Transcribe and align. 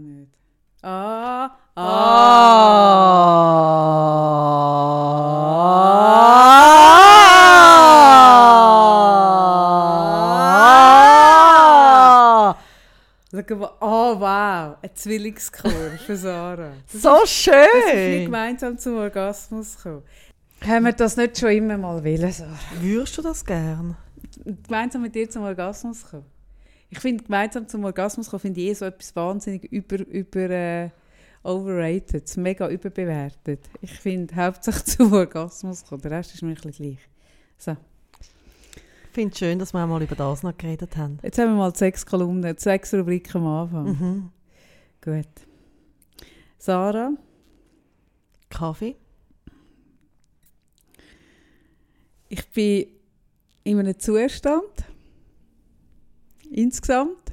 nicht. 0.00 0.32
Ah, 0.82 1.50
Ah! 11.22 12.56
Schau 13.48 13.56
mal, 13.56 13.70
Oh, 13.80 14.20
wow, 14.20 14.76
ein 14.82 14.90
Zwillingschor 14.94 15.70
für 16.06 16.16
Sarah. 16.16 16.72
So 16.92 17.20
Das 17.20 17.22
ist 17.30 17.46
nicht 17.46 17.54
schön! 17.56 18.24
gemeinsam 18.26 18.78
zum 18.78 18.96
Orgasmus 18.96 19.78
kommen. 19.82 20.02
Haben 20.66 20.84
wir 20.84 20.92
das 20.92 21.16
nicht 21.16 21.38
schon 21.38 21.50
immer 21.50 21.78
mal 21.78 22.04
wollen, 22.04 22.32
Sarah? 22.32 22.58
Würdest 22.80 23.18
du 23.18 23.22
das 23.22 23.44
gern? 23.44 23.96
Gemeinsam 24.66 25.02
mit 25.02 25.14
dir 25.14 25.28
zum 25.28 25.42
Orgasmus 25.44 26.04
kommen? 26.08 26.26
Ich 26.92 26.98
finde, 27.00 27.24
gemeinsam 27.24 27.66
zum 27.68 27.84
Orgasmus 27.84 28.28
kommen, 28.28 28.40
finde 28.40 28.60
ich 28.60 28.66
eh 28.68 28.74
so 28.74 28.84
etwas 28.84 29.16
wahnsinnig 29.16 29.64
über, 29.72 30.06
über 30.06 30.50
äh, 30.50 30.90
overrated, 31.42 32.36
mega 32.36 32.68
überbewertet. 32.68 33.60
Ich 33.80 33.92
finde, 33.92 34.36
hauptsächlich 34.36 34.84
zum 34.98 35.10
Orgasmus 35.10 35.86
kommen, 35.86 36.02
der 36.02 36.10
Rest 36.10 36.34
ist 36.34 36.42
mir 36.42 36.50
ein 36.50 36.54
bisschen 36.56 36.72
gleich. 36.72 36.98
So, 37.56 37.72
Ich 39.06 39.10
finde 39.14 39.32
es 39.32 39.38
schön, 39.38 39.58
dass 39.58 39.72
wir 39.72 39.86
mal 39.86 40.02
über 40.02 40.14
das 40.14 40.42
noch 40.42 40.54
geredet 40.54 40.94
haben. 40.98 41.18
jetzt 41.22 41.38
haben 41.38 41.48
wir 41.52 41.56
mal 41.56 41.74
sechs 41.74 42.04
Kolumnen, 42.04 42.58
sechs 42.58 42.92
Rubriken 42.92 43.38
am 43.38 43.46
Anfang. 43.46 43.84
Mhm. 43.86 44.30
Gut. 45.00 45.26
Sarah, 46.58 47.12
Kaffee? 48.50 48.96
ich 52.28 52.46
bin 52.50 52.86
in 53.64 53.78
einem 53.78 53.98
Zustand, 53.98 54.62
insgesamt, 56.52 57.32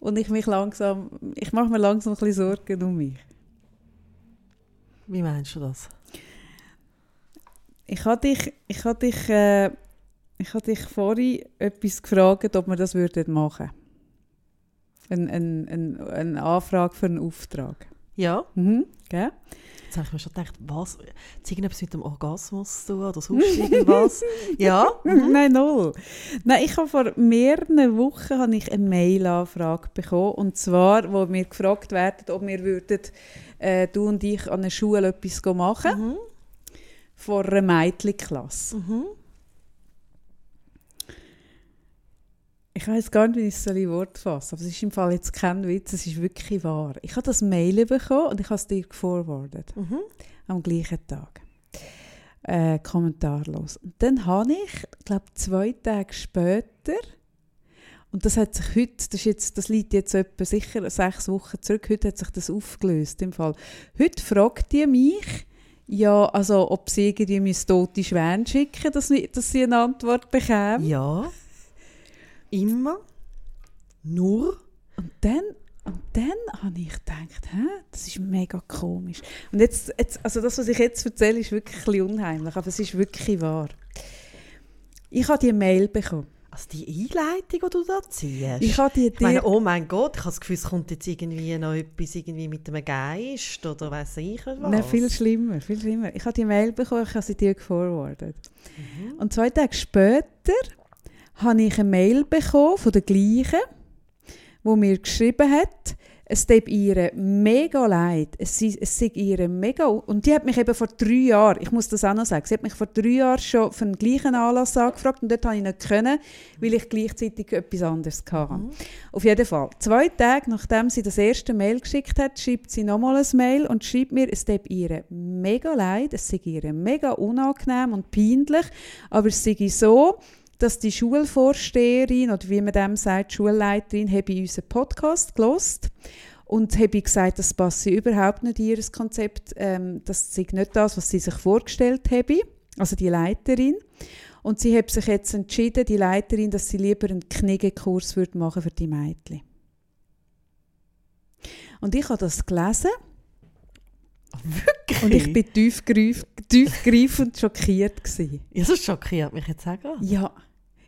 und 0.00 0.16
ich 0.16 0.28
mich 0.28 0.46
langsam, 0.46 1.10
ich 1.34 1.52
mache 1.52 1.68
mir 1.68 1.78
langsam 1.78 2.12
ein 2.12 2.18
bisschen 2.18 2.56
Sorgen 2.56 2.82
um 2.82 2.96
mich. 2.96 3.16
Wie 5.06 5.22
meinst 5.22 5.54
du 5.54 5.60
das? 5.60 5.88
Ich 7.86 8.04
habe 8.04 8.20
dich, 8.20 8.52
ich 8.68 8.84
habe 8.84 8.98
dich, 8.98 9.28
äh, 9.28 9.70
ich 10.36 10.54
habe 10.54 10.64
dich 10.64 10.80
vorhin 10.80 11.44
etwas 11.58 12.02
gefragt, 12.02 12.54
ob 12.54 12.68
wir 12.68 12.76
das 12.76 12.94
würden 12.94 13.32
machen. 13.32 13.70
Ein, 15.08 15.28
ein, 15.30 15.68
ein, 15.68 16.00
eine 16.00 16.42
Anfrage 16.42 16.94
für 16.94 17.06
einen 17.06 17.18
Auftrag. 17.18 17.86
Ja, 18.18 18.44
Mhm. 18.54 18.84
Gell? 19.08 19.30
jetzt 19.86 19.96
habe 19.96 20.06
ich 20.06 20.12
mir 20.12 20.18
schon 20.18 20.32
gedacht, 20.34 20.54
was? 20.58 20.98
Hat 20.98 21.50
irgendetwas 21.50 21.80
mit 21.80 21.94
dem 21.94 22.02
Orgasmus 22.02 22.84
zu 22.84 22.92
tun 22.94 23.04
oder 23.06 23.20
sonst 23.22 23.56
irgendwas? 23.56 24.22
ja? 24.58 24.86
Mhm. 25.04 25.32
Nein, 25.32 25.52
null. 25.52 25.92
Nein, 26.44 26.62
ich 26.64 26.76
habe 26.76 26.88
vor 26.88 27.12
mehreren 27.16 27.96
Wochen 27.96 28.38
habe 28.38 28.54
ich 28.56 28.70
eine 28.70 28.86
Mail-Anfrage 28.86 29.88
bekommen. 29.94 30.32
Und 30.34 30.56
zwar, 30.58 31.10
wo 31.12 31.26
wir 31.32 31.44
gefragt 31.44 31.92
werden, 31.92 32.24
ob 32.34 32.46
wir 32.46 32.58
würden, 32.64 33.00
äh, 33.60 33.86
du 33.88 34.08
und 34.08 34.22
ich 34.24 34.50
an 34.50 34.60
einer 34.60 34.70
Schule 34.70 35.08
etwas 35.08 35.40
machen 35.54 36.10
Mhm. 36.10 36.16
vor 37.14 37.44
einer 37.46 37.62
Mädchenklasse. 37.62 38.76
Mhm. 38.76 39.04
Ich 42.78 42.86
weiß 42.86 43.10
gar 43.10 43.26
nicht, 43.26 43.38
wie 43.38 43.48
ich 43.48 43.56
es 43.56 43.66
in 43.66 43.90
Wort 43.90 44.18
fasse, 44.18 44.54
aber 44.54 44.62
es 44.62 44.68
ist 44.68 44.80
im 44.84 44.92
Fall 44.92 45.10
jetzt 45.10 45.32
kein 45.32 45.66
Witz, 45.66 45.94
es 45.94 46.06
ist 46.06 46.22
wirklich 46.22 46.62
wahr. 46.62 46.94
Ich 47.02 47.10
habe 47.16 47.22
das 47.22 47.42
Mail 47.42 47.84
bekommen 47.86 48.28
und 48.28 48.38
ich 48.38 48.46
habe 48.46 48.54
es 48.54 48.68
dir 48.68 48.82
geforwardet, 48.82 49.74
Mhm. 49.74 49.98
am 50.46 50.62
gleichen 50.62 51.04
Tag. 51.08 51.40
Äh, 52.44 52.78
kommentarlos. 52.78 53.78
Und 53.78 53.94
dann 53.98 54.24
habe 54.26 54.52
ich, 54.52 54.84
glaube 55.04 55.24
zwei 55.34 55.72
Tage 55.72 56.14
später, 56.14 56.92
und 58.12 58.24
das 58.24 58.36
hat 58.36 58.54
sich 58.54 58.76
heute, 58.76 58.94
das, 58.96 59.08
ist 59.14 59.24
jetzt, 59.24 59.58
das 59.58 59.68
liegt 59.68 59.92
jetzt 59.92 60.14
etwa 60.14 60.44
sicher 60.44 60.88
sechs 60.88 61.28
Wochen 61.28 61.60
zurück, 61.60 61.88
heute 61.90 62.06
hat 62.06 62.18
sich 62.18 62.30
das 62.30 62.48
aufgelöst 62.48 63.20
im 63.22 63.32
Fall. 63.32 63.56
Heute 63.98 64.22
fragt 64.22 64.70
die 64.70 64.86
mich, 64.86 65.46
ja, 65.88 66.26
also 66.26 66.70
ob 66.70 66.88
sie 66.90 67.08
irgendwie 67.08 67.40
mein 67.40 67.56
tote 67.66 68.04
Schwein 68.04 68.46
schicken, 68.46 68.92
dass, 68.92 69.12
dass 69.32 69.50
sie 69.50 69.64
eine 69.64 69.78
Antwort 69.78 70.30
bekämen. 70.30 70.86
Ja. 70.86 71.28
Immer. 72.50 72.98
Nur. 74.02 74.58
Und 74.96 75.10
dann, 75.20 75.42
und 75.84 76.00
dann 76.12 76.62
habe 76.62 76.80
ich 76.80 76.90
gedacht, 76.90 77.46
Hä, 77.52 77.82
das 77.90 78.06
ist 78.06 78.18
mega 78.18 78.62
komisch. 78.66 79.20
Und 79.52 79.60
jetzt, 79.60 79.92
jetzt, 79.98 80.20
also 80.24 80.40
das, 80.40 80.58
was 80.58 80.68
ich 80.68 80.78
jetzt 80.78 81.04
erzähle, 81.04 81.38
ist 81.38 81.52
wirklich 81.52 81.76
ein 81.78 81.84
bisschen 81.84 82.10
unheimlich, 82.10 82.56
aber 82.56 82.66
es 82.66 82.78
ist 82.78 82.96
wirklich 82.96 83.40
wahr. 83.40 83.68
Ich 85.10 85.28
habe 85.28 85.38
die 85.38 85.52
Mail 85.52 85.88
bekommen. 85.88 86.26
Also 86.50 86.70
die 86.72 86.86
Einleitung, 86.86 87.60
die 87.62 87.70
du 87.70 87.84
da 87.84 88.00
ziehst. 88.08 88.62
Ich 88.62 88.78
habe 88.78 88.92
die 88.92 89.06
Ich 89.08 89.20
meine, 89.20 89.44
oh 89.44 89.60
mein 89.60 89.86
Gott, 89.86 90.16
ich 90.16 90.20
habe 90.22 90.30
das 90.30 90.40
Gefühl, 90.40 90.54
es 90.56 90.64
kommt 90.64 90.90
jetzt 90.90 91.06
irgendwie 91.06 91.56
noch 91.56 91.74
etwas 91.74 92.14
irgendwie 92.14 92.48
mit 92.48 92.68
einem 92.68 92.84
Geist 92.84 93.64
oder 93.64 93.90
weiss 93.90 94.16
ich 94.16 94.44
was. 94.44 94.58
Nein, 94.58 94.82
viel 94.82 95.08
schlimmer, 95.10 95.60
viel 95.60 95.78
schlimmer. 95.78 96.14
Ich 96.16 96.24
habe 96.24 96.32
die 96.32 96.44
Mail 96.44 96.72
bekommen, 96.72 97.04
ich 97.04 97.14
habe 97.14 97.22
sie 97.22 97.36
dir 97.36 97.54
geforwardet. 97.54 98.36
Mhm. 98.76 99.18
Und 99.18 99.32
zwei 99.32 99.50
Tage 99.50 99.74
später 99.74 100.54
habe 101.38 101.62
ich 101.62 101.78
eine 101.78 101.88
Mail 101.88 102.24
bekommen 102.24 102.78
von 102.78 102.92
der 102.92 103.02
gleichen, 103.02 103.60
wo 104.62 104.76
mir 104.76 104.98
geschrieben 104.98 105.50
hat, 105.50 105.96
es 106.30 106.46
tut 106.46 106.68
ihr 106.68 107.10
mega 107.14 107.86
leid. 107.86 108.34
Es 108.36 108.58
sei, 108.58 108.76
es 108.78 108.98
sei 108.98 109.10
ihr 109.14 109.48
mega... 109.48 109.86
Und 109.86 110.26
die 110.26 110.34
hat 110.34 110.44
mich 110.44 110.58
eben 110.58 110.74
vor 110.74 110.88
drei 110.88 111.28
Jahren, 111.28 111.58
ich 111.62 111.72
muss 111.72 111.88
das 111.88 112.04
auch 112.04 112.12
noch 112.12 112.26
sagen, 112.26 112.44
sie 112.46 112.52
hat 112.52 112.62
mich 112.62 112.74
vor 112.74 112.86
drei 112.86 113.08
Jahren 113.08 113.38
schon 113.38 113.72
für 113.72 113.86
den 113.86 113.96
gleichen 113.96 114.34
Anlass 114.34 114.76
angefragt 114.76 115.22
und 115.22 115.30
dort 115.30 115.46
habe 115.46 115.56
ich 115.56 115.62
nicht 115.62 115.88
können, 115.88 116.18
weil 116.60 116.74
ich 116.74 116.86
gleichzeitig 116.90 117.50
etwas 117.52 117.82
anderes 117.82 118.22
hatte. 118.30 118.52
Mhm. 118.52 118.70
Auf 119.10 119.24
jeden 119.24 119.46
Fall. 119.46 119.70
Zwei 119.78 120.08
Tage 120.10 120.50
nachdem 120.50 120.90
sie 120.90 121.02
das 121.02 121.16
erste 121.16 121.54
Mail 121.54 121.80
geschickt 121.80 122.18
hat, 122.18 122.38
schreibt 122.38 122.70
sie 122.70 122.84
nochmal 122.84 123.16
ein 123.16 123.36
Mail 123.36 123.66
und 123.66 123.82
schreibt 123.82 124.12
mir, 124.12 124.30
es 124.30 124.44
tut 124.44 124.68
ihr 124.68 125.04
mega 125.08 125.72
leid, 125.72 126.12
es 126.12 126.28
sei 126.28 126.40
ihr 126.44 126.74
mega 126.74 127.12
unangenehm 127.12 127.94
und 127.94 128.10
peinlich, 128.10 128.66
aber 129.08 129.28
es 129.28 129.42
sei 129.42 129.56
so, 129.68 130.18
dass 130.58 130.78
die 130.78 130.92
Schulvorsteherin 130.92 132.30
oder 132.30 132.48
wie 132.48 132.60
man 132.60 132.72
dem 132.72 132.96
sagt, 132.96 133.32
Schulleiterin, 133.32 134.10
habe 134.10 134.36
unseren 134.36 134.68
Podcast 134.68 135.34
gelost 135.34 135.90
und 136.44 136.76
habe 136.78 137.02
gesagt, 137.02 137.38
das 137.38 137.54
passe 137.54 137.90
überhaupt 137.90 138.42
nicht 138.42 138.58
in 138.58 138.66
ihr 138.66 138.82
Konzept, 138.90 139.52
ähm, 139.56 140.02
das 140.04 140.34
sei 140.34 140.46
nicht 140.52 140.74
das, 140.74 140.96
was 140.96 141.10
sie 141.10 141.18
sich 141.18 141.34
vorgestellt 141.34 142.10
habe, 142.10 142.40
also 142.78 142.96
die 142.96 143.08
Leiterin. 143.08 143.76
Und 144.42 144.58
sie 144.60 144.76
hat 144.76 144.90
sich 144.90 145.06
jetzt 145.06 145.34
entschieden, 145.34 145.84
die 145.84 145.96
Leiterin, 145.96 146.50
dass 146.50 146.68
sie 146.68 146.78
lieber 146.78 147.10
einen 147.10 147.28
Kniegekurs 147.28 148.16
würde 148.16 148.38
machen 148.38 148.62
für 148.62 148.70
die 148.70 148.86
Mädchen. 148.86 149.42
Und 151.80 151.94
ich 151.94 152.08
habe 152.08 152.18
das 152.18 152.44
gelesen 152.46 152.90
Wirklich? 154.42 155.02
und 155.02 155.14
ich 155.14 155.52
tiefgreif, 155.52 156.24
tiefgreifend 156.48 157.38
schockiert 157.38 158.02
gewesen. 158.02 158.40
Ja, 158.52 158.64
das 158.64 158.84
schockiert 158.84 159.32
mich 159.32 159.46
jetzt 159.46 159.66
auch. 159.66 159.78
Ja, 160.00 160.32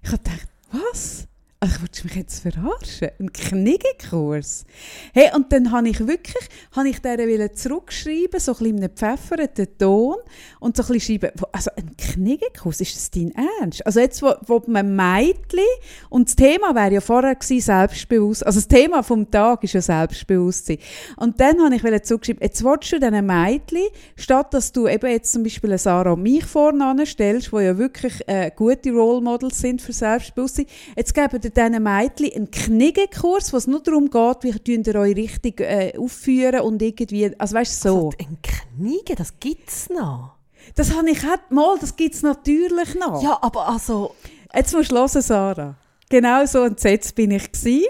ich 0.02 0.08
habe 0.10 0.22
gedacht, 0.22 0.48
was? 0.72 1.26
Also, 1.62 1.82
willst 1.82 2.02
du 2.02 2.06
mich 2.06 2.16
jetzt 2.16 2.40
verarschen? 2.40 3.10
Ein 3.18 3.34
Kniegekurs? 3.34 4.64
Hey, 5.12 5.28
und 5.36 5.52
dann 5.52 5.70
habe 5.70 5.90
ich 5.90 5.98
wirklich, 5.98 6.48
habe 6.74 6.88
ich 6.88 7.00
der 7.00 7.52
zurückschreiben, 7.52 8.40
so 8.40 8.52
ein 8.52 8.58
bisschen 8.58 8.66
in 8.66 8.76
einem 8.76 8.94
gepfefferten 8.94 9.68
Ton 9.76 10.16
und 10.58 10.74
so 10.74 10.82
ein 10.82 10.88
bisschen 10.88 11.20
schreiben, 11.20 11.38
also 11.52 11.70
ein 11.76 11.94
Kniegekurs, 11.98 12.80
ist 12.80 12.96
das 12.96 13.10
dein 13.10 13.34
Ernst? 13.60 13.84
Also 13.84 14.00
jetzt, 14.00 14.22
wo, 14.22 14.32
wo 14.46 14.62
man 14.68 14.96
Mädchen, 14.96 15.60
und 16.08 16.28
das 16.28 16.36
Thema 16.36 16.74
wäre 16.74 16.94
ja 16.94 17.00
vorher 17.02 17.34
gewesen, 17.34 17.60
Selbstbewusstsein, 17.60 18.46
also 18.46 18.58
das 18.58 18.68
Thema 18.68 19.02
vom 19.02 19.30
Tag 19.30 19.62
ist 19.62 19.74
ja 19.74 19.82
Selbstbewusstsein. 19.82 20.78
Und 21.18 21.38
dann 21.40 21.62
habe 21.62 21.74
ich 21.74 21.84
wollen 21.84 22.02
zurückschreiben, 22.02 22.42
jetzt 22.42 22.64
willst 22.64 22.90
du 22.90 22.98
diesen 22.98 23.26
Mädchen, 23.26 23.86
statt 24.16 24.54
dass 24.54 24.72
du 24.72 24.88
eben 24.88 25.10
jetzt 25.10 25.30
zum 25.30 25.42
Beispiel 25.42 25.68
eine 25.68 25.78
Sarah 25.78 26.12
und 26.12 26.22
mich 26.22 26.46
vorne 26.46 26.86
anstellst, 26.86 27.52
die 27.52 27.56
ja 27.56 27.76
wirklich 27.76 28.14
äh, 28.26 28.50
gute 28.56 28.92
Role 28.92 29.20
Models 29.20 29.58
sind 29.58 29.82
für 29.82 29.92
Selbstbewusstsein, 29.92 30.64
jetzt 30.96 31.12
geben 31.12 31.49
ihr 31.56 31.70
diesen 31.70 31.82
Mädchen 31.82 32.32
einen 32.34 32.50
Kniegekurs, 32.50 33.52
wo 33.52 33.56
es 33.56 33.66
nur 33.66 33.80
darum 33.82 34.10
geht, 34.10 34.42
wie 34.42 34.52
könnt 34.58 34.86
ihr 34.86 34.94
euch 34.96 35.16
richtig 35.16 35.60
äh, 35.60 35.92
aufführen 35.98 36.60
und 36.60 36.82
irgendwie, 36.82 37.34
also 37.38 37.54
weißt 37.54 37.80
so. 37.80 37.88
Also, 37.88 38.12
ein 38.18 38.38
Kniege, 38.42 39.14
das 39.14 39.38
gibt 39.38 39.68
es 39.68 39.88
noch. 39.90 40.36
Das 40.74 40.94
habe 40.94 41.10
ich 41.10 41.24
auch, 41.24 41.50
mal, 41.50 41.78
das 41.80 41.96
gibt 41.96 42.14
es 42.14 42.22
natürlich 42.22 42.94
noch. 42.94 43.22
Ja, 43.22 43.38
aber 43.42 43.68
also, 43.68 44.14
Jetzt 44.54 44.74
musst 44.74 44.90
du 44.90 44.96
hören, 44.96 45.22
Sarah. 45.22 45.74
Genau 46.08 46.44
so 46.44 46.64
entsetzt 46.64 47.14
bin 47.14 47.30
ich 47.30 47.52
gewesen. 47.52 47.86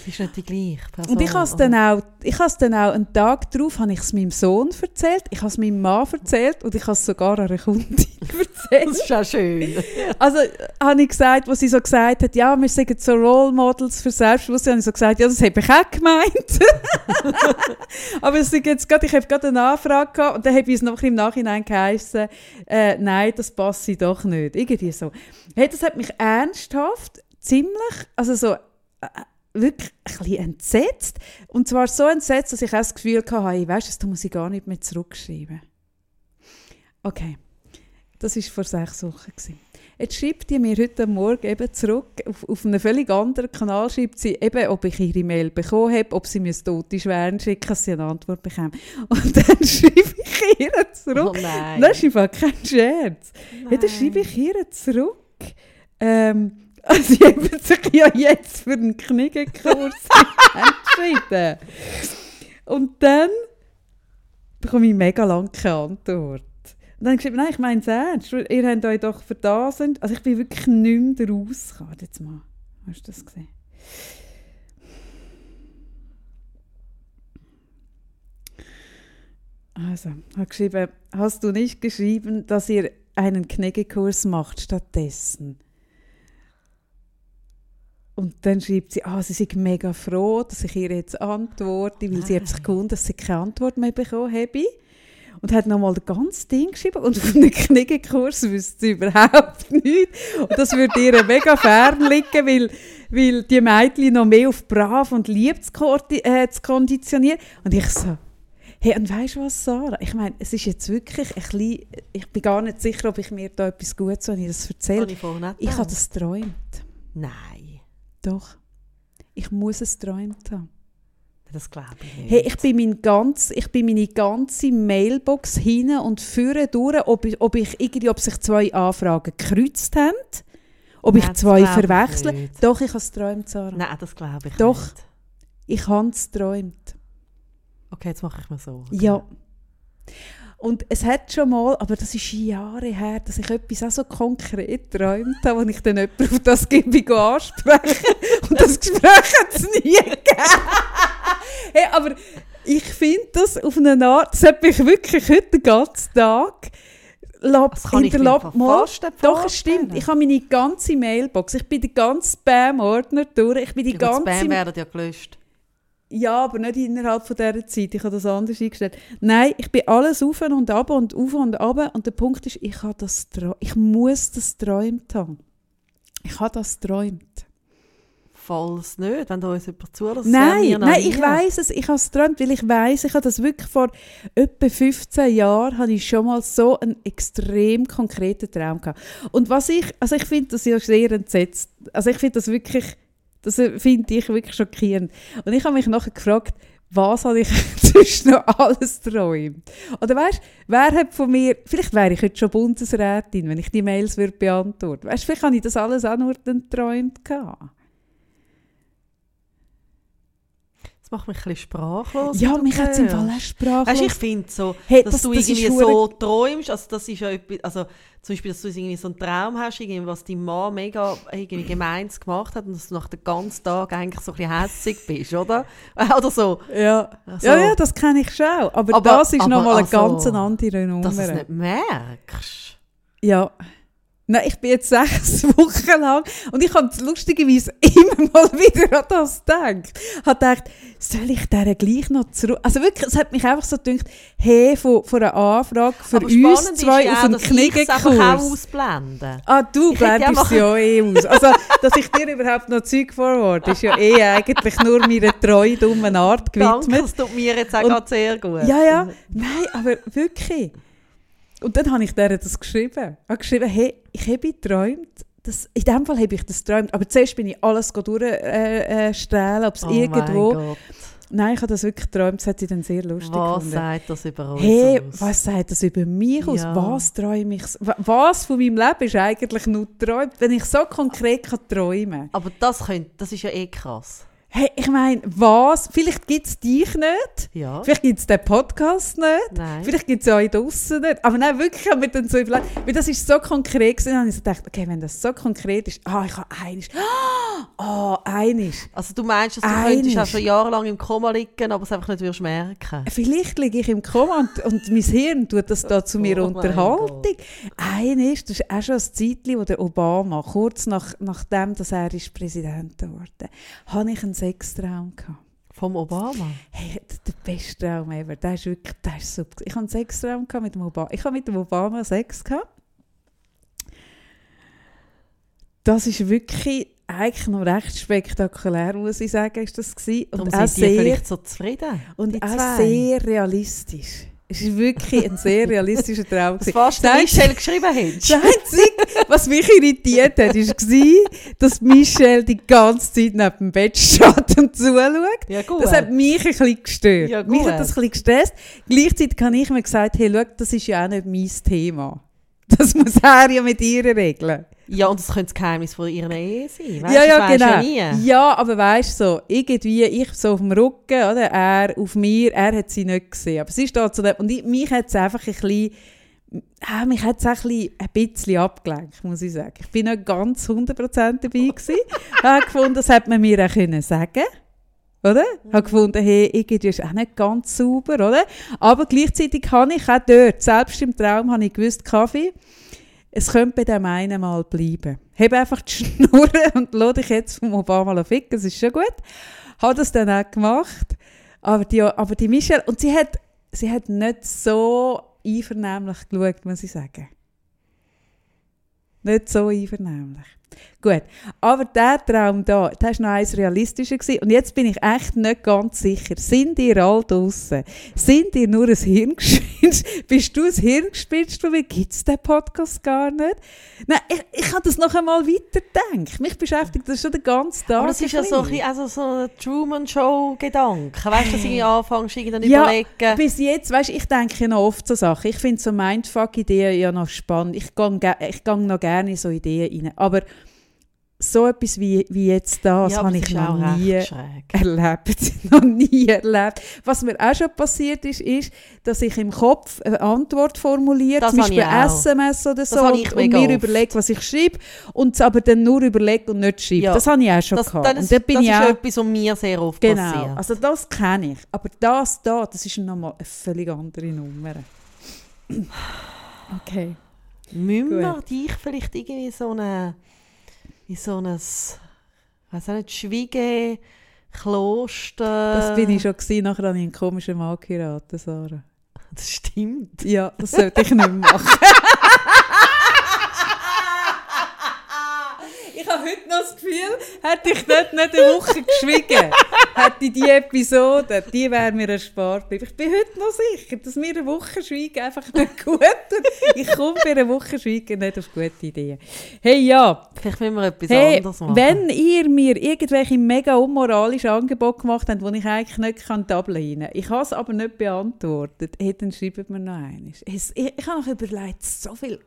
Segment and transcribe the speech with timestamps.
[0.00, 1.16] Das ist nicht die gleiche Person.
[1.16, 3.92] Und ich habe es dann auch, ich habe es dann auch einen Tag darauf, habe
[3.92, 7.04] ich es meinem Sohn erzählt, ich habe es meinem Mann erzählt und ich habe es
[7.04, 8.88] sogar einer Kundin erzählt.
[8.88, 9.76] Das ist auch schön.
[10.18, 10.38] Also
[10.82, 14.10] habe ich gesagt, wo sie so gesagt hat, ja, wir sind so Role Models für
[14.10, 16.58] Selbstbewusstsein, habe ich so gesagt, ja, das habe ich auch gemeint.
[18.20, 20.82] Aber es jetzt grad, ich habe gerade eine Anfrage gehabt und dann habe ich es
[20.82, 22.28] noch im Nachhinein geheißen,
[22.66, 24.56] äh, nein, das passe doch nicht.
[24.56, 25.12] Irgendwie so.
[25.54, 29.08] Hey, das hat mich ernsthaft ziemlich, also so, äh,
[29.52, 31.18] wirklich ein bisschen entsetzt.
[31.48, 34.24] Und zwar so entsetzt, dass ich auch das Gefühl hatte, hey, weißt du, das muss
[34.24, 35.60] ich gar nicht mehr zurückschreiben.
[37.02, 37.38] Okay,
[38.18, 39.32] das war vor sechs Wochen.
[39.34, 39.58] Gewesen.
[39.98, 44.18] Jetzt schreibt die mir heute Morgen eben zurück, auf, auf einen völlig anderen Kanal schreibt
[44.18, 47.84] sie eben, ob ich ihre Mail bekommen habe, ob sie mir tote Schweren schicken, dass
[47.84, 48.72] sie eine Antwort bekommen.
[49.08, 51.34] Und dann schreibe ich ihr zurück.
[51.36, 51.82] Oh nein.
[51.82, 53.32] Das ist einfach kein Scherz.
[53.70, 55.18] Ja, dann schreibe ich ihr zurück.
[56.00, 56.52] Ähm,
[56.82, 59.94] also sie haben sich ja jetzt für einen Knigenkurs
[60.54, 61.58] entschieden.
[62.64, 63.30] Und dann
[64.60, 66.42] bekomme ich mega lange keine Antwort.
[66.42, 68.32] Und dann habe ich gesagt, nein, ich meine es ernst.
[68.32, 69.80] Ihr habt euch doch für das...
[69.80, 71.96] Also ich bin wirklich nicht mehr rausgekommen.
[72.00, 72.42] Jetzt mal.
[72.86, 73.48] Hast du das gesehen?
[79.74, 85.58] Also, ich habe geschrieben, hast du nicht geschrieben, dass ihr einen Knäggekurs macht stattdessen?
[88.20, 92.22] Und dann schreibt sie, ah, sie sei mega froh, dass ich ihr jetzt antworte, weil
[92.22, 92.64] sie hat sich Nein.
[92.64, 94.64] gewundert, dass sie keine Antwort mehr bekommen habe.
[95.40, 97.02] Und hat nochmal das ganze Ding geschrieben.
[97.02, 100.18] Und auf einem Kniggekurs wüsste sie überhaupt nichts.
[100.38, 102.70] Und das würde ihr mega fern liegen, weil,
[103.08, 105.72] weil die Mädchen noch mehr auf brav und lieb zu,
[106.10, 107.38] äh, zu konditionieren.
[107.64, 108.18] Und ich so,
[108.80, 109.96] hey, und weißt du was, Sarah?
[110.00, 113.30] Ich meine, es ist jetzt wirklich ein bisschen, ich bin gar nicht sicher, ob ich
[113.30, 115.06] mir da etwas Gutes wenn ich das erzähle.
[115.06, 116.54] ich nicht Ich habe das geträumt.
[117.14, 117.59] Nein,
[118.22, 118.56] Doch.
[119.34, 120.68] Ich muss es geträumt haben.
[121.52, 122.30] das glaube ich nicht.
[122.30, 127.24] Hey, ich bin, mein ganz, ich bin meine ganze Mailbox hin und vorne durch, ob,
[127.24, 130.14] ich, ob, ich irgendwie, ob sich zwei Anfragen gekreuzt haben,
[131.02, 132.32] ob Nein, ich zwei ich verwechsle.
[132.32, 132.62] nicht.
[132.62, 133.76] Doch, ich habe es geträumt, Sarah.
[133.76, 134.80] Nein, das glaube ich Doch.
[134.80, 135.04] nicht.
[135.66, 136.96] Ich habe es geträumt.
[137.90, 138.84] Okay, jetzt mache ich mir so.
[138.90, 139.24] Ja.
[140.60, 144.04] Und es hat schon mal, aber das ist Jahre her, dass ich etwas auch so
[144.04, 148.06] konkret geträumt habe, wo ich dann jemanden auf das Gebe anspreche.
[148.50, 150.20] Und das Gespräch hat es nie gegeben.
[151.72, 152.14] hey, aber
[152.64, 156.70] ich finde das auf eine Art, das hat mich wirklich heute den ganzen Tag
[157.40, 158.58] lab, Das kann ich mir hinterlassen.
[158.58, 158.84] Mal,
[159.22, 159.94] Doch, es stimmt.
[159.94, 164.20] Ich habe meine ganze Mailbox, ich bin den ganzen Spam-Ordner durch, ich bin die ganze...
[164.20, 165.38] Spam werden ja gelöscht.
[166.12, 167.94] Ja, aber nicht innerhalb von dieser Zeit.
[167.94, 168.98] Ich habe das anders eingestellt.
[169.20, 171.94] Nein, ich bin alles auf und ab und auf und ab.
[171.94, 173.28] Und der Punkt ist, ich, habe das
[173.60, 175.38] ich muss das träumt haben.
[176.24, 177.46] Ich habe das träumt.
[178.32, 180.26] Falls nicht, wenn da uns jemand zulässt.
[180.26, 181.70] Nein, nein, ich weiß es.
[181.70, 183.92] Ich habe es geträumt, weil ich weiß, ich habe das wirklich vor
[184.34, 188.98] etwa 15 Jahren habe ich schon mal so einen extrem konkreten Traum gehabt.
[189.30, 191.70] Und was ich, also ich finde das ja sehr entsetzt.
[191.92, 192.96] Also ich finde das wirklich,
[193.42, 195.10] das finde ich wirklich schockierend.
[195.44, 196.54] Und ich habe mich nachher gefragt,
[196.90, 197.48] was habe ich
[197.82, 199.70] sonst noch alles geträumt?
[200.00, 203.82] Oder weißt, wer hat von mir, vielleicht wäre ich heute schon Bundesrätin, wenn ich die
[203.82, 205.06] Mails würde beantworten.
[205.06, 207.70] Weißt, vielleicht habe ich das alles auch nur dann geträumt gehabt.
[211.10, 212.40] Das macht mich ein bisschen sprachlos.
[212.40, 213.08] Ja, mich hat es im.
[213.08, 213.86] Fall auch sprachlos.
[213.88, 217.18] Weißt, ich finde so, Hey, dass das- du das irgendwie so träumst, also das ist
[217.18, 217.84] ja etwas, also
[218.22, 221.64] zum Beispiel, dass du irgendwie so einen Traum hast, irgendwie, was dein Mann mega irgendwie
[221.64, 224.98] gemeins gemacht hat und dass du nach dem ganzen Tag eigentlich so ein bisschen hässig
[225.06, 225.64] bist, oder?
[226.16, 226.60] Oder so.
[226.72, 228.46] Ja, Also- ja, ja, das kenne ich schon.
[228.46, 231.02] Aber, Aber- das ist nochmal eine also, ganz andere Nummer.
[231.02, 232.78] Dass du es nicht merkst.
[233.22, 233.50] Ja.
[234.32, 236.22] Nein, ich bin jetzt sechs Wochen lang
[236.52, 239.92] und ich habe lustigerweise immer mal wieder an das gedacht.
[240.20, 240.64] Ich habe gedacht,
[241.00, 242.60] soll ich der gleich noch zurück...
[242.62, 244.06] Also wirklich, es hat mich einfach so gedacht,
[244.38, 248.52] hey, von, von einer Anfrage für Aber uns zwei ja auf einen einfach auch Kniggekurs.
[248.52, 249.38] ausblende.
[249.46, 251.24] Ah, du Ich blendest es ja eh aus.
[251.26, 251.46] Also,
[251.82, 256.14] dass ich dir überhaupt noch Zeug vorwarte, ist ja eh eigentlich nur meiner treu dummen
[256.14, 257.02] Art Danke, gewidmet.
[257.04, 258.62] das tut mir jetzt auch Und- sehr gut.
[258.64, 259.08] Ja, ja.
[259.30, 260.70] Nein, aber wirklich.
[261.62, 263.16] Und dann habe ich der das geschrieben.
[263.24, 265.08] Ich habe geschrieben, hey, ich habe geträumt.
[265.42, 266.92] Das, in dem Fall habe ich das geträumt.
[266.92, 270.76] Aber zuerst bin ich alles durchstrählen, äh, äh, ob es Oh irgendwo...
[271.32, 272.40] Nein, ich habe das wirklich geträumt.
[272.40, 273.70] Das hat sie dann sehr lustig Was gefunden.
[273.70, 275.20] sagt das über uns Hey, aus?
[275.20, 276.60] was sagt das über mich aus?
[276.60, 276.74] Ja.
[276.74, 277.62] Was träume ich?
[277.78, 282.28] Wa- Was von meinem Leben ist eigentlich nur geträumt, wenn ich so konkret kann träumen
[282.32, 284.26] Aber das, könnt, das ist ja eh krass.
[284.52, 285.88] Hey, ich meine, was?
[285.92, 287.50] Vielleicht gibt es dich nicht.
[287.52, 287.84] Ja.
[287.84, 289.52] Vielleicht gibt es den Podcast nicht.
[289.52, 289.84] Nein.
[289.84, 291.24] Vielleicht gibt es euch draussen nicht.
[291.24, 294.18] Aber nein, wirklich habe ich mir dann so überlegt, weil das ist so konkret gewesen,
[294.18, 296.88] habe ich so gedacht, okay, wenn das so konkret ist, ah, ich habe einiges.
[297.76, 298.88] Ah, einiges.
[298.92, 302.08] Also du meinst, dass du könntest auch schon jahrelang im Koma liegen, aber es einfach
[302.08, 303.04] nicht würdest merken.
[303.10, 306.46] Vielleicht liege ich im Koma und, und mein Hirn tut das da zu mir Oh
[306.46, 307.36] Unterhaltung.
[307.76, 312.12] Eines, das ist auch schon ein Zeitchen, wo der Obama, kurz nach, nachdem dass er
[312.12, 313.48] ist Präsident geworden
[313.86, 315.38] habe ich einen Sextraum gehabt.
[315.72, 316.50] Vom Obama.
[316.70, 318.36] Hey, der beste Traum ever.
[318.36, 319.62] Der ist wirklich, der ist super.
[319.64, 321.08] Ich habe einen Sextraum mit dem Obama.
[321.12, 322.68] Ich habe mit dem Obama Sex gehabt.
[325.84, 330.26] Das ist wirklich eigentlich noch recht spektakulär, muss ich sagen, ist das gewesen.
[330.30, 332.00] Darum Und auch sind die sehr, vielleicht so zufrieden.
[332.16, 334.26] und auch sehr realistisch.
[334.50, 336.58] Es war wirklich ein sehr realistischer Traum.
[336.58, 338.30] Das fast der Das Michel geschrieben hättest.
[338.30, 343.96] Das Einzige, was mich irritiert hat, war, dass Michelle die ganze Zeit neben dem Bett
[343.96, 345.48] steht und zuschaut.
[345.48, 345.84] Ja, gut.
[345.84, 347.30] Das hat mich ein bisschen gestört.
[347.30, 348.54] Ja, mich hat das ein bisschen gestresst.
[348.88, 352.20] Gleichzeitig habe ich mir gesagt, hey, schau, das ist ja auch nicht mein Thema.
[352.66, 354.64] Das muss er ja mit ihr regeln.
[354.92, 357.02] Ja, und das könnte das Geheimnis von ihrer Ehe sein.
[357.02, 357.80] Weißt, ja, ja, genau.
[357.80, 358.12] Ja.
[358.14, 361.42] Ja, aber weißt du, so, irgendwie, ich so auf dem Rücken, oder?
[361.42, 363.60] Er auf mir, er hat sie nicht gesehen.
[363.60, 365.90] Aber sie steht so da, und ich, mich hat es einfach ein bisschen,
[366.80, 369.74] ah, mich hat es ein bisschen, ein bisschen abgelenkt, muss ich sagen.
[369.78, 371.94] Ich bin nicht ganz 100% dabei gewesen.
[372.36, 374.42] Ich habe gefunden, das hätte man mir auch können sagen
[375.22, 375.44] oder?
[375.64, 378.44] Ich habe gefunden, hey, irgendwie ist auch nicht ganz sauber, oder?
[378.78, 382.52] Aber gleichzeitig habe ich auch dort, selbst im Traum, habe ich gewusst, Kaffee,
[383.32, 385.18] es könnte bei dem einen mal bleiben.
[385.32, 389.14] Heb einfach die Schnurre und lass dich jetzt vom Obama ficken, das ist schon gut.
[389.78, 391.16] Habe das dann auch gemacht.
[391.62, 393.38] Aber die, aber die Michelle, und sie hat,
[393.72, 397.28] sie hat nicht so einvernehmlich geschaut, muss ich sagen.
[399.22, 400.46] Nicht so einvernehmlich.
[401.02, 401.22] Gut,
[401.62, 404.18] aber der Traum da, das war noch eins realistischer.
[404.18, 404.42] Gewesen.
[404.42, 406.34] Und jetzt bin ich echt nicht ganz sicher.
[406.36, 407.84] Sind ihr all draussen?
[408.14, 410.04] Sind ihr nur ein Hirngespinst?
[410.28, 411.84] Bist du ein Hirngespinst von mir?
[411.84, 413.56] Gibt es den Podcast gar nicht?
[414.06, 416.38] Nein, ich, ich habe das noch einmal weitergedacht.
[416.38, 417.96] Mich beschäftigt das schon den ganzen Tag.
[417.96, 421.30] Aber das ist ja so ein, also so ein Truman-Show-Gedanke.
[421.30, 423.36] Weißt du, dass ich irgendwie dann Ja, überlegen.
[423.36, 425.48] Bis jetzt, weißt, ich denke noch oft so Sachen.
[425.48, 427.74] Ich finde so Mindfuck-Ideen ja noch spannend.
[427.74, 430.12] Ich gehe ge ich noch gerne in so Ideen rein.
[430.16, 430.42] Aber
[431.42, 434.12] so etwas wie, wie jetzt das ja, habe ich noch nie
[434.72, 435.52] erlebt.
[435.70, 436.82] noch nie erlebt.
[437.04, 438.72] Was mir auch schon passiert ist, ist,
[439.04, 441.78] dass ich im Kopf eine Antwort formuliere, Das zum Beispiel.
[441.80, 444.78] SMS oder so, und, und mir überlege, was ich schreibe,
[445.14, 447.02] und es aber dann nur überlege und nicht schreibe.
[447.04, 447.14] Ja.
[447.14, 448.18] Das habe ich auch schon Das, gehabt.
[448.18, 450.56] das, bin das ich ist auch, etwas, was mir sehr oft Genau, passiert.
[450.58, 451.58] also das kenne ich.
[451.72, 454.74] Aber das da, das ist nochmal eine völlig andere Nummer.
[456.86, 457.16] Okay.
[457.72, 460.14] Müssen wir dich vielleicht irgendwie so eine,
[461.10, 461.98] in so ein, weiß
[462.70, 463.98] auch nicht, Schwiege,
[464.52, 465.74] Kloster...
[465.74, 468.84] Das bin ich schon gewesen, nachher habe ich einen komischen Mann geheiratet, Sarah.
[469.32, 470.22] Das stimmt.
[470.22, 471.66] Ja, das sollte ich nicht machen.
[475.96, 479.50] ich habe heute noch das Gefühl, hätte ich dort nicht eine Woche geschwiegen,
[479.94, 482.86] hätte die Episode, die wäre mir erspart geblieben.
[482.90, 486.74] Ich bin heute noch sicher, dass mir eine Woche Schweigen einfach nicht gut tut.
[486.74, 489.18] Ich komme bei einer Woche Schweigen nicht auf gute Ideen.
[489.62, 491.76] Hey, ja, Vielleicht müssen wir etwas Hey, anderes machen.
[491.76, 497.08] wenn ihr mir irgendwelche mega unmoralischen Angebote gemacht habt, die ich eigentlich nicht kann ablehnen
[497.08, 500.42] kann, ich habe es aber nicht beantwortet, hey, dann schreibt mir noch eines.
[500.42, 502.38] Es- Ich, ich habe noch überlegt, so viel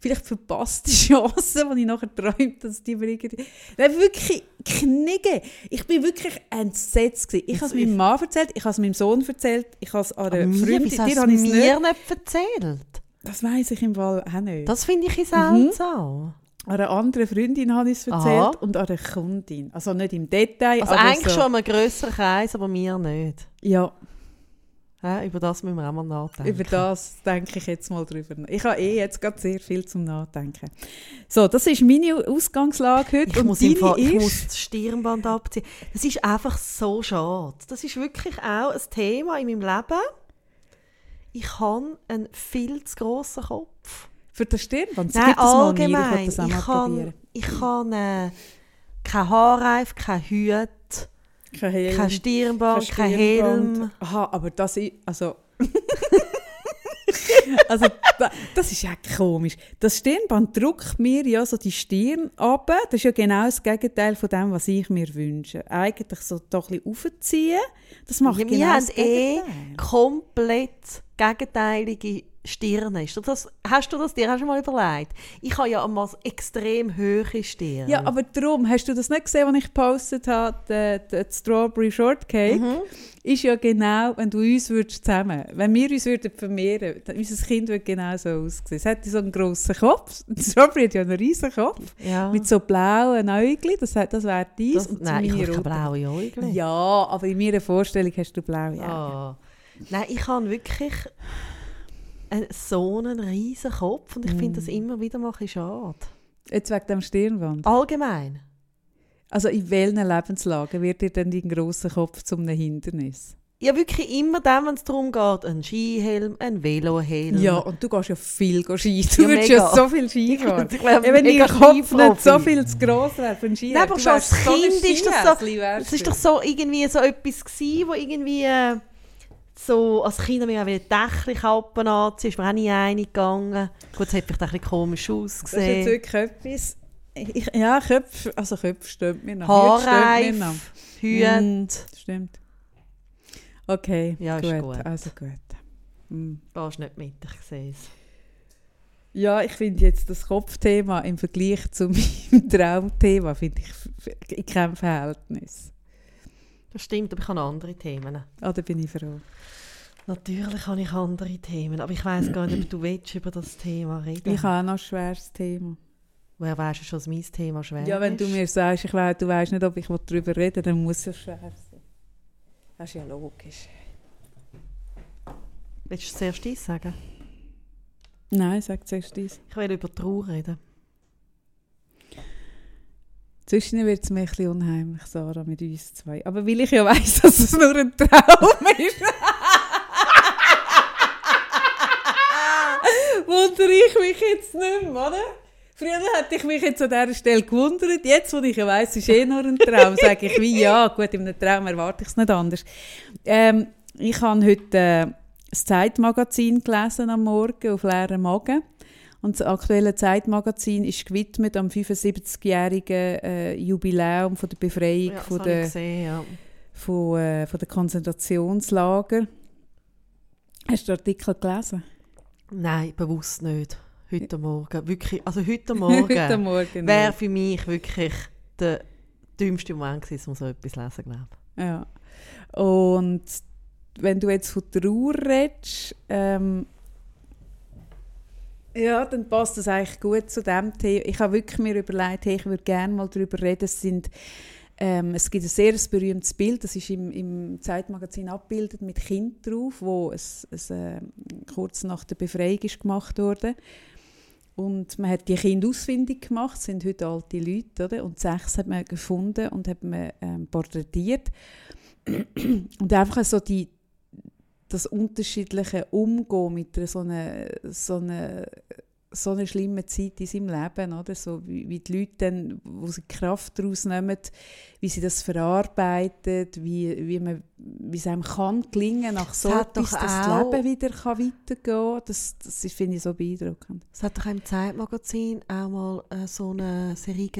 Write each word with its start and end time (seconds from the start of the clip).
vielleicht 0.00 0.26
verpasste 0.26 0.90
Chancen, 0.90 1.74
die 1.74 1.80
ich 1.82 1.86
nachher 1.86 2.14
träumt, 2.14 2.62
dass 2.64 2.82
die 2.82 2.96
mir 2.96 3.08
irgendwie... 3.08 3.44
Nein, 3.76 3.92
wirklich 3.98 4.42
knicken. 4.64 5.40
Ich 5.70 5.86
bin 5.86 6.02
wirklich 6.02 6.40
entsetzt. 6.50 7.28
Gewesen. 7.28 7.44
Ich 7.48 7.56
habe 7.56 7.66
es 7.66 7.74
meinem 7.74 7.96
Mann 7.96 8.20
erzählt, 8.20 8.50
ich 8.54 8.64
habe 8.64 8.70
es 8.70 8.78
meinem 8.78 8.94
Sohn 8.94 9.24
erzählt, 9.26 9.66
ich 9.80 9.92
habe 9.92 10.02
es 10.02 10.12
an 10.12 10.32
einer 10.32 10.52
Freundin... 10.52 10.84
wieso 10.84 11.02
hast 11.02 11.16
du 11.16 11.20
es 11.22 11.40
mir 11.42 11.80
nicht. 11.80 12.10
erzählt? 12.10 12.86
Das 13.22 13.42
weiss 13.42 13.70
ich 13.70 13.82
im 13.82 13.94
Fall 13.94 14.22
auch 14.22 14.40
nicht. 14.40 14.68
Das 14.68 14.84
finde 14.84 15.06
ich 15.06 15.16
Mhm. 15.16 15.24
seltsam. 15.24 16.34
An 16.64 16.72
einer 16.74 16.90
anderen 16.90 17.26
Freundin 17.26 17.74
habe 17.74 17.90
ich 17.90 17.98
es 17.98 18.06
erzählt 18.06 18.34
Aha. 18.34 18.52
und 18.60 18.76
an 18.76 18.86
einer 18.86 18.98
Kundin. 18.98 19.70
Also 19.72 19.92
nicht 19.94 20.12
im 20.12 20.30
Detail, 20.30 20.80
Also 20.82 20.94
eigentlich 20.94 21.32
so. 21.34 21.40
schon 21.40 21.54
einen 21.54 21.64
grösseren 21.64 22.12
Kreis, 22.12 22.54
aber 22.54 22.68
mir 22.68 22.98
nicht. 22.98 23.48
Ja, 23.62 23.92
Ja, 25.02 25.24
über 25.24 25.40
das 25.40 25.64
müssen 25.64 25.74
wir 25.76 25.88
auch 25.88 25.92
mal 25.92 26.04
nachdenken. 26.04 26.52
über 26.52 26.62
das 26.62 27.16
denke 27.24 27.58
ich 27.58 27.66
jetzt 27.66 27.90
mal 27.90 28.04
drüber. 28.06 28.36
Ich 28.48 28.62
habe 28.64 28.80
eh 28.80 28.94
jetzt 28.96 29.20
gerade 29.20 29.40
sehr 29.40 29.58
viel 29.58 29.84
zum 29.84 30.04
Nachdenken. 30.04 30.70
So, 31.28 31.48
das 31.48 31.66
ist 31.66 31.82
meine 31.82 32.24
Ausgangslage 32.28 33.18
heute. 33.18 33.30
Ich 33.30 33.38
und 33.38 33.46
muss, 33.46 33.60
im 33.62 33.76
Fall, 33.76 33.98
ich 33.98 34.12
ist- 34.14 34.22
muss 34.22 34.46
das 34.46 34.58
Stirnband 34.58 35.26
abziehen. 35.26 35.64
Das 35.92 36.04
ist 36.04 36.24
einfach 36.24 36.56
so 36.56 37.02
schade. 37.02 37.54
Das 37.66 37.82
ist 37.82 37.96
wirklich 37.96 38.38
auch 38.38 38.70
ein 38.70 38.80
Thema 38.90 39.38
in 39.40 39.46
meinem 39.48 39.60
Leben. 39.60 40.00
Ich 41.32 41.58
habe 41.58 41.98
einen 42.08 42.28
viel 42.32 42.84
zu 42.84 42.94
grossen 42.96 43.42
Kopf. 43.42 44.08
Für 44.32 44.46
das 44.46 44.62
Stirnband? 44.62 45.12
Sie 45.12 45.18
Nein, 45.18 45.30
ich 45.32 45.38
allgemein. 45.38 46.26
das 46.26 46.38
Ich 46.38 46.52
mal 46.54 46.60
kann, 46.62 47.14
ich 47.32 47.42
kann 47.58 47.92
äh, 47.92 48.30
kein 49.02 49.28
Haarreif, 49.28 49.94
kein 49.94 50.20
Hut, 50.22 50.68
Kein 51.58 51.72
Helm. 51.72 51.96
kein 51.96 52.10
Stirnband, 52.10 52.88
kein 52.90 53.12
Stirnband. 53.12 53.78
Helm. 53.78 53.90
Aha, 54.00 54.28
aber 54.32 54.50
das 54.50 54.76
ist... 54.76 54.92
Also... 55.06 55.36
also, 57.68 57.86
da, 58.18 58.30
das 58.54 58.72
ist 58.72 58.82
ja 58.82 58.92
komisch. 59.16 59.56
Das 59.80 59.98
Stirnband 59.98 60.56
drückt 60.56 60.98
mir 60.98 61.26
ja 61.26 61.44
so 61.44 61.56
die 61.56 61.72
Stirn 61.72 62.30
ab. 62.36 62.70
Das 62.90 62.94
ist 62.94 63.04
ja 63.04 63.10
genau 63.10 63.44
das 63.44 63.62
Gegenteil 63.62 64.16
von 64.16 64.28
dem, 64.28 64.50
was 64.52 64.68
ich 64.68 64.88
mir 64.90 65.12
wünsche. 65.14 65.68
Eigentlich 65.70 66.20
so 66.20 66.40
doch 66.50 66.70
ein 66.70 66.80
bisschen 66.80 66.92
aufziehen. 66.92 67.60
Das 68.06 68.20
macht 68.20 68.38
Ja, 68.38 68.44
genau 68.44 68.58
wir 68.58 68.74
das 68.74 68.90
eh 68.96 69.34
Gegenteil. 69.34 69.76
komplett 69.76 71.02
gegenteilige 71.16 72.24
Stirne. 72.44 73.04
Ist 73.04 73.16
das, 73.24 73.48
hast 73.68 73.92
du 73.92 73.98
das 73.98 74.14
dir 74.14 74.36
schon 74.36 74.48
mal 74.48 74.60
überlegt? 74.60 75.12
Ich 75.40 75.56
habe 75.56 75.68
ja 75.68 75.84
einmal 75.84 76.08
extrem 76.24 76.96
hohe 76.96 77.44
Stirn. 77.44 77.88
Ja, 77.88 78.04
aber 78.04 78.22
darum, 78.24 78.68
hast 78.68 78.88
du 78.88 78.94
das 78.94 79.08
nicht 79.08 79.24
gesehen, 79.24 79.46
was 79.46 79.54
ich 79.54 79.64
gepostet 79.64 80.26
habe, 80.26 80.58
der, 80.68 80.98
der 80.98 81.26
Strawberry 81.30 81.92
Shortcake? 81.92 82.58
Mhm. 82.58 82.78
Ist 83.22 83.44
ja 83.44 83.54
genau, 83.54 84.16
wenn 84.16 84.30
du 84.30 84.38
uns 84.38 84.68
würdest 84.68 85.04
zusammen, 85.04 85.44
wenn 85.52 85.72
wir 85.72 85.88
uns 85.88 86.04
würden 86.06 86.32
vermehren, 86.36 87.00
dann 87.04 87.16
unser 87.16 87.46
Kind 87.46 87.68
würde 87.68 87.84
genau 87.84 88.16
so 88.16 88.30
aussehen. 88.30 88.76
Es 88.76 88.84
hätte 88.84 89.08
so 89.08 89.18
einen 89.18 89.30
grossen 89.30 89.76
Kopf, 89.76 90.24
Strawberry 90.36 90.86
hat 90.86 90.94
ja 90.94 91.02
einen 91.02 91.12
riesen 91.12 91.52
Kopf, 91.52 91.94
ja. 91.98 92.30
mit 92.30 92.48
so 92.48 92.58
blauen 92.58 93.28
Äuglein, 93.28 93.76
das, 93.78 93.92
das 93.92 94.24
wäre 94.24 94.46
dies. 94.58 94.88
das, 94.88 95.00
nein, 95.00 95.24
ich 95.26 95.48
habe 95.48 95.60
blaue 95.60 96.08
Augen. 96.08 96.52
Ja, 96.52 96.66
aber 96.66 97.24
in 97.28 97.38
meiner 97.38 97.60
Vorstellung 97.60 98.12
hast 98.16 98.32
du 98.32 98.42
blaue 98.42 98.72
Augen. 98.72 98.80
Ah. 98.80 99.38
Nein, 99.90 100.04
ich 100.08 100.26
habe 100.26 100.50
wirklich 100.50 100.92
einen, 102.32 102.46
so 102.52 102.98
einen 102.98 103.20
riesen 103.20 103.70
Kopf 103.70 104.16
und 104.16 104.24
ich 104.24 104.30
finde 104.32 104.50
Mm. 104.60 104.64
das 104.64 104.68
immer 104.68 105.00
wieder 105.00 105.18
mal 105.18 105.32
ein 105.38 105.48
schade. 105.48 105.98
Jetzt 106.50 106.70
wegen 106.70 106.86
dem 106.88 107.00
Stirnband. 107.00 107.66
Allgemein. 107.66 108.40
Also 109.30 109.48
in 109.48 109.70
welchen 109.70 110.06
Lebenslagen 110.06 110.82
wird 110.82 111.00
dir 111.00 111.10
denn 111.10 111.30
dein 111.30 111.48
grosser 111.48 111.88
Kopf 111.90 112.22
zum 112.22 112.46
Hindernis? 112.48 113.36
ja 113.64 113.76
wirklich 113.76 114.12
immer 114.18 114.40
dann, 114.40 114.66
wenn 114.66 114.74
es 114.74 114.82
darum 114.82 115.12
geht, 115.12 115.44
ein 115.44 115.62
Skihelm, 115.62 116.34
ein 116.40 116.64
Velohelm. 116.64 117.40
Ja, 117.40 117.58
und 117.58 117.80
du 117.80 117.88
gehst 117.88 118.08
ja 118.08 118.16
viel 118.16 118.64
Ski. 118.76 119.06
Du 119.14 119.22
Ja, 119.22 119.28
würdest 119.28 119.48
mega. 119.50 119.62
ja 119.62 119.76
so 119.76 119.88
viel 119.88 120.10
Ski 120.10 120.36
fahren. 120.38 120.66
Ich 120.68 120.82
wäre 120.82 121.06
Ja, 121.06 121.12
wenn 121.14 121.24
dein 121.24 121.48
Kopf 121.48 121.92
nicht 121.92 122.20
so 122.22 122.38
viel 122.40 122.66
zu 122.66 122.76
gross 122.78 123.16
wäre 123.18 123.36
für 123.36 123.46
einen 123.46 123.54
Ski. 123.56 123.72
Nein, 123.72 123.84
aber 123.88 124.00
schon 124.00 124.12
als 124.14 124.30
Kind 124.32 124.84
ist 124.84 125.06
das 125.06 125.38
so- 125.38 125.46
Es 125.46 125.92
ist 125.92 126.04
doch 126.08 126.14
so 126.14 126.42
irgendwie 126.42 126.88
so 126.88 126.98
etwas 126.98 127.44
gewesen, 127.44 127.86
wo 127.88 127.94
irgendwie 127.94 128.42
äh, 128.42 128.78
so 129.58 130.02
als 130.04 130.18
Kind 130.18 130.46
mir 130.46 130.62
auch 130.62 130.66
wieder 130.66 130.78
Dächelkappen 130.80 131.86
anziehen, 131.86 132.30
ist 132.30 132.38
mir 132.38 132.48
auch 132.48 132.52
nie 132.52 132.70
eingegangen. 132.70 133.70
Gut, 133.96 134.08
es 134.08 134.14
hat 134.14 134.24
vielleicht 134.24 134.42
auch 134.42 134.46
ein 134.46 134.50
bisschen 134.52 134.68
komisch 134.68 135.06
Das 135.06 135.16
ist 135.16 135.42
jetzt 135.42 135.54
ausgesehen. 135.54 135.86
wirklich 135.86 136.14
etwas... 136.14 136.76
Ich, 137.14 137.50
ja, 137.54 137.78
Köpfe, 137.80 138.32
also 138.36 138.56
Köpfe 138.56 138.88
stimmt 138.88 139.24
mir 139.24 139.36
noch. 139.36 139.46
Haarreif, 139.46 140.72
Hüte. 141.00 141.40
Mm, 141.42 141.68
stimmt. 141.94 142.40
Okay, 143.66 144.16
Ja, 144.18 144.38
ist 144.38 144.50
gut, 144.50 144.60
gut. 144.62 144.86
also 144.86 145.10
gut. 145.10 145.28
Mm. 146.08 146.34
Gehst 146.54 146.78
nicht 146.78 146.96
mit, 146.96 147.12
ich 147.24 147.40
sehe 147.46 147.70
es. 147.70 147.76
Ja, 149.12 149.42
ich 149.42 149.52
finde 149.52 149.82
jetzt 149.84 150.08
das 150.08 150.26
Kopfthema 150.26 151.00
im 151.00 151.18
Vergleich 151.18 151.70
zu 151.70 151.88
meinem 152.30 152.48
Traumthema 152.48 153.34
finde 153.34 153.60
ich 153.60 154.38
in 154.38 154.46
keinem 154.46 154.74
Verhältnis. 154.76 155.71
Das 156.72 156.82
stimmt, 156.82 157.12
aber 157.12 157.22
ich 157.22 157.28
habe 157.28 157.40
andere 157.40 157.74
Themen. 157.74 158.22
Ah, 158.40 158.52
da 158.52 158.62
bin 158.62 158.78
ich 158.78 158.90
froh. 158.90 159.20
Natürlich 160.06 160.66
habe 160.66 160.80
ich 160.80 160.92
andere 160.92 161.38
Themen, 161.38 161.80
aber 161.80 161.92
ich 161.92 162.04
weiß 162.04 162.32
gar 162.32 162.46
nicht, 162.46 162.64
ob 162.64 162.70
du 162.70 162.82
willst 162.82 163.14
über 163.14 163.30
das 163.30 163.56
Thema 163.56 163.98
reden. 163.98 164.34
Ich 164.34 164.42
habe 164.42 164.58
auch 164.60 164.62
noch 164.62 164.72
ein 164.72 164.78
schweres 164.78 165.32
Thema. 165.32 165.76
Woher 166.38 166.58
weißt 166.58 166.80
du 166.80 166.84
schon, 166.84 166.98
dass 166.98 167.06
mein 167.06 167.22
Thema 167.22 167.62
schwer 167.62 167.84
Ja, 167.86 168.00
wenn 168.00 168.14
ist? 168.16 168.20
du 168.20 168.26
mir 168.26 168.46
sagst, 168.48 168.84
ich 168.84 168.92
weiss, 168.92 169.16
du 169.18 169.28
weißt 169.28 169.52
nicht, 169.52 169.62
ob 169.62 169.76
ich 169.76 169.86
darüber 169.86 170.34
reden 170.36 170.62
dann 170.62 170.82
muss 170.82 171.06
es 171.06 171.16
schwer 171.18 171.38
sein. 171.40 171.80
Das 172.78 172.88
ist 172.90 172.94
ja 172.94 173.04
logisch. 173.04 173.68
Willst 175.84 176.14
du 176.14 176.18
zuerst 176.18 176.44
dies 176.44 176.64
sagen? 176.64 176.94
Nein, 178.30 178.60
sag 178.62 178.88
zuerst 178.88 179.14
dies. 179.16 179.40
Ich 179.48 179.56
will 179.56 179.70
über 179.70 179.94
Trauer 179.94 180.26
reden. 180.26 180.58
Zwischen 183.46 183.84
wird 183.84 184.04
es 184.04 184.10
mir 184.10 184.20
ein 184.20 184.26
bisschen 184.26 184.48
unheimlich, 184.48 185.02
Sarah, 185.02 185.42
mit 185.44 185.60
uns 185.62 185.94
zwei. 185.94 186.24
Aber 186.24 186.46
weil 186.46 186.60
ich 186.60 186.70
ja 186.70 186.84
weiss, 186.84 187.20
dass 187.22 187.38
es 187.38 187.52
nur 187.52 187.74
ein 187.74 187.92
Traum 187.96 188.66
ist. 188.78 189.00
Wundere 193.26 193.72
ich 193.72 193.98
mich 193.98 194.20
jetzt 194.20 194.54
nicht 194.54 194.82
mehr, 194.82 194.90
oder? 194.90 195.18
Früher 195.74 196.00
hätte 196.16 196.36
ich 196.36 196.44
mich 196.44 196.62
jetzt 196.62 196.82
an 196.82 196.90
dieser 196.90 197.14
Stelle 197.14 197.42
gewundert. 197.42 198.04
Jetzt, 198.04 198.32
wo 198.32 198.38
ich 198.38 198.56
ja 198.56 198.66
weiss, 198.66 198.90
es 198.90 198.98
ist 198.98 199.08
eh 199.08 199.24
nur 199.24 199.40
ein 199.40 199.58
Traum, 199.58 199.96
sage 199.96 200.26
ich 200.26 200.40
wie 200.40 200.60
ja, 200.60 200.88
gut, 200.88 201.12
in 201.12 201.22
einem 201.22 201.38
Traum 201.38 201.66
erwarte 201.66 202.02
ich 202.02 202.08
es 202.08 202.16
nicht 202.16 202.30
anders. 202.30 202.64
Ähm, 203.24 203.66
ich 203.98 204.20
habe 204.20 204.46
heute 204.46 204.78
äh, 204.78 205.06
das 205.50 205.64
Zeitmagazin 205.64 206.62
gelesen 206.62 207.10
am 207.10 207.24
Morgen 207.24 207.72
auf 207.72 207.82
leeren 207.82 208.22
Magen. 208.22 208.62
Und 209.22 209.38
das 209.38 209.46
aktuelle 209.46 209.94
Zeitmagazin 209.94 210.84
ist 210.84 211.06
gewidmet 211.06 211.56
am 211.56 211.68
75-jährigen 211.68 213.18
äh, 213.22 213.54
Jubiläum 213.54 214.36
von 214.36 214.48
der 214.48 214.56
Befreiung 214.56 215.14
Ja, 215.14 215.20
von, 215.20 215.42
der, 215.42 215.62
gesehen, 215.62 216.04
ja. 216.04 216.24
von, 216.72 217.18
äh, 217.20 217.46
von 217.46 217.58
der 217.58 217.68
Konzentrationslager. 217.68 219.28
Hast 220.68 220.88
du 220.88 220.92
den 220.92 220.98
Artikel 220.98 221.34
gelesen? 221.34 221.84
Nein, 222.50 222.92
bewusst 222.96 223.42
nicht. 223.42 223.78
Heute 224.10 224.38
Morgen. 224.38 224.88
Wirklich, 224.88 225.24
also 225.24 225.40
heute 225.46 225.74
Morgen 225.76 226.08
Heute 226.08 226.38
Morgen. 226.38 226.86
wäre 226.86 227.12
für 227.12 227.28
mich 227.28 227.64
wirklich 227.68 228.12
der 228.58 228.82
dümmste 229.38 229.74
Moment 229.74 230.02
gewesen, 230.02 230.30
um 230.30 230.36
so 230.36 230.46
etwas 230.46 230.72
zu 230.72 230.80
lesen, 230.80 231.04
glaube 231.04 231.28
ich. 231.56 231.62
Ja. 231.62 231.86
Und 232.60 233.22
wenn 234.00 234.18
du 234.18 234.30
jetzt 234.30 234.50
von 234.50 234.62
Trauer 234.70 235.14
redest, 235.14 235.94
ähm, 236.08 236.66
ja, 238.74 239.04
dann 239.04 239.28
passt 239.28 239.58
das 239.58 239.68
eigentlich 239.68 240.00
gut 240.00 240.30
zu 240.30 240.42
dem 240.42 240.76
Thema. 240.76 241.04
Ich 241.06 241.18
habe 241.18 241.34
wirklich 241.34 241.58
mir 241.58 241.74
überlegt, 241.74 242.26
hey, 242.26 242.36
ich 242.36 242.46
würde 242.46 242.62
gerne 242.62 242.92
mal 242.92 243.08
darüber 243.08 243.40
reden. 243.40 243.64
Es, 243.64 243.80
sind, 243.80 244.10
ähm, 244.78 245.14
es 245.14 245.30
gibt 245.30 245.44
ein 245.44 245.48
sehr 245.48 245.74
berühmtes 245.90 246.34
Bild, 246.34 246.64
das 246.64 246.76
ist 246.76 246.90
im, 246.90 247.10
im 247.10 247.60
Zeitmagazin 247.60 248.28
abgebildet 248.28 248.82
mit 248.82 248.96
Kind 248.96 249.46
drauf, 249.46 249.80
wo 249.80 250.12
es, 250.12 250.46
es 250.50 250.70
äh, 250.70 251.00
kurz 251.54 251.84
nach 251.84 252.04
der 252.04 252.14
Befreiung 252.14 252.58
ist 252.58 252.80
gemacht 252.80 253.18
wurde. 253.18 253.54
Und 254.54 254.98
man 254.98 255.10
hat 255.10 255.28
die 255.28 255.34
Kinder 255.34 255.68
ausfindig 255.68 256.28
gemacht, 256.28 256.56
das 256.56 256.64
sind 256.64 256.84
heute 256.84 257.06
alte 257.06 257.38
Leute, 257.38 257.84
oder? 257.84 258.04
Und 258.04 258.18
sechs 258.18 258.58
hat 258.58 258.66
man 258.66 258.84
gefunden 258.84 259.48
und 259.48 259.66
hat 259.66 259.82
man 259.82 260.12
ähm, 260.20 260.46
porträtiert. 260.46 261.28
Und 262.80 262.92
einfach 262.92 263.24
so 263.24 263.40
die, 263.40 263.68
das 264.72 264.86
unterschiedliche 264.86 265.86
Umgehen 265.86 266.54
mit 266.54 266.76
einer 266.76 266.86
so 266.86 267.00
einer, 267.00 267.46
so 267.64 267.96
einer, 267.96 268.46
so 269.10 269.30
einer 269.32 269.46
schlimmen 269.46 269.86
Zeit 269.86 270.20
in 270.20 270.26
seinem 270.26 270.48
Leben, 270.48 270.92
oder? 270.94 271.14
So 271.14 271.46
wie, 271.46 271.68
wie 271.68 271.80
die 271.80 271.98
Leute 271.98 272.12
dann, 272.18 272.60
wo 272.64 272.86
sie 272.86 273.02
Kraft 273.02 273.58
daraus 273.58 273.84
nehmen, 273.84 274.16
wie 274.80 274.88
sie 274.88 275.02
das 275.02 275.22
verarbeiten, 275.22 276.48
wie, 276.60 277.06
wie, 277.06 277.20
man, 277.20 277.42
wie 277.58 277.98
es 277.98 278.06
einem 278.06 278.22
kann 278.22 278.62
gelingen, 278.70 279.14
nach 279.14 279.34
so 279.34 279.50
etwas, 279.50 279.90
doch 279.90 280.00
dass 280.00 280.00
das 280.00 280.26
Leben 280.26 280.64
wieder 280.64 280.88
kann 280.88 281.18
weitergehen 281.18 281.62
kann. 281.62 282.02
Das, 282.06 282.36
das 282.38 282.72
finde 282.72 282.96
ich 282.96 283.02
so 283.02 283.12
beeindruckend. 283.12 283.84
Es 283.92 284.02
hat 284.02 284.16
doch 284.16 284.26
im 284.26 284.44
Zeitmagazin 284.44 285.42
auch 285.48 285.68
mal 285.68 286.04
äh, 286.10 286.26
so 286.26 286.50
eine 286.50 286.96
Serie 286.96 287.30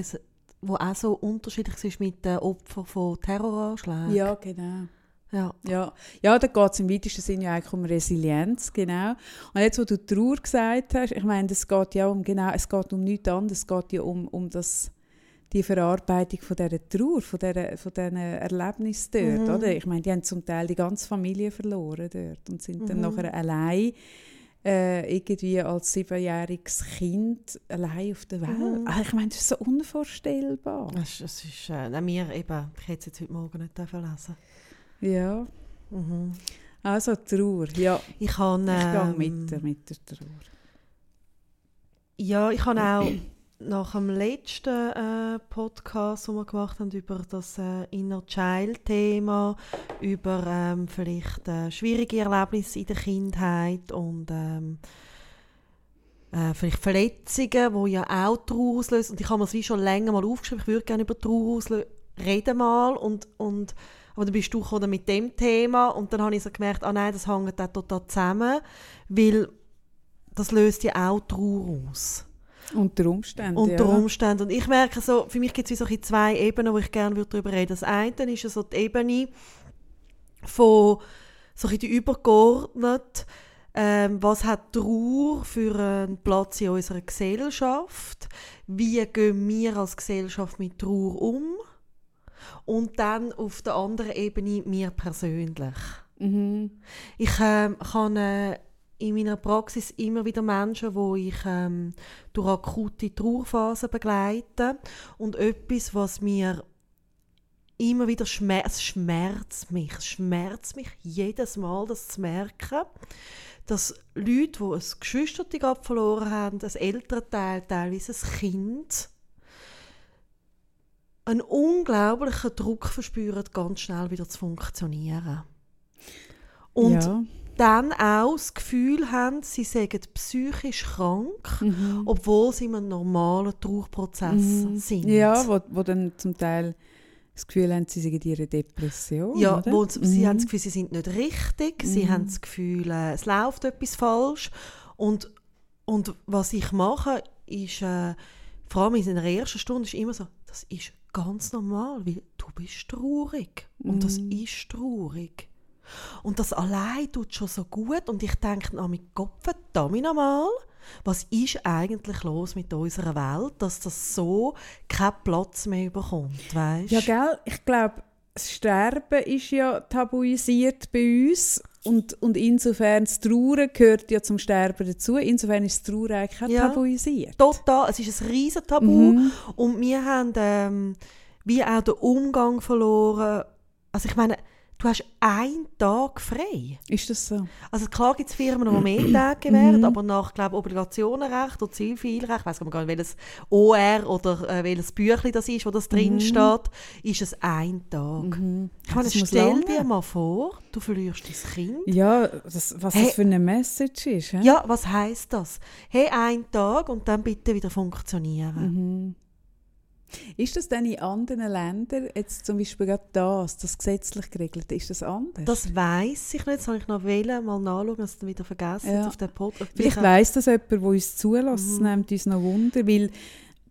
wo 0.63 0.77
auch 0.77 0.95
so 0.95 1.15
unterschiedlich 1.15 1.83
ist 1.83 1.99
mit 1.99 2.25
den 2.25 2.39
Opfern 2.39 2.87
von 2.87 3.21
Terroranschlägen. 3.21 4.15
Ja, 4.15 4.35
genau. 4.35 4.87
Ja. 5.33 5.53
Ja, 5.69 5.93
ja 6.23 6.39
da 6.39 6.47
geht 6.47 6.73
es 6.73 6.81
im 6.81 6.89
weitesten 6.91 7.23
Sinne 7.23 7.45
ja 7.45 7.55
eigentlich 7.55 7.73
um 7.73 7.85
Resilienz, 7.85 8.73
genau. 8.73 9.13
Und 9.55 9.61
jetzt, 9.61 9.79
wo 9.79 9.85
du 9.85 9.97
Trauer 10.05 10.37
gesagt 10.37 10.95
hast, 10.95 11.13
ich 11.13 11.25
meine, 11.25 11.51
es 11.51 11.67
geht 11.67 11.95
ja 11.95 12.07
um, 12.09 12.23
genau, 12.23 12.51
es 12.55 12.69
geht 12.69 12.93
um 12.93 13.03
nichts 13.03 13.29
anderes, 13.29 13.59
es 13.59 13.67
geht 13.67 13.93
ja 13.93 14.03
um, 14.03 14.29
um 14.29 14.49
das, 14.51 14.91
die 15.53 15.63
Verarbeitung 15.63 16.41
von 16.41 16.57
dieser 16.57 16.89
Trauer, 16.89 17.21
von, 17.21 17.39
dieser, 17.39 17.77
von 17.77 17.93
diesen 17.93 18.17
Erlebnissen 18.17 19.11
dort, 19.13 19.49
Mhm. 19.49 19.55
oder? 19.55 19.77
Ich 19.77 19.85
meine, 19.87 20.01
die 20.03 20.11
haben 20.11 20.23
zum 20.23 20.45
Teil 20.45 20.67
die 20.67 20.75
ganze 20.75 21.07
Familie 21.09 21.51
verloren 21.51 22.09
dort 22.13 22.49
und 22.51 22.63
sind 22.63 22.89
dann 22.89 22.97
Mhm. 22.97 23.03
nachher 23.03 23.35
allein 23.35 23.93
äh, 24.65 25.17
irgendwie 25.17 25.61
als 25.61 25.93
siebenjähriges 25.93 26.85
Kind 26.97 27.61
allein 27.69 28.13
auf 28.13 28.25
der 28.27 28.43
Welt. 28.43 28.59
Mhm. 28.59 28.87
Ah, 28.87 29.01
Ich 29.03 29.13
meine, 29.13 29.29
das 29.29 29.39
ist 29.41 29.49
so 29.49 29.57
unvorstellbar. 29.59 30.89
Das, 30.95 31.09
ist- 31.11 31.21
das 31.21 31.45
ist, 31.45 31.69
äh, 31.69 31.89
nein, 31.89 32.05
mir 32.05 32.31
eben, 32.33 32.71
ich 32.81 32.89
hätte 32.89 33.01
es 33.01 33.07
jetzt 33.07 33.21
heute 33.23 33.33
Morgen 33.33 33.59
nicht 33.59 33.77
dürfen 33.77 34.03
lesen. 34.03 34.37
Ja, 35.03 35.47
Mhm. 35.91 36.33
also 36.83 37.15
Trauer, 37.17 37.67
ja, 37.77 38.01
Ich 38.19 38.31
ich 38.31 38.39
ähm, 38.39 38.65
gehe 38.67 39.15
mit, 39.17 39.51
der- 39.51 39.61
mit 39.61 39.91
der 39.91 39.97
Trauer. 40.07 40.29
Ja, 42.17 42.51
ich 42.51 42.65
habe 42.65 42.81
auch 42.81 43.11
nach 43.59 43.93
dem 43.93 44.09
letzten 44.11 44.91
äh, 44.93 45.39
Podcast, 45.51 46.29
den 46.29 46.37
wir 46.37 46.45
gemacht 46.45 46.79
haben, 46.81 46.91
über 46.93 47.21
das 47.29 47.59
äh, 47.59 47.85
Inner 47.91 48.25
Child-Thema, 48.27 49.57
über 50.01 50.45
ähm, 50.47 50.89
vielleicht 50.89 51.47
äh, 51.49 51.71
schwierige 51.71 52.21
Erlebnisse 52.21 52.79
in 52.81 52.87
der 52.87 52.97
Kindheit 52.97 53.93
und 53.93 54.27
ähm, 54.31 54.79
äh, 56.31 56.55
vielleicht 56.55 56.79
Verletzungen, 56.79 57.85
die 57.87 57.91
ja 57.93 58.05
auch 58.29 58.37
Trauer 58.47 58.79
auslösen. 58.79 59.13
Und 59.13 59.21
ich 59.21 59.29
habe 59.29 59.39
mir 59.41 59.45
das 59.47 59.53
wie 59.55 59.63
schon 59.63 59.81
länger 59.81 60.13
mal 60.13 60.25
aufgeschrieben, 60.25 60.63
ich 60.63 60.69
würde 60.69 60.85
gerne 60.85 61.03
über 61.03 61.19
Trauer 61.19 61.57
auslösen, 61.59 61.87
reden 62.25 62.57
mal 62.57 62.97
und, 62.97 63.29
und 63.37 63.75
aber 64.15 64.25
dann 64.25 64.33
bist 64.33 64.53
du 64.53 64.61
gekommen 64.61 64.91
mit 64.91 65.09
dem 65.09 65.35
Thema 65.37 65.89
und 65.89 66.13
dann 66.13 66.23
habe 66.23 66.37
ich 66.37 66.43
so 66.43 66.51
gemerkt, 66.51 66.85
ah 66.85 66.93
nein, 66.93 67.13
das 67.13 67.27
hängt 67.27 67.61
auch 67.61 67.67
total 67.69 68.07
zusammen, 68.07 68.61
weil 69.09 69.49
das 70.35 70.51
löst 70.51 70.83
ja 70.85 71.11
auch 71.11 71.21
Trauer 71.21 71.89
aus. 71.91 72.27
Unter 72.75 73.07
Umständen, 73.07 73.59
Unter 73.59 73.85
ja. 73.85 73.97
Umständen. 73.97 74.45
Und 74.45 74.51
ich 74.51 74.67
merke 74.67 75.01
so, 75.01 75.27
für 75.29 75.41
mich 75.41 75.53
gibt 75.53 75.71
es 75.71 75.79
so 75.79 75.85
zwei 75.85 76.39
Ebenen, 76.39 76.73
wo 76.73 76.79
ich 76.79 76.91
gerne 76.91 77.17
würde 77.17 77.31
darüber 77.31 77.53
reden 77.53 77.71
Das 77.71 77.83
eine 77.83 78.33
ist 78.33 78.49
so 78.49 78.63
die 78.63 78.77
Ebene 78.77 79.29
von 80.45 80.99
so 81.55 81.69
die 81.69 81.87
übergeordnet, 81.87 83.27
ähm, 83.75 84.23
was 84.23 84.45
hat 84.45 84.73
Trauer 84.73 85.45
für 85.45 85.75
einen 85.79 86.19
Platz 86.19 86.61
in 86.61 86.71
unserer 86.71 87.01
Gesellschaft? 87.01 88.29
Wie 88.67 89.05
gehen 89.07 89.49
wir 89.49 89.77
als 89.77 89.97
Gesellschaft 89.97 90.59
mit 90.59 90.79
Trauer 90.79 91.21
um? 91.21 91.45
Und 92.65 92.99
dann 92.99 93.33
auf 93.33 93.63
der 93.63 93.75
anderen 93.75 94.13
Ebene 94.13 94.63
mir 94.65 94.91
persönlich. 94.91 95.75
Mhm. 96.19 96.71
Ich 97.19 97.33
ähm, 97.41 97.77
kann 97.79 98.17
äh, 98.17 98.59
in 98.99 99.15
meiner 99.17 99.37
Praxis 99.37 99.91
immer 99.93 100.25
wieder 100.25 100.43
Menschen, 100.43 100.95
wo 100.95 101.17
ich 101.17 101.35
ähm, 101.45 101.95
durch 102.33 102.49
akute 102.49 103.15
Trauerphasen 103.15 103.91
begleite 103.91 104.79
und 105.19 105.37
etwas, 105.37 105.95
was 105.95 106.21
mir 106.21 106.65
immer 107.79 108.07
wieder 108.07 108.27
schmerzt, 108.27 108.77
es 108.77 108.83
schmerzt 108.83 109.73
mich, 109.73 109.93
es 109.99 110.07
schmerzt 110.07 110.77
mich 110.77 110.89
jedes 111.03 111.57
Mal, 111.57 111.87
das 111.87 112.09
zu 112.09 112.21
merken, 112.21 112.83
dass 113.67 113.95
Leute, 114.15 114.59
die 114.59 114.75
ein 114.75 114.83
Geschwister 115.01 115.47
verloren 115.83 116.31
haben, 116.31 116.61
ein 116.63 116.77
Elternteil, 116.77 117.63
teilweise 117.63 118.13
ein 118.13 118.39
Kind, 118.39 119.09
einen 121.33 121.41
unglaublichen 121.41 122.51
Druck 122.55 122.87
verspüren, 122.87 123.45
ganz 123.53 123.81
schnell 123.81 124.11
wieder 124.11 124.29
zu 124.29 124.39
funktionieren. 124.39 125.43
Und 126.73 126.93
ja. 127.03 127.23
dann 127.57 127.93
auch 127.93 128.33
das 128.35 128.55
Gefühl 128.55 129.11
haben, 129.13 129.43
sie 129.43 129.65
seien 129.65 129.89
psychisch 130.15 130.85
krank, 130.85 131.61
Mhm. 131.61 132.03
obwohl 132.07 132.53
sie 132.53 132.67
in 132.67 132.75
einem 132.75 132.89
normalen 132.89 133.53
Trauerprozess 133.61 134.41
Mhm. 134.41 134.77
sind. 134.79 135.09
Ja, 135.09 135.47
wo, 135.47 135.61
wo 135.69 135.83
dann 135.83 136.13
zum 136.17 136.37
Teil 136.37 136.75
das 137.35 137.47
Gefühl 137.47 137.75
haben, 137.75 137.87
sie 137.89 138.01
seien 138.01 138.13
in 138.15 138.23
ihrer 138.23 138.47
Depression. 138.47 139.39
Ja, 139.39 139.59
oder? 139.59 139.73
wo 139.73 139.85
sie 139.87 140.21
Mhm. 140.21 140.27
haben 140.27 140.37
das 140.39 140.45
Gefühl, 140.47 140.59
sie 140.61 140.71
sind 140.71 140.93
nicht 140.93 141.09
richtig, 141.09 141.83
sie 141.85 142.05
Mhm. 142.05 142.11
haben 142.11 142.27
das 142.27 142.41
Gefühl, 142.41 142.91
äh, 142.91 143.13
es 143.13 143.27
läuft 143.27 143.65
etwas 143.65 143.97
falsch. 143.97 144.51
Und, 144.97 145.31
und 145.85 146.15
was 146.27 146.53
ich 146.53 146.73
mache, 146.73 147.23
ist, 147.47 147.83
äh, 147.83 148.15
vor 148.69 148.83
allem 148.85 148.95
in 148.95 149.05
der 149.15 149.25
ersten 149.25 149.59
Stunde, 149.59 149.85
ist 149.87 149.95
immer 149.95 150.15
so, 150.15 150.27
das 150.47 150.65
ist 150.71 150.93
ganz 151.13 151.53
normal, 151.53 152.05
weil 152.07 152.23
du 152.39 152.47
bist 152.55 152.89
traurig. 152.89 153.69
Und 153.79 154.03
das 154.05 154.19
Mhm. 154.19 154.31
ist 154.33 154.69
traurig. 154.71 155.49
Und 156.23 156.39
das 156.39 156.53
allein 156.53 157.11
tut 157.13 157.35
schon 157.35 157.49
so 157.49 157.65
gut. 157.65 158.09
Und 158.09 158.23
ich 158.23 158.35
denke, 158.37 158.77
oh 158.79 158.89
mein 158.89 159.11
Gott, 159.15 159.33
verdammt 159.41 160.01
nochmal, 160.03 160.47
was 161.05 161.25
ist 161.31 161.65
eigentlich 161.65 162.23
los 162.23 162.55
mit 162.55 162.73
unserer 162.73 163.15
Welt, 163.15 163.55
dass 163.59 163.81
das 163.81 164.15
so 164.15 164.55
keinen 164.89 165.15
Platz 165.25 165.67
mehr 165.67 165.91
bekommt, 165.91 166.55
weißt? 166.55 166.91
Ja, 166.91 167.01
gell? 167.01 167.39
Ich 167.45 167.65
glaube, 167.65 168.03
das 168.35 168.51
Sterben 168.51 169.23
ist 169.25 169.51
ja 169.51 169.81
tabuisiert 169.81 170.91
bei 170.93 171.29
uns. 171.29 171.63
Und, 171.85 172.21
und 172.23 172.37
insofern, 172.37 173.05
das 173.05 173.19
Trauern 173.19 173.69
gehört 173.73 174.11
ja 174.11 174.23
zum 174.23 174.39
Sterben 174.39 174.87
dazu. 174.87 175.17
Insofern 175.17 175.65
ist 175.65 175.81
das 175.89 175.93
Trauern 175.95 176.13
eigentlich 176.13 176.43
auch 176.43 176.49
Ja. 176.49 176.69
tabuisiert. 176.69 177.37
Total, 177.39 177.91
es 177.91 177.99
ist 177.99 178.23
ein 178.23 178.29
riesen 178.29 178.63
Tabu. 178.67 178.87
Mhm. 178.87 179.33
Und 179.57 179.81
wir 179.81 180.05
haben 180.05 180.33
ähm, 180.37 180.97
wie 181.45 181.65
auch 181.65 181.83
den 181.83 181.95
Umgang 181.95 182.61
verloren. 182.61 183.45
Also 183.91 184.09
ich 184.09 184.17
meine, 184.17 184.37
du 184.83 184.89
hast 184.89 185.05
einen 185.21 185.67
Tag 185.79 186.21
frei. 186.21 186.79
Ist 186.89 187.09
das 187.09 187.27
so? 187.27 187.47
Also 187.71 187.87
klar 187.87 188.15
gibt 188.15 188.31
es 188.31 188.35
Firmen, 188.37 188.69
die 188.69 188.81
mehr 188.83 189.13
Tage 189.13 189.49
gewähren, 189.49 189.79
Mhm. 189.79 189.85
aber 189.85 190.03
nach 190.03 190.35
glaub, 190.35 190.53
Obligationenrecht 190.53 191.63
oder 191.63 191.71
Zivilrecht, 191.73 192.41
ich 192.41 192.47
weiß 192.47 192.59
gar 192.61 192.81
nicht, 192.85 192.89
welches 192.89 193.17
OR 193.49 194.07
oder 194.07 194.49
äh, 194.51 194.65
welches 194.65 194.93
Büchlein 194.93 195.33
das 195.33 195.49
ist, 195.49 195.65
wo 195.67 195.71
das 195.71 195.89
drin 195.89 196.21
steht, 196.21 196.63
ist 197.03 197.23
es 197.23 197.37
ein 197.43 197.83
Tag. 197.89 198.39
Mhm. 198.39 198.71
Ich 198.87 198.95
meine, 198.95 199.11
stell 199.11 199.49
lange. 199.49 199.65
dir 199.65 199.85
mal 199.85 200.03
vor, 200.03 200.59
du 200.73 200.81
verlierst 200.81 201.23
dein 201.27 201.53
Kind. 201.55 201.79
Ja, 201.87 202.27
das, 202.27 202.75
was 202.81 202.95
Hey. 202.95 203.05
das 203.07 203.15
für 203.15 203.23
eine 203.23 203.39
Message 203.39 204.07
ist. 204.09 204.33
hä? 204.33 204.41
Ja, 204.43 204.65
was 204.67 204.87
heißt 204.87 205.33
das? 205.33 205.61
Hey, 205.89 206.09
ein 206.11 206.45
Tag 206.51 206.89
und 206.89 207.07
dann 207.07 207.23
bitte 207.23 207.55
wieder 207.55 207.71
funktionieren. 207.71 209.15
Ist 210.37 210.57
das 210.57 210.69
denn 210.69 210.85
in 210.87 210.99
anderen 211.01 211.51
Ländern, 211.51 212.09
jetzt 212.15 212.47
zum 212.47 212.59
Beispiel 212.59 212.87
gerade 212.87 213.03
das, 213.13 213.57
das 213.57 213.77
gesetzlich 213.79 214.31
geregelt, 214.31 214.71
ist 214.73 214.91
das 214.91 215.03
anders? 215.03 215.45
Das 215.45 215.75
weiß 215.75 216.35
ich 216.35 216.47
nicht, 216.47 216.59
das 216.59 216.69
habe 216.69 216.79
ich 216.79 216.89
noch 216.89 217.05
wählen, 217.05 217.45
mal 217.45 217.59
nachschauen, 217.59 217.97
dass 217.97 218.19
dann 218.19 218.29
wieder 218.29 218.45
vergessen 218.45 218.93
Ja. 218.93 219.07
auf 219.09 219.17
den 219.17 219.29
Podcast. 219.31 219.71
Vielleicht 219.75 220.03
weiss 220.03 220.33
das 220.33 220.47
jemand, 220.47 220.71
der 220.71 220.83
uns 220.83 221.17
zulässt, 221.17 221.65
das 221.71 221.79
Mhm. 221.81 221.85
nimmt 221.85 222.13
uns 222.13 222.27
noch 222.27 222.41
Wunder, 222.43 222.87
weil 222.87 223.11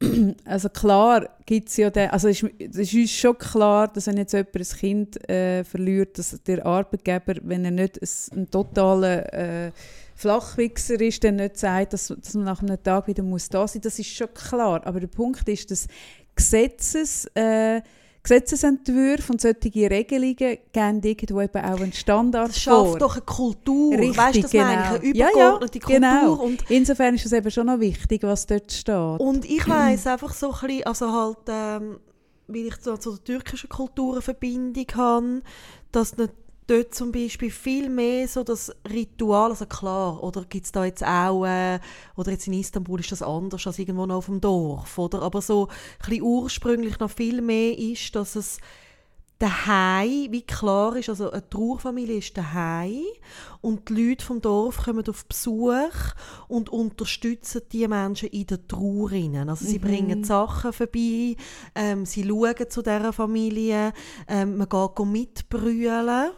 also 0.46 0.68
klar 0.70 1.30
gibt 1.46 1.70
es 1.70 1.78
ja 1.78 1.90
den, 1.92 2.10
also 2.10 2.28
es 2.28 2.42
ist, 2.42 2.52
es 2.60 2.78
ist 2.78 2.94
uns 2.96 3.12
schon 3.12 3.38
klar, 3.38 3.88
dass 3.88 4.08
wenn 4.08 4.18
jetzt 4.18 4.34
jemand 4.34 4.56
ein 4.56 4.64
Kind 4.66 5.30
äh, 5.30 5.64
verliert, 5.64 6.18
dass 6.18 6.40
der 6.48 6.66
Arbeitgeber, 6.66 7.36
wenn 7.44 7.66
er 7.66 7.72
nicht 7.72 8.02
ein, 8.02 8.40
ein 8.40 8.50
totaler 8.50 9.32
äh, 9.32 9.72
Flachwichser 10.16 11.00
ist, 11.02 11.24
dann 11.24 11.38
nicht 11.38 11.58
sagt, 11.58 11.94
dass, 11.94 12.08
dass 12.08 12.34
man 12.36 12.46
nach 12.46 12.62
einem 12.62 12.82
Tag 12.82 13.08
wieder 13.08 13.24
muss 13.24 13.50
da 13.50 13.68
sein 13.68 13.80
muss. 13.80 13.84
Das 13.94 14.00
ist 14.00 14.10
schon 14.16 14.32
klar. 14.34 14.86
Aber 14.86 15.00
der 15.00 15.08
Punkt 15.08 15.48
ist, 15.50 15.72
dass 15.72 15.88
Gesetzes, 16.36 17.26
äh, 17.36 17.82
Gesetzesentwürfe 18.24 19.32
und 19.32 19.42
solche 19.42 19.90
Regelungen 19.90 20.36
geben 20.36 21.02
irgendwo 21.04 21.42
eben 21.42 21.58
auch 21.64 21.80
einen 21.82 21.92
Standard 21.94 22.50
Das 22.50 22.60
schafft 22.60 22.90
vor. 22.92 23.00
doch 23.00 23.14
eine 23.16 23.22
Kultur. 23.26 23.94
Richtig, 23.98 24.18
weißt 24.18 24.36
du, 24.38 24.42
das 24.42 24.54
meine 24.54 24.72
ich? 24.74 24.78
genau. 24.78 24.96
Eine 24.96 25.06
Ja, 25.18 25.26
ja, 25.26 25.32
übergeordnete 25.32 25.80
Kultur. 25.80 26.00
genau. 26.00 26.34
Und, 26.34 26.70
Insofern 26.70 27.16
ist 27.16 27.26
es 27.26 27.32
eben 27.34 27.50
schon 27.52 27.66
noch 27.68 27.80
wichtig, 27.80 28.22
was 28.24 28.46
dort 28.46 28.72
steht. 28.72 29.20
und 29.20 29.46
ich 29.46 29.68
weiss 29.68 30.06
einfach 30.08 30.34
so 30.34 30.52
ein 30.54 30.68
bisschen, 30.68 30.84
also 30.86 31.12
halt, 31.12 31.38
ähm, 31.50 32.00
weil 32.48 32.68
ich 32.68 32.76
so 32.82 32.96
zu 32.98 33.16
der 33.16 33.24
türkischen 33.24 33.70
Kultur 33.70 34.14
eine 34.14 34.22
Verbindung 34.22 34.86
habe, 34.96 35.42
dass 35.92 36.16
nicht 36.18 36.32
dort 36.72 36.96
zum 36.96 37.12
Beispiel 37.12 37.52
viel 37.52 37.90
mehr 37.90 38.28
so 38.28 38.44
das 38.44 38.72
Ritual, 38.90 39.50
also 39.52 39.66
klar, 39.66 40.24
oder 40.24 40.46
gibt 40.46 40.66
es 40.66 40.72
da 40.72 40.86
jetzt 40.86 41.04
auch, 41.06 41.46
äh, 41.46 41.80
oder 42.16 42.32
jetzt 42.32 42.48
in 42.48 42.54
Istanbul 42.54 43.00
ist 43.00 43.12
das 43.12 43.22
anders 43.22 43.68
als 43.68 43.80
irgendwo 43.80 44.06
noch 44.06 44.18
auf 44.18 44.26
dem 44.28 44.40
Dorf, 44.40 44.98
oder? 44.98 45.22
Aber 45.22 45.42
so 45.42 45.68
ein 45.68 45.76
bisschen 46.00 46.24
ursprünglich 46.24 47.00
noch 47.00 47.12
viel 47.12 47.42
mehr 47.42 47.78
ist, 47.78 48.16
dass 48.16 48.36
es 48.36 48.58
daheim, 49.42 50.28
wie 50.32 50.44
klar 50.44 50.96
ist, 50.96 51.10
also 51.10 51.32
eine 51.32 51.50
Trauerfamilie 51.50 52.18
ist 52.18 52.38
daheim 52.38 53.02
und 53.62 53.90
die 53.90 54.10
Leute 54.10 54.24
vom 54.24 54.40
Dorf 54.40 54.84
kommen 54.84 55.04
auf 55.10 55.26
Besuch 55.26 56.14
und 56.48 56.70
unterstützen 56.70 57.62
die 57.72 57.88
Menschen 57.88 58.30
in 58.30 58.46
der 58.46 58.68
Trauer. 58.68 59.10
Also 59.48 59.66
sie 59.66 59.80
Mhm. 59.80 59.82
bringen 59.82 60.24
Sachen 60.24 60.72
vorbei, 60.72 61.36
ähm, 61.74 62.06
sie 62.06 62.24
schauen 62.24 62.70
zu 62.70 62.84
dieser 62.84 63.14
Familie, 63.14 63.94
ähm, 64.28 64.58
man 64.58 64.70
geht 64.70 65.06
mitbrüllen 65.08 66.30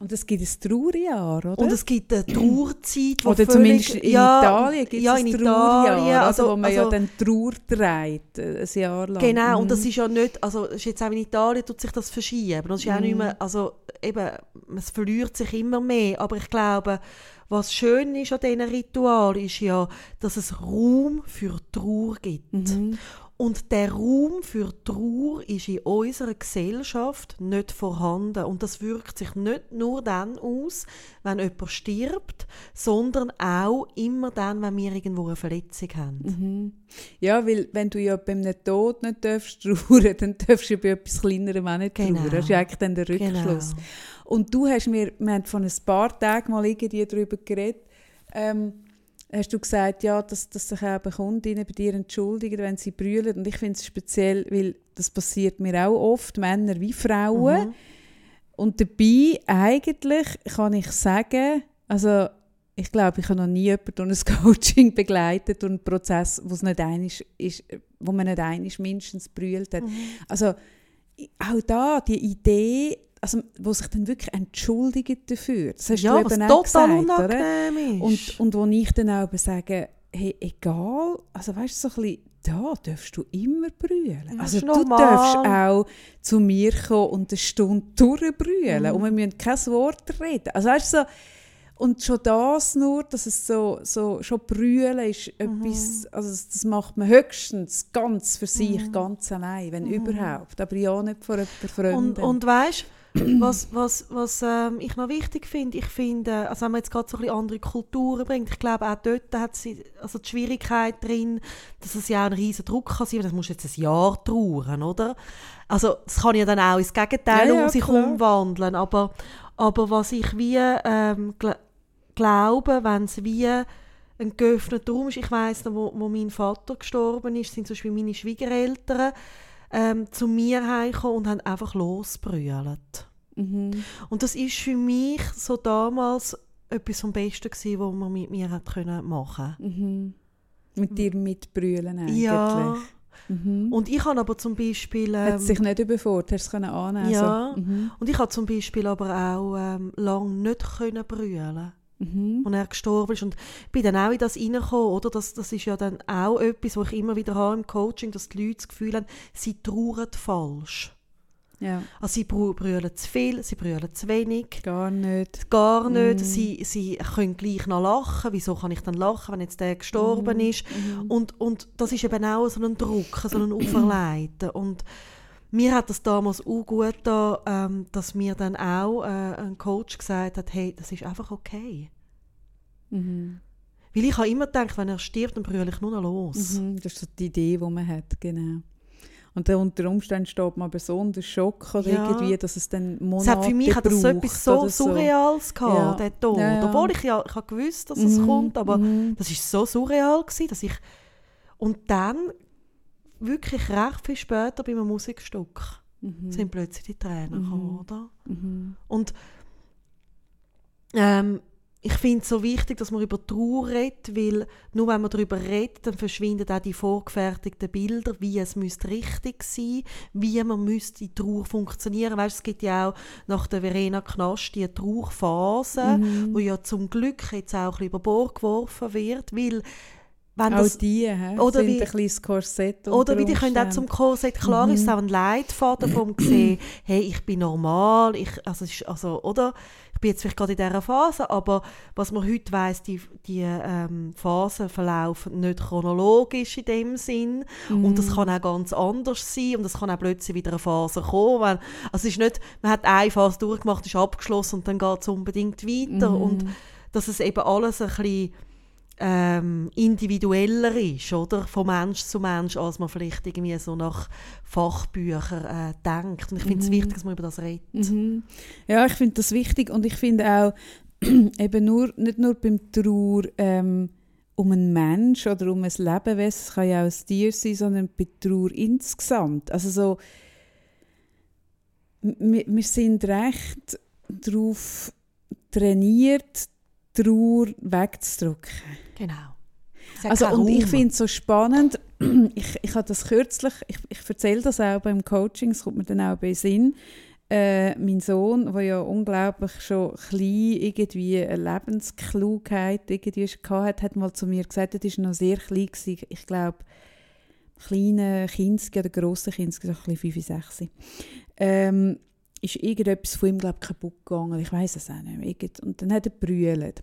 Und 0.00 0.12
es 0.12 0.24
gibt 0.24 0.42
ein 0.42 0.68
Trauerjahr, 0.70 1.38
oder? 1.38 1.58
und 1.58 1.72
es 1.72 1.84
gibt 1.84 2.12
eine 2.12 2.24
Trauerzeit, 2.24 3.24
wo 3.24 3.30
oder 3.30 3.36
völlig- 3.36 3.50
zumindest 3.50 3.94
in 3.96 4.10
ja, 4.12 4.40
Italien 4.40 4.84
gibt 4.84 4.94
es 4.94 5.02
ja, 5.02 5.14
ein 5.14 5.26
in 5.26 5.32
Trauerjahr, 5.38 5.84
Italien, 5.98 6.16
also, 6.16 6.26
also- 6.42 6.52
wo 6.52 6.56
man 6.56 6.72
ja 6.72 6.78
also- 6.78 6.90
dann 6.90 7.08
Trauer 7.18 7.52
trägt, 7.66 8.38
äh, 8.38 8.60
ein 8.62 8.80
Jahr 8.80 9.08
lang. 9.08 9.18
Genau, 9.22 9.58
und 9.58 9.64
Mhm. 9.64 9.68
das 9.68 9.84
ist 9.84 9.96
ja 9.96 10.08
nicht, 10.08 10.42
also 10.42 10.64
ist 10.66 10.84
jetzt 10.84 11.02
auch 11.02 11.10
in 11.10 11.18
Italien 11.18 11.64
tut 11.66 11.80
sich 11.80 11.90
das 11.90 12.08
verschieben. 12.10 12.68
Das 12.68 12.78
ist 12.80 12.84
ja 12.86 12.96
auch 12.96 13.00
nicht 13.00 13.12
Mhm. 13.12 13.18
mehr, 13.18 13.36
also 13.42 13.72
eben, 14.02 14.30
es 14.76 14.90
verliert 14.90 15.36
sich 15.36 15.52
immer 15.52 15.80
mehr. 15.80 16.20
Aber 16.20 16.36
ich 16.36 16.48
glaube, 16.48 17.00
was 17.50 17.72
schön 17.72 18.14
ist 18.14 18.32
an 18.32 18.40
diesen 18.40 18.60
Ritual 18.62 19.36
ist 19.36 19.60
ja, 19.60 19.88
dass 20.20 20.36
es 20.38 20.60
Raum 20.62 21.22
für 21.26 21.56
Trauer 21.72 22.16
gibt. 22.22 22.52
Mhm. 22.52 22.98
Und 23.40 23.70
der 23.70 23.92
Raum 23.92 24.42
für 24.42 24.72
Trauer 24.82 25.48
ist 25.48 25.68
in 25.68 25.78
unserer 25.78 26.34
Gesellschaft 26.34 27.36
nicht 27.40 27.70
vorhanden. 27.70 28.42
Und 28.44 28.64
das 28.64 28.80
wirkt 28.82 29.16
sich 29.16 29.36
nicht 29.36 29.70
nur 29.70 30.02
dann 30.02 30.36
aus, 30.38 30.86
wenn 31.22 31.38
jemand 31.38 31.70
stirbt, 31.70 32.48
sondern 32.74 33.30
auch 33.38 33.86
immer 33.94 34.32
dann, 34.32 34.60
wenn 34.60 34.76
wir 34.76 34.92
irgendwo 34.92 35.26
eine 35.26 35.36
Verletzung 35.36 35.88
haben. 35.94 36.18
Mhm. 36.24 36.72
Ja, 37.20 37.46
weil 37.46 37.68
wenn 37.72 37.90
du 37.90 38.00
ja 38.00 38.16
bei 38.16 38.32
einem 38.32 38.54
Tod 38.64 39.04
nicht 39.04 39.24
darfst 39.24 39.62
trauern, 39.62 40.16
dann 40.18 40.34
darfst 40.44 40.68
du 40.70 40.76
bei 40.76 40.88
etwas 40.88 41.20
Kleinerem 41.20 41.68
auch 41.68 41.78
nicht 41.78 41.94
Genau. 41.94 42.18
trauern. 42.18 42.30
Das 42.32 42.40
ist 42.40 42.48
ja 42.48 42.58
eigentlich 42.58 42.78
dann 42.78 42.94
der 42.96 43.08
Rückschluss. 43.08 43.70
Genau. 43.70 43.82
Und 44.24 44.52
du 44.52 44.66
hast 44.66 44.88
mir, 44.88 45.12
wir 45.16 45.32
haben 45.32 45.44
vor 45.44 45.60
ein 45.60 45.72
paar 45.86 46.18
Tagen 46.18 46.50
mal 46.50 46.66
irgendwie 46.66 47.06
darüber 47.06 47.36
geredet, 47.36 47.84
ähm, 48.34 48.72
hast 49.32 49.52
du 49.52 49.58
gesagt, 49.58 50.02
ja, 50.02 50.22
dass, 50.22 50.48
dass 50.48 50.68
sich 50.68 50.82
eben 50.82 51.12
Kundinnen 51.12 51.66
bei 51.66 51.72
dir 51.72 51.94
entschuldigen, 51.94 52.58
wenn 52.58 52.76
sie 52.76 52.90
brüllen. 52.90 53.36
Und 53.36 53.46
ich 53.46 53.58
finde 53.58 53.74
es 53.74 53.84
speziell, 53.84 54.46
weil 54.50 54.74
das 54.94 55.10
passiert 55.10 55.60
mir 55.60 55.86
auch 55.86 56.12
oft, 56.12 56.38
Männer 56.38 56.80
wie 56.80 56.92
Frauen. 56.92 57.68
Mhm. 57.68 57.74
Und 58.56 58.80
dabei, 58.80 59.38
eigentlich 59.46 60.26
kann 60.44 60.72
ich 60.72 60.90
sagen, 60.90 61.62
also 61.86 62.28
ich 62.74 62.90
glaube, 62.92 63.20
ich 63.20 63.28
habe 63.28 63.40
noch 63.40 63.46
nie 63.46 63.64
jemanden 63.64 63.94
durch 63.94 64.24
ein 64.26 64.36
Coaching 64.42 64.94
begleitet 64.94 65.62
und 65.64 65.70
einen 65.70 65.84
Prozess, 65.84 66.40
wo 66.44 66.54
es 66.54 66.62
nicht 66.62 66.80
einig 66.80 67.26
ist, 67.36 67.64
wo 67.98 68.12
man 68.12 68.26
nicht 68.26 68.38
einig 68.38 68.78
mindestens 68.78 69.28
brüllt 69.28 69.74
hat. 69.74 69.82
Mhm. 69.82 69.92
Also 70.28 70.54
auch 71.38 71.60
da 71.66 72.00
die 72.00 72.18
Idee, 72.18 72.98
also 73.20 73.42
wo 73.58 73.72
sich 73.72 73.88
dann 73.88 74.06
wirklich 74.06 74.32
entschuldigt 74.32 75.30
dafür. 75.30 75.72
Das 75.74 75.90
hast 75.90 76.02
ja, 76.02 76.22
du 76.22 76.32
eben 76.34 76.42
auch 76.42 76.62
total 76.64 77.02
gesagt, 77.02 77.34
unangenehm 77.34 78.02
ist. 78.10 78.38
Und, 78.40 78.40
und 78.40 78.54
wo 78.54 78.66
ich 78.66 78.92
dann 78.92 79.10
auch 79.10 79.28
sage, 79.34 79.88
hey, 80.12 80.36
egal, 80.40 81.18
also 81.32 81.54
weißt 81.56 81.84
du, 81.84 81.88
so 81.88 82.00
ein 82.00 82.02
bisschen, 82.02 82.24
da 82.44 82.72
darfst 82.82 83.16
du 83.16 83.24
immer 83.32 83.68
brüllen. 83.76 84.22
Ja, 84.32 84.40
also 84.40 84.60
du 84.60 84.84
darfst 84.84 85.36
auch 85.36 85.86
zu 86.22 86.40
mir 86.40 86.72
kommen 86.72 87.10
und 87.10 87.30
eine 87.32 87.36
Stunde 87.38 87.86
durchbrüllen 87.96 88.84
Mhm. 88.84 88.90
und 88.92 89.04
wir 89.04 89.10
müssen 89.10 89.36
kein 89.38 89.66
Wort 89.66 90.20
reden. 90.20 90.50
Also 90.54 90.68
weißt 90.68 90.94
du, 90.94 90.98
so, 90.98 91.04
und 91.84 92.02
schon 92.02 92.18
das 92.24 92.74
nur, 92.74 93.04
dass 93.04 93.26
es 93.26 93.46
so, 93.46 93.78
so 93.82 94.22
schon 94.22 94.40
brüllen 94.46 94.98
ist 95.00 95.32
Mhm. 95.38 95.64
etwas, 95.64 96.06
also 96.12 96.28
das 96.30 96.64
macht 96.64 96.96
man 96.96 97.06
höchstens 97.08 97.92
ganz 97.92 98.36
für 98.36 98.46
sich, 98.46 98.86
Mhm. 98.86 98.92
ganz 98.92 99.30
allein, 99.30 99.70
wenn 99.72 99.86
überhaupt, 99.86 100.60
aber 100.60 100.76
ja 100.76 101.02
nicht 101.02 101.24
vor 101.24 101.36
jemand 101.36 101.50
Fremden. 101.72 101.96
Und, 101.96 102.18
und 102.18 102.46
weißt 102.46 102.84
was, 103.14 103.68
was, 103.72 104.06
was 104.10 104.42
ähm, 104.42 104.80
ich 104.80 104.96
noch 104.96 105.08
wichtig 105.08 105.46
finde, 105.46 105.78
ich 105.78 105.86
finde, 105.86 106.48
also 106.48 106.62
wenn 106.62 106.72
man 106.72 106.78
jetzt 106.80 106.90
gerade 106.90 107.08
so 107.08 107.16
ein 107.16 107.22
bisschen 107.22 107.36
andere 107.36 107.58
Kulturen 107.58 108.24
bringt, 108.26 108.50
ich 108.50 108.58
glaube 108.58 108.88
auch 108.88 108.96
dort 108.96 109.34
hat 109.34 109.56
sie 109.56 109.82
also 110.00 110.18
die 110.18 110.28
Schwierigkeit 110.28 111.02
drin, 111.02 111.40
dass 111.80 111.94
es 111.94 112.08
ja 112.08 112.22
auch 112.22 112.30
ein 112.30 112.34
riesen 112.34 112.64
Druck 112.64 112.96
kann 112.96 113.06
sein, 113.06 113.22
das 113.22 113.32
muss 113.32 113.48
jetzt 113.48 113.64
ein 113.64 113.82
Jahr 113.82 114.22
trauern, 114.22 114.82
oder? 114.82 115.16
Also 115.68 115.96
es 116.06 116.22
kann 116.22 116.34
ja 116.34 116.44
dann 116.44 116.60
auch 116.60 116.78
ins 116.78 116.92
Gegenteil 116.92 117.48
Ja, 117.48 117.54
ja, 117.54 117.62
um 117.64 117.68
sich 117.68 117.84
klar. 117.84 118.04
umwandeln, 118.04 118.74
aber, 118.74 119.12
aber 119.56 119.90
was 119.90 120.12
ich 120.12 120.36
wie 120.36 120.56
ähm, 120.56 121.34
gl 121.38 121.54
glaube, 122.14 122.80
wenn 122.82 123.04
es 123.04 123.22
wie 123.22 123.46
ein 123.46 124.36
geöffneter 124.36 124.92
Raum 124.92 125.08
ist, 125.08 125.18
ich 125.18 125.30
weiss 125.30 125.64
noch, 125.64 125.74
wo, 125.74 125.92
wo 125.94 126.08
mein 126.08 126.30
Vater 126.30 126.74
gestorben 126.74 127.36
ist, 127.36 127.54
sind 127.54 127.68
zum 127.68 127.74
Beispiel 127.74 127.92
meine 127.92 128.12
Schwiegereltern 128.12 129.12
ähm, 129.70 130.10
zu 130.10 130.26
mir 130.26 130.66
heimgekommen 130.66 131.16
und 131.18 131.26
haben 131.28 131.40
einfach 131.40 131.74
losbrüllt. 131.74 133.08
Mhm. 133.36 133.84
Und 134.08 134.22
das 134.22 134.34
ist 134.34 134.56
für 134.56 134.76
mich 134.76 135.22
so 135.34 135.56
damals 135.56 136.36
etwas 136.70 137.00
vom 137.00 137.12
Besten 137.12 137.50
gewesen, 137.50 137.78
was 137.80 137.94
man 137.94 138.12
mit 138.12 138.30
mir 138.30 138.50
hat 138.50 138.66
können 138.66 139.04
machen 139.06 139.56
Mhm. 139.58 140.14
Mit 140.74 140.96
dir 140.96 141.14
mitbrüllen 141.14 141.98
eigentlich. 141.98 142.22
Ja. 142.22 142.76
Mhm. 143.28 143.72
Und 143.72 143.88
ich 143.88 144.04
habe 144.04 144.20
aber 144.20 144.38
zum 144.38 144.54
Beispiel... 144.54 145.16
Hat 145.16 145.32
Ähm, 145.34 145.38
sich 145.38 145.58
nicht 145.58 145.78
überfordert, 145.80 146.32
hast 146.32 146.44
du 146.44 146.46
es 146.46 146.50
können 146.50 146.70
annehmen 146.70 147.10
Ja. 147.10 147.52
So. 147.54 147.60
Mhm. 147.60 147.90
und 147.98 148.08
ich 148.08 148.18
habe 148.18 148.28
zum 148.28 148.46
Beispiel 148.46 148.86
aber 148.86 149.12
auch 149.14 149.56
ähm, 149.56 149.92
lange 149.96 150.30
nicht 150.30 150.64
können 150.78 151.04
brüllen 151.06 151.72
Mhm. 151.98 152.42
als 152.46 152.54
er 152.54 152.66
gestorben 152.66 153.12
ist. 153.12 153.22
Und 153.22 153.36
bin 153.72 153.82
dann 153.82 153.96
auch 153.96 154.10
in 154.12 154.18
das 154.18 154.36
reingekommen, 154.36 154.86
oder? 154.92 155.10
Das, 155.10 155.34
das 155.34 155.52
ist 155.52 155.64
ja 155.64 155.76
dann 155.76 155.98
auch 156.06 156.38
etwas, 156.40 156.76
was 156.76 156.92
ich 156.92 156.98
immer 156.98 157.16
wieder 157.16 157.34
habe 157.34 157.56
im 157.56 157.66
Coaching, 157.66 158.10
dass 158.12 158.28
die 158.28 158.46
Leute 158.46 158.56
das 158.58 158.68
Gefühl 158.68 158.94
haben, 158.94 159.06
sie 159.34 159.60
trauern 159.62 160.08
falsch. 160.12 160.94
Ja, 161.60 161.82
Also 162.00 162.14
sie 162.14 162.24
brü- 162.24 162.54
brüllen 162.54 162.94
zu 162.94 163.08
viel, 163.08 163.42
sie 163.42 163.56
brüllen 163.56 163.92
zu 163.92 164.06
wenig, 164.06 164.62
gar 164.62 164.92
nicht. 164.92 165.50
gar 165.50 165.90
nicht. 165.90 166.20
Mm. 166.20 166.22
Sie, 166.24 166.62
sie 166.64 166.98
können 167.16 167.36
gleich 167.36 167.66
noch 167.66 167.82
lachen. 167.82 168.32
Wieso 168.32 168.54
kann 168.54 168.70
ich 168.70 168.78
dann 168.82 168.94
lachen, 168.94 169.32
wenn 169.32 169.40
jetzt 169.40 169.58
der 169.58 169.74
gestorben 169.74 170.34
Mhm. 170.36 170.40
ist? 170.50 170.64
Und, 171.08 171.40
und 171.40 171.66
das 171.76 171.90
ist 171.90 172.04
eben 172.04 172.24
auch 172.24 172.48
so 172.48 172.62
ein 172.64 172.76
Druck, 172.76 173.24
so 173.28 173.36
ein 173.38 173.50
Auferleiten. 173.52 174.50
Und 174.50 174.84
mir 175.50 175.74
hat 175.74 175.88
das 175.90 176.02
damals 176.02 176.40
auch 176.46 176.62
gut 176.64 176.96
da, 177.04 177.40
ähm, 177.46 177.86
dass 177.92 178.14
mir 178.14 178.34
dann 178.34 178.54
auch 178.56 179.02
äh, 179.04 179.06
ein 179.06 179.56
Coach 179.58 179.96
gesagt 179.98 180.36
hat, 180.36 180.52
hey, 180.52 180.74
das 180.76 180.92
ist 180.92 181.02
einfach 181.02 181.30
okay. 181.30 181.90
Mhm. 182.90 183.40
Weil 183.94 184.04
ich 184.04 184.16
habe 184.16 184.28
immer 184.28 184.46
gedacht, 184.46 184.76
wenn 184.76 184.88
er 184.88 184.98
stirbt, 184.98 185.36
dann 185.36 185.42
brülle 185.44 185.68
ich 185.68 185.80
nur 185.80 185.90
noch 185.90 186.02
los. 186.02 186.58
Mhm. 186.58 186.76
Das 186.76 186.92
ist 186.92 186.98
so 187.00 187.06
die 187.18 187.26
Idee, 187.26 187.56
die 187.56 187.70
man 187.70 187.86
hat, 187.86 188.20
genau. 188.20 188.60
Und 189.34 189.48
dann 189.48 189.56
unter 189.56 189.88
Umständen 189.88 190.26
steht 190.26 190.56
man 190.56 190.66
aber 190.68 190.78
so 190.78 190.98
unter 190.98 191.22
Schock 191.22 191.74
oder 191.74 191.88
Ja. 191.90 192.04
irgendwie, 192.04 192.36
dass 192.36 192.56
es 192.56 192.68
dann 192.68 192.98
Monate 192.98 193.30
hat 193.30 193.44
für 193.44 193.54
mich 193.54 193.74
hat 193.74 193.86
das 193.86 194.00
so 194.00 194.08
braucht 194.12 194.16
etwas 194.24 194.44
so 194.44 194.68
Surreales 194.68 195.54
gehabt, 195.54 195.74
Ja. 195.76 195.94
der 195.94 196.20
Tod. 196.20 196.38
Ja, 196.38 196.54
ja. 196.56 196.64
Obwohl 196.66 196.90
ich 196.90 197.02
ja 197.04 197.22
ich 197.26 197.34
habe 197.34 197.46
gewusst, 197.46 197.90
dass 197.90 197.98
es 197.98 198.18
Mhm, 198.18 198.26
kommt, 198.26 198.58
aber 198.58 198.78
mhm. 198.78 199.14
das 199.16 199.30
ist 199.30 199.48
so 199.48 199.64
surreal 199.64 200.22
gewesen, 200.22 200.48
dass 200.48 200.62
ich 200.62 200.72
und 201.56 201.88
dann 201.88 202.16
wirklich 203.20 203.68
recht 203.68 204.06
viel 204.06 204.16
später 204.16 204.62
bei 204.62 204.72
einem 204.72 204.86
Musikstück 204.86 205.82
Mhm. 206.00 206.30
sind 206.30 206.50
plötzlich 206.50 206.84
die 206.84 206.94
Tränen 206.98 207.40
Mhm. 207.40 207.42
gekommen, 207.44 207.78
oder? 207.80 208.08
Mhm. 208.26 208.76
Und 208.86 209.12
ähm, 210.94 211.40
ich 211.80 211.92
finde 211.92 212.22
es 212.22 212.28
so 212.28 212.42
wichtig, 212.42 212.76
dass 212.78 212.90
man 212.90 213.02
über 213.02 213.24
Trauer 213.24 213.68
redet, 213.68 214.16
weil 214.16 214.46
nur 214.72 214.88
wenn 214.88 215.00
man 215.00 215.10
darüber 215.10 215.40
redet, 215.40 215.86
dann 215.86 215.94
verschwinden 215.94 216.48
auch 216.50 216.58
die 216.58 216.72
vorgefertigten 216.72 217.68
Bilder, 217.70 218.14
wie 218.18 218.38
es 218.40 218.56
müsste 218.56 218.88
richtig 218.88 219.44
sein, 219.44 219.82
wie 220.12 220.42
man 220.42 220.64
müsste 220.64 221.00
die 221.00 221.14
Trauer 221.14 221.44
funktionieren. 221.44 222.16
Weißt, 222.16 222.36
es 222.38 222.42
gibt 222.42 222.62
ja 222.62 222.88
auch 222.90 222.94
nach 223.28 223.46
der 223.46 223.60
Verena 223.60 224.00
Knast 224.00 224.54
die 224.56 224.66
Trauerphase, 224.66 225.98
Mhm. 225.98 226.34
wo 226.34 226.38
ja 226.40 226.60
zum 226.62 226.90
Glück 226.90 227.32
jetzt 227.32 227.54
auch 227.54 227.58
ein 227.66 227.70
bisschen 227.70 227.86
über 227.86 227.98
Bord 228.00 228.34
geworfen 228.36 228.94
wird, 228.94 229.32
weil 229.32 229.62
wenn 230.38 230.54
Auch 230.54 230.58
das 230.58 230.78
die 230.78 231.08
he, 231.08 231.38
oder 231.38 231.58
sind 231.60 231.66
wie- 231.66 231.82
ein 231.82 231.88
kleines 231.88 232.22
Korsett 232.22 232.88
oder 232.88 233.18
wie 233.18 233.24
die 233.24 233.34
können 233.34 233.58
auch 233.58 233.70
zum 233.70 233.88
Korsett, 233.88 234.34
klar 234.40 234.66
Mhm. 234.66 234.74
ist 234.74 234.82
es 234.82 234.88
auch 234.88 234.98
ein 234.98 235.08
Leitfaden 235.08 235.90
vom 235.90 236.16
gesehen, 236.16 236.58
hey, 236.84 237.00
ich 237.00 237.24
bin 237.26 237.40
normal, 237.40 238.14
ich, 238.16 238.30
also, 238.46 238.64
also, 238.86 239.22
oder? 239.22 239.52
Ich 239.94 240.00
bin 240.00 240.10
jetzt 240.12 240.20
vielleicht 240.20 240.36
gerade 240.36 240.52
in 240.52 240.58
dieser 240.58 240.80
Phase, 240.80 241.28
aber 241.28 241.62
was 241.96 242.12
man 242.12 242.22
heute 242.24 242.52
weiss, 242.52 242.82
die, 242.84 243.00
die 243.26 243.40
ähm, 243.40 244.12
Phasen 244.14 244.68
verlaufen 244.68 245.40
nicht 245.40 245.58
chronologisch 245.58 246.56
in 246.58 246.64
dem 246.66 246.96
Sinn 246.96 247.44
und 247.68 247.82
Mhm. 247.82 247.94
das 247.96 248.14
kann 248.14 248.30
auch 248.30 248.40
ganz 248.40 248.72
anders 248.72 249.34
sein 249.34 249.56
und 249.56 249.64
es 249.64 249.72
kann 249.74 249.90
auch 249.90 249.98
plötzlich 249.98 250.36
wieder 250.36 250.50
eine 250.52 250.60
Phase 250.60 251.02
kommen. 251.02 251.40
Wenn, 251.42 251.58
also 251.90 251.94
es 251.94 252.04
ist 252.04 252.18
nicht, 252.20 252.38
man 252.62 252.70
hat 252.70 252.84
eine 252.84 253.10
Phase 253.10 253.40
durchgemacht, 253.40 253.86
ist 253.86 253.96
abgeschlossen 253.96 254.56
und 254.60 254.68
dann 254.68 254.78
geht 254.78 255.00
es 255.02 255.08
unbedingt 255.08 255.66
weiter 255.66 256.10
Mhm. 256.10 256.22
und 256.22 256.44
dass 256.92 257.08
es 257.08 257.18
eben 257.18 257.40
alles 257.40 257.82
ein 257.82 257.88
bisschen 257.88 258.32
ähm, 259.00 259.70
individueller 259.76 260.74
ist, 260.76 261.12
oder? 261.12 261.46
Von 261.46 261.66
Mensch 261.66 262.02
zu 262.04 262.20
Mensch, 262.20 262.56
als 262.56 262.78
man 262.78 262.88
vielleicht 262.88 263.26
irgendwie 263.26 263.56
so 263.58 263.76
nach 263.76 264.08
Fachbüchern 264.44 265.44
äh, 265.44 265.74
denkt. 265.84 266.32
Und 266.32 266.38
ich 266.38 266.44
finde 266.44 266.64
es 266.64 266.68
Mhm. 266.68 266.72
wichtig, 266.74 266.94
dass 266.94 267.04
man 267.04 267.12
über 267.12 267.22
das 267.22 267.38
redet. 267.38 267.62
Mhm. 267.72 268.22
Ja, 268.66 268.86
ich 268.86 268.92
finde 268.94 269.14
das 269.14 269.32
wichtig 269.32 269.70
und 269.70 269.86
ich 269.86 269.94
finde 269.94 270.24
auch 270.28 270.54
eben 271.38 271.64
nur, 271.64 271.92
nicht 271.96 272.18
nur 272.18 272.34
beim 272.34 272.72
Trauer 272.72 273.22
ähm, 273.38 273.90
um 274.34 274.52
einen 274.52 274.72
Mensch 274.72 275.26
oder 275.26 275.50
um 275.52 275.64
ein 275.64 275.72
Lebewesen, 275.76 276.26
es 276.46 276.52
kann 276.54 276.68
ja 276.68 276.82
auch 276.82 276.86
ein 276.86 277.06
Tier 277.06 277.32
sein, 277.32 277.54
sondern 277.54 277.88
bei 277.96 278.06
Trauer 278.20 278.52
insgesamt. 278.52 279.50
Also 279.50 279.70
so, 279.70 279.98
wir, 282.02 282.44
wir 282.46 282.62
sind 282.62 283.04
recht 283.04 283.80
darauf 284.08 284.92
trainiert, 285.50 286.48
Trauer 286.94 287.46
wegzudrücken. 287.60 288.50
Genau. 288.98 289.14
Also, 290.04 290.28
und 290.28 290.48
ich 290.48 290.66
finde 290.66 290.88
es 290.88 290.98
so 290.98 291.06
spannend, 291.06 291.80
ich, 292.34 292.56
ich 292.62 292.74
habe 292.74 292.86
das 292.86 293.06
kürzlich, 293.06 293.54
ich, 293.66 293.78
ich 293.88 294.08
erzähle 294.08 294.42
das 294.42 294.60
auch 294.60 294.80
beim 294.80 295.04
Coaching, 295.04 295.50
es 295.50 295.64
kommt 295.64 295.78
mir 295.78 295.84
dann 295.84 296.00
auch 296.00 296.16
bei 296.16 296.34
Sinn, 296.34 296.74
äh, 297.30 297.76
mein 297.78 298.00
Sohn, 298.00 298.52
der 298.52 298.62
ja 298.62 298.80
unglaublich 298.80 299.52
schon 299.60 299.94
klein 300.10 300.62
irgendwie 300.62 301.18
eine 301.18 301.36
Lebensklugheit 301.36 302.90
irgendwie 302.90 303.28
hatte, 303.50 303.82
hat 303.82 303.96
mal 303.96 304.12
zu 304.12 304.26
mir 304.26 304.44
gesagt, 304.44 304.74
er 304.74 304.80
war 304.82 305.04
noch 305.04 305.14
sehr 305.14 305.36
klein, 305.36 305.66
gewesen, 305.66 306.06
ich 306.08 306.26
glaube, 306.26 306.58
kleine 307.66 308.26
Kinski 308.30 308.78
oder 308.78 308.88
grosse 308.88 309.30
Kinski, 309.30 309.66
so 309.66 309.72
ein 309.72 309.94
bisschen 309.94 310.12
5, 310.12 310.26
6. 310.26 310.64
Ähm, 311.36 311.98
ist 312.40 312.56
irgendetwas 312.56 313.16
von 313.16 313.30
ihm, 313.30 313.38
glaube 313.38 313.58
ich, 313.60 313.68
kaputt 313.68 314.04
gegangen. 314.04 314.38
Ich 314.40 314.52
weiß 314.52 314.76
es 314.76 314.90
auch 314.90 315.02
nicht 315.02 315.18
mehr. 315.18 315.50
Und 315.62 315.82
dann 315.82 315.92
hat 315.92 316.06
er 316.06 316.12
brüllt. 316.12 316.82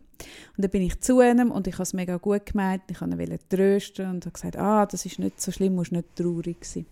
Und 0.56 0.64
dann 0.64 0.72
bin 0.72 0.82
ich 0.82 1.00
zu 1.02 1.22
ihm 1.22 1.52
und 1.52 1.68
ich 1.68 1.74
habe 1.74 1.84
es 1.84 1.94
mega 1.94 2.18
gut 2.18 2.46
gemeint. 2.46 2.84
Ich 2.90 3.02
wollte 3.02 3.24
ihn 3.24 3.40
trösten 3.50 4.10
und 4.10 4.26
habe 4.26 4.34
gesagt, 4.34 4.58
ah, 4.58 4.86
das 4.86 5.06
ist 5.06 5.20
nicht 5.20 5.42
so 5.42 5.52
schlimm, 5.52 5.76
musst 5.76 5.92
nicht 5.92 6.16
traurig 6.16 6.64
sein. 6.66 6.86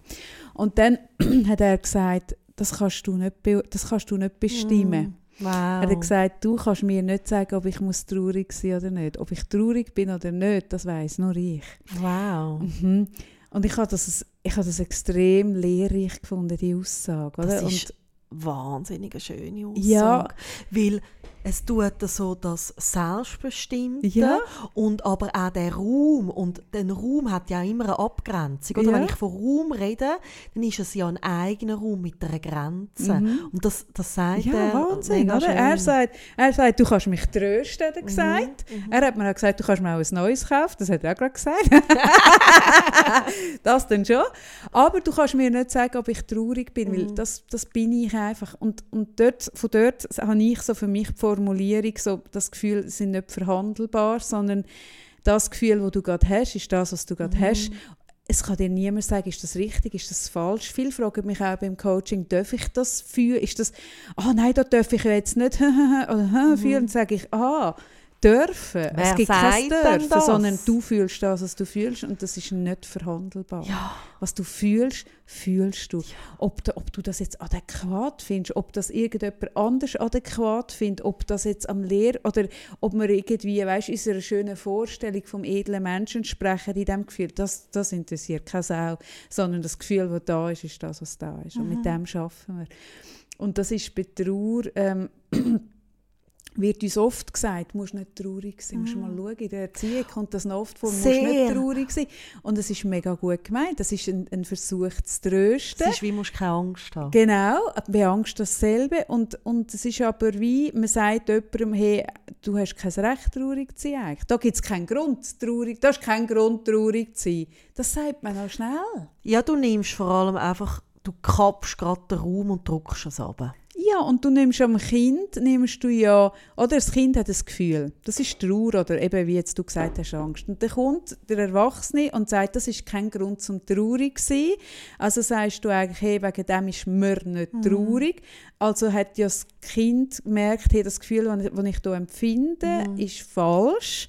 Und 0.54 0.78
dann 0.78 0.98
hat 1.48 1.62
er 1.62 1.78
gesagt, 1.78 2.36
das 2.56 2.78
kannst 2.78 3.08
du 3.08 3.18
nicht, 3.18 3.34
das 3.70 3.90
kannst 3.90 4.12
du 4.12 4.18
nicht 4.18 4.40
bestimmen. 4.40 5.08
Mm. 5.08 5.16
Wow. 5.40 5.48
Er 5.52 5.90
hat 5.90 6.02
gesagt, 6.02 6.46
du 6.46 6.56
kannst 6.56 6.84
mir 6.84 7.02
nicht 7.02 7.28
sagen, 7.28 7.56
ob 7.56 7.66
ich 7.66 7.80
muss 7.80 8.06
traurig 8.06 8.54
sein 8.54 8.76
oder 8.76 8.92
nicht. 8.92 9.18
Ob 9.18 9.32
ich 9.32 9.44
traurig 9.46 9.96
bin 9.96 10.12
oder 10.12 10.32
nicht, 10.32 10.72
das 10.72 10.86
weiß 10.86 11.18
nur 11.18 11.36
ich. 11.36 11.64
wow. 12.00 12.62
Mhm. 12.62 13.08
Und 13.50 13.66
ich 13.66 13.78
habe 13.78 13.88
das, 13.88 14.26
ich 14.42 14.52
habe 14.56 14.66
das 14.66 14.80
extrem 14.80 15.56
lehrreich 15.56 16.22
gefunden, 16.22 16.58
die 16.58 16.76
Aussage. 16.76 17.42
Oder? 17.42 17.62
Das 17.62 17.64
ist 17.64 17.94
wahnsinnig 18.34 19.22
schöne 19.24 19.68
Aussage. 19.68 19.90
Ja. 19.90 20.28
Weil 20.72 21.02
es 21.44 21.66
tut 21.66 21.94
so 22.10 22.36
das 22.36 22.74
Selbstbestimmte 22.78 24.08
Ja. 24.08 24.40
und 24.74 25.06
aber 25.06 25.30
auch 25.34 25.50
der 25.50 25.74
Raum. 25.74 26.30
Und 26.30 26.62
der 26.74 26.90
Raum 26.90 27.32
hat 27.32 27.50
ja 27.50 27.62
immer 27.64 27.84
eine 27.86 28.00
Abgrenzung. 28.00 28.78
Oder 28.78 28.92
Ja. 28.92 28.94
wenn 28.94 29.04
ich 29.06 29.12
von 29.16 29.30
Raum 29.32 29.72
rede, 29.72 30.08
dann 30.54 30.64
ist 30.64 30.80
es 30.80 30.94
ja 30.94 31.08
ein 31.08 31.22
eigener 31.22 31.76
Raum 31.76 32.02
mit 32.02 32.24
einer 32.24 32.40
Grenze. 32.40 33.14
Mhm. 33.16 33.50
Und 33.52 33.66
das, 33.66 33.86
das 33.94 34.16
sagt 34.16 34.46
ja, 34.46 34.54
er 34.54 34.74
Wahnsinn. 34.74 35.30
Oder? 35.30 35.42
schön. 35.42 35.50
Er, 35.52 35.78
sagt, 35.78 36.16
er 36.38 36.54
sagt, 36.54 36.80
du 36.80 36.84
kannst 36.86 37.08
mich 37.08 37.26
trösten, 37.28 37.88
hat 37.88 37.96
er 37.98 38.02
Mhm, 38.04 38.06
gesagt. 38.08 38.66
mhm. 38.72 38.92
Er 38.92 39.02
hat 39.08 39.18
mir 39.18 39.30
auch 39.30 39.34
gesagt, 39.34 39.60
du 39.60 39.64
kannst 39.64 39.82
mir 39.82 39.94
auch 39.96 40.00
ein 40.00 40.06
neues 40.12 40.48
kaufen. 40.48 40.76
Das 40.80 40.90
hat 40.90 41.04
er 41.04 41.12
auch 41.14 41.18
gerade 41.18 41.34
gesagt. 41.34 41.70
das 43.64 43.88
dann 43.88 44.06
schon. 44.06 44.24
Aber 44.72 45.02
du 45.02 45.12
kannst 45.12 45.36
mir 45.36 45.50
nicht 45.50 45.72
sagen, 45.72 45.98
ob 45.98 46.08
ich 46.08 46.22
traurig 46.26 46.74
bin, 46.74 46.92
weil 46.92 47.04
Mhm. 47.06 47.16
das, 47.16 47.44
das 47.50 47.66
bin 47.66 47.92
ich 47.92 48.14
einfach. 48.16 48.56
Und, 48.60 48.84
und 48.92 49.20
dort, 49.20 49.50
von 49.54 49.70
dort 49.72 50.08
habe 50.22 50.42
ich 50.44 50.62
so 50.62 50.74
für 50.74 50.88
mich 50.88 51.08
die 51.10 51.14
Formulierung, 51.36 51.94
so, 51.98 52.22
das 52.32 52.52
Gefühl, 52.52 52.90
sind 52.90 53.12
nicht 53.12 53.32
verhandelbar, 53.32 54.20
sondern 54.20 54.64
das 55.24 55.50
Gefühl, 55.50 55.80
das 55.80 55.92
du 55.92 56.02
gerade 56.02 56.28
hast, 56.28 56.56
ist 56.56 56.72
das, 56.72 56.92
was 56.92 57.06
du 57.06 57.16
gerade 57.16 57.38
Mhm. 57.38 57.42
hast. 57.44 57.72
Es 58.28 58.42
kann 58.44 58.56
dir 58.56 58.70
niemand 58.70 59.04
sagen, 59.04 59.28
ist 59.28 59.44
das 59.44 59.56
richtig, 59.58 59.94
ist 59.96 60.10
das 60.10 60.30
falsch. 60.30 60.72
Viele 60.72 60.92
fragen 60.92 61.26
mich 61.26 61.42
auch 61.42 61.58
beim 61.58 61.76
Coaching, 61.76 62.28
darf 62.30 62.54
ich 62.54 62.68
das 62.70 63.02
fühlen? 63.02 63.42
Ist 63.42 63.60
das, 63.60 63.74
ah 64.16 64.34
nein, 64.34 64.54
da 64.54 64.64
darf 64.64 64.94
ich 64.94 65.04
ja 65.04 65.12
jetzt 65.12 65.36
nicht 65.36 65.56
fühlen. 65.58 66.74
Dann 66.74 66.88
sage 66.88 67.16
ich, 67.16 67.34
ah, 67.34 67.76
dürfen. 68.24 68.92
Wer 68.94 69.12
es 69.12 69.16
gibt 69.16 69.30
kein 69.30 69.70
Dürfen, 69.70 70.22
sondern 70.22 70.60
du 70.66 70.82
fühlst 70.82 71.22
das, 71.22 71.42
was 71.42 71.56
du 71.56 71.66
fühlst 71.66 72.04
und 72.04 72.22
das 72.22 72.38
ist 72.38 72.52
nicht 72.52 72.86
verhandelbar. 72.86 73.66
Ja. 73.66 73.96
Was 74.20 74.34
du 74.34 74.44
fühlst, 74.44 75.06
fühlst 75.26 75.92
du. 75.92 76.04
Ob, 76.38 76.64
du. 76.64 76.76
ob 76.78 76.92
du 76.94 77.02
das 77.02 77.20
jetzt 77.20 77.42
adäquat 77.42 78.22
findest, 78.22 78.56
ob 78.56 78.72
das 78.74 78.90
irgendjemand 78.90 79.56
anders 79.56 79.96
adäquat 79.96 80.72
findet, 80.72 81.06
ob 81.06 81.28
das 81.28 81.44
jetzt 81.44 81.70
am 81.70 81.84
Lehr 81.84 82.20
oder 82.24 82.48
ob 82.80 82.94
wir 82.94 83.10
irgendwie, 83.10 83.66
weißt, 83.66 83.90
unserer 83.90 84.22
schönen 84.22 84.56
Vorstellung 84.56 85.24
vom 85.26 85.44
edlen 85.44 85.84
Menschen 85.84 86.24
sprechen 86.24 86.76
in 86.76 86.86
diesem 86.86 87.06
Gefühl, 87.06 87.30
das, 87.30 87.70
das 87.72 87.92
interessiert 87.92 88.46
keine 88.46 88.64
Sau, 88.64 88.98
sondern 89.30 89.62
das 89.62 89.78
Gefühl, 89.78 90.08
das 90.08 90.22
da 90.26 90.50
ist, 90.50 90.64
ist 90.64 90.82
das, 90.82 91.02
was 91.02 91.18
da 91.18 91.42
ist. 91.42 91.58
Und 91.58 91.70
mit 91.70 91.86
dem 91.86 92.06
schaffen 92.06 92.60
wir. 92.60 92.68
Und 93.38 93.58
das 93.58 93.72
ist 93.72 93.94
bei 93.96 94.04
Trauer, 94.04 94.64
ähm, 94.76 95.10
wird 96.56 96.84
uns 96.84 96.98
oft 96.98 97.34
gesagt, 97.34 97.74
du 97.74 97.78
musst 97.78 97.94
nicht 97.94 98.16
traurig 98.16 98.62
sein. 98.62 98.82
Musst 98.82 98.96
mal 98.96 99.12
schauen, 99.16 99.36
in 99.38 99.50
der 99.50 99.62
Erziehung 99.62 100.06
kommt 100.06 100.34
das 100.34 100.46
noch 100.46 100.62
oft 100.62 100.78
vor, 100.78 100.92
du 100.92 100.96
musst 100.96 101.06
nicht 101.06 101.54
traurig 101.54 101.92
sein. 101.92 102.08
Und 102.42 102.58
es 102.58 102.70
ist 102.70 102.86
mega 102.86 103.14
gut 103.16 103.44
gemeint. 103.44 103.80
Das 103.80 103.92
ist 103.92 104.08
ein, 104.08 104.28
ein 104.32 104.46
Versuch 104.46 104.94
zu 105.04 105.30
trösten. 105.30 105.88
Es 105.88 105.96
ist 105.96 106.02
wie, 106.02 106.12
du 106.12 106.18
musst 106.18 106.34
keine 106.34 106.52
Angst 106.52 106.96
haben. 106.96 107.12
Genau, 107.12 107.60
bei 107.88 108.06
Angst 108.06 108.40
dasselbe. 108.40 109.06
Und, 109.08 109.40
und 109.46 109.74
es 109.74 109.86
ist 109.86 110.02
aber 110.02 110.34
wie, 110.40 110.72
man 110.74 110.88
sagt 110.88 111.30
jemandem, 111.30 111.74
hey, 111.74 112.06
du 112.42 112.58
hast 112.58 112.76
kein 112.76 112.92
Recht, 112.92 113.34
traurig 113.34 113.78
zu 113.78 113.90
sein. 113.90 114.04
Eigentlich. 114.04 114.26
Da 114.26 114.38
gibt 114.38 114.56
es 114.56 114.62
keinen 114.62 114.86
Grund, 114.86 115.40
traurig, 115.40 115.80
da 115.82 115.90
ist 115.90 116.02
kein 116.02 116.28
Grund, 116.28 116.66
traurig 116.66 117.16
zu 117.16 117.30
sein. 117.30 117.48
Das 117.76 117.94
sagt 117.94 118.22
man 118.24 118.38
auch 118.38 118.50
schnell. 118.50 119.08
Ja, 119.24 119.42
du 119.42 119.56
nimmst 119.56 119.94
vor 119.94 120.08
allem 120.08 120.36
einfach, 120.36 120.84
du 121.04 121.14
kappst 121.22 121.78
gerade 121.78 122.02
den 122.12 122.20
Raum 122.20 122.52
und 122.52 122.68
drückst 122.68 123.08
es 123.08 123.20
runter. 123.20 123.56
Ja, 123.94 124.00
und 124.00 124.26
du 124.26 124.32
nimmst 124.32 124.60
am 124.62 124.78
Kind, 124.78 125.36
nimmst 125.40 125.84
du 125.84 125.88
ja, 125.88 126.32
oder 126.58 126.76
das 126.76 126.92
Kind 126.92 127.16
hat 127.16 127.30
ein 127.30 127.36
Gefühl, 127.46 127.92
das 128.06 128.20
ist 128.20 128.40
Trauer 128.40 128.74
oder 128.74 129.00
eben, 129.00 129.28
wie 129.28 129.36
jetzt 129.36 129.60
du 129.60 129.64
gesagt 129.64 130.00
hast, 130.00 130.14
Angst. 130.16 130.48
Und 130.48 130.64
dann 130.64 130.70
kommt 130.72 131.16
der 131.30 131.38
Erwachsene 131.38 132.10
und 132.12 132.28
sagt, 132.28 132.56
das 132.56 132.68
ist 132.68 132.88
kein 132.88 133.12
Grund 133.12 133.42
zum 133.42 133.64
traurig 133.66 134.18
zu 134.18 134.34
sein. 134.34 134.54
Also 134.98 135.22
sagst 135.22 135.64
du 135.64 135.70
eigentlich, 135.70 136.02
hey, 136.02 136.22
wegen 136.24 136.46
dem 136.46 136.68
ist 136.70 136.88
mir 136.88 137.20
nicht 137.24 137.54
mhm. 137.54 137.62
traurig. 137.62 138.24
Also 138.58 138.92
hat 138.92 139.18
ja 139.18 139.28
das 139.28 139.46
Kind 139.62 140.24
gemerkt, 140.24 140.74
hey, 140.74 140.82
das 140.82 141.00
Gefühl, 141.00 141.26
das 141.26 141.66
ich 141.66 141.78
hier 141.84 141.94
empfinde, 141.94 142.86
mhm. 142.90 142.98
ist 142.98 143.22
falsch. 143.22 144.08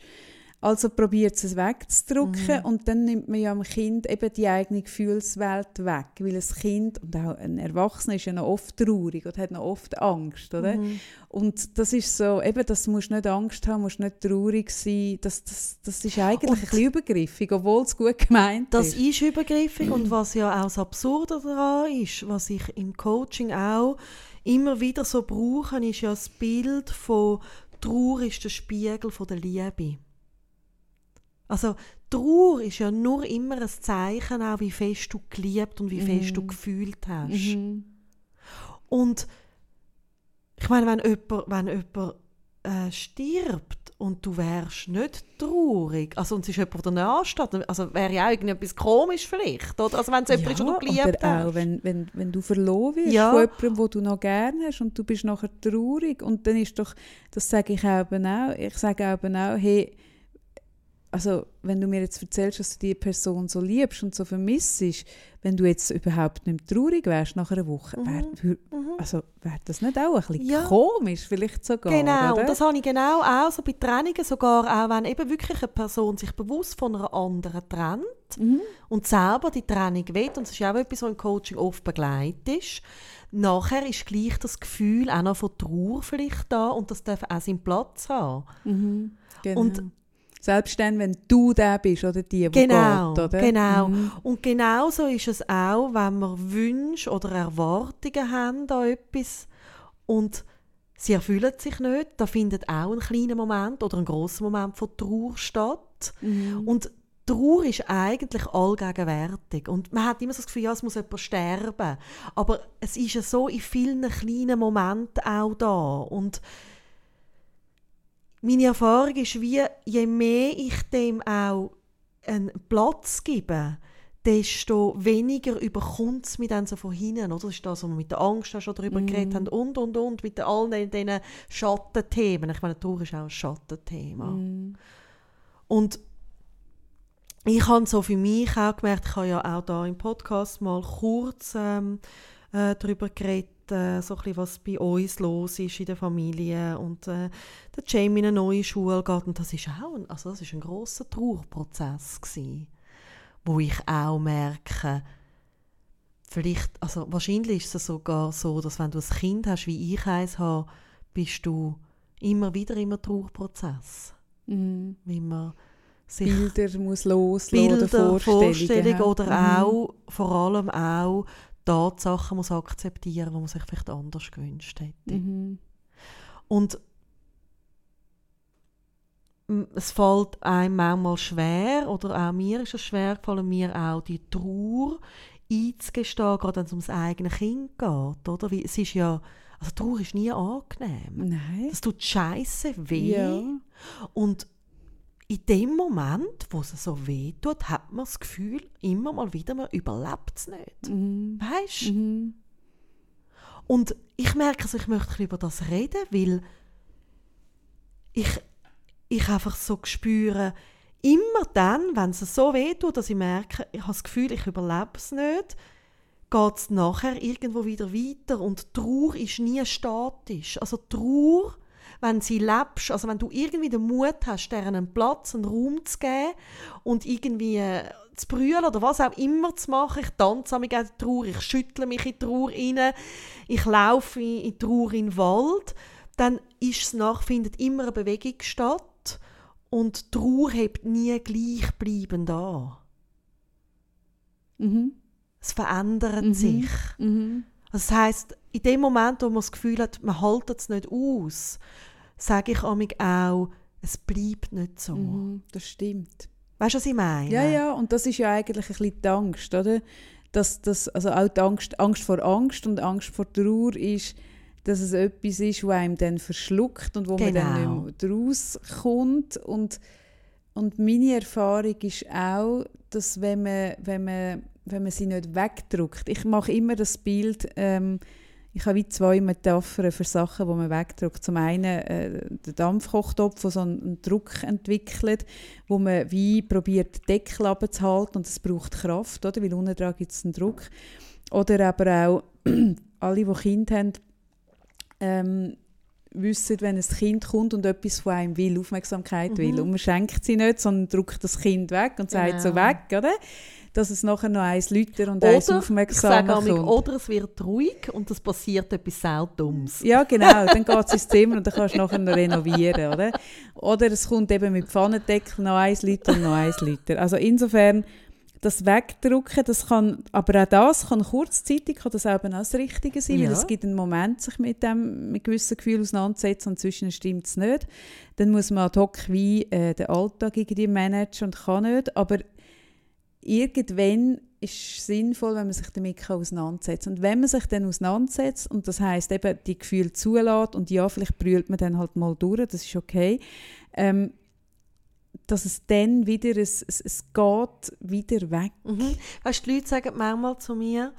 Also 0.64 0.88
probiert 0.88 1.34
es 1.34 1.56
wegzudrücken 1.56 2.60
mhm. 2.60 2.64
und 2.64 2.88
dann 2.88 3.04
nimmt 3.04 3.28
man 3.28 3.38
ja 3.38 3.52
am 3.52 3.62
Kind 3.64 4.08
eben 4.10 4.32
die 4.32 4.48
eigene 4.48 4.80
Gefühlswelt 4.80 5.84
weg, 5.84 6.06
weil 6.20 6.36
ein 6.36 6.40
Kind 6.40 7.02
und 7.02 7.14
auch 7.16 7.36
ein 7.36 7.58
Erwachsener 7.58 8.14
ist 8.14 8.24
ja 8.24 8.32
noch 8.32 8.46
oft 8.46 8.74
traurig 8.78 9.26
und 9.26 9.36
hat 9.36 9.50
noch 9.50 9.60
oft 9.60 10.00
Angst, 10.00 10.54
oder? 10.54 10.76
Mhm. 10.76 11.00
Und 11.28 11.76
das 11.76 11.92
ist 11.92 12.16
so, 12.16 12.40
eben, 12.40 12.64
das 12.64 12.86
musst 12.86 13.10
nicht 13.10 13.26
Angst 13.26 13.68
haben, 13.68 13.82
musst 13.82 14.00
nicht 14.00 14.22
traurig 14.22 14.70
sein, 14.70 15.18
das, 15.20 15.44
das, 15.44 15.80
das 15.84 16.02
ist 16.02 16.18
eigentlich 16.18 16.50
und 16.50 16.56
ein 16.56 16.60
bisschen 16.62 16.86
übergriffig, 16.86 17.52
obwohl 17.52 17.82
es 17.82 17.94
gut 17.94 18.16
gemeint 18.26 18.72
das 18.72 18.86
ist. 18.86 18.94
Das 18.94 19.02
ist 19.02 19.20
übergriffig 19.20 19.90
und 19.90 20.10
was 20.10 20.32
ja 20.32 20.60
auch 20.60 20.64
das 20.64 20.78
Absurde 20.78 21.42
daran 21.42 21.92
ist, 21.92 22.26
was 22.26 22.48
ich 22.48 22.74
im 22.74 22.96
Coaching 22.96 23.52
auch 23.52 23.98
immer 24.44 24.80
wieder 24.80 25.04
so 25.04 25.20
brauche, 25.20 25.84
ist 25.84 26.00
ja 26.00 26.08
das 26.08 26.30
Bild 26.30 26.88
von 26.88 27.40
Trauer 27.82 28.22
ist 28.22 28.42
der 28.42 28.48
Spiegel 28.48 29.10
von 29.10 29.26
der 29.26 29.36
Liebe. 29.36 29.98
Also 31.48 31.74
Trauer 32.10 32.62
ist 32.62 32.78
ja 32.78 32.90
nur 32.90 33.24
immer 33.24 33.60
ein 33.60 33.68
Zeichen, 33.68 34.42
auch 34.42 34.60
wie 34.60 34.70
fest 34.70 35.12
du 35.12 35.20
geliebt 35.30 35.80
und 35.80 35.90
wie 35.90 36.00
mhm. 36.00 36.20
fest 36.20 36.36
du 36.36 36.46
gefühlt 36.46 37.06
hast. 37.08 37.56
Mhm. 37.56 37.84
Und 38.88 39.26
ich 40.56 40.68
meine, 40.68 40.86
wenn 40.86 41.00
jemand, 41.00 41.44
wenn 41.48 41.66
jemand 41.66 42.14
äh, 42.62 42.90
stirbt 42.92 43.92
und 43.98 44.24
du 44.24 44.36
wärst 44.36 44.88
nicht 44.88 45.24
traurig, 45.38 46.16
also 46.16 46.36
und 46.36 46.42
es 46.42 46.50
ist 46.50 46.56
jemand, 46.56 46.84
der 46.84 46.92
nahe 46.92 47.24
steht, 47.24 47.68
also 47.68 47.92
wäre 47.92 48.12
ja 48.12 48.26
auch 48.26 48.30
irgendetwas 48.30 48.74
komisch 48.76 49.26
vielleicht, 49.26 49.80
oder? 49.80 49.98
Also 49.98 50.12
wenn 50.12 50.24
es 50.24 50.30
jemand 50.30 50.46
ja, 50.46 50.52
ist, 50.52 50.58
den 50.60 50.66
du 50.66 50.78
geliebt 50.78 51.22
hast. 51.22 51.46
auch, 51.46 51.54
wenn, 51.54 51.82
wenn, 51.82 52.10
wenn 52.14 52.32
du 52.32 52.40
verloren 52.40 52.96
wirst 52.96 53.12
ja. 53.12 53.32
von 53.32 53.40
jemandem, 53.40 53.76
den 53.76 53.90
du 53.90 54.00
noch 54.00 54.20
gerne 54.20 54.66
hast 54.68 54.80
und 54.80 54.96
du 54.96 55.04
bist 55.04 55.24
nachher 55.24 55.50
traurig 55.60 56.22
und 56.22 56.46
dann 56.46 56.56
ist 56.56 56.78
doch, 56.78 56.94
das 57.32 57.50
sage 57.50 57.72
ich 57.72 57.84
auch, 57.84 58.06
ich 58.56 58.78
sage 58.78 59.18
auch, 59.22 59.58
hey, 59.58 59.96
also 61.14 61.46
wenn 61.62 61.80
du 61.80 61.86
mir 61.86 62.00
jetzt 62.00 62.20
erzählst, 62.20 62.58
dass 62.58 62.76
du 62.76 62.88
die 62.88 62.94
Person 62.96 63.46
so 63.46 63.60
liebst 63.60 64.02
und 64.02 64.16
so 64.16 64.24
vermisst, 64.24 64.82
wenn 65.42 65.56
du 65.56 65.64
jetzt 65.64 65.90
überhaupt 65.90 66.44
nicht 66.44 66.66
traurig 66.66 67.06
wärst 67.06 67.36
nach 67.36 67.52
einer 67.52 67.68
Woche, 67.68 68.00
mhm. 68.00 68.06
wäre 68.06 68.26
mhm. 68.72 68.94
also, 68.98 69.22
wär 69.40 69.56
das 69.64 69.80
nicht 69.80 69.96
auch 69.96 70.16
ein 70.16 70.20
bisschen 70.26 70.46
ja. 70.46 70.64
komisch 70.64 71.28
vielleicht 71.28 71.64
sogar? 71.64 71.92
Genau, 71.92 72.32
oder? 72.32 72.46
das 72.46 72.60
habe 72.60 72.76
ich 72.76 72.82
genau 72.82 73.22
auch 73.22 73.52
so 73.52 73.62
bei 73.62 73.76
Trennungen, 73.78 74.24
sogar 74.24 74.64
auch 74.64 74.90
wenn 74.90 75.04
eben 75.04 75.30
wirklich 75.30 75.58
eine 75.62 75.68
Person 75.68 76.16
sich 76.16 76.32
bewusst 76.32 76.76
von 76.76 76.96
einer 76.96 77.14
anderen 77.14 77.62
trennt 77.68 78.04
mhm. 78.36 78.60
und 78.88 79.06
selber 79.06 79.52
die 79.52 79.62
Trennung 79.62 80.04
will, 80.08 80.28
und 80.28 80.48
das 80.48 80.50
ist 80.50 80.62
auch 80.62 80.74
etwas, 80.74 81.02
was 81.02 81.10
im 81.10 81.16
Coaching 81.16 81.58
oft 81.58 81.84
begleitet 81.84 82.48
ist, 82.58 82.82
nachher 83.30 83.86
ist 83.86 84.04
gleich 84.04 84.36
das 84.40 84.58
Gefühl 84.58 85.08
auch 85.10 85.22
noch 85.22 85.36
von 85.36 85.56
Trauer 85.56 86.02
vielleicht 86.02 86.50
da 86.50 86.70
und 86.70 86.90
das 86.90 87.04
darf 87.04 87.22
auch 87.28 87.40
seinen 87.40 87.62
Platz 87.62 88.08
haben. 88.08 88.44
Mhm. 88.64 89.16
Genau. 89.44 89.60
Und 89.60 89.84
selbst 90.44 90.78
dann, 90.78 90.98
wenn 90.98 91.16
du 91.26 91.54
der 91.54 91.78
bist 91.78 92.04
oder 92.04 92.22
die, 92.22 92.50
die 92.50 92.50
genau, 92.50 93.14
geht, 93.14 93.24
oder? 93.24 93.40
Genau. 93.40 93.88
Mhm. 93.88 94.12
Und 94.22 94.42
genauso 94.42 95.06
ist 95.06 95.26
es 95.26 95.48
auch, 95.48 95.94
wenn 95.94 96.18
wir 96.18 96.36
Wünsche 96.38 97.10
oder 97.10 97.30
Erwartungen 97.30 98.30
haben 98.30 98.68
an 98.68 98.88
etwas 98.88 99.48
und 100.04 100.44
sie 100.98 101.14
erfüllen 101.14 101.54
sich 101.56 101.80
nicht, 101.80 102.08
da 102.18 102.26
findet 102.26 102.68
auch 102.68 102.92
ein 102.92 103.00
kleiner 103.00 103.34
Moment 103.34 103.82
oder 103.82 103.96
ein 103.96 104.04
großer 104.04 104.44
Moment 104.44 104.76
von 104.76 104.94
Trauer 104.98 105.32
statt. 105.36 106.12
Mhm. 106.20 106.68
Und 106.68 106.90
Trauer 107.24 107.64
ist 107.64 107.88
eigentlich 107.88 108.46
allgegenwärtig. 108.46 109.66
Und 109.70 109.94
man 109.94 110.04
hat 110.04 110.20
immer 110.20 110.34
so 110.34 110.42
das 110.42 110.46
Gefühl, 110.46 110.64
ja, 110.64 110.72
es 110.72 110.82
muss 110.82 110.94
jemand 110.94 111.20
sterben. 111.20 111.96
Aber 112.34 112.60
es 112.80 112.98
ist 112.98 113.14
ja 113.14 113.22
so 113.22 113.48
in 113.48 113.60
vielen 113.60 114.10
kleinen 114.10 114.58
Momenten 114.58 115.24
auch 115.24 115.54
da. 115.54 116.00
Und 116.00 116.42
meine 118.44 118.66
Erfahrung 118.66 119.16
ist 119.16 119.40
wie, 119.40 119.62
je 119.84 120.06
mehr 120.06 120.52
ich 120.56 120.82
dem 120.92 121.22
auch 121.22 121.72
einen 122.26 122.52
Platz 122.68 123.24
gebe, 123.24 123.78
desto 124.24 124.94
weniger 124.98 125.60
überkommt 125.60 126.26
es 126.26 126.38
mich 126.38 126.48
dann 126.48 126.66
so 126.66 126.76
von 126.76 126.92
hinten. 126.92 127.32
Oder? 127.32 127.42
Das 127.42 127.54
ist 127.54 127.64
das, 127.64 127.82
was 127.82 127.88
wir 127.88 127.96
mit 127.96 128.10
der 128.10 128.20
Angst 128.20 128.50
schon 128.62 128.74
darüber 128.74 129.00
mm. 129.00 129.06
geredet 129.06 129.34
haben 129.34 129.48
und, 129.48 129.76
und, 129.76 129.96
und, 129.96 130.22
mit 130.22 130.40
all 130.40 130.70
diesen 130.70 131.20
Schattenthemen. 131.48 132.50
Ich 132.50 132.62
meine, 132.62 132.78
Trauer 132.78 133.02
ist 133.02 133.14
auch 133.14 133.24
ein 133.24 133.30
Schattenthema. 133.30 134.30
Mm. 134.30 134.74
Und 135.68 135.98
ich 137.44 137.66
habe 137.66 137.86
so 137.86 138.00
für 138.00 138.16
mich 138.16 138.56
auch 138.56 138.76
gemerkt, 138.76 139.06
ich 139.06 139.16
habe 139.16 139.28
ja 139.28 139.58
auch 139.58 139.62
da 139.62 139.84
im 139.84 139.98
Podcast 139.98 140.62
mal 140.62 140.80
kurz 140.80 141.54
ähm, 141.54 141.98
äh, 142.52 142.74
darüber 142.78 143.10
geredet, 143.10 143.50
äh, 143.72 144.00
so 144.00 144.16
ein 144.16 144.36
was 144.36 144.58
bei 144.58 144.78
uns 144.78 145.18
los 145.18 145.58
ist 145.58 145.80
in 145.80 145.86
der 145.86 145.96
Familie 145.96 146.78
und 146.78 147.06
äh, 147.08 147.30
der 147.76 147.84
Jamie 147.86 148.20
in 148.20 148.26
eine 148.26 148.32
neue 148.32 148.64
Schule 148.64 149.02
geht 149.02 149.26
und 149.26 149.38
das 149.38 149.52
ist 149.52 149.68
auch 149.68 149.94
ein, 149.94 150.08
also 150.08 150.30
das 150.30 150.40
ist 150.40 150.52
ein 150.52 150.60
großer 150.60 151.08
Trauerprozess 151.08 152.20
gewesen, 152.20 152.66
wo 153.44 153.60
ich 153.60 153.76
auch 153.86 154.18
merke, 154.18 155.02
vielleicht, 156.28 156.70
also 156.82 157.06
wahrscheinlich 157.10 157.64
ist 157.64 157.74
es 157.74 157.86
sogar 157.86 158.32
so, 158.32 158.60
dass 158.60 158.78
wenn 158.78 158.90
du 158.90 158.98
ein 158.98 159.18
Kind 159.18 159.46
hast, 159.46 159.66
wie 159.66 159.94
ich 159.94 160.06
eins 160.06 160.38
habe, 160.38 160.66
bist 161.12 161.46
du 161.46 161.78
immer 162.20 162.52
wieder 162.54 162.76
im 162.76 163.00
Trauerprozess. 163.00 164.14
Mhm. 164.46 164.96
Wie 165.04 165.20
man 165.20 165.52
sich 166.06 166.28
Bilder 166.52 166.78
muss 166.78 167.04
loslassen 167.04 167.68
Bilder, 167.68 167.88
Vorstellungen, 167.88 168.54
Vorstellungen 168.54 169.02
oder 169.02 169.24
mhm. 169.24 169.62
auch, 169.62 169.94
vor 170.08 170.32
allem 170.32 170.70
auch 170.70 171.24
Tatsachen 171.64 172.36
muss 172.36 172.50
akzeptieren, 172.50 173.32
die 173.32 173.38
man 173.38 173.46
sich 173.46 173.62
vielleicht 173.62 173.90
anders 173.90 174.30
gewünscht 174.30 174.80
hätte. 174.80 175.14
Mhm. 175.14 175.58
Und 176.48 176.78
es 179.74 179.90
fällt 179.90 180.42
einem 180.42 180.76
manchmal 180.76 181.16
schwer, 181.16 181.88
oder 181.88 182.28
auch 182.28 182.32
mir 182.32 182.62
ist 182.62 182.74
es 182.74 182.82
schwer 182.82 183.16
gefallen, 183.16 183.48
mir 183.48 183.74
auch 183.74 184.00
die 184.00 184.20
Trauer 184.30 184.98
einzugestehen, 185.50 186.38
gerade 186.38 186.56
wenn 186.56 186.66
es 186.66 186.72
ums 186.72 186.90
eigene 186.90 187.28
Kind 187.28 187.78
geht. 187.78 188.28
Oder? 188.28 188.50
Wie, 188.50 188.64
es 188.64 188.78
ist 188.78 188.94
ja, 188.94 189.20
also 189.58 189.72
Trauer 189.74 190.00
ist 190.00 190.14
nie 190.14 190.32
angenehm. 190.32 191.12
Nein. 191.14 191.66
Das 191.68 191.80
tut 191.80 192.02
scheiße 192.02 192.74
weh. 192.88 193.16
Ja. 193.16 193.42
Und 194.14 194.46
in 195.26 195.46
dem 195.46 195.76
Moment, 195.76 196.46
wo 196.50 196.60
es 196.60 196.70
so 196.82 197.06
weh 197.06 197.32
tut, 197.40 197.68
hat 197.68 197.92
man 197.92 198.04
das 198.04 198.20
Gefühl, 198.20 198.68
immer 198.80 199.12
mal 199.12 199.32
wieder, 199.32 199.54
man 199.54 199.68
überlebt 199.72 200.32
es 200.36 200.48
nicht. 200.48 200.88
Mhm. 200.88 201.40
Weißt 201.40 201.86
du? 201.86 201.92
Mhm. 201.92 202.34
Und 203.66 203.96
ich 204.16 204.34
merke, 204.34 204.64
also 204.64 204.76
ich 204.76 204.86
möchte 204.88 205.22
über 205.22 205.38
das 205.38 205.70
reden, 205.70 206.04
weil 206.10 206.42
ich, 208.12 208.28
ich 209.08 209.28
einfach 209.28 209.56
so 209.56 209.78
spüre, 209.84 210.54
immer 211.00 211.44
dann, 211.54 211.96
wenn 211.96 212.10
es 212.10 212.20
so 212.20 212.52
weh 212.52 212.74
tut, 212.74 212.96
dass 212.96 213.08
ich 213.08 213.16
merke, 213.16 213.66
ich 213.72 213.80
habe 213.80 213.92
das 213.92 214.04
Gefühl, 214.04 214.32
ich 214.32 214.46
überlebe 214.46 214.90
es 214.94 215.12
nicht, 215.12 215.56
geht 216.30 216.56
es 216.56 216.70
nachher 216.70 217.22
irgendwo 217.22 217.64
wieder 217.64 217.92
weiter 217.92 218.40
und 218.40 218.74
Trauer 218.74 219.14
ist 219.14 219.38
nie 219.38 219.64
statisch. 219.64 220.60
Also 220.60 220.76
Trauer 220.76 221.56
wenn 222.04 222.20
sie 222.20 222.38
lebst, 222.38 222.90
also 222.90 223.08
wenn 223.08 223.18
du 223.18 223.30
irgendwie 223.32 223.70
den 223.70 223.86
Mut 223.86 224.26
hast, 224.26 224.50
deren 224.50 224.74
einen 224.74 224.92
Platz, 224.92 225.34
einen 225.34 225.46
Raum 225.46 225.84
zu 225.86 225.98
geben 225.98 226.34
und 226.82 227.06
irgendwie 227.06 227.56
äh, 227.56 227.84
zu 228.14 228.26
brüllen 228.26 228.64
oder 228.64 228.82
was 228.82 229.00
auch 229.00 229.16
immer 229.16 229.56
zu 229.56 229.70
machen. 229.70 230.02
Ich 230.02 230.10
tanze 230.10 230.58
mich 230.58 230.72
in 230.72 230.86
Trauer, 230.98 231.24
ich 231.24 231.40
schüttle 231.40 231.86
mich 231.86 232.04
in 232.04 232.12
die 232.12 232.18
Trauer 232.18 232.50
rein, 232.50 232.92
ich 233.48 233.64
laufe 233.64 234.20
in 234.20 234.42
die 234.42 234.58
Trauer 234.58 234.92
in 234.92 235.06
den 235.06 235.16
Wald, 235.16 235.74
dann 236.16 236.40
ist 236.60 236.82
es 236.82 236.92
nach, 236.92 237.22
findet 237.22 237.58
immer 237.58 237.84
eine 237.84 237.92
Bewegung 237.92 238.34
statt 238.40 239.18
und 239.70 240.04
die 240.04 240.10
Trauer 240.10 240.50
hebt 240.50 240.84
nie 240.84 241.18
gleichbleibend 241.18 242.28
an. 242.28 242.76
Mhm. 244.58 244.92
Es 245.40 245.52
verändert 245.52 246.24
mhm. 246.24 246.34
sich. 246.34 246.70
Mhm. 246.98 247.44
Das 247.72 247.90
heißt, 247.90 248.36
in 248.52 248.62
dem 248.62 248.82
Moment, 248.82 249.22
wo 249.22 249.26
man 249.26 249.36
das 249.36 249.50
Gefühl 249.50 249.78
hat, 249.78 250.02
man 250.02 250.20
hält 250.20 250.50
es 250.50 250.68
nicht 250.68 250.86
aus, 250.92 251.58
sage 252.16 252.52
ich 252.52 252.62
auch, 253.00 253.48
es 253.82 253.98
bleibt 253.98 254.52
nicht 254.52 254.80
so. 254.80 254.94
Mhm, 254.96 255.42
das 255.52 255.68
stimmt. 255.68 256.28
Weißt 256.58 256.74
du, 256.74 256.78
was 256.78 256.86
ich 256.86 256.94
meine? 256.94 257.30
Ja, 257.30 257.44
ja, 257.44 257.72
und 257.72 257.92
das 257.92 258.06
ist 258.06 258.18
ja 258.18 258.32
eigentlich 258.32 258.64
ein 258.64 258.68
bisschen 258.68 259.00
die 259.02 259.08
Angst, 259.08 259.52
oder? 259.54 259.80
Dass 260.32 260.60
das, 260.60 260.88
also 260.88 261.10
auch 261.10 261.28
die 261.28 261.40
Angst, 261.40 261.78
Angst 261.78 262.02
vor 262.02 262.22
Angst 262.24 262.66
und 262.66 262.80
Angst 262.80 263.08
vor 263.10 263.30
Trauer 263.32 263.76
ist, 263.76 264.16
dass 264.64 264.80
es 264.80 264.92
etwas 264.94 265.40
ist, 265.40 265.62
das 265.62 265.70
einem 265.70 265.96
dann 265.96 266.18
verschluckt 266.18 266.96
und 266.96 267.06
wo 267.08 267.18
man 267.18 267.34
dann 267.34 267.54
Genau. 267.62 267.80
nicht 267.82 268.02
mehr 268.02 268.10
rauskommt. 268.10 269.36
Und, 269.36 269.78
und 270.54 270.78
meine 270.78 271.14
Erfahrung 271.16 271.76
ist 271.82 272.06
auch, 272.10 272.64
dass 272.90 273.20
wenn 273.20 273.42
man, 273.42 273.74
wenn 273.82 274.04
man, 274.04 274.42
wenn 274.64 274.82
man 274.84 274.92
sie 274.92 275.06
nicht 275.06 275.34
wegdrückt, 275.34 276.08
ich 276.08 276.24
mache 276.24 276.52
immer 276.52 276.76
das 276.76 276.96
Bild, 276.96 277.48
ähm, 277.56 278.00
ich 278.56 278.66
habe 278.66 278.76
wie 278.76 278.88
zwei 278.88 279.20
Metaphern 279.20 279.90
für 279.90 280.04
Sachen, 280.04 280.46
die 280.46 280.54
man 280.54 280.70
wegdrückt. 280.70 281.24
Zum 281.24 281.36
einen 281.36 281.64
äh, 281.64 282.20
der 282.46 282.52
Dampfkochtopf, 282.52 283.40
der 283.42 283.50
so 283.50 283.60
einen, 283.60 284.00
Druck 284.00 284.44
entwickelt, 284.44 285.26
wo 285.66 285.78
man 285.78 286.10
wie 286.12 286.40
probiert, 286.40 286.96
den 286.96 287.02
Deckel 287.08 287.46
runterzuhalten 287.46 288.18
und 288.18 288.26
es 288.26 288.38
braucht 288.38 288.72
Kraft, 288.72 289.26
oder? 289.26 289.42
weil 289.42 289.52
unten 289.52 289.74
dran 289.74 289.94
gibt 289.98 290.12
es 290.12 290.24
einen 290.24 290.34
Druck. 290.34 290.70
Oder 291.32 291.68
aber 291.68 292.06
auch 292.08 292.22
alle, 293.00 293.24
die 293.24 293.32
Kinder 293.32 293.76
haben, 293.76 293.92
ähm, 295.00 295.56
wissen, 296.12 296.60
wenn 296.60 296.76
ein 296.76 296.82
Kind 296.82 297.26
kommt 297.26 297.54
und 297.54 297.66
etwas 297.66 298.00
von 298.00 298.12
einem 298.12 298.36
will, 298.36 298.58
Aufmerksamkeit 298.60 299.36
will, 299.36 299.60
und 299.60 299.70
man 299.70 299.78
schenkt 299.78 300.24
sie 300.24 300.36
nicht, 300.36 300.60
sondern 300.60 300.88
drückt 300.88 301.24
das 301.24 301.40
Kind 301.40 301.72
weg 301.72 301.94
und 301.98 302.08
sagt 302.10 302.40
so 302.40 302.50
Genau. 302.50 302.68
weg, 302.68 302.78
oder? 302.96 303.12
Dass 303.74 303.90
es 303.90 304.02
nachher 304.02 304.28
noch 304.30 304.40
eins 304.40 304.70
Lüter 304.70 305.10
und 305.12 305.22
eins 305.24 305.48
Oder, 305.50 305.58
aufmerksamer 305.58 306.34
kommt. 306.34 306.48
oder 306.50 306.94
es 306.94 307.08
wird 307.08 307.44
ruhig 307.44 307.92
und 307.92 308.10
es 308.10 308.20
passiert 308.20 308.72
etwas 308.72 309.00
sehr 309.00 309.28
Dummes. 309.36 309.82
Ja, 309.82 310.04
genau. 310.04 310.46
Dann 310.46 310.64
geht 310.64 310.84
es 310.86 310.92
ins 310.94 311.08
Zimmer 311.08 311.36
und 311.38 311.46
dann 311.46 311.52
kannst 311.54 311.74
du 311.74 311.78
nachher 311.78 311.98
noch 311.98 312.14
renovieren, 312.14 312.92
oder? 312.94 313.10
Oder 313.54 313.86
es 313.90 314.08
kommt 314.08 314.30
eben 314.30 314.52
mit 314.52 314.68
Pfannendeckel 314.68 315.44
noch 315.44 315.56
eins 315.56 315.82
Liter 315.82 316.12
und 316.12 316.22
noch 316.22 316.32
eins 316.34 316.60
Liter. 316.60 317.00
Also 317.00 317.16
insofern, 317.16 317.84
das 318.40 318.64
Wegdrücken, 318.66 319.42
das 319.44 319.66
kann, 319.66 320.04
aber 320.12 320.42
auch 320.42 320.46
das 320.46 320.88
kann 320.90 321.02
kurzzeitig 321.02 321.76
kann 321.76 321.90
das 321.92 322.04
eben 322.04 322.34
auch 322.34 322.38
das 322.40 322.54
Richtige 322.54 323.00
sein, 323.00 323.18
Ja. 323.18 323.26
weil 323.26 323.32
es 323.32 323.46
gibt 323.46 323.64
einen 323.64 323.74
Moment, 323.74 324.20
sich 324.20 324.38
mit 324.38 324.62
dem 324.62 325.10
mit 325.12 325.24
gewissen 325.24 325.56
Gefühlen 325.56 325.80
auseinanderzusetzen 325.80 326.50
und 326.52 326.58
zwischen 326.58 326.92
stimmt 326.92 327.26
es 327.26 327.38
nicht. 327.38 327.66
Dann 328.16 328.30
muss 328.30 328.50
man 328.50 328.64
ad 328.66 328.78
hoc 328.78 328.98
wie 329.08 329.44
äh, 329.50 329.72
den 329.74 329.86
Alltag 329.86 330.36
irgendwie 330.36 330.66
managen 330.66 331.24
und 331.28 331.36
kann 331.36 331.62
nicht, 331.64 331.96
aber 331.96 332.18
irgendwann 333.24 334.20
ist 334.40 334.52
es 334.52 334.86
sinnvoll, 334.86 335.34
wenn 335.34 335.46
man 335.46 335.52
sich 335.52 335.70
damit 335.70 336.08
auseinandersetzt. 336.08 336.86
Und 336.86 337.00
wenn 337.00 337.20
man 337.20 337.28
sich 337.28 337.46
dann 337.46 337.64
auseinandersetzt, 337.64 338.50
und 338.50 338.68
das 338.68 338.78
heißt 338.78 339.10
eben 339.12 339.38
die 339.46 339.58
Gefühle 339.58 339.92
zulässt, 339.92 340.54
und 340.54 340.70
ja, 340.70 340.88
vielleicht 340.88 341.18
brüllt 341.18 341.48
man 341.48 341.56
dann 341.56 341.78
halt 341.78 341.96
mal 341.96 342.14
durch, 342.14 342.46
das 342.46 342.64
ist 342.64 342.76
okay, 342.76 343.20
ähm, 343.72 344.12
dass 345.26 345.46
es 345.46 345.64
dann 345.66 346.06
wieder, 346.06 346.36
es, 346.36 346.62
es, 346.62 346.80
es 346.80 347.04
geht 347.12 347.78
wieder 347.80 348.30
weg. 348.30 348.52
Mhm. 348.64 348.96
Weißt 349.22 349.46
die 349.46 349.54
Leute 349.54 349.68
sagen 349.68 349.92
manchmal 349.96 350.38
zu 350.38 350.54
mir, 350.54 350.92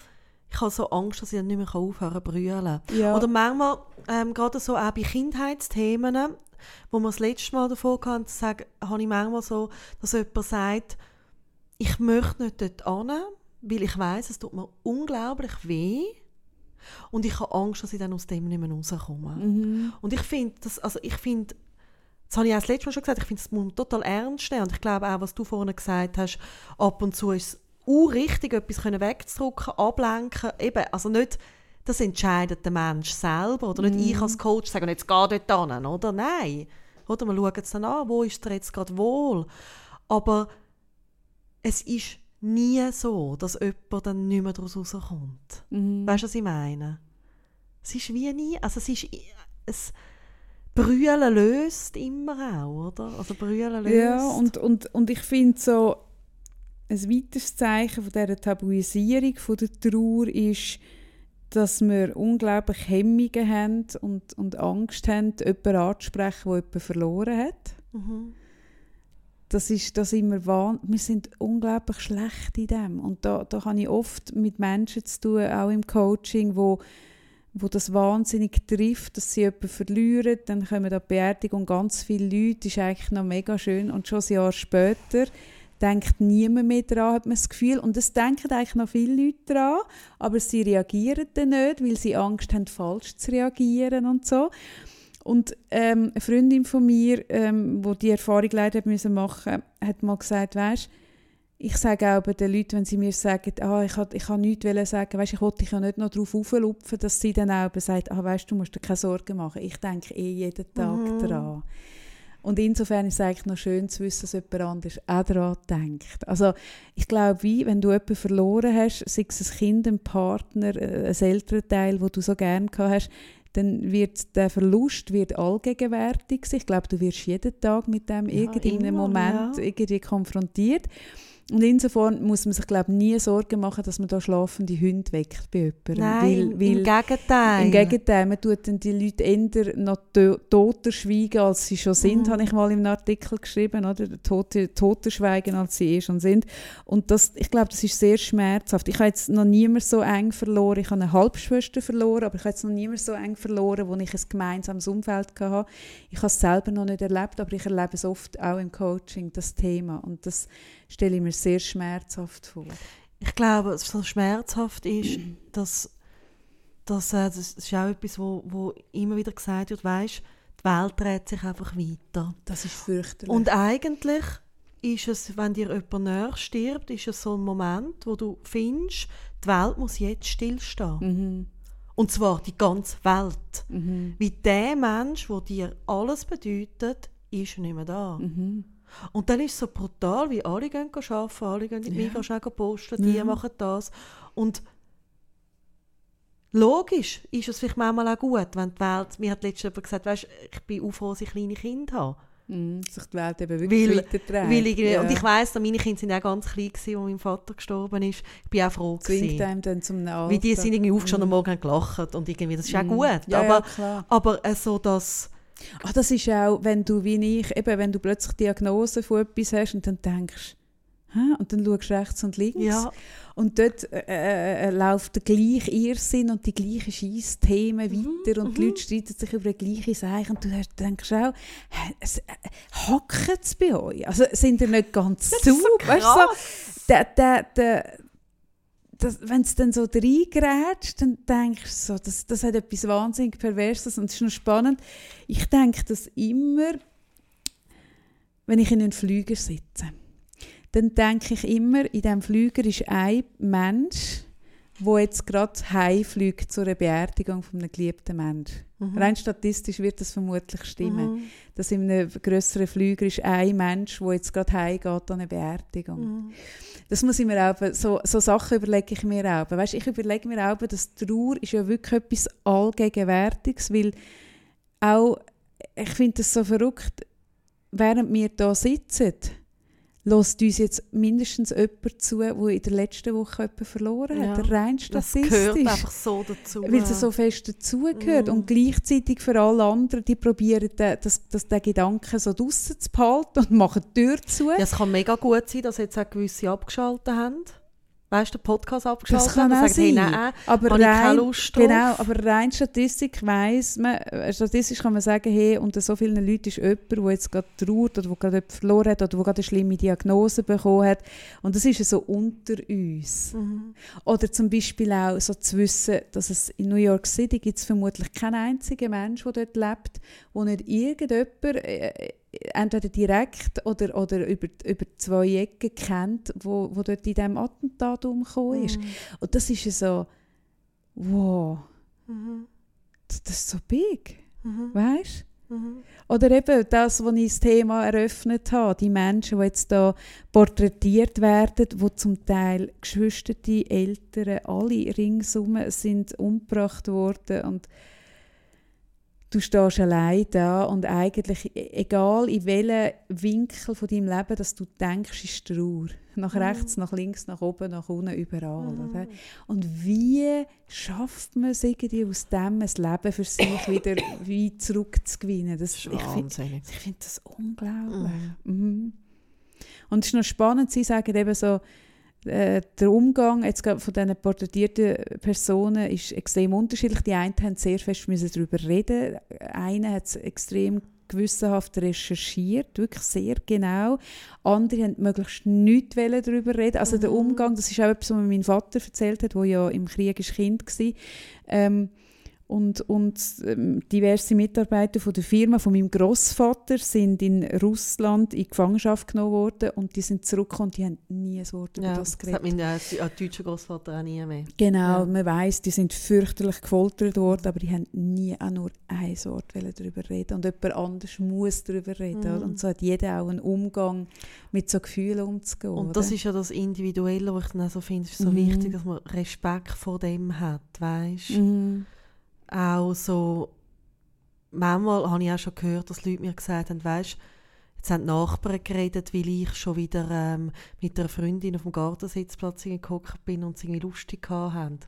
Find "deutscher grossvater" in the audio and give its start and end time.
403.19-403.97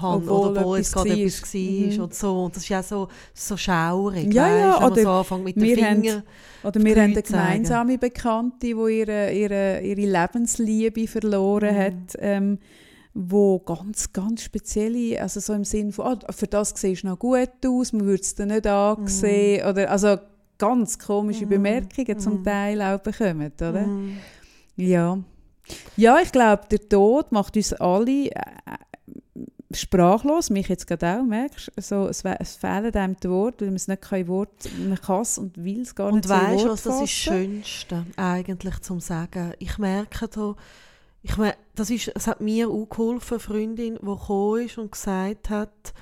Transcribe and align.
Han, 0.00 0.28
oder 0.28 0.60
obwohl 0.62 0.78
es 0.80 0.88
etwas 0.90 1.04
gerade 1.04 1.10
war. 1.10 1.26
etwas 1.26 1.54
war 1.54 1.60
Mhm. 1.60 2.00
und 2.02 2.14
so. 2.14 2.42
Und 2.44 2.56
das 2.56 2.62
ist 2.64 2.68
ja 2.70 2.82
so, 2.82 3.06
so 3.32 3.56
schaurig, 3.56 4.34
Ja, 4.34 4.48
ja, 4.48 4.68
weisst, 4.72 4.80
wenn 4.80 4.88
man 4.90 5.02
so 5.04 5.10
anfängt 5.10 5.44
mit 5.44 5.56
den 5.56 5.84
haben- 5.84 6.02
Fingern. 6.02 6.22
Oder 6.64 6.84
wir 6.84 6.96
haben 6.96 7.12
eine 7.12 7.22
gemeinsame 7.22 7.98
Bekannte, 7.98 8.58
die 8.66 8.70
ihre, 8.72 9.32
ihre, 9.32 9.80
ihre 9.82 10.00
Lebensliebe 10.22 11.06
verloren 11.06 11.74
Mhm. 11.76 11.78
hat, 11.78 12.16
ähm, 12.18 12.58
wo 13.18 13.58
ganz, 13.60 14.12
ganz 14.12 14.42
spezielle, 14.42 15.20
also 15.22 15.40
so 15.40 15.54
im 15.54 15.64
Sinn 15.64 15.90
von, 15.90 16.06
ah, 16.06 16.32
für 16.32 16.46
das 16.46 16.74
siehst 16.76 17.02
du 17.02 17.08
noch 17.08 17.18
gut 17.18 17.48
aus, 17.66 17.92
man 17.94 18.04
würde 18.04 18.22
es 18.22 18.34
dir 18.34 18.44
nicht 18.46 18.66
ansehen, 18.66 19.66
oder 19.66 19.90
also 19.90 20.18
ganz 20.58 20.98
komische 20.98 21.46
Mhm. 21.46 21.50
Bemerkungen 21.50 22.18
zum 22.18 22.40
Mhm. 22.40 22.44
Teil 22.44 22.82
auch 22.82 22.98
bekommen, 23.00 23.52
oder? 23.58 23.86
Mhm. 23.86 24.18
Ja. 24.76 25.18
Ja, 25.96 26.18
ich 26.22 26.30
glaube, 26.30 26.64
der 26.70 26.88
Tod 26.88 27.32
macht 27.32 27.56
uns 27.56 27.72
alle 27.72 28.26
äh, 28.30 28.30
sprachlos, 29.72 30.50
mich 30.50 30.68
jetzt 30.68 30.86
gerade 30.86 31.18
auch, 31.18 31.24
merkst 31.24 31.72
du? 31.74 31.82
So, 31.82 32.08
es, 32.08 32.22
es 32.24 32.56
fehlen 32.56 32.94
einem 32.94 33.16
die 33.20 33.28
Worte, 33.28 33.60
weil 33.64 33.68
man 33.70 33.76
es 33.76 33.88
nicht 33.88 34.02
kein 34.02 34.22
in 34.22 34.28
Wort, 34.28 34.68
man 34.78 35.00
kann 35.00 35.22
es 35.22 35.38
und 35.38 35.62
will 35.62 35.80
es 35.80 35.94
gar 35.94 36.08
Und 36.08 36.16
nicht 36.16 36.28
so 36.28 36.34
in 36.34 36.40
weißt 36.40 36.64
du, 36.64 36.68
was 36.68 36.82
das 36.82 36.94
ist 36.94 37.26
das. 37.26 37.34
Schönste 37.34 38.06
eigentlich 38.16 38.78
zum 38.80 39.00
Sagen? 39.00 39.54
Ich 39.58 39.78
merke 39.78 40.28
da, 40.28 40.54
ich 41.28 41.36
meine, 41.36 41.56
das 41.74 41.90
ist, 41.90 42.08
es 42.14 42.26
hat 42.28 42.40
mir 42.40 42.68
auch 42.70 42.86
geholfen, 42.88 43.34
eine 43.34 43.40
Freundin, 43.40 43.94
die 44.00 44.04
gekommen 44.06 44.62
ist 44.64 44.78
und 44.78 44.92
gesagt 44.92 45.50
hat, 45.50 45.92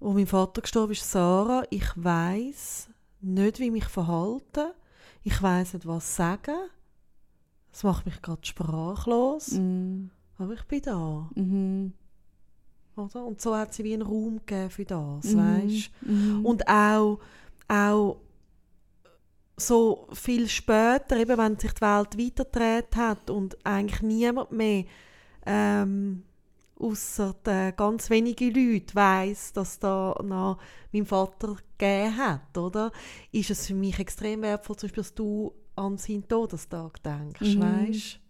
wo 0.00 0.12
mein 0.12 0.26
Vater 0.26 0.62
gestorben 0.62 0.92
ist, 0.92 1.10
Sarah, 1.10 1.64
ich 1.70 1.86
weiß 1.96 2.88
nicht, 3.20 3.58
wie 3.58 3.70
mich 3.70 3.84
verhalten, 3.84 4.70
ich 5.22 5.42
weiß 5.42 5.74
nicht, 5.74 5.86
was 5.86 6.16
sagen. 6.16 6.56
Das 7.72 7.82
macht 7.84 8.06
mich 8.06 8.22
gerade 8.22 8.44
sprachlos, 8.46 9.52
Mm, 9.52 10.06
aber 10.38 10.54
ich 10.54 10.62
bin 10.64 10.80
da. 10.82 11.28
mhm. 11.34 11.92
Oder? 12.96 13.24
Und 13.26 13.40
so 13.40 13.54
hat 13.54 13.74
sie 13.74 13.84
wie 13.84 13.92
einen 13.92 14.02
Raum 14.02 14.40
gegeben 14.46 14.70
für 14.70 14.84
das, 14.84 15.26
Mhm. 15.26 15.38
weißt 15.38 15.90
Mhm. 16.02 16.44
Und 16.46 16.66
auch, 16.68 17.18
auch 17.68 18.16
so 19.58 20.06
viel 20.12 20.48
später, 20.48 21.16
eben 21.16 21.36
wenn 21.38 21.58
sich 21.58 21.72
die 21.72 21.80
Welt 21.80 22.18
weitergedreht 22.18 22.96
hat 22.96 23.30
und 23.30 23.56
eigentlich 23.66 24.02
niemand 24.02 24.52
mehr 24.52 24.84
ähm, 25.46 26.22
außer 26.78 27.34
ganz 27.76 28.08
wenige 28.10 28.46
Leute 28.50 28.94
weiß, 28.94 29.52
dass 29.52 29.78
da 29.78 30.14
noch 30.22 30.58
mein 30.92 31.06
Vater 31.06 31.56
gegeben 31.76 32.16
hat, 32.16 32.56
oder? 32.56 32.92
Ist 33.32 33.50
es 33.50 33.66
für 33.66 33.74
mich 33.74 33.98
extrem 33.98 34.42
wertvoll, 34.42 34.76
zum 34.76 34.88
Beispiel, 34.88 35.02
dass 35.02 35.14
du 35.14 35.52
an 35.74 35.96
seinen 35.96 36.26
Todestag 36.28 37.02
denkst, 37.02 37.56
Mhm. 37.56 37.60
weißt? 37.60 38.20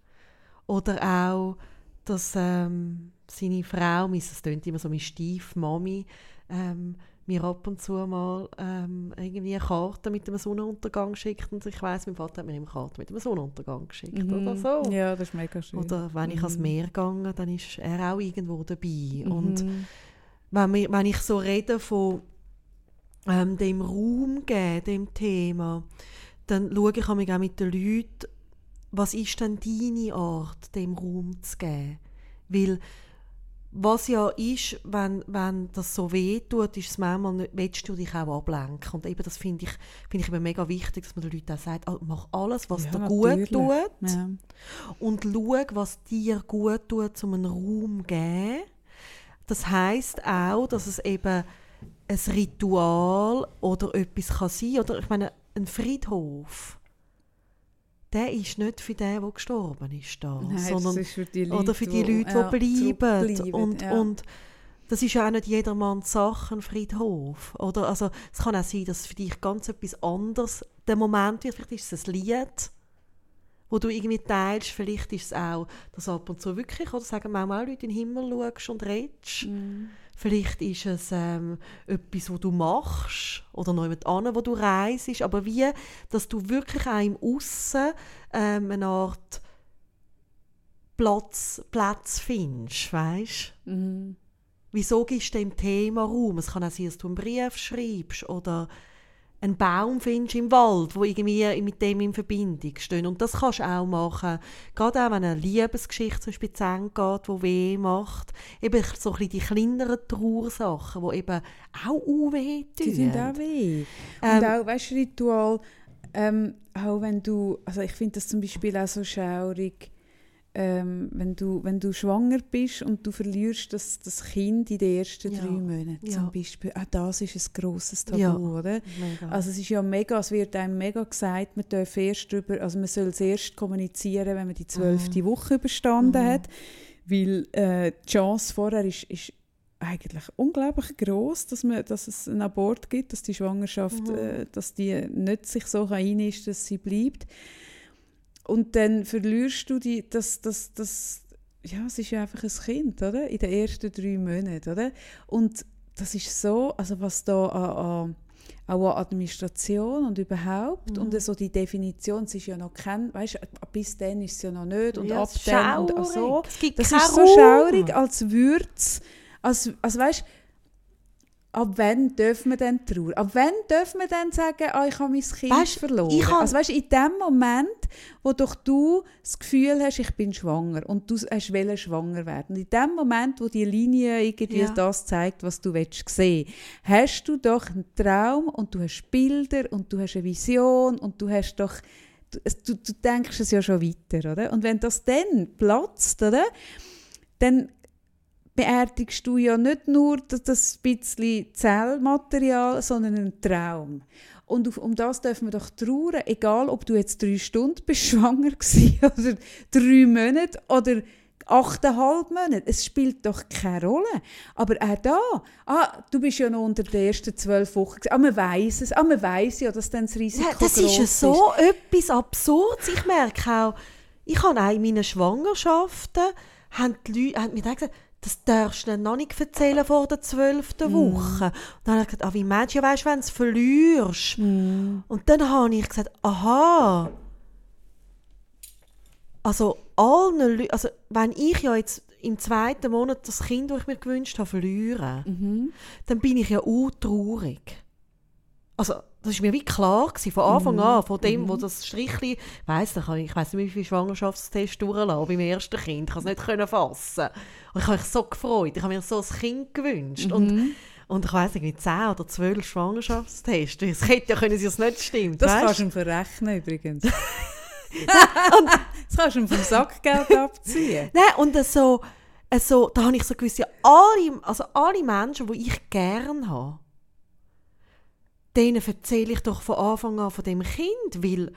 Oder 0.67 1.03
auch, 1.03 1.57
dass 2.05 2.33
ähm, 2.37 3.13
seine 3.27 3.65
Frau, 3.65 4.09
es 4.13 4.43
klingt 4.43 4.67
immer 4.67 4.79
so, 4.79 4.89
meine 4.89 5.01
Stiefmami, 5.01 6.07
ähm, 6.49 6.97
mir 7.29 7.45
ab 7.45 7.67
und 7.67 7.81
zu 7.81 7.93
mal 7.93 8.49
ähm, 8.59 9.13
irgendwie 9.17 9.55
eine 9.55 9.65
Karte 9.65 10.11
mit 10.11 10.27
einem 10.29 10.39
Sonnenuntergang 10.39 11.15
schickt 11.15 11.53
und 11.53 11.65
ich 11.67 11.81
weiß, 11.81 12.07
mein 12.07 12.17
Vater 12.17 12.39
hat 12.39 12.47
mir 12.47 12.53
immer 12.57 12.67
eine 12.67 12.73
Karte 12.73 13.01
mit 13.01 13.11
einem 13.11 13.21
Sonnenuntergang 13.21 13.87
geschickt 13.89 14.33
oder 14.33 14.57
so. 14.57 14.91
Ja, 14.91 15.15
das 15.15 15.29
ist 15.29 15.35
mega 15.35 15.61
schön. 15.63 15.79
Oder 15.81 16.13
wenn 16.15 16.31
ich 16.31 16.39
ans 16.39 16.57
Mhm. 16.57 16.63
Meer 16.63 16.87
gehe, 16.89 17.33
dann 17.35 17.49
ist 17.49 17.79
er 17.79 18.15
auch 18.15 18.19
irgendwo 18.21 18.65
dabei. 18.65 19.25
Und 19.29 19.65
Mhm. 19.65 19.87
wenn, 20.51 20.75
wir, 20.75 20.91
wenn 20.91 21.07
ich 21.07 21.19
so 21.19 21.39
rede 21.39 21.79
von 21.79 22.23
ähm, 23.27 23.57
dem 23.59 23.83
Raum 23.83 24.45
geben, 24.47 24.85
dem 24.85 25.15
Thema, 25.15 25.85
dann 26.47 26.75
schaue 26.75 26.93
ich 26.97 27.09
auch 27.09 27.15
mit 27.39 27.61
den 27.61 27.71
Leuten, 27.73 28.31
was 28.91 29.13
ist 29.13 29.39
denn 29.41 29.59
deine 29.61 30.15
Art, 30.15 30.75
dem 30.75 30.95
Raum 30.95 31.43
zu 31.43 31.59
geben? 31.59 31.99
Weil 32.49 32.81
was 33.81 34.09
ja 34.09 34.29
ist, 34.31 34.81
wenn, 34.85 35.23
wenn 35.29 35.69
das 35.73 35.95
so 35.95 36.11
weh 36.11 36.41
tut, 36.41 36.77
ist 36.77 36.91
es 36.91 36.99
manchmal, 36.99 37.35
nicht- 37.35 37.51
willst 37.53 37.89
du 37.89 37.95
dich 37.95 38.13
auch 38.15 38.39
ablenken. 38.39 38.91
Und 38.93 39.07
eben 39.07 39.23
das 39.23 39.37
finde 39.37 39.67
ich, 39.67 39.71
finde 40.11 40.27
ich 40.27 40.33
eben 40.33 40.43
mega 40.43 40.69
wichtig, 40.69 41.05
dass 41.05 41.15
man 41.15 41.23
den 41.23 41.33
Leuten 41.33 41.53
auch 41.53 41.59
sagt, 41.59 41.87
ah, 41.87 41.97
mach 42.01 42.27
alles, 42.33 42.69
was 42.71 42.85
Ja, 42.87 42.91
dir 42.91 43.07
gut 43.09 43.29
natürlich. 43.29 43.51
tut 43.51 44.11
Ja. 44.11 44.29
und 44.99 45.23
schau, 45.23 45.57
was 45.77 46.03
dir 46.05 46.43
gut 46.47 46.89
tut, 46.89 47.23
um 47.25 47.35
einen 47.35 47.45
Raum 47.47 47.99
zu 48.01 48.05
geben. 48.07 48.61
Das 49.47 49.67
heißt 49.69 50.27
auch, 50.27 50.67
dass 50.67 50.87
es 50.87 50.99
eben 51.01 51.45
ein 52.09 52.19
Ritual 52.27 53.47
oder 53.61 53.95
etwas 53.95 54.29
kann 54.39 54.49
sein 54.49 54.79
Oder 54.81 54.99
ich 54.99 55.09
meine, 55.09 55.33
ein 55.57 55.67
Friedhof, 55.67 56.79
der 58.13 58.33
ist 58.33 58.59
nicht 58.59 58.81
für 58.81 58.95
den, 58.95 59.21
der 59.21 59.31
gestorben 59.31 59.93
ist, 59.93 60.23
da, 60.25 60.41
Nein, 60.43 60.59
sondern 60.59 60.97
ist 60.97 61.13
für 61.13 61.27
die 61.27 61.45
Leute, 61.45 61.63
oder 61.63 61.75
für 61.75 61.87
die 61.87 62.03
Leute, 62.03 62.31
ja, 62.31 62.51
die 62.51 62.59
bleiben. 62.59 63.37
zurückbleiben, 63.37 63.55
Und, 63.55 63.83
ja. 63.83 63.93
und 63.93 64.23
das 64.89 65.03
ist 65.03 65.13
ja 65.13 65.27
auch 65.27 65.31
nicht 65.31 65.47
jedermanns 65.47 66.13
Sache, 66.13 66.55
ein 66.55 66.63
Friedhof. 66.63 67.55
Oder? 67.59 67.89
Also, 67.89 68.11
es 68.33 68.39
kann 68.39 68.57
auch 68.57 68.65
sein, 68.65 68.87
dass 68.87 69.07
für 69.07 69.15
dich 69.15 69.41
ganz 69.41 69.69
etwas 69.69 70.03
anderes 70.03 70.65
der 70.87 70.97
Moment 70.97 71.45
wird. 71.45 71.55
Vielleicht 71.57 71.73
ist 71.73 71.93
es 71.93 72.07
ein 72.07 72.15
Lied, 72.15 72.71
wo 73.69 73.79
du 73.79 73.91
irgendwie 73.91 74.19
teilst. 74.19 74.71
Vielleicht 74.71 75.13
ist 75.13 75.27
es 75.27 75.33
auch, 75.35 75.67
dass 75.93 76.09
ab 76.09 76.31
und 76.31 76.41
zu 76.41 76.57
wirklich, 76.57 76.93
oder 76.95 77.05
sagen 77.05 77.31
manchmal 77.31 77.65
auch 77.65 77.69
Leute 77.69 77.85
in 77.85 77.91
den 77.91 77.99
Himmel 77.99 78.31
schaust 78.31 78.71
und 78.71 78.83
redest. 78.83 79.47
Mhm. 79.47 79.91
Vielleicht 80.21 80.61
ist 80.63 80.85
es 80.85 81.11
ähm, 81.13 81.59
etwas, 81.87 82.29
was 82.29 82.41
du 82.41 82.51
machst 82.51 83.45
oder 83.53 83.73
noch 83.73 83.85
jemand 83.85 84.05
an, 84.05 84.35
wo 84.35 84.41
du 84.41 84.53
reist. 84.53 85.23
Aber 85.23 85.45
wie, 85.45 85.71
dass 86.11 86.27
du 86.27 86.49
wirklich 86.49 86.85
auch 86.89 86.99
im 87.01 87.17
Aussen 87.19 87.93
ähm, 88.33 88.69
eine 88.73 88.87
Art 88.87 89.41
Platz, 90.97 91.65
Platz 91.71 92.19
findest, 92.19 92.93
weißt? 92.93 93.55
Mhm. 93.67 94.17
Wieso 94.73 95.05
gibst 95.05 95.35
du 95.35 95.39
dem 95.39 95.57
Thema 95.57 96.03
Raum? 96.03 96.39
Es 96.39 96.49
kann 96.49 96.65
auch 96.65 96.71
sein, 96.73 96.87
dass 96.87 96.99
du 96.99 97.07
einen 97.07 97.15
Brief 97.15 97.57
schreibst 97.57 98.29
oder 98.29 98.67
einen 99.41 99.57
Baum 99.57 100.01
findest 100.01 100.35
im 100.35 100.51
Wald, 100.51 100.97
wo 100.97 101.05
irgendwie 101.05 101.61
mit 101.63 101.81
dem 101.81 102.01
in 102.01 102.13
Verbindung 102.13 102.75
stehen. 102.79 103.07
Und 103.07 103.21
das 103.23 103.33
kannst 103.33 103.61
du 103.61 103.65
auch 103.65 103.87
machen. 103.87 104.39
Gerade 104.75 105.01
auch, 105.01 105.11
wenn 105.11 105.25
eine 105.25 105.35
Liebesgeschichte 105.35 106.21
zum 106.21 106.31
Beispiel 106.31 106.53
zu 106.53 106.65
Ende 106.65 106.91
geht, 106.91 107.29
die 107.29 107.43
weh 107.43 107.79
macht. 107.79 108.33
Eben 108.61 108.83
so 108.99 109.11
ein 109.11 109.19
bisschen 109.19 109.31
die 109.31 109.39
kleineren 109.39 109.99
Trauersachen, 110.09 111.09
die 111.09 111.17
eben 111.17 111.41
auch 111.87 112.33
weh 112.33 112.65
tun. 112.65 112.87
Die 112.87 113.11
tun 113.11 113.21
auch 113.21 113.37
weh. 113.39 113.85
Ähm, 114.23 114.39
und 114.39 114.45
auch, 114.45 114.67
weißt 114.67 114.91
du, 114.91 114.95
Ritual, 114.97 115.61
ähm, 116.15 116.55
auch 116.75 117.01
wenn 117.01 117.23
du, 117.23 117.59
also 117.65 117.81
ich 117.81 117.93
finde 117.93 118.15
das 118.15 118.29
zum 118.29 118.41
Beispiel 118.41 118.77
auch 118.77 118.89
so 118.89 119.05
schaurig, 119.05 119.91
ähm, 120.61 121.09
wenn, 121.13 121.37
du, 121.37 121.63
wenn 121.63 121.79
du 121.79 121.93
schwanger 121.93 122.39
bist 122.51 122.83
und 122.83 123.07
du 123.07 123.13
verlierst 123.13 123.73
das, 123.73 124.01
das 124.01 124.25
Kind 124.25 124.69
in 124.73 124.79
den 124.79 124.97
ersten 124.99 125.31
Ja, 125.33 125.41
drei 125.41 125.51
Monaten 125.53 125.99
ja. 126.03 126.11
zum 126.11 126.33
Beispiel, 126.33 126.73
auch 126.75 126.85
das 126.91 127.21
ist 127.21 127.37
ein 127.37 127.53
grosses 127.63 128.05
Tabu, 128.05 128.19
Ja. 128.19 128.35
oder? 128.37 128.81
Mega. 128.99 129.29
Also 129.31 129.51
es 129.51 129.59
ist 129.59 129.69
ja 129.69 129.81
mega, 129.83 130.19
es 130.19 130.33
wird 130.33 130.57
einem 130.57 130.77
mega 130.77 131.05
gesagt, 131.05 131.57
man 131.57 131.65
darf 131.69 131.97
erst 131.97 132.33
drüber, 132.33 132.61
also 132.61 132.77
man 132.79 132.89
soll 132.89 133.07
es 133.09 133.21
erst 133.21 133.55
kommunizieren, 133.55 134.35
wenn 134.37 134.47
man 134.49 134.55
die 134.57 134.67
zwölfte 134.67 135.25
Woche 135.25 135.55
überstanden 135.55 136.23
Mhm. 136.25 136.29
hat, 136.29 136.49
weil 137.07 137.47
äh, 137.53 137.93
die 138.05 138.11
Chance 138.11 138.53
vorher 138.53 138.85
ist, 138.85 139.05
ist 139.05 139.33
eigentlich 139.79 140.25
unglaublich 140.35 140.97
groß, 140.97 141.47
dass, 141.47 141.63
man, 141.63 141.85
dass 141.85 142.09
es 142.09 142.27
einen 142.27 142.43
Abort 142.43 142.91
gibt, 142.91 143.13
dass 143.13 143.23
die 143.23 143.33
Schwangerschaft, 143.35 144.09
Mhm. 144.09 144.15
äh, 144.17 144.47
dass 144.51 144.75
die 144.75 145.07
nicht 145.09 145.47
sich 145.47 145.67
so 145.67 145.87
einist, 145.87 146.49
dass 146.49 146.67
sie 146.67 146.79
bleibt. 146.79 147.27
Und 148.49 148.75
dann 148.77 149.05
verlierst 149.05 149.69
du 149.69 149.79
die, 149.79 150.09
das, 150.09 150.41
das, 150.41 150.73
das, 150.73 151.21
ja, 151.65 151.85
es 151.87 151.99
ist 151.99 152.11
ja 152.11 152.23
einfach 152.23 152.43
ein 152.43 152.51
Kind, 152.65 153.03
oder? 153.03 153.29
In 153.29 153.37
den 153.39 153.53
ersten 153.53 153.93
drei 153.93 154.17
Monaten, 154.17 154.71
oder? 154.71 154.91
Und 155.27 155.67
das 155.95 156.15
ist 156.15 156.41
so, 156.41 156.73
also 156.77 156.99
was 156.99 157.25
da 157.25 157.47
an, 157.47 157.71
an 158.07 158.17
auch 158.67 158.91
an 158.95 159.03
Administration 159.03 160.07
und 160.07 160.17
überhaupt 160.19 160.97
Mhm. 160.97 161.03
und 161.03 161.23
so 161.23 161.35
die 161.35 161.51
Definition, 161.51 162.25
es 162.25 162.35
ist 162.35 162.47
ja 162.47 162.57
noch 162.57 162.73
kein, 162.73 163.13
weißt 163.13 163.35
du, 163.35 163.39
bis 163.71 163.97
dann 163.99 164.23
ist 164.23 164.37
es 164.37 164.43
ja 164.43 164.51
noch 164.51 164.65
nicht 164.65 164.97
und 164.97 165.09
Ja, 165.09 165.23
ab 165.23 165.31
dann 165.45 165.91
und 165.91 166.07
so. 166.07 166.43
Es 166.47 166.59
gibt 166.59 166.79
Das 166.79 166.91
ist 166.93 167.15
so 167.15 167.27
schaurig, 167.27 167.95
als 167.95 168.31
würde 168.31 168.69
es, 168.75 169.01
als, 169.43 169.71
als 169.83 169.99
weißt 169.99 170.25
ab 171.53 171.73
wann 171.77 172.15
dürfen 172.15 172.51
wir 172.51 172.57
denn 172.57 172.85
trauern? 172.85 173.15
Ab 173.15 173.31
wann 173.33 173.53
dürfen 173.71 174.01
wir 174.01 174.09
dann 174.09 174.31
sagen, 174.33 174.65
ah, 174.73 174.87
ich 174.87 174.99
habe 174.99 175.13
mein 175.13 175.23
Kind 175.23 175.53
Weisst, 175.53 175.79
verloren? 175.79 176.11
ich 176.11 176.29
also 176.29 176.55
weißt, 176.57 176.71
in 176.71 176.89
dem 176.89 177.19
Moment, 177.19 177.69
wo 178.23 178.33
doch 178.33 178.55
du 178.55 179.03
das 179.23 179.39
Gefühl 179.39 179.81
hast, 179.83 179.99
ich 179.99 180.15
bin 180.15 180.33
schwanger 180.33 180.89
und 180.89 181.11
du 181.11 181.17
hast 181.17 181.53
wollen 181.53 181.77
schwanger 181.77 182.27
werden, 182.27 182.57
und 182.57 182.63
in 182.63 182.71
dem 182.71 182.95
Moment, 182.95 183.41
wo 183.41 183.49
die 183.49 183.65
Linie 183.65 184.23
irgendwie 184.23 184.59
Ja. 184.59 184.69
das 184.69 185.07
zeigt, 185.07 185.43
was 185.43 185.61
du 185.61 185.73
willst 185.73 186.09
sehen, 186.09 186.47
hast 186.85 187.25
du 187.25 187.37
doch 187.39 187.71
einen 187.71 187.85
Traum 187.95 188.49
und 188.49 188.75
du 188.75 188.81
hast 188.81 189.11
Bilder 189.11 189.65
und 189.73 189.93
du 189.93 189.99
hast 190.01 190.17
eine 190.17 190.25
Vision 190.25 190.99
und 190.99 191.21
du 191.21 191.31
hast 191.31 191.57
doch 191.57 191.73
du, 192.31 192.75
du 192.75 192.93
denkst 192.93 193.41
es 193.41 193.51
ja 193.51 193.63
schon 193.63 193.81
weiter, 193.81 194.33
oder? 194.33 194.53
Und 194.53 194.63
wenn 194.63 194.79
das 194.79 195.03
dann 195.03 195.49
platzt, 195.57 196.23
oder? 196.23 196.45
Dann 197.39 197.71
beerdigst 198.59 199.25
du 199.25 199.37
ja 199.37 199.57
nicht 199.57 199.87
nur 199.87 200.17
das, 200.17 200.43
das 200.43 200.79
bisschen 200.79 201.47
Zellmaterial, 201.55 202.83
sondern 202.83 203.15
einen 203.15 203.41
Traum. 203.41 204.03
Und 204.47 204.67
auf, 204.67 204.79
um 204.79 204.97
das 204.97 205.21
dürfen 205.21 205.47
wir 205.47 205.53
doch 205.53 205.71
trauern, 205.71 206.23
egal 206.27 206.69
ob 206.69 206.85
du 206.85 206.97
jetzt 206.97 207.23
drei 207.23 207.39
Stunden 207.39 207.85
bist 207.87 208.03
schwanger 208.07 208.51
gewesen, 208.51 208.99
oder 209.01 209.37
drei 209.71 210.07
Monate 210.07 210.61
oder 210.67 211.03
achteinhalb 211.47 212.33
Monate. 212.33 212.65
Es 212.67 212.85
spielt 212.85 213.25
doch 213.25 213.45
keine 213.49 213.87
Rolle. 213.87 214.23
Aber 214.57 214.75
auch 214.81 214.99
da, 215.03 215.21
ah, 215.67 216.03
du 216.11 216.19
bist 216.19 216.41
ja 216.41 216.51
noch 216.51 216.65
unter 216.65 216.83
den 216.83 217.07
ersten 217.07 217.37
zwölf 217.37 217.77
Wochen. 217.77 218.01
Ah, 218.11 218.19
man 218.19 218.35
weiß 218.35 218.81
es. 218.81 218.91
Ah, 218.91 219.05
man 219.05 219.23
weiß 219.23 219.61
ja, 219.61 219.71
dass 219.71 219.89
dann 219.89 220.07
das 220.07 220.17
Risiko 220.17 220.49
Ja, 220.49 220.57
das 220.59 220.75
gross 220.75 220.85
ist 220.85 220.99
ja 220.99 221.07
so 221.07 221.53
etwas 221.57 222.11
Absurdes. 222.11 222.89
Ich 222.89 223.07
merke 223.07 223.49
auch, 223.51 223.75
ich 224.25 224.43
habe 224.43 224.61
auch 224.61 224.73
in 224.73 224.83
meinen 224.83 225.05
Schwangerschaften, 225.05 226.25
haben 226.73 226.97
die 227.07 227.27
Leute 227.27 227.41
haben 227.41 227.55
mir 227.55 227.63
gesagt, 227.63 227.95
das 228.21 228.43
darfst 228.45 228.87
du 228.89 228.99
noch 228.99 229.17
nicht 229.17 229.39
erzählen 229.41 229.85
vor 229.85 230.07
der 230.09 230.21
zwölften 230.21 230.93
Woche. 230.93 231.45
Und 231.47 231.53
dann 231.85 231.95
habe 231.95 232.03
ich 232.03 232.09
gesagt, 232.09 232.25
ah, 232.25 232.35
wie 232.35 232.45
meinst 232.45 232.75
du, 232.75 232.79
ja, 232.79 232.83
weißt, 232.83 233.05
wenn 233.05 233.15
du 233.15 233.21
es 233.21 233.31
verlierst? 233.31 234.39
Und 234.39 235.23
dann 235.27 235.49
habe 235.49 235.75
ich 235.75 235.89
gesagt, 235.89 236.11
aha, 236.23 237.11
also 239.43 239.79
allen 239.97 240.59
Leuten, 240.59 240.71
also 240.73 240.89
wenn 241.11 241.33
ich 241.33 241.63
ja 241.63 241.77
jetzt 241.77 242.03
im 242.21 242.39
zweiten 242.39 242.91
Monat 242.91 243.27
das 243.29 243.45
Kind, 243.45 243.71
das 243.71 243.83
ich 243.83 243.87
mir 243.87 243.97
gewünscht 243.97 244.39
habe, 244.39 244.49
verliere, 244.49 245.23
Mhm. 245.27 245.73
dann 246.07 246.19
bin 246.19 246.37
ich 246.37 246.51
ja 246.51 246.59
auch 246.61 246.91
traurig. 246.99 247.61
Also, 248.77 248.95
das 249.23 249.35
war 249.39 249.47
mir 249.47 249.53
wie 249.53 249.65
klar 249.65 250.09
gewesen, 250.09 250.33
von 250.33 250.45
Anfang 250.45 250.75
Mhm. 250.75 250.81
an, 250.81 251.03
von 251.03 251.21
dem, 251.21 251.49
wo 251.49 251.57
das 251.57 251.87
Strichli, 251.87 252.33
ich 252.33 252.39
weiss, 252.67 252.97
ich 252.97 253.09
ich 253.09 253.37
weiss 253.37 253.53
nicht, 253.53 253.67
wie 253.67 253.71
viele 253.71 253.85
Schwangerschaftstests 253.85 254.79
durchlassen 254.79 255.27
beim 255.27 255.41
ersten 255.41 255.77
Kind, 255.79 256.09
ich 256.09 256.15
konnte 256.15 256.31
es 256.31 256.37
nicht 256.37 256.47
können 256.47 256.67
fassen. 256.69 257.29
Und 257.75 257.81
ich 257.81 257.87
habe 257.87 257.97
mich 257.99 258.07
so 258.07 258.23
gefreut, 258.25 258.77
ich 258.77 258.83
habe 258.83 258.95
mir 258.95 259.03
so 259.03 259.19
ein 259.21 259.39
Kind 259.41 259.75
gewünscht. 259.75 260.31
Und, 260.33 260.47
Mhm. 260.55 260.71
und 261.09 261.25
ich 261.25 261.33
weiss 261.33 261.55
nicht, 261.55 261.81
10 261.81 262.09
oder 262.11 262.27
12 262.27 262.65
Schwangerschaftstests, 262.67 263.83
es 263.83 264.09
hätte 264.09 264.33
ja 264.33 264.39
können, 264.39 264.57
sie 264.59 264.67
es 264.67 264.79
nicht 264.79 265.01
stimmt, 265.03 265.43
Das 265.43 265.51
weisst? 265.53 265.65
kannst 265.65 265.79
du 265.81 265.83
ihm 265.85 265.91
verrechnen 265.91 266.57
übrigens. 266.59 267.03
das 268.07 269.17
kannst 269.17 269.37
du 269.37 269.41
ihm 269.41 269.49
vom 269.49 269.63
Sackgeld 269.63 270.35
abziehen. 270.37 271.11
Nein, 271.15 271.25
und 271.39 271.55
das 271.55 271.73
so, 271.73 272.01
also, 272.51 272.91
da 272.95 273.05
habe 273.05 273.17
ich 273.17 273.25
so 273.25 273.35
gewisse, 273.35 273.65
alle, 273.83 274.41
also 274.43 274.65
alle 274.75 275.03
Menschen, 275.03 275.47
die 275.47 275.67
ich 275.69 275.91
gerne 275.91 276.49
habe, 276.49 276.79
denen 278.59 278.83
erzähle 278.85 279.33
ich 279.33 279.41
doch 279.41 279.63
von 279.63 279.77
Anfang 279.77 280.19
an 280.21 280.31
von 280.31 280.45
dem 280.45 280.63
Kind, 280.63 281.23
weil 281.23 281.53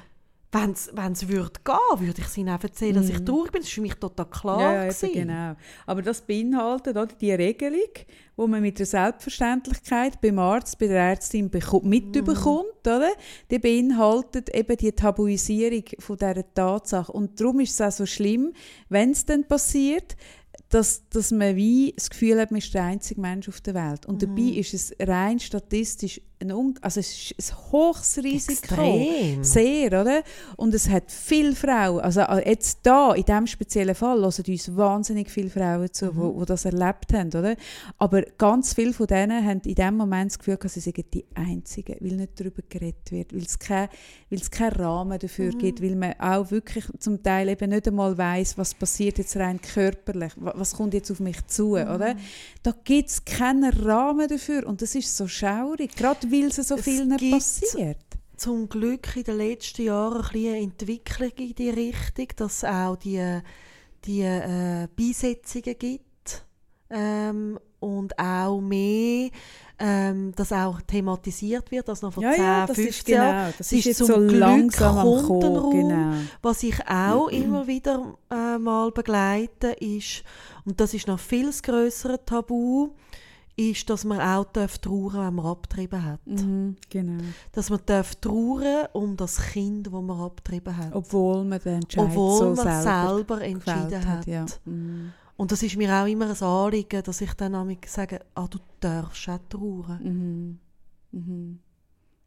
wenn 0.54 0.72
es 1.14 1.28
würde 1.30 1.60
gehen, 1.64 1.99
würde 2.08 2.20
ich 2.20 2.28
es 2.28 2.38
ihnen 2.38 2.49
auch 2.49 2.62
erzählen, 2.62 2.95
dass 2.95 3.08
ich 3.08 3.20
Mhm. 3.22 3.26
traurig 3.26 3.52
bin. 3.54 3.62
Das 3.62 3.70
war 3.70 3.76
für 3.76 3.82
mich 3.82 3.93
total 3.95 4.26
klar. 4.30 4.60
Ja, 4.62 4.84
ja, 4.84 4.91
genau. 5.14 5.56
Aber 5.86 6.02
das 6.02 6.20
beinhaltet 6.22 6.97
oder, 6.97 7.08
die 7.08 7.32
Regelung, 7.32 7.88
wo 8.36 8.47
man 8.47 8.62
mit 8.62 8.78
der 8.78 8.86
Selbstverständlichkeit 8.86 10.20
beim 10.20 10.39
Arzt, 10.39 10.78
bei 10.78 10.88
der 10.88 10.97
Ärztin 11.12 11.49
beko- 11.49 11.86
mitbekommt, 11.86 12.82
oder? 12.86 13.12
die 13.49 13.60
beinhaltet 13.60 14.54
eben 14.54 14.76
die 14.76 14.91
Tabuisierung 14.91 15.84
von 15.99 16.18
dieser 16.18 16.54
Tatsache. 16.54 17.14
Und 17.14 17.39
darum 17.39 17.62
ist 17.62 17.72
es 17.72 17.82
auch 17.82 17.91
so 17.91 18.06
schlimm, 18.06 18.52
wenn 18.89 19.12
es 19.12 19.26
dann 19.26 19.47
passiert, 19.47 20.18
dass, 20.68 21.08
dass 21.10 21.32
man 21.32 21.56
wie 21.56 21.93
das 21.95 22.10
Gefühl 22.10 22.39
hat, 22.41 22.52
man 22.52 22.58
ist 22.60 22.74
der 22.74 22.84
einzige 22.84 23.22
Mensch 23.22 23.47
auf 23.47 23.62
der 23.62 23.74
Welt. 23.74 24.06
Und 24.06 24.22
dabei 24.22 24.41
ist 24.60 24.74
es 24.74 24.93
rein 24.99 25.39
statistisch 25.39 26.20
ein, 26.42 26.74
also 26.82 27.00
es 27.00 27.32
ist 27.38 27.52
ein 27.54 27.72
hohes 27.72 28.18
Risiko. 28.24 28.52
Extrem. 28.76 29.44
Sehr, 29.44 29.88
oder? 30.02 30.24
Und 30.58 30.74
es 30.74 30.89
hat 30.89 31.12
viele 31.12 31.56
Frauen, 31.56 32.00
also 32.02 32.22
äh, 32.22 32.50
jetzt 32.50 32.80
da, 32.84 33.14
in 33.14 33.24
diesem 33.26 33.48
speziellen 33.48 33.96
Fall, 33.96 34.20
hören 34.20 34.44
uns 34.48 34.76
wahnsinnig 34.76 35.30
viele 35.30 35.50
Frauen 35.50 35.92
zu, 35.92 36.12
Mhm. 36.12 36.39
die 36.39 36.46
das 36.46 36.66
erlebt 36.66 37.14
haben, 37.14 37.30
oder? 37.30 37.56
Aber 37.98 38.22
ganz 38.38 38.74
viele 38.74 38.94
von 38.94 39.08
denen 39.08 39.46
haben 39.46 39.62
in 39.66 39.76
dem 39.76 39.98
Moment 39.98 40.32
das 40.32 40.39
Gefühl, 40.39 40.58
dass 40.58 40.74
sie 40.74 40.80
sind 40.80 40.98
die 41.14 41.26
Einzigen, 41.36 41.96
weil 42.00 42.16
nicht 42.18 42.39
darüber 42.39 42.62
geredet 42.68 43.12
wird, 43.12 43.34
weil 43.34 43.42
es 43.44 43.60
keinen 43.60 43.89
keinen 44.52 44.72
Rahmen 44.74 45.20
dafür 45.20 45.54
Mhm. 45.54 45.58
gibt, 45.60 45.82
weil 45.84 45.96
man 45.96 46.14
auch 46.20 46.52
wirklich 46.52 46.86
zum 47.00 47.22
Teil 47.22 47.50
eben 47.50 47.70
nicht 47.70 47.88
einmal 47.88 48.18
weiß, 48.18 48.58
was 48.58 48.74
passiert 48.74 49.18
jetzt 49.18 49.36
rein 49.38 49.60
körperlich, 49.62 50.32
wa- 50.38 50.54
was 50.56 50.74
kommt 50.74 50.94
jetzt 50.94 51.12
auf 51.12 51.20
mich 51.20 51.46
zu, 51.48 51.70
Mhm. 51.76 51.89
oder? 51.89 52.16
Da 52.64 52.74
gibt 52.84 53.10
es 53.10 53.26
keinen 53.26 53.72
Rahmen 53.74 54.28
dafür 54.28 54.66
und 54.68 54.82
das 54.82 54.96
ist 54.96 55.16
so 55.18 55.28
schaurig, 55.28 55.96
gerade 55.96 56.31
weil 56.32 56.46
es 56.48 56.56
so 56.56 56.78
vielen 56.78 57.16
gibt- 57.18 57.34
passiert. 57.34 57.98
zum 58.38 58.68
Glück 58.70 59.16
in 59.16 59.24
den 59.24 59.38
letzten 59.38 59.84
Jahren 59.84 60.26
eine 60.34 60.58
Entwicklung 60.60 61.32
in 61.38 61.54
die 61.56 61.70
Richtung, 61.70 62.28
dass 62.38 62.58
es 62.58 62.64
auch 62.64 62.96
die, 62.96 63.40
die 64.06 64.22
äh, 64.22 64.88
Beisetzungen 64.96 65.76
gibt 65.78 66.46
ähm, 66.90 67.60
und 67.80 68.18
auch 68.18 68.60
mehr, 68.60 69.30
ähm, 69.80 70.32
dass 70.36 70.52
auch 70.52 70.82
thematisiert 70.82 71.72
wird, 71.72 71.90
als 71.90 72.02
noch 72.04 72.14
vor 72.14 72.24
10, 72.24 72.68
15 72.76 73.16
Jahren. 73.16 73.54
das 73.58 73.72
ist 73.72 73.86
jetzt 73.86 73.98
zum 73.98 74.08
so 74.08 74.16
Glück 74.18 74.32
langsam 74.34 74.98
am 74.98 75.24
kommen, 75.24 75.72
genau. 75.72 76.14
Was 76.42 76.62
ich 76.64 76.80
auch 76.88 77.30
immer 77.32 77.66
wieder 77.68 78.16
äh, 78.30 78.58
mal 78.60 78.92
begleite, 78.92 79.70
ist, 79.80 80.24
und 80.66 80.80
das 80.80 80.94
ist 80.94 81.08
noch 81.08 81.20
viel 81.20 81.48
das 81.48 81.64
grössere 81.64 82.24
Tabu, 82.24 82.90
ist, 83.56 83.89
dass 83.89 84.04
man 84.06 84.20
auch 84.20 84.45
darf 84.45 84.78
trauern 84.78 85.28
wenn 85.28 85.36
man 85.36 85.45
abgetrieben 85.45 86.04
hat. 86.04 86.26
Mhm, 86.26 86.78
genau. 86.89 87.24
Dass 87.52 87.70
man 87.70 87.80
darf 87.86 88.16
trauern 88.16 88.88
um 88.93 89.18
das 89.18 89.41
Kind, 89.41 89.88
das 89.88 89.93
man 89.93 90.20
abgetrieben 90.20 90.76
hat. 90.76 90.93
Obwohl 90.93 91.43
man 91.43 91.60
den 91.60 91.82
Entscheid 91.82 92.06
Obwohl 92.06 92.56
so 92.56 92.64
man 92.64 92.84
selber, 92.84 93.06
selber, 93.08 93.41
entschieden 93.41 93.89
gefällt 93.89 94.08
hat. 94.08 94.28
Ja. 94.28 94.45
Mhm. 94.66 95.14
Und 95.38 95.52
das 95.52 95.64
ist 95.64 95.76
mir 95.76 95.91
auch 95.93 96.06
immer 96.08 96.30
ein 96.30 96.43
Anliegen, 96.43 97.04
dass 97.04 97.22
ich 97.22 97.34
dann 97.34 97.78
sage, 97.88 98.20
ah, 98.36 98.47
du 98.47 98.60
darfst 98.80 99.28
auch 99.30 99.39
trauern. 99.49 99.99
Mhm. 100.04 100.60
Mhm. 101.12 101.60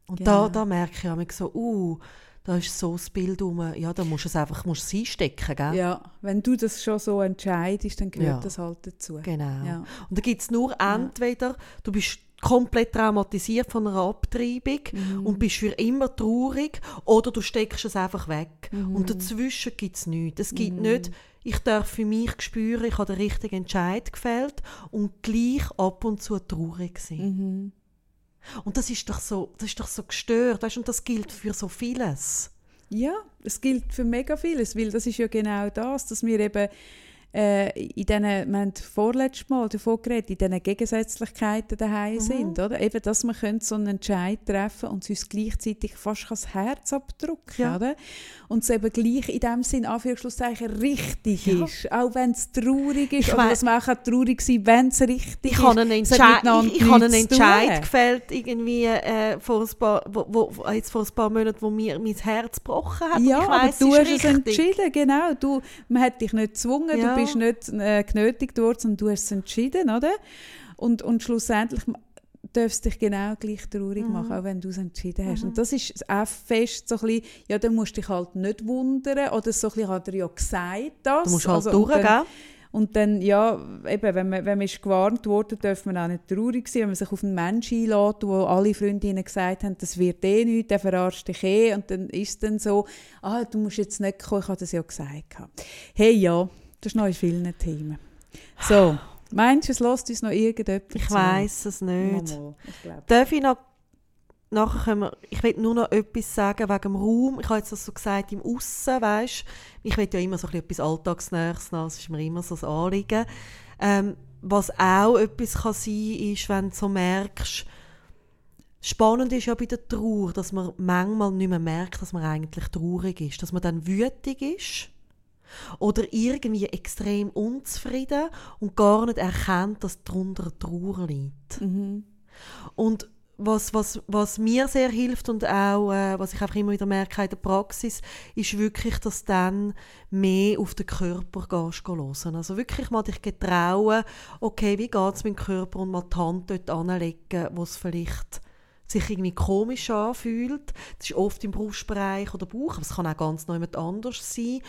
Und 0.07 0.17
Genau. 0.17 0.43
da, 0.43 0.49
da 0.49 0.65
merke 0.65 0.93
ich 0.93 1.03
manchmal 1.03 1.31
so, 1.31 1.51
uh, 1.53 1.97
da 2.45 2.57
ist 2.57 2.77
so 2.79 2.93
das 2.93 3.09
Bild 3.09 3.41
rum. 3.41 3.73
Ja, 3.75 3.91
da 3.93 4.05
musst 4.05 4.23
du 4.25 4.29
es 4.29 4.35
einfach 4.35 4.65
musst 4.65 4.83
es 4.85 4.93
einstecken, 4.99 5.55
gell? 5.55 5.75
Ja, 5.75 6.01
wenn 6.21 6.41
du 6.41 6.55
das 6.55 6.81
schon 6.83 6.99
so 6.99 7.21
entscheidest, 7.21 7.99
dann 7.99 8.11
gehört 8.11 8.35
Ja. 8.37 8.39
das 8.39 8.57
halt 8.57 8.77
dazu. 8.83 9.19
Genau. 9.21 9.65
Ja. 9.65 9.83
Und 10.09 10.17
da 10.17 10.21
gibt 10.21 10.41
es 10.41 10.51
nur 10.51 10.73
entweder, 10.79 11.57
du 11.83 11.91
bist 11.91 12.19
komplett 12.41 12.91
traumatisiert 12.93 13.71
von 13.71 13.87
einer 13.87 13.97
Abtreibung 14.01 14.79
Mhm. 14.91 15.25
und 15.25 15.39
bist 15.39 15.55
für 15.55 15.69
immer 15.71 16.15
traurig, 16.15 16.79
oder 17.05 17.31
du 17.31 17.41
steckst 17.41 17.85
es 17.85 17.95
einfach 17.95 18.27
weg. 18.27 18.69
Mhm. 18.71 18.95
Und 18.95 19.09
dazwischen 19.09 19.71
gibt 19.75 19.95
es 19.95 20.05
nichts. 20.05 20.39
Es 20.41 20.53
gibt 20.53 20.79
nicht, 20.79 21.11
ich 21.43 21.57
darf 21.59 21.87
für 21.89 22.05
mich 22.05 22.39
spüren, 22.41 22.85
ich 22.85 22.97
habe 22.99 23.13
den 23.13 23.21
richtigen 23.21 23.55
Entscheid 23.55 24.11
gefällt 24.13 24.61
und 24.91 25.23
gleich 25.23 25.63
ab 25.77 26.03
und 26.05 26.21
zu 26.21 26.37
traurig 26.37 26.99
sein. 26.99 27.71
Und 28.63 28.77
das 28.77 28.89
ist 28.89 29.09
doch 29.09 29.19
so, 29.19 29.53
das 29.57 29.69
ist 29.69 29.79
doch 29.79 29.87
so 29.87 30.03
gestört, 30.03 30.63
weißt? 30.63 30.77
und 30.77 30.87
das 30.87 31.03
gilt 31.03 31.31
für 31.31 31.53
so 31.53 31.67
vieles. 31.67 32.51
Ja, 32.89 33.13
es 33.43 33.61
gilt 33.61 33.93
für 33.93 34.03
mega 34.03 34.37
vieles, 34.37 34.75
weil 34.75 34.91
das 34.91 35.07
ist 35.07 35.17
ja 35.17 35.27
genau 35.27 35.69
das, 35.69 36.05
dass 36.07 36.23
wir 36.23 36.39
eben 36.39 36.69
äh, 37.35 37.69
in 37.77 38.05
diesen, 38.05 38.23
wir 38.23 38.59
haben 38.59 38.73
vorletztes 38.93 39.49
Mal 39.49 39.67
davon 39.67 40.01
geredet, 40.01 40.29
in 40.29 40.37
diesen 40.37 40.63
Gegensätzlichkeiten 40.63 41.77
daheim 41.77 42.19
sind, 42.19 42.57
oder? 42.59 42.79
Eben, 42.79 43.01
dass 43.01 43.23
man 43.23 43.35
könnte 43.35 43.65
so 43.65 43.75
einen 43.75 43.87
Entscheid 43.87 44.39
treffen 44.45 44.89
und 44.89 45.09
uns 45.09 45.27
gleichzeitig 45.27 45.95
fast 45.95 46.25
das 46.29 46.53
Herz 46.53 46.93
abdrücken, 46.93 47.61
Ja. 47.61 47.75
oder? 47.75 47.95
Und 48.47 48.63
es 48.63 48.69
eben 48.69 48.89
gleich 48.89 49.27
in 49.29 49.39
dem 49.39 49.63
Sinn, 49.63 49.85
Anführungszeichen, 49.85 50.67
richtig 50.77 51.45
Ja. 51.47 51.65
ist, 51.65 51.91
auch 51.91 52.15
wenn 52.15 52.31
es 52.31 52.51
traurig 52.51 53.11
ist, 53.11 53.27
Ich 53.27 53.33
oder 53.33 53.49
dass 53.49 53.63
man 53.63 53.81
auch 53.81 53.85
traurig 54.03 54.41
sein 54.41 54.65
wenn 54.65 54.87
es 54.87 55.01
richtig 55.01 55.35
Ich 55.43 55.51
ist. 55.53 55.59
habe 55.63 55.81
einen, 55.81 55.91
Entscheid, 55.91 56.41
ich, 56.67 56.75
ich 56.75 56.83
habe 56.83 57.05
einen 57.05 57.13
Entscheid 57.13 57.81
gefällt, 57.81 58.31
irgendwie 58.31 58.85
äh, 58.85 59.39
vor, 59.39 59.61
ein 59.61 59.69
paar, 59.77 60.03
wo, 60.09 60.25
wo, 60.29 60.65
jetzt 60.71 60.91
vor 60.91 61.01
ein 61.01 61.13
paar 61.13 61.29
Monaten, 61.29 61.57
wo 61.61 61.69
mir 61.69 61.99
mein 61.99 62.15
Herz 62.15 62.57
gebrochen 62.57 63.07
hat. 63.11 63.19
Ja, 63.21 63.39
ich 63.41 63.47
aber 63.49 63.63
weiss, 63.67 63.79
du 63.79 63.93
hast 63.93 64.09
ist 64.09 64.23
es 64.23 64.35
richtig. 64.35 64.59
entschieden, 64.59 64.91
genau. 64.91 65.33
Du, 65.39 65.61
man 65.89 66.01
hat 66.03 66.21
dich 66.21 66.31
nicht 66.31 66.53
gezwungen, 66.53 66.97
Ja. 66.97 67.09
du 67.15 67.21
bist 67.21 67.24
nicht 67.33 67.69
äh, 67.69 68.03
genötigt 68.03 68.57
worden, 68.59 68.77
sondern 68.79 68.97
du 68.97 69.09
hast 69.09 69.23
es 69.23 69.31
entschieden, 69.31 69.89
oder? 69.89 70.11
Und, 70.77 71.01
und 71.01 71.23
schlussendlich 71.23 71.81
darfst 72.53 72.85
du 72.85 72.89
dich 72.89 72.99
genau 72.99 73.33
gleich 73.39 73.67
traurig 73.69 74.05
Mhm. 74.05 74.13
machen, 74.13 74.31
auch 74.33 74.43
wenn 74.43 74.61
du 74.61 74.69
es 74.69 74.77
entschieden 74.77 75.25
hast. 75.25 75.43
Und 75.43 75.57
das 75.57 75.73
ist 75.73 76.07
auch 76.09 76.27
fest 76.27 76.87
so 76.87 76.95
ein 76.95 77.01
bisschen, 77.01 77.23
ja, 77.49 77.57
dann 77.57 77.73
musst 77.75 77.97
du 77.97 78.01
dich 78.01 78.09
halt 78.09 78.35
nicht 78.35 78.65
wundern, 78.65 79.29
oder 79.29 79.51
so 79.51 79.67
ein 79.67 79.73
bisschen 79.73 79.87
hat 79.89 80.07
er 80.07 80.13
ja 80.13 80.27
gesagt, 80.27 80.91
das. 81.03 81.23
Du 81.23 81.29
musst 81.31 81.47
halt 81.47 81.55
Also, 81.55 81.71
durch, 81.71 81.95
und 81.95 82.03
dann, 82.03 82.23
gell? 82.23 82.31
und 82.71 82.95
dann, 82.95 83.21
ja, 83.21 83.59
eben, 83.87 84.15
wenn 84.15 84.29
man, 84.29 84.45
wenn 84.45 84.57
man 84.57 84.65
ist 84.65 84.81
gewarnt 84.81 85.25
wurde, 85.25 85.57
darf 85.57 85.85
man 85.85 85.97
auch 85.97 86.07
nicht 86.07 86.27
traurig 86.27 86.67
sein, 86.67 86.81
wenn 86.83 86.89
man 86.89 86.95
sich 86.95 87.11
auf 87.11 87.23
einen 87.23 87.33
Menschen 87.35 87.77
einlädt, 87.91 88.23
wo 88.23 88.43
alle 88.43 88.73
Freundinnen 88.73 89.23
gesagt 89.23 89.63
haben, 89.63 89.77
das 89.77 89.97
wird 89.97 90.23
eh 90.23 90.45
nichts, 90.45 90.67
der 90.69 90.79
verarscht 90.79 91.27
dich 91.27 91.43
eh. 91.43 91.73
Und 91.73 91.89
dann 91.89 92.09
ist 92.09 92.29
es 92.29 92.39
dann 92.39 92.59
so, 92.59 92.85
ah, 93.21 93.43
du 93.43 93.57
musst 93.57 93.77
jetzt 93.77 93.99
nicht 93.99 94.23
kommen, 94.23 94.41
ich 94.41 94.47
habe 94.47 94.59
das 94.59 94.71
ja 94.71 94.81
gesagt. 94.81 95.35
Hey, 95.93 96.11
ja, 96.13 96.47
das 96.85 96.91
ist 96.91 96.97
noch 96.97 97.07
in 97.07 97.13
vielen 97.13 97.57
Themen. 97.57 97.97
So, 98.59 98.97
meinst 99.31 99.67
du, 99.67 99.71
es 99.71 99.79
lässt 99.79 100.09
uns 100.09 100.21
noch 100.21 100.29
irgendjemand 100.29 100.93
Ich 100.93 101.09
weiss 101.09 101.65
es 101.65 101.81
nicht. 101.81 102.39
Ich. 102.63 102.91
Darf 103.07 103.31
ich 103.31 103.41
noch, 103.41 103.57
nachher 104.51 104.83
können 104.83 105.01
wir, 105.01 105.17
ich 105.31 105.41
will 105.41 105.55
nur 105.57 105.73
noch 105.73 105.91
etwas 105.91 106.35
sagen 106.35 106.69
wegen 106.69 106.81
dem 106.81 106.95
Raum. 106.95 107.39
Ich 107.39 107.49
habe 107.49 107.57
jetzt 107.57 107.71
das 107.71 107.85
so 107.85 107.91
gesagt 107.91 108.31
im 108.31 108.41
Aussen, 108.43 109.01
weißt 109.01 109.45
Ich 109.81 109.97
will 109.97 110.07
ja 110.13 110.19
immer 110.19 110.37
so 110.37 110.45
ein 110.47 110.51
bisschen 110.51 110.65
etwas 110.65 110.79
Alltagsnäheres 110.79 111.71
haben, 111.71 111.85
das 111.87 111.97
ist 111.97 112.09
mir 112.09 112.23
immer 112.23 112.43
so 112.43 112.55
ein 112.55 112.63
Anliegen. 112.63 113.25
Ähm, 113.79 114.15
was 114.43 114.69
auch 114.79 115.17
etwas 115.17 115.55
kann 115.55 115.73
sein 115.73 116.15
ist, 116.19 116.47
wenn 116.49 116.69
du 116.69 116.75
so 116.75 116.87
merkst, 116.87 117.65
spannend 118.79 119.33
ist 119.33 119.47
ja 119.47 119.55
bei 119.55 119.65
der 119.65 119.87
Trauer, 119.87 120.33
dass 120.33 120.51
man 120.51 120.71
manchmal 120.77 121.31
nicht 121.31 121.49
mehr 121.49 121.57
merkt, 121.57 121.99
dass 122.03 122.13
man 122.13 122.21
eigentlich 122.21 122.67
traurig 122.67 123.21
ist. 123.21 123.41
Dass 123.41 123.51
man 123.51 123.63
dann 123.63 123.87
wütig 123.87 124.43
ist 124.43 124.94
oder 125.79 126.03
irgendwie 126.11 126.65
extrem 126.65 127.29
unzufrieden 127.29 128.29
und 128.59 128.75
gar 128.75 129.05
nicht 129.05 129.17
erkennt, 129.17 129.83
dass 129.83 130.03
darunter 130.03 130.57
Trauer 130.57 131.07
liegt. 131.07 131.61
Mhm. 131.61 132.03
Und 132.75 133.09
was, 133.37 133.73
was, 133.73 134.01
was 134.07 134.37
mir 134.37 134.67
sehr 134.67 134.89
hilft 134.89 135.27
und 135.29 135.45
auch, 135.45 135.91
äh, 135.91 136.17
was 136.17 136.33
ich 136.33 136.41
einfach 136.41 136.55
immer 136.55 136.71
wieder 136.71 136.85
merke 136.85 137.23
in 137.23 137.29
der 137.29 137.35
Praxis, 137.35 138.01
ist 138.33 138.57
wirklich, 138.57 138.97
dass 138.99 139.25
du 139.25 139.33
dann 139.33 139.73
mehr 140.09 140.59
auf 140.59 140.73
den 140.73 140.85
Körper 140.85 141.45
gehst, 141.47 141.87
hören. 141.87 142.35
Also 142.35 142.55
wirklich 142.55 142.89
mal 142.91 143.03
dich 143.03 143.21
getrauen, 143.21 144.03
okay, 144.39 144.77
wie 144.77 144.87
geht 144.87 145.15
es 145.15 145.23
mit 145.23 145.37
dem 145.37 145.43
Körper 145.43 145.79
und 145.79 145.91
mal 145.91 146.03
die 146.03 146.15
Hand 146.15 146.49
dort 146.49 146.69
anlegen, 146.69 147.49
wo 147.51 147.63
es 147.63 147.75
vielleicht 147.75 148.41
sich 148.87 149.09
irgendwie 149.09 149.33
komisch 149.33 149.89
anfühlt. 149.89 150.73
Das 150.99 151.09
ist 151.09 151.15
oft 151.15 151.43
im 151.43 151.51
Brustbereich 151.51 152.33
oder 152.33 152.45
Bauch, 152.45 152.73
aber 152.73 152.83
es 152.83 152.95
kann 152.95 153.07
auch 153.07 153.17
ganz 153.17 153.47
noch 153.47 153.55
jemand 153.55 153.75
anders 153.75 154.33
sein. 154.33 154.61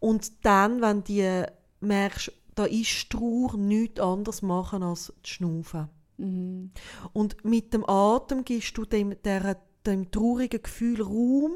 Und 0.00 0.44
dann, 0.44 0.80
wenn 0.80 1.04
du 1.04 1.46
merkst, 1.80 2.32
da 2.54 2.64
ist 2.64 3.10
Trauer, 3.10 3.56
nichts 3.56 4.00
anderes 4.00 4.42
machen 4.42 4.82
als 4.82 5.06
zu 5.06 5.12
schnaufen. 5.24 5.88
Mhm. 6.18 6.70
Und 7.12 7.44
mit 7.44 7.72
dem 7.74 7.88
Atem 7.88 8.44
gibst 8.44 8.76
du 8.78 8.84
dem, 8.84 9.14
der, 9.22 9.56
dem 9.84 10.10
traurigen 10.10 10.62
Gefühl 10.62 11.02
Raum 11.02 11.52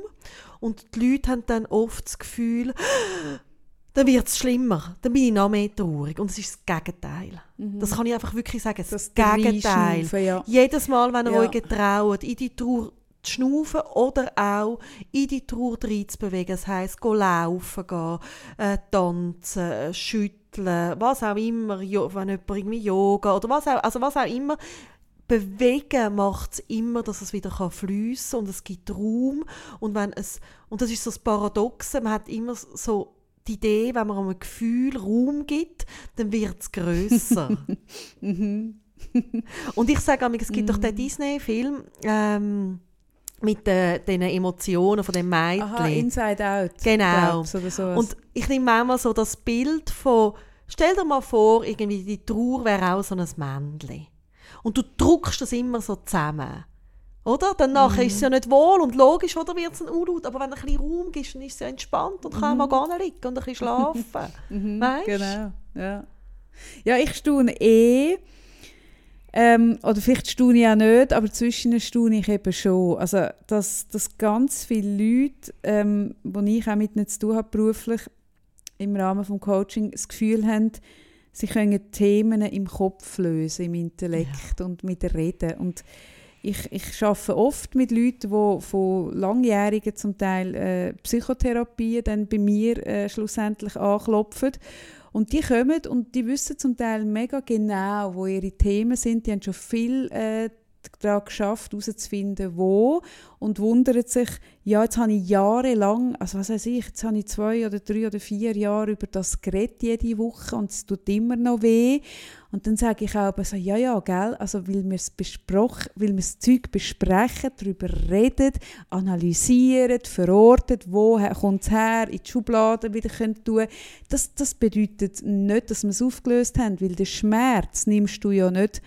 und 0.60 0.94
die 0.94 1.12
Leute 1.12 1.30
haben 1.30 1.44
dann 1.46 1.66
oft 1.66 2.04
das 2.04 2.18
Gefühl, 2.18 2.74
dann 3.94 4.06
wird 4.06 4.28
es 4.28 4.38
schlimmer, 4.38 4.96
dann 5.02 5.12
bin 5.14 5.24
ich 5.24 5.32
noch 5.32 5.48
mehr 5.48 5.74
traurig. 5.74 6.18
Und 6.18 6.30
es 6.30 6.38
ist 6.38 6.60
das 6.66 6.66
Gegenteil. 6.84 7.42
Das 7.56 7.92
kann 7.92 8.06
ich 8.06 8.14
einfach 8.14 8.34
wirklich 8.34 8.62
sagen, 8.62 8.84
das, 8.88 9.12
Das 9.12 9.14
Gegenteil. 9.14 10.06
Ja. 10.22 10.44
Jedes 10.46 10.86
Mal, 10.86 11.12
wenn 11.12 11.26
ihr 11.26 11.32
Ja. 11.32 11.40
euch 11.40 11.50
getraut, 11.50 12.22
in 12.22 12.36
die 12.36 12.54
Trauer 12.54 12.92
zu 13.22 13.32
schnaufen 13.32 13.80
oder 13.94 14.32
auch 14.36 14.78
in 15.12 15.28
die 15.28 15.46
Trauer 15.46 15.78
reinzubewegen, 15.82 16.54
das 16.54 16.66
heisst, 16.66 17.00
go 17.00 17.14
laufen 17.14 17.86
gehen, 17.86 18.18
äh, 18.58 18.78
tanzen, 18.90 19.70
äh, 19.70 19.94
schütteln, 19.94 20.96
was 20.98 21.22
auch 21.22 21.36
immer, 21.36 21.80
wenn 21.80 21.88
jemand 21.88 22.50
irgendwie 22.50 22.78
Yoga 22.78 23.36
oder 23.36 23.48
was 23.48 23.66
auch, 23.66 23.82
also 23.82 24.00
was 24.00 24.16
auch 24.16 24.26
immer, 24.26 24.56
Bewegen 25.30 26.16
macht 26.16 26.54
es 26.54 26.58
immer, 26.66 27.04
dass 27.04 27.22
es 27.22 27.32
wieder 27.32 27.52
fließen 27.52 28.32
kann 28.32 28.40
und 28.40 28.48
es 28.48 28.64
gibt 28.64 28.90
Raum. 28.90 29.44
Und, 29.78 29.94
wenn 29.94 30.12
es, 30.12 30.40
und 30.68 30.82
das 30.82 30.90
ist 30.90 31.04
so 31.04 31.10
das 31.10 31.20
Paradoxe, 31.20 32.00
man 32.00 32.14
hat 32.14 32.28
immer 32.28 32.56
so 32.56 33.14
die 33.46 33.52
Idee, 33.52 33.94
wenn 33.94 34.08
man 34.08 34.18
einem 34.18 34.38
Gefühl 34.40 34.96
Raum 34.96 35.46
gibt, 35.46 35.86
dann 36.16 36.32
wird 36.32 36.60
es 36.60 36.72
grösser. 36.72 37.56
Mhm. 38.20 38.80
und 39.76 39.88
ich 39.88 40.00
sage 40.00 40.28
es 40.38 40.50
gibt 40.50 40.68
doch 40.68 40.76
den 40.76 40.92
mhm. 40.92 40.96
Disney-Film, 40.96 41.84
ähm, 42.02 42.80
mit 43.42 43.66
den, 43.66 44.04
den 44.04 44.22
Emotionen 44.22 45.02
von 45.02 45.12
dem 45.12 45.28
Mädchen. 45.28 45.62
Aha, 45.62 45.86
Inside 45.86 46.44
Out. 46.44 46.70
Genau. 46.82 47.44
Und 47.96 48.16
ich 48.32 48.48
nehme 48.48 48.64
manchmal 48.64 48.98
so 48.98 49.12
das 49.12 49.36
Bild 49.36 49.90
von, 49.90 50.34
stell 50.66 50.94
dir 50.94 51.04
mal 51.04 51.20
vor, 51.20 51.64
irgendwie 51.64 52.02
die 52.02 52.24
Trauer 52.24 52.64
wäre 52.64 52.94
auch 52.94 53.02
so 53.02 53.14
ein 53.14 53.26
Männchen. 53.36 54.06
Und 54.62 54.76
du 54.76 54.82
druckst 54.96 55.40
das 55.40 55.52
immer 55.52 55.80
so 55.80 55.96
zusammen. 55.96 56.64
Oder? 57.24 57.54
Dann 57.56 57.72
nachher 57.72 58.02
mm. 58.02 58.06
ist 58.06 58.14
es 58.14 58.20
ja 58.20 58.30
nicht 58.30 58.50
wohl 58.50 58.80
und 58.80 58.94
logisch, 58.94 59.36
oder 59.36 59.54
wird 59.54 59.72
es 59.72 59.82
ein 59.82 59.88
Unlaut. 59.88 60.26
Aber 60.26 60.40
wenn 60.40 60.50
du 60.50 60.56
ein 60.56 60.62
bisschen 60.62 60.80
Raum 60.80 61.12
gibst, 61.12 61.34
dann 61.34 61.42
ist 61.42 61.54
es 61.54 61.60
ja 61.60 61.68
entspannt 61.68 62.24
und 62.24 62.38
kann 62.38 62.56
mm. 62.56 62.58
man 62.58 62.68
gar 62.68 62.88
nicht 62.88 63.00
liegen 63.00 63.26
und 63.28 63.38
ein 63.38 63.44
bisschen 63.44 63.54
schlafen. 63.56 64.32
mhm, 64.48 64.80
weißt 64.80 65.06
Genau, 65.06 65.52
ja. 65.74 66.04
Ja, 66.84 66.96
ich 66.96 67.14
staune 67.14 67.58
eh, 67.60 68.18
ähm, 69.32 69.78
oder 69.82 70.00
vielleicht 70.00 70.28
staune 70.28 70.58
ich 70.58 70.66
auch 70.66 70.74
nicht, 70.74 71.12
aber 71.12 71.30
zwischen 71.30 71.78
staune 71.80 72.18
ich 72.18 72.28
eben 72.28 72.52
schon. 72.52 72.98
Also, 72.98 73.26
dass, 73.46 73.88
dass 73.88 74.18
ganz 74.18 74.64
viele 74.64 74.90
Leute, 74.96 75.54
ähm, 75.62 76.14
die 76.24 76.58
ich 76.58 76.68
auch 76.68 76.76
mit 76.76 76.96
ihnen 76.96 77.06
zu 77.06 77.18
tun 77.20 77.36
habe, 77.36 77.48
beruflich, 77.50 78.02
im 78.78 78.96
Rahmen 78.96 79.24
des 79.24 79.40
Coaching, 79.40 79.90
das 79.90 80.08
Gefühl 80.08 80.46
haben, 80.46 80.72
sie 81.32 81.46
können 81.46 81.92
Themen 81.92 82.42
im 82.42 82.66
Kopf 82.66 83.18
lösen, 83.18 83.66
im 83.66 83.74
Intellekt 83.74 84.58
ja. 84.58 84.66
und 84.66 84.82
mit 84.82 85.02
der 85.02 85.14
Reden. 85.14 85.58
Und 85.58 85.84
ich, 86.42 86.72
ich 86.72 87.02
arbeite 87.02 87.36
oft 87.36 87.74
mit 87.74 87.90
Leuten, 87.90 88.30
die 88.30 88.64
von 88.64 89.12
langjährigen 89.12 89.94
zum 89.94 90.16
Teil 90.16 90.54
äh, 90.54 90.92
Psychotherapien 91.02 92.02
dann 92.02 92.26
bei 92.26 92.38
mir 92.38 92.84
äh, 92.86 93.08
schlussendlich 93.08 93.76
anklopfen. 93.76 94.52
Und 95.12 95.32
die 95.32 95.40
kommen 95.40 95.80
und 95.88 96.14
die 96.14 96.26
wissen 96.26 96.58
zum 96.58 96.76
Teil 96.76 97.04
mega 97.04 97.40
genau, 97.40 98.14
wo 98.14 98.26
ihre 98.26 98.52
Themen 98.52 98.96
sind. 98.96 99.26
Die 99.26 99.32
haben 99.32 99.42
schon 99.42 99.54
viel 99.54 100.08
äh, 100.12 100.50
daran 101.00 101.24
geschafft, 101.24 101.72
herauszufinden, 101.72 102.56
wo 102.56 103.02
und 103.38 103.58
wundert 103.58 104.08
sich, 104.08 104.28
ja, 104.64 104.82
jetzt 104.82 104.98
habe 104.98 105.12
ich 105.12 105.28
jahrelang, 105.28 106.14
also 106.16 106.38
was 106.38 106.50
weiß 106.50 106.66
ich, 106.66 106.86
jetzt 106.86 107.02
habe 107.04 107.18
ich 107.18 107.26
zwei 107.26 107.66
oder 107.66 107.80
drei 107.80 108.06
oder 108.06 108.20
vier 108.20 108.56
Jahre 108.56 108.92
über 108.92 109.06
das 109.06 109.40
geredet 109.40 109.82
jede 109.82 110.18
Woche 110.18 110.56
und 110.56 110.70
es 110.70 110.84
tut 110.84 111.08
immer 111.08 111.36
noch 111.36 111.62
weh. 111.62 112.00
Und 112.52 112.66
dann 112.66 112.76
sage 112.76 113.04
ich 113.04 113.16
auch 113.16 113.32
so, 113.44 113.56
ja, 113.56 113.76
ja, 113.76 113.98
gell, 114.00 114.34
also 114.34 114.66
weil 114.66 114.84
wir 114.84 114.96
es 114.96 115.10
besprochen, 115.10 115.88
weil 115.94 116.08
wir 116.08 116.16
das 116.16 116.38
Zeug 116.38 116.70
besprechen, 116.72 117.50
darüber 117.56 117.88
reden, 118.10 118.52
analysieren, 118.90 120.00
verorten, 120.04 120.80
wo 120.86 121.18
kommt 121.40 121.62
es 121.62 121.70
her, 121.70 122.08
in 122.10 122.18
die 122.18 122.28
Schubladen 122.30 122.92
wieder 122.92 123.08
können 123.08 123.42
tun 123.44 123.66
das, 124.08 124.34
das 124.34 124.54
bedeutet 124.54 125.22
nicht, 125.22 125.70
dass 125.70 125.84
wir 125.84 125.90
es 125.90 126.02
aufgelöst 126.02 126.58
haben, 126.58 126.80
weil 126.80 126.94
den 126.94 127.06
Schmerz 127.06 127.86
nimmst 127.86 128.22
du 128.24 128.32
ja 128.32 128.50
nicht 128.50 128.82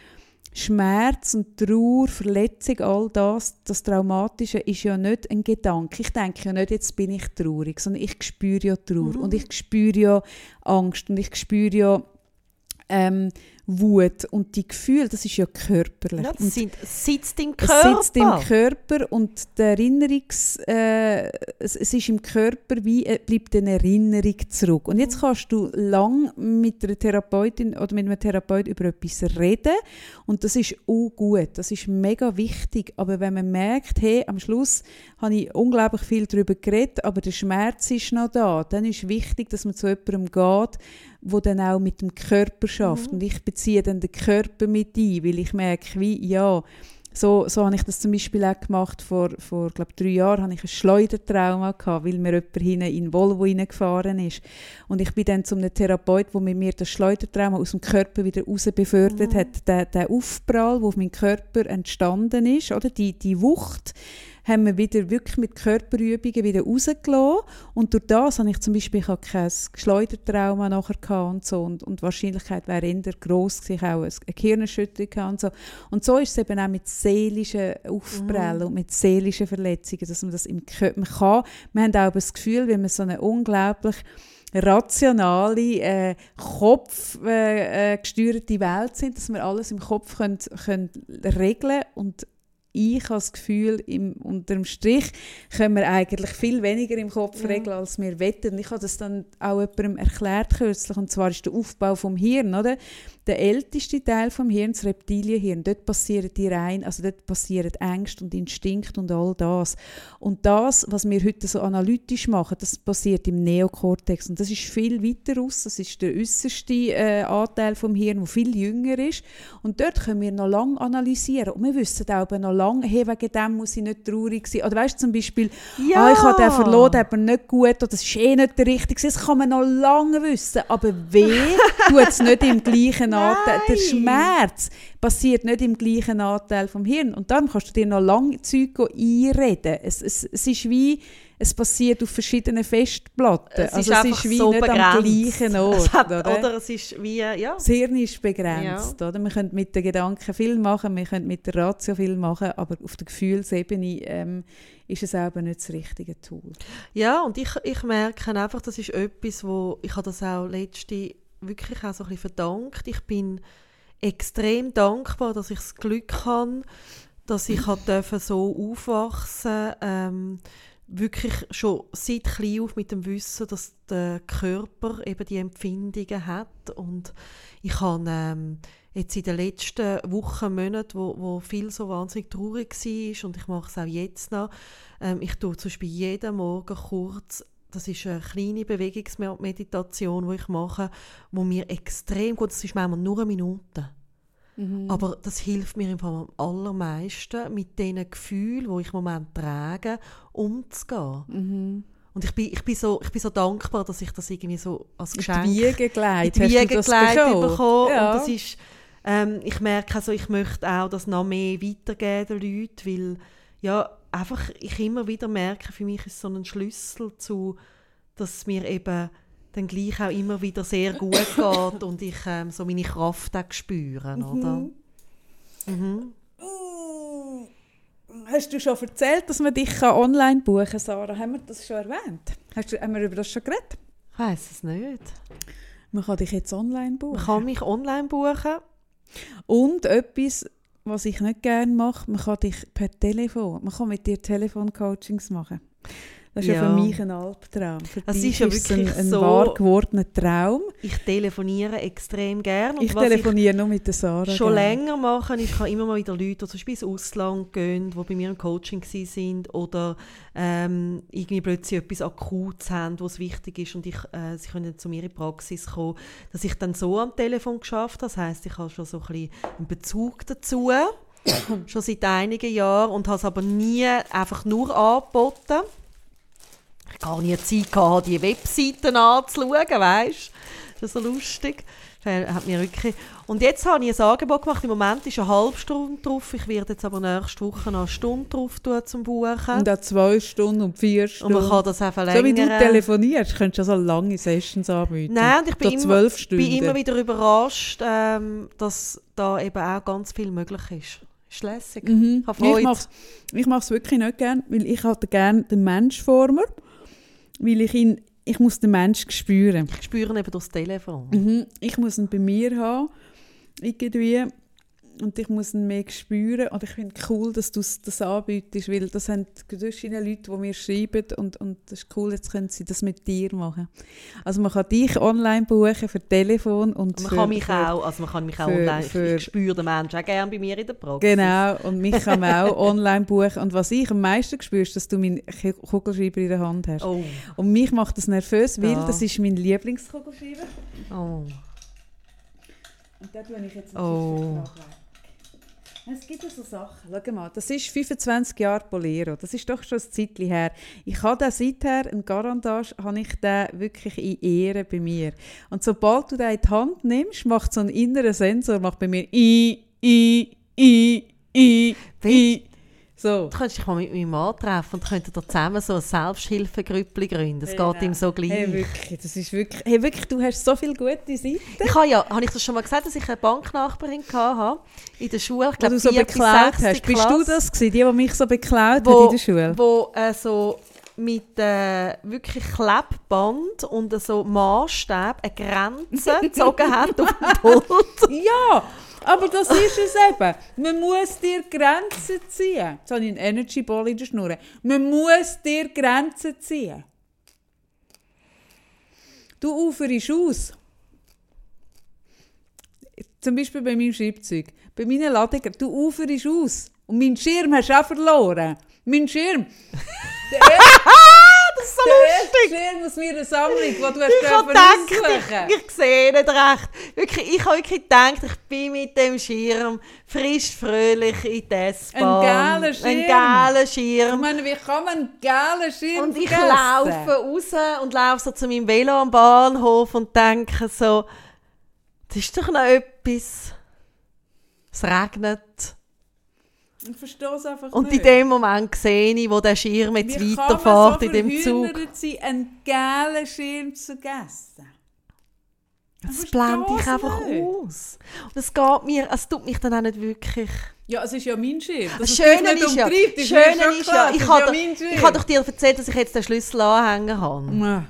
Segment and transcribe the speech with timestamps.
[0.54, 6.01] Schmerz und Trauer, Verletzung, all das, das Traumatische ist ja nicht ein Gedanke.
[6.01, 9.22] Ich denke ja nicht, jetzt bin ich traurig, sondern ich spüre ja Trauer mhm.
[9.22, 10.24] und ich spüre ja
[10.62, 12.04] Angst und ich spüre ja
[12.89, 13.30] ähm,
[13.66, 16.26] Wut und die Gefühle, das ist ja körperlich.
[16.26, 17.99] Ja, das sind, sitzt im Körper.
[17.99, 23.20] Es sitzt im Körper und die Erinnerungs, äh, es, es, ist im Körper wie äh,
[23.26, 24.89] bleibt eine Erinnerung zurück.
[24.89, 29.74] Und jetzt kannst du lang mit einer Therapeutin oder mit einem Therapeut über etwas reden
[30.26, 32.93] und das ist auch gut, das ist mega wichtig.
[32.97, 34.84] Aber wenn man merkt, hey, am Schluss
[35.18, 39.49] habe ich unglaublich viel darüber geredet, aber der Schmerz ist noch da, dann ist wichtig,
[39.49, 40.80] dass man zu jemandem geht,
[41.22, 43.07] wo dann auch mit dem Körper schafft.
[43.07, 43.14] Mhm.
[43.14, 46.64] Und ich beziehe dann den Körper mit ein, weil ich merke, wie, ja,
[47.16, 49.01] so, so habe ich das zum Beispiel auch gemacht.
[49.01, 53.14] Vor, vor glaub, drei Jahren hatte ich ein Schleudertrauma, gehabt, weil mir jemand hinten in
[53.14, 54.41] Volvo reingefahren ist.
[54.88, 58.26] Und ich bin dann zu einem Therapeut, der mit mir das Schleudertrauma aus dem Körper
[58.26, 59.38] wieder raus befördert mhm.
[59.38, 59.68] hat.
[59.68, 62.89] Der, der Aufprall, der auf meinem Körper entstanden ist, oder?
[62.89, 63.93] Die, die Wucht,
[64.44, 67.46] haben wir wieder wirklich mit Körperübungen wieder rausgelassen.
[67.74, 71.64] Und durch das habe ich zum Beispiel ich kein Schleudertrauma nachher und so.
[71.64, 75.50] Und, und die Wahrscheinlichkeit wäre eher gross gewesen, auch eine Gehirnerschütterung und so.
[75.91, 78.68] Und so ist es eben auch mit seelischen Aufprellen mhm.
[78.68, 81.44] und mit seelischen Verletzungen, dass man das im Körper kann.
[81.72, 83.96] Wir haben auch das Gefühl, wenn man so eine unglaublich
[84.54, 90.91] rationale, äh, kopfgesteuerte äh, äh, Welt sind, dass wir alles im Kopf können, können
[91.24, 92.28] regeln und
[92.74, 95.11] ich habe das Gefühl, im, unter dem Strich
[95.55, 97.47] können wir eigentlich viel weniger im Kopf ja.
[97.47, 98.57] regeln, als wir wetten.
[98.57, 102.55] Ich habe das dann auch jemandem erklärt kürzlich, und zwar ist der Aufbau vom Hirn,
[102.55, 102.78] oder?
[103.28, 108.26] Der älteste Teil vom Hirn, das Reptilienhirn, dort passieren die rein, also dort passieren Ängste
[108.26, 109.78] und Instinkt und all das.
[110.19, 114.63] Und das, was wir heute so analytisch machen, das passiert im Neokortex und das ist
[114.63, 119.24] viel weiter raus, das ist der äußerste äh, Anteil vom Hirn, der viel jünger ist
[119.61, 123.32] und dort können wir noch lange analysieren und wir wissen auch noch lange, hey, wegen
[123.32, 124.64] dem muss ich nicht traurig sein.
[124.64, 125.49] Oder weißt du zum Beispiel,
[125.89, 126.05] ja.
[126.05, 129.01] ah, ich habe den verloren, aber nicht gut oder das ist eh nicht der richtige.
[129.01, 131.55] Das kann man noch lange wissen, aber weh
[131.88, 133.61] tut es nicht im gleichen Anteil.
[133.68, 134.70] Der Schmerz
[135.01, 137.14] passiert nicht im gleichen Anteil vom Hirn.
[137.14, 139.80] Und darum kannst du dir noch lange Zeug einreden.
[139.84, 140.99] Es, es, es ist wie,
[141.44, 143.64] es passiert auf verschiedenen Festplatten.
[143.64, 144.98] Es also ist es ist wie so nicht begrenzt.
[144.98, 145.94] am gleichen Ort.
[145.94, 146.39] Hat, oder?
[146.39, 146.54] oder?
[146.56, 147.54] es ist wie, ja.
[147.56, 149.02] Das Hirn ist begrenzt.
[149.02, 149.08] Ja.
[149.10, 149.20] Oder?
[149.20, 152.78] Wir können mit den Gedanken viel machen, wir können mit der Ratio viel machen, aber
[152.82, 154.44] auf der Gefühlsebene ähm,
[154.88, 156.54] ist es eben nicht das richtige Tool.
[156.94, 161.14] Ja, und ich, ich merke einfach, das ist etwas, wo ich habe das auch letzte
[161.41, 162.88] wirklich auch so ein bisschen verdankt.
[162.88, 163.41] Ich bin
[164.00, 166.62] extrem dankbar, dass ich das Glück habe,
[167.26, 170.39] dass ich dürfen so aufwachsen ähm,
[171.00, 176.70] wirklich schon seit klein auf mit dem Wissen, dass der Körper eben die Empfindungen hat
[176.76, 177.14] und
[177.62, 178.60] ich habe ähm,
[178.94, 183.48] jetzt in den letzten Wochen, Monaten, wo, wo viel so wahnsinnig traurig war und ich
[183.48, 184.50] mache es auch jetzt noch,
[185.02, 190.48] ähm, ich tue zum Beispiel jeden Morgen kurz das ist eine kleine Bewegungsmeditation, die ich
[190.48, 190.91] mache,
[191.32, 193.89] wo mir extrem gut, das ist manchmal nur eine Minute.
[194.56, 194.89] Mhm.
[194.89, 199.34] Aber das hilft mir im Fall am allermeisten, mit den Gefühlen, die ich im Moment
[199.34, 199.99] trage,
[200.32, 201.24] umzugehen.
[201.28, 201.84] Mhm.
[202.14, 204.86] Und ich bin, ich, bin so, ich bin so dankbar, dass ich das irgendwie so
[204.97, 205.45] als Geschenk...
[205.45, 206.36] Die Wiege gelegt.
[206.36, 207.89] Die Wiege gelegt bekommen.
[207.89, 208.12] Ja.
[208.12, 208.58] Und das ist,
[209.04, 213.18] ähm, ich merke also, ich möchte auch das noch mehr weitergeben den Leuten, weil
[213.62, 217.58] ja, einfach ich immer wieder merke, für mich ist so ein Schlüssel zu,
[218.16, 219.10] dass mir eben
[219.54, 223.51] dann gleich auch immer wieder sehr gut geht und ich ähm, so meine Kraft auch
[223.51, 224.26] spüre, mhm.
[224.26, 224.70] oder?
[225.68, 226.14] Mhm.
[228.26, 231.18] Hast du schon erzählt, dass man dich online buchen kann, Sarah?
[231.18, 232.34] Haben wir das schon erwähnt?
[232.56, 233.78] Hast du, haben wir über das schon geredet?
[234.12, 235.01] Ich weiß es nicht.
[235.91, 237.16] Man kann dich jetzt online buchen.
[237.16, 238.58] Man kann mich online buchen.
[239.45, 240.45] Und etwas,
[240.84, 245.30] was ich nicht gerne mache, man kann dich per Telefon, man kann mit dir Telefoncoachings
[245.30, 245.62] machen.
[246.34, 247.80] Das ist ja, ja für mich ein Albtraum.
[247.82, 250.64] Für das ist ja wirklich ein, ein so, wahr gewordener Traum.
[250.82, 252.84] Ich telefoniere extrem gerne.
[252.84, 254.32] Ich telefoniere nur mit der Sarah.
[254.32, 254.56] Schon gern.
[254.56, 255.38] länger machen.
[255.38, 258.30] Ich habe immer mal wieder Leute, die zum Beispiel ins Ausland gehen, die bei mir
[258.30, 259.96] im Coaching sind oder
[260.34, 264.90] ähm, irgendwie plötzlich etwas Akutes haben, was wichtig ist und ich, äh, sie können zu
[264.90, 265.96] mir in die Praxis kommen,
[266.32, 268.12] dass ich dann so am Telefon geschafft habe.
[268.12, 269.30] Das heisst, ich habe schon so ein bisschen
[269.60, 270.72] einen Bezug dazu
[271.68, 275.62] schon seit einigen Jahren und habe es aber nie einfach nur angeboten
[277.00, 280.32] gar nie Zeit gehabt, die Webseiten anzuschauen, weißt
[280.80, 281.64] Das ist so lustig.
[282.06, 282.94] Hat mir wirklich
[283.26, 284.64] und jetzt habe ich ein Angebot gemacht.
[284.64, 286.34] Im Moment ist eine halbe Stunde drauf.
[286.34, 289.60] Ich werde jetzt aber nächste Woche noch eine Stunde drauf tun zum Buchen.
[289.60, 291.36] Und auch zwei Stunden und vier Stunden.
[291.36, 292.22] Und man kann das auch verlängern.
[292.22, 295.14] So wie du telefonierst, könntest du so lange Sessions anbieten.
[295.14, 300.12] Nein, und ich bin, immer, bin immer, wieder überrascht, ähm, dass da eben auch ganz
[300.12, 301.00] viel möglich ist.
[301.30, 301.88] Ist lässig.
[301.88, 302.26] Mhm.
[303.34, 306.46] Ich mache es wirklich nicht gerne, weil ich hatte gerne den Mensch vor mir
[307.40, 309.68] weil ich ihn, ich muss den Menschen spüren.
[309.80, 311.10] Ich spüre ihn eben durchs Telefon.
[311.12, 311.46] Mhm.
[311.60, 312.90] Ich muss ihn bei mir haben,
[313.62, 314.26] irgendwie
[315.02, 318.70] und ich muss ihn mehr spüren und ich finde es cool, dass du das anbietest,
[318.70, 322.50] weil das sind verschiedene Leute, die mir schreiben und, und das ist cool, jetzt können
[322.50, 323.68] sie das mit dir machen.
[324.24, 327.86] Also man kann dich online buchen für Telefon und Man für, kann mich für, auch,
[327.86, 330.39] also man kann mich auch für, online, für, ich spüre den Menschen auch gerne bei
[330.39, 331.10] mir in der Praxis.
[331.10, 334.76] Genau, und mich kann man auch online buchen und was ich am meisten spüre, ist,
[334.76, 335.22] dass du meinen
[335.68, 336.86] Kugelschreiber in der Hand hast.
[336.86, 337.04] Oh.
[337.36, 338.86] Und mich macht das nervös, weil ja.
[338.86, 340.44] das ist mein Lieblingskugelschreiber.
[340.91, 341.26] Oh.
[343.04, 344.44] Und da tue ich jetzt oh.
[345.86, 346.90] Es gibt so Sachen.
[346.90, 349.18] Schau mal, das ist 25 Jahre Bolero.
[349.18, 350.54] Das ist doch schon ein Zeitchen her.
[350.86, 355.12] Ich habe den seither, einen Garandage, habe ich den wirklich in Ehre bei mir.
[355.50, 358.88] Und sobald du den in die Hand nimmst, macht so ein innerer Sensor macht bei
[358.88, 361.04] mir i, i, i,
[361.36, 361.76] i,
[362.06, 362.44] i.
[363.04, 363.28] So.
[363.28, 367.41] Du könntest dich mal mit meinem Mann treffen und könntet zusammen so ein Selbsthilfegrüppli gründen.
[367.41, 368.32] Das hey, geht ihm so gleich.
[368.32, 371.41] Hey, wirklich, das ist wirklich, hey, wirklich, du hast so viele gute Seiten.
[371.60, 374.62] Ich habe ja, habe ich das schon mal gesagt, dass ich eine Banknachbarin hatte
[374.99, 375.49] in der Schule?
[375.51, 376.82] Ich glaube, du so beklaut hast.
[376.82, 379.54] Bist du das gewesen, die, die mich so beklaut wo, hat in der Schule?
[379.58, 380.62] Wo äh, so
[380.95, 388.12] mit äh, wirklich Klebband und so Maßstab eine Grenze gezogen hat auf dem Pult.
[388.12, 388.64] ja!
[389.06, 390.36] Aber das ist es eben.
[390.58, 392.80] Man muss dir Grenzen ziehen.
[392.80, 394.38] Jetzt habe ich einen Energy Ball in der Schnur.
[394.62, 396.84] Man muss dir Grenzen ziehen.
[399.39, 400.54] Du uferst aus.
[403.20, 404.47] Zum Beispiel bei meinem Schreibzeug.
[404.76, 405.54] Bei meinen Ladungen.
[405.58, 406.72] Du uferst aus.
[406.86, 408.58] Und meinen Schirm hast du auch verloren.
[408.86, 409.45] Mein Schirm.
[411.56, 412.58] das ist so lustig.
[412.60, 416.70] Schirm aus meiner Sammlung, die du hast ich habe gedacht, ich, ich sehe nicht recht.
[416.95, 422.04] Wirklich, ich habe wirklich gedacht, ich bin mit dem Schirm frisch, fröhlich in die S-Bahn.
[422.04, 422.88] Ein geiler Schirm.
[422.88, 424.14] Ein geiler Schirm.
[424.16, 426.49] Ich meine, wie kann man einen geilen Schirm Und ich vergessen?
[426.49, 431.06] laufe raus und laufe so zu meinem Velo am Bahnhof und denke so,
[432.08, 433.54] das ist doch noch etwas.
[434.72, 435.41] Es regnet.
[436.90, 437.98] Ich verstehe es einfach Und nicht.
[437.98, 441.88] in dem Moment sehe ich, wo der Schirm jetzt Wie weiterfährt so in dem Zug.
[441.94, 444.68] sein, einen geilen Schirm zu essen?
[446.06, 447.44] Das blende ich einfach nicht.
[447.44, 447.98] aus.
[448.26, 450.50] Und es geht mir, es tut mich dann auch nicht wirklich...
[450.88, 451.92] Ja, es ist ja mein Schirm.
[451.98, 455.80] Das, Schöne ist ja, ist Schöne ist ja, ich habe ja hab doch dir erzählt,
[455.80, 457.62] dass ich jetzt den Schlüssel anhängen kann.
[457.62, 457.86] Ja.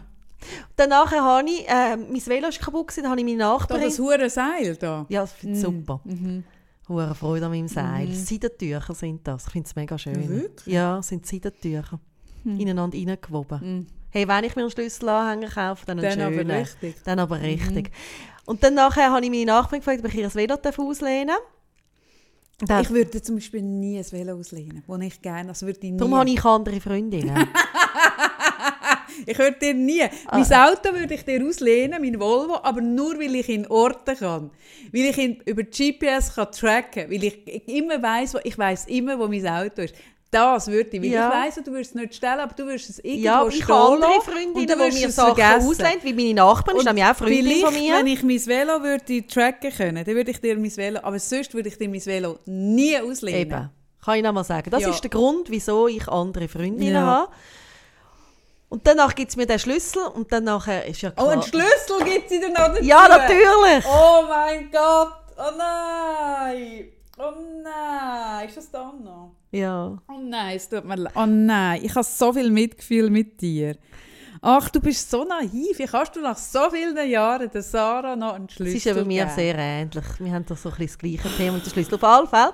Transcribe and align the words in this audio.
Danach 0.75 1.11
habe 1.11 1.49
ich, 1.49 1.67
äh, 1.67 1.97
mein 1.97 2.25
Velo 2.25 2.49
ist 2.49 2.61
kaputt, 2.61 2.95
dann 2.97 3.09
habe 3.09 3.19
ich 3.19 3.25
meine 3.25 3.37
Nachbarin... 3.37 3.81
Da 3.81 3.87
das 3.87 3.97
hure 3.97 4.29
Seil 4.29 4.75
da? 4.75 5.07
Ja, 5.09 5.21
das 5.21 5.31
finde 5.33 5.57
ich 5.57 5.63
mm. 5.63 5.65
super. 5.65 6.01
Mhm. 6.03 6.43
Hure 6.89 7.15
Freude 7.15 7.45
an 7.45 7.51
meinem 7.51 7.67
Seil. 7.67 8.07
Mhm. 8.07 8.13
Seidentücher 8.13 8.93
sind 8.93 9.27
das. 9.27 9.45
Ich 9.45 9.51
finde 9.51 9.67
es 9.67 9.75
mega 9.75 9.97
schön. 9.97 10.29
Wirklich? 10.29 10.73
Ja, 10.73 11.01
sind 11.01 11.25
Seidentücher. 11.25 11.99
Mhm. 12.43 12.59
Ineinander 12.59 12.97
reingewoben. 12.97 13.59
Mhm. 13.61 13.87
Hey, 14.09 14.27
wenn 14.27 14.43
ich 14.43 14.55
mir 14.55 14.63
einen 14.63 14.71
Schlüsselanhänger 14.71 15.49
kaufe, 15.49 15.85
dann 15.85 15.99
einen 15.99 16.19
dann 16.19 16.33
aber 16.33 16.59
richtig. 16.59 16.95
Dann 17.03 17.19
aber 17.19 17.41
richtig. 17.41 17.89
Mhm. 17.89 17.93
Und 18.45 18.63
dann 18.63 18.73
nachher 18.75 19.11
habe 19.11 19.23
ich 19.23 19.31
meine 19.31 19.45
Nachbarin 19.45 19.79
gefragt, 19.79 19.99
ob 20.03 20.13
ich 20.13 20.15
ihr 20.15 20.35
Velo 20.35 20.55
auslehnen 20.55 21.35
darf. 22.59 22.83
Ich 22.83 22.89
würde 22.91 23.21
zum 23.21 23.35
Beispiel 23.35 23.61
nie 23.61 23.97
ein 23.97 24.11
Velo 24.11 24.37
auslehnen, 24.37 24.83
wo 24.85 24.97
ich 24.97 25.21
gerne, 25.21 25.49
also 25.49 25.65
würde 25.65 25.79
ich 25.81 25.91
nie. 25.91 25.97
Darum 25.97 26.15
habe 26.15 26.29
ich 26.29 26.43
andere 26.43 26.79
Freundinnen. 26.79 27.47
Ich 29.25 29.37
würde 29.37 29.57
dir 29.59 29.73
nie. 29.73 30.01
Ah. 30.27 30.37
Mein 30.39 30.53
Auto 30.53 30.93
würde 30.93 31.13
ich 31.13 31.23
dir 31.25 31.45
auslehnen, 31.45 32.01
mein 32.01 32.19
Volvo, 32.19 32.59
aber 32.63 32.81
nur, 32.81 33.17
weil 33.19 33.35
ich 33.35 33.49
in 33.49 33.67
Orten 33.67 34.15
kann. 34.17 34.51
Weil 34.91 35.01
ich 35.05 35.17
ihn 35.17 35.41
über 35.45 35.63
GPS 35.63 36.35
kann 36.35 36.51
tracken 36.51 37.03
kann. 37.03 37.11
Weil 37.11 37.23
ich 37.23 37.67
immer 37.67 38.01
weiss, 38.01 38.33
wo, 38.33 38.39
ich 38.43 38.57
weiss 38.57 38.85
immer, 38.87 39.17
wo 39.19 39.27
mein 39.27 39.47
Auto 39.47 39.81
ist. 39.83 39.95
Das 40.31 40.67
würde 40.67 40.89
ich. 40.97 41.01
Weil 41.03 41.09
Ja. 41.11 41.27
ich 41.29 41.45
weiss, 41.57 41.63
du 41.63 41.71
würdest 41.71 41.91
es 41.91 41.95
nicht 41.95 42.15
stellen, 42.15 42.39
aber 42.39 42.55
du 42.55 42.65
würdest 42.65 42.89
es 42.89 42.97
irgendwo 42.99 43.23
Ja, 43.23 43.47
ich 43.47 43.55
stehen 43.55 43.67
habe 43.67 43.93
andere 44.03 44.21
Freundinnen, 44.21 44.79
die 44.91 44.99
mir 45.01 45.11
Sachen 45.11 45.35
vergessen. 45.35 45.67
auslehnen, 45.69 45.99
wie 46.01 46.13
meine 46.13 46.33
Nachbarn, 46.33 46.75
ist 46.77 46.79
Und 46.81 46.85
nämlich 46.87 47.05
auch 47.05 47.15
Freundin 47.15 47.61
von 47.61 47.73
mir. 47.75 47.93
wenn 47.97 48.07
ich 48.07 48.23
mein 48.23 48.45
Velo 48.47 48.81
würde 48.81 49.27
tracken 49.27 49.71
können, 49.71 50.03
dann 50.03 50.15
würde 50.15 50.31
ich 50.31 50.41
dir 50.41 50.57
mein 50.57 50.75
Velo, 50.75 50.99
aber 51.03 51.19
sonst 51.19 51.53
würde 51.53 51.69
ich 51.69 51.77
dir 51.77 51.87
mein 51.87 52.03
Velo 52.03 52.39
nie 52.47 52.97
auslehnen. 52.97 53.41
Eben. 53.41 53.69
Kann 54.03 54.17
ich 54.17 54.23
noch 54.23 54.33
mal 54.33 54.43
sagen. 54.43 54.71
Das 54.71 54.81
Ja. 54.81 54.89
ist 54.89 55.01
der 55.01 55.11
Grund, 55.11 55.51
wieso 55.51 55.87
ich 55.87 56.07
andere 56.07 56.47
Freundinnen 56.47 56.93
Ja. 56.95 57.05
habe. 57.05 57.31
Und 58.73 58.87
danach 58.87 59.13
gibt 59.13 59.29
es 59.29 59.35
mir 59.37 59.45
den 59.45 59.59
Schlüssel 59.59 60.01
und 60.15 60.31
dann 60.31 60.45
nachher 60.45 60.87
ist 60.87 61.01
ja 61.03 61.11
Oh, 61.11 61.21
klar... 61.21 61.31
einen 61.33 61.43
Schlüssel 61.43 62.03
gibt 62.05 62.31
es 62.31 62.39
dir 62.39 62.49
noch 62.49 62.55
dazu. 62.69 62.83
ja, 62.83 63.07
natürlich! 63.07 63.85
Oh 63.85 64.23
mein 64.27 64.71
Gott! 64.71 65.13
Oh 65.37 65.51
nein! 65.57 66.85
Oh 67.19 67.31
nein! 67.63 68.47
Ist 68.47 68.57
das 68.57 68.71
da 68.71 68.91
noch? 68.91 69.35
Ja. 69.51 69.95
Oh 70.09 70.19
nein, 70.19 70.55
es 70.55 70.67
tut 70.67 70.85
mir 70.85 70.95
leid. 70.95 71.13
Oh 71.15 71.25
nein, 71.27 71.81
ich 71.83 71.93
habe 71.93 72.03
so 72.03 72.33
viel 72.33 72.49
Mitgefühl 72.49 73.11
mit 73.11 73.39
dir. 73.41 73.77
Ach, 74.41 74.67
du 74.69 74.79
bist 74.81 75.09
so 75.11 75.23
naiv. 75.23 75.77
Wie 75.77 75.85
kannst 75.85 76.15
du 76.15 76.21
nach 76.21 76.37
so 76.37 76.69
vielen 76.71 76.97
Jahren 77.09 77.51
der 77.51 77.61
Sarah 77.61 78.15
noch 78.15 78.33
einen 78.33 78.49
Schlüssel 78.49 78.75
Es 78.77 78.85
ist 78.85 78.87
eben 78.97 79.07
mir 79.07 79.29
sehr 79.29 79.55
ähnlich. 79.55 80.03
Wir 80.17 80.31
haben 80.33 80.45
doch 80.47 80.57
so 80.57 80.69
ein 80.69 80.75
bisschen 80.77 80.87
das 80.87 80.97
gleiche 81.23 81.37
Thema 81.37 81.57
mit 81.57 81.65
dem 81.67 81.71
Schlüssel. 81.71 81.95
Auf 81.95 82.03
alle 82.03 82.27
Fälle. 82.27 82.53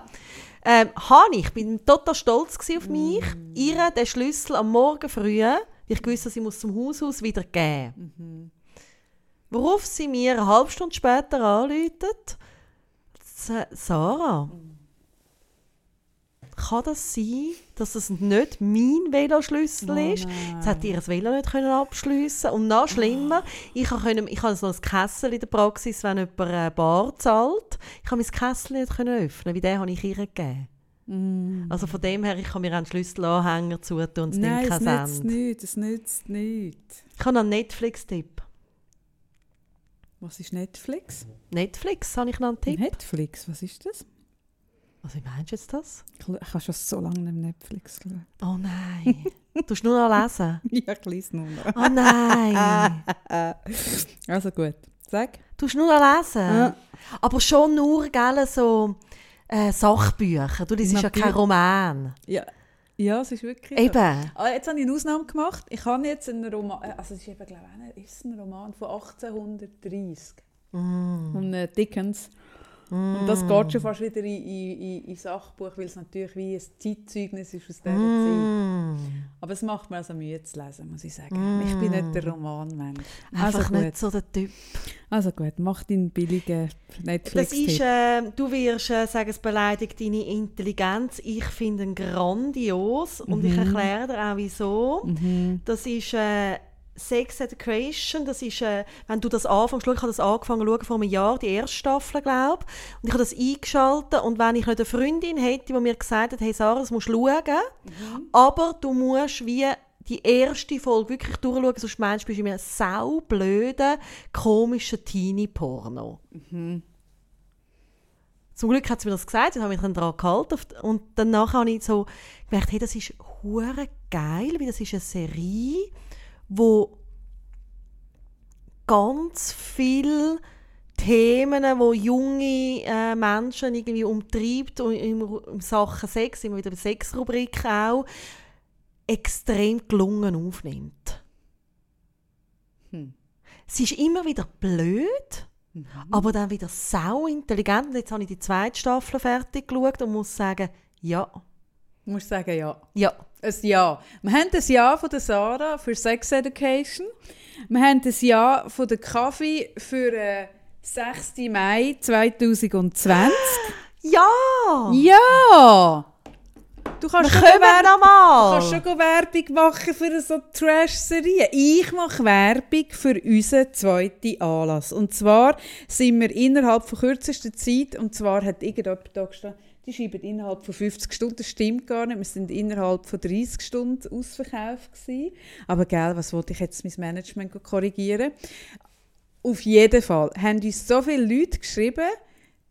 Ähm, 0.66 0.90
habe 1.10 1.36
ich, 1.38 1.54
bin 1.54 1.84
total 1.86 2.14
stolz 2.14 2.58
auf 2.78 2.88
mich, 2.90 3.24
Mm. 3.34 3.54
ihr 3.56 3.92
den 3.92 4.06
Schlüssel 4.06 4.58
am 4.58 4.70
Morgen 4.70 5.08
früh, 5.10 5.42
ich 5.90 6.06
wusste, 6.06 6.30
sie 6.30 6.40
muss 6.40 6.60
zum 6.60 6.74
Haushaus 6.76 7.22
wieder 7.22 7.44
geben. 7.44 8.14
Mhm. 8.18 8.52
Worauf 9.50 9.86
sie 9.86 10.08
mir 10.08 10.34
eine 10.34 10.46
halbe 10.48 10.70
Stunde 10.72 10.96
später 10.96 11.44
anläutet, 11.44 12.38
Sa- 13.24 13.68
Sarah, 13.72 14.50
kann 16.56 16.84
das 16.84 17.14
sein, 17.16 17.52
dass 17.76 17.94
das 17.94 18.10
nicht 18.10 18.60
mein 18.60 19.08
Veloschlüssel 19.12 19.90
Oh 19.92 20.14
ist? 20.14 20.28
Jetzt 20.54 20.68
hat 20.68 20.84
ihr 20.84 20.96
das 20.98 21.08
Velo 21.08 21.32
nicht 21.32 21.50
können 21.50 21.72
abschliessen 21.72 22.52
und 22.52 22.68
noch 22.68 22.88
schlimmer, 22.90 23.44
ich 23.74 23.90
habe 23.90 24.02
können, 24.04 24.28
ich 24.28 24.42
habe 24.44 24.56
so 24.56 24.68
ein 24.68 24.82
Kessel 24.82 25.34
in 25.34 25.40
der 25.40 25.48
Praxis, 25.48 26.04
wenn 26.04 26.18
jemand 26.18 26.40
eine 26.42 26.70
Bar 26.72 27.18
zahlt, 27.18 27.80
ich 28.04 28.12
habe 28.12 28.22
mein 28.22 28.32
Kessel 28.32 28.78
nicht 28.80 28.96
können 28.96 29.26
öffnen, 29.26 29.56
wie 29.56 29.62
den 29.62 29.80
habe 29.80 29.90
ich 29.90 30.04
ihr 30.04 30.16
gegeben. 30.16 30.68
Also 31.70 31.88
von 31.88 32.02
dem 32.02 32.24
her, 32.24 32.38
ich 32.38 32.46
kann 32.46 32.62
mir 32.62 32.76
einen 32.76 32.86
Schlüsselanhänger 32.86 33.82
zutun 33.82 34.26
und 34.26 34.34
es 34.34 34.38
Nein, 34.38 34.70
nimmt 34.70 34.82
es 34.82 34.82
nützt 34.82 35.24
nichts. 35.24 35.64
Es 35.64 35.76
nützt 35.76 36.30
nichts. 36.30 37.04
Ich 37.18 37.26
habe 37.26 37.40
einen 37.40 37.50
Netflix-Tipp. 37.50 38.44
Was 40.20 40.40
ist 40.40 40.54
Netflix? 40.54 41.26
Netflix 41.52 42.16
habe 42.16 42.30
ich 42.30 42.40
noch 42.40 42.50
einen 42.50 42.62
Tipp. 42.62 42.80
Netflix, 42.80 43.50
was 43.50 43.64
ist 43.64 43.86
das? 43.86 44.06
Was 45.02 45.16
wie 45.16 45.22
meinst 45.22 45.52
du 45.52 45.56
jetzt 45.56 45.74
das? 45.74 46.04
Ich 46.20 46.28
habe 46.28 46.60
schon 46.62 46.74
so 46.76 47.00
lange 47.00 47.20
nicht 47.20 47.36
Netflix 47.36 48.00
geschaut. 48.02 48.20
Oh 48.42 48.58
nein. 48.58 49.26
du 49.54 49.64
musst 49.68 49.84
nur 49.84 49.98
noch 49.98 50.24
lesen. 50.24 50.60
Ja, 50.72 50.94
ich 50.94 51.06
lese 51.06 51.38
nur 51.38 51.48
noch. 51.48 51.76
Oh 51.76 51.90
nein. 51.90 53.04
Also 54.28 54.52
gut, 54.52 54.76
sag. 55.10 55.40
Du 55.58 55.66
musst 55.66 55.76
nur 55.76 55.88
noch 55.88 56.18
lesen. 56.18 56.42
Ja. 56.42 56.76
Aber 57.22 57.40
schon 57.40 57.76
nur, 57.76 58.10
gell, 58.10 58.46
so 58.46 58.96
äh, 59.50 59.72
Sachbücher. 59.72 60.66
Du 60.68 60.76
liest 60.76 60.94
ja 60.94 61.02
Natürlich. 61.02 61.24
kein 61.26 61.34
Roman. 61.34 62.16
Ja, 62.26 62.44
ja 62.98 63.22
es 63.22 63.32
ist 63.32 63.44
wirklich 63.44 63.78
so. 63.78 63.86
Eben. 63.86 64.32
Ah, 64.36 64.50
jetzt 64.50 64.68
habe 64.68 64.80
ich 64.80 64.86
eine 64.86 64.94
Ausnahme 64.96 65.26
gemacht. 65.26 65.66
Ich 65.70 65.84
habe 65.86 66.08
jetzt 66.08 66.30
einen 66.30 66.52
Roman, 66.54 66.82
äh, 66.84 66.94
also 66.98 67.16
es 67.16 67.22
ist 67.22 67.28
eben, 67.28 67.46
glaube 67.46 67.64
ich, 67.66 67.98
ein- 67.98 68.04
ist 68.04 68.26
ein 68.26 68.40
Roman 68.40 68.74
von 68.74 68.88
1830 68.90 70.36
Mm. 70.72 71.32
von 71.34 71.54
äh, 71.54 71.68
Dickens. 72.90 73.20
Und 73.20 73.28
das 73.28 73.48
geht 73.48 73.72
schon 73.72 73.82
fast 73.82 74.02
wieder 74.02 74.18
in, 74.18 74.26
in, 74.26 74.82
in, 74.82 75.06
in 75.06 75.16
Sachbuch, 75.16 75.72
weil 75.76 75.86
es 75.86 75.96
natürlich 75.96 76.36
wie 76.36 76.56
ein 76.56 76.62
Zeitzeugnis 76.80 77.54
ist 77.54 77.70
aus 77.70 77.82
dieser 77.82 77.96
Zeit. 77.96 77.96
Mm. 77.96 78.98
Aber 79.42 79.54
es 79.54 79.62
macht 79.62 79.90
mir 79.90 79.98
also 79.98 80.14
Mühe 80.14 80.42
zu 80.44 80.62
lesen, 80.62 80.92
muss 80.92 81.04
ich 81.04 81.14
sagen. 81.14 81.62
Ich 81.66 81.76
bin 81.76 81.92
nicht 81.92 82.16
der 82.16 82.28
Romanmensch. 82.28 83.00
Also 83.34 83.58
Einfach 83.60 83.72
gut, 83.72 83.82
nicht 83.82 83.98
so 83.98 84.10
der 84.10 84.32
Typ. 84.32 84.52
also 85.10 85.32
gut, 85.32 85.54
mach 85.58 85.84
deinen 85.84 86.10
billigen 86.10 86.70
Das 87.34 87.54
ist, 87.54 87.80
äh, 87.80 88.22
du 88.36 88.52
wirst 88.52 88.90
äh, 88.90 89.06
sagen, 89.06 89.30
es 89.30 89.40
beleidigt 89.40 90.00
deine 90.00 90.26
Intelligenz. 90.26 91.22
Ich 91.24 91.46
finde 91.46 91.84
ihn 91.84 91.96
grandios 91.96 93.22
und 93.22 93.44
ich 93.46 93.58
erkläre 93.58 94.08
dir 94.08 94.20
auch 94.20 94.38
wieso. 94.38 95.04
Mhm. 95.06 95.62
Das 95.66 95.86
ist 95.86 96.14
äh, 96.14 96.58
Sex 97.00 97.40
Education. 97.40 98.26
Das 98.26 98.42
ist, 98.42 98.62
äh, 98.62 98.86
wenn 99.08 99.22
du 99.22 99.30
das 99.30 99.46
anfängst, 99.46 99.88
ich 99.88 99.98
habe 99.98 100.08
das 100.08 100.20
angefangen 100.20 100.68
zu 100.68 100.86
vor 100.86 100.96
einem 100.98 101.10
Jahr, 101.10 101.40
die 101.40 101.48
erste 101.48 101.76
Staffel, 101.76 102.22
glaube 102.22 102.66
ich. 102.68 103.04
Und 103.04 103.08
ich 103.08 103.14
habe 103.14 103.24
das 103.24 103.36
eingeschaltet 103.36 104.22
und 104.22 104.40
wenn 104.40 104.56
ich 104.56 104.68
nicht 104.68 104.80
eine 104.80 104.86
Freundin 104.86 105.38
hätte, 105.38 105.74
die 105.74 105.80
mir 105.80 105.96
gesagt 105.96 106.34
hat, 106.34 106.42
hey 106.42 106.54
Sarah, 106.54 106.80
das 106.80 106.92
musst 106.92 107.08
du 107.08 107.14
schauen, 107.28 107.44
aber 108.32 108.76
du 108.80 108.94
musst 108.94 109.46
wie 109.46 109.66
die 110.08 110.22
erste 110.24 110.80
Folge 110.80 111.10
wirklich 111.10 111.38
durchschauen, 111.38 111.74
sonst 111.78 112.00
meinst 112.00 112.24
du, 112.24 112.28
bist 112.28 112.40
du 112.40 112.42
in 112.42 112.48
einem 112.50 112.60
saublöden, 112.60 113.98
komischen 114.34 115.06
Teenie-Porno. 115.06 116.20
Zum 118.60 118.72
Glück 118.72 118.90
hat 118.90 119.00
sie 119.00 119.08
mir 119.08 119.14
das 119.14 119.26
gesagt, 119.26 119.56
ich 119.56 119.62
habe 119.62 119.72
mich 119.72 119.80
dann 119.80 119.94
daran 119.94 120.18
gehalten. 120.18 120.58
Und 120.82 121.02
danach 121.16 121.54
habe 121.54 121.72
ich 121.72 121.82
so 121.82 122.08
gemerkt, 122.50 122.74
hey, 122.74 122.80
das 122.80 122.94
ist 122.94 123.14
hure 123.42 123.88
geil, 124.12 124.52
weil 124.60 124.68
das 124.68 124.82
ist 124.82 124.94
eine 124.94 125.00
Serie, 125.00 125.78
wo 126.50 126.98
ganz 128.86 129.54
viele 129.54 130.40
Themen, 130.98 131.64
wo 131.80 131.94
junge 131.94 132.84
äh, 132.84 133.16
Menschen 133.16 133.74
irgendwie 133.74 134.04
umtreibt 134.04 134.82
und 134.82 134.94
in, 134.94 135.22
in 135.22 135.62
Sachen 135.62 136.10
Sex, 136.10 136.44
immer 136.44 136.58
wieder 136.58 136.76
Sexrubrik 136.76 137.64
auch, 137.66 138.06
extrem 139.08 139.88
gelungen 139.88 140.48
aufnimmt. 140.48 141.24
Hm. 142.92 143.14
Sie 143.68 143.84
ist 143.84 143.94
immer 143.94 144.26
wieder 144.26 144.46
blöd, 144.60 145.48
aber 146.10 146.32
dann 146.32 146.50
wieder 146.50 146.68
sau 146.68 147.28
intelligent. 147.28 147.90
Und 147.90 147.96
jetzt 147.96 148.12
habe 148.12 148.24
ich 148.24 148.28
die 148.28 148.40
zweite 148.40 148.80
Staffel 148.80 149.20
fertig 149.20 149.68
geschaut 149.68 150.02
und 150.02 150.12
muss 150.12 150.36
sagen, 150.36 150.70
ja, 151.02 151.32
Du 152.10 152.14
musst 152.14 152.28
sagen 152.28 152.58
ja. 152.58 152.76
ja. 152.96 153.14
Ein 153.40 153.54
Ja. 153.62 154.02
Wir 154.24 154.32
haben 154.32 154.50
das 154.52 154.68
Ja 154.68 154.98
von 154.98 155.10
der 155.12 155.20
Sarah 155.20 155.78
für 155.78 155.94
Sex 155.94 156.32
Education. 156.32 157.06
Wir 157.68 157.82
haben 157.82 158.02
das 158.02 158.22
Ja 158.22 158.66
von 158.68 158.88
der 158.88 158.98
Kaffee 158.98 159.70
für 159.78 160.12
äh, 160.12 160.48
6. 160.82 161.34
Mai 161.52 161.98
2020. 162.02 163.32
Ja! 164.02 164.92
Ja! 164.92 166.06
Du 167.00 167.08
kannst 167.10 167.32
schon 167.32 167.42
Werbung, 167.44 167.84
du 167.84 167.90
nochmal! 167.92 168.60
kannst 168.60 168.70
schon 168.70 168.98
Werbung 168.98 169.54
machen 169.54 169.94
für 169.94 170.22
so 170.22 170.40
Trash-Serien. 170.52 171.50
Ich 171.52 171.92
mache 171.92 172.24
Werbung 172.24 172.86
für 172.90 173.22
unseren 173.24 173.72
zweiten 173.74 174.42
Anlass. 174.42 174.92
Und 174.94 175.14
zwar 175.14 175.58
sind 175.88 176.20
wir 176.22 176.36
innerhalb 176.36 176.86
von 176.86 176.98
kürzester 176.98 177.54
Zeit, 177.54 177.98
und 177.98 178.16
zwar 178.16 178.44
hat 178.44 178.64
irgendjemand 178.64 179.12
da 179.14 179.26
gestanden, 179.26 179.60
die 179.90 179.96
schreiben 179.96 180.22
innerhalb 180.22 180.64
von 180.64 180.74
50 180.74 181.12
Stunden, 181.12 181.36
das 181.38 181.48
stimmt 181.48 181.88
gar 181.88 182.06
nicht, 182.06 182.18
wir 182.18 182.26
sind 182.26 182.52
innerhalb 182.52 183.06
von 183.06 183.20
30 183.20 183.62
Stunden 183.62 184.08
ausverkauft 184.14 184.92
gewesen. 184.94 185.32
Aber 185.68 185.86
gell, 185.86 186.16
was 186.16 186.34
wollte 186.34 186.54
ich 186.54 186.60
jetzt 186.60 186.84
mein 186.84 186.94
Management 186.98 187.52
korrigieren? 187.64 188.32
Auf 189.42 189.62
jeden 189.62 190.02
Fall 190.02 190.32
haben 190.38 190.60
uns 190.60 190.88
so 190.88 191.02
viele 191.02 191.24
Leute 191.24 191.60
geschrieben, 191.60 192.10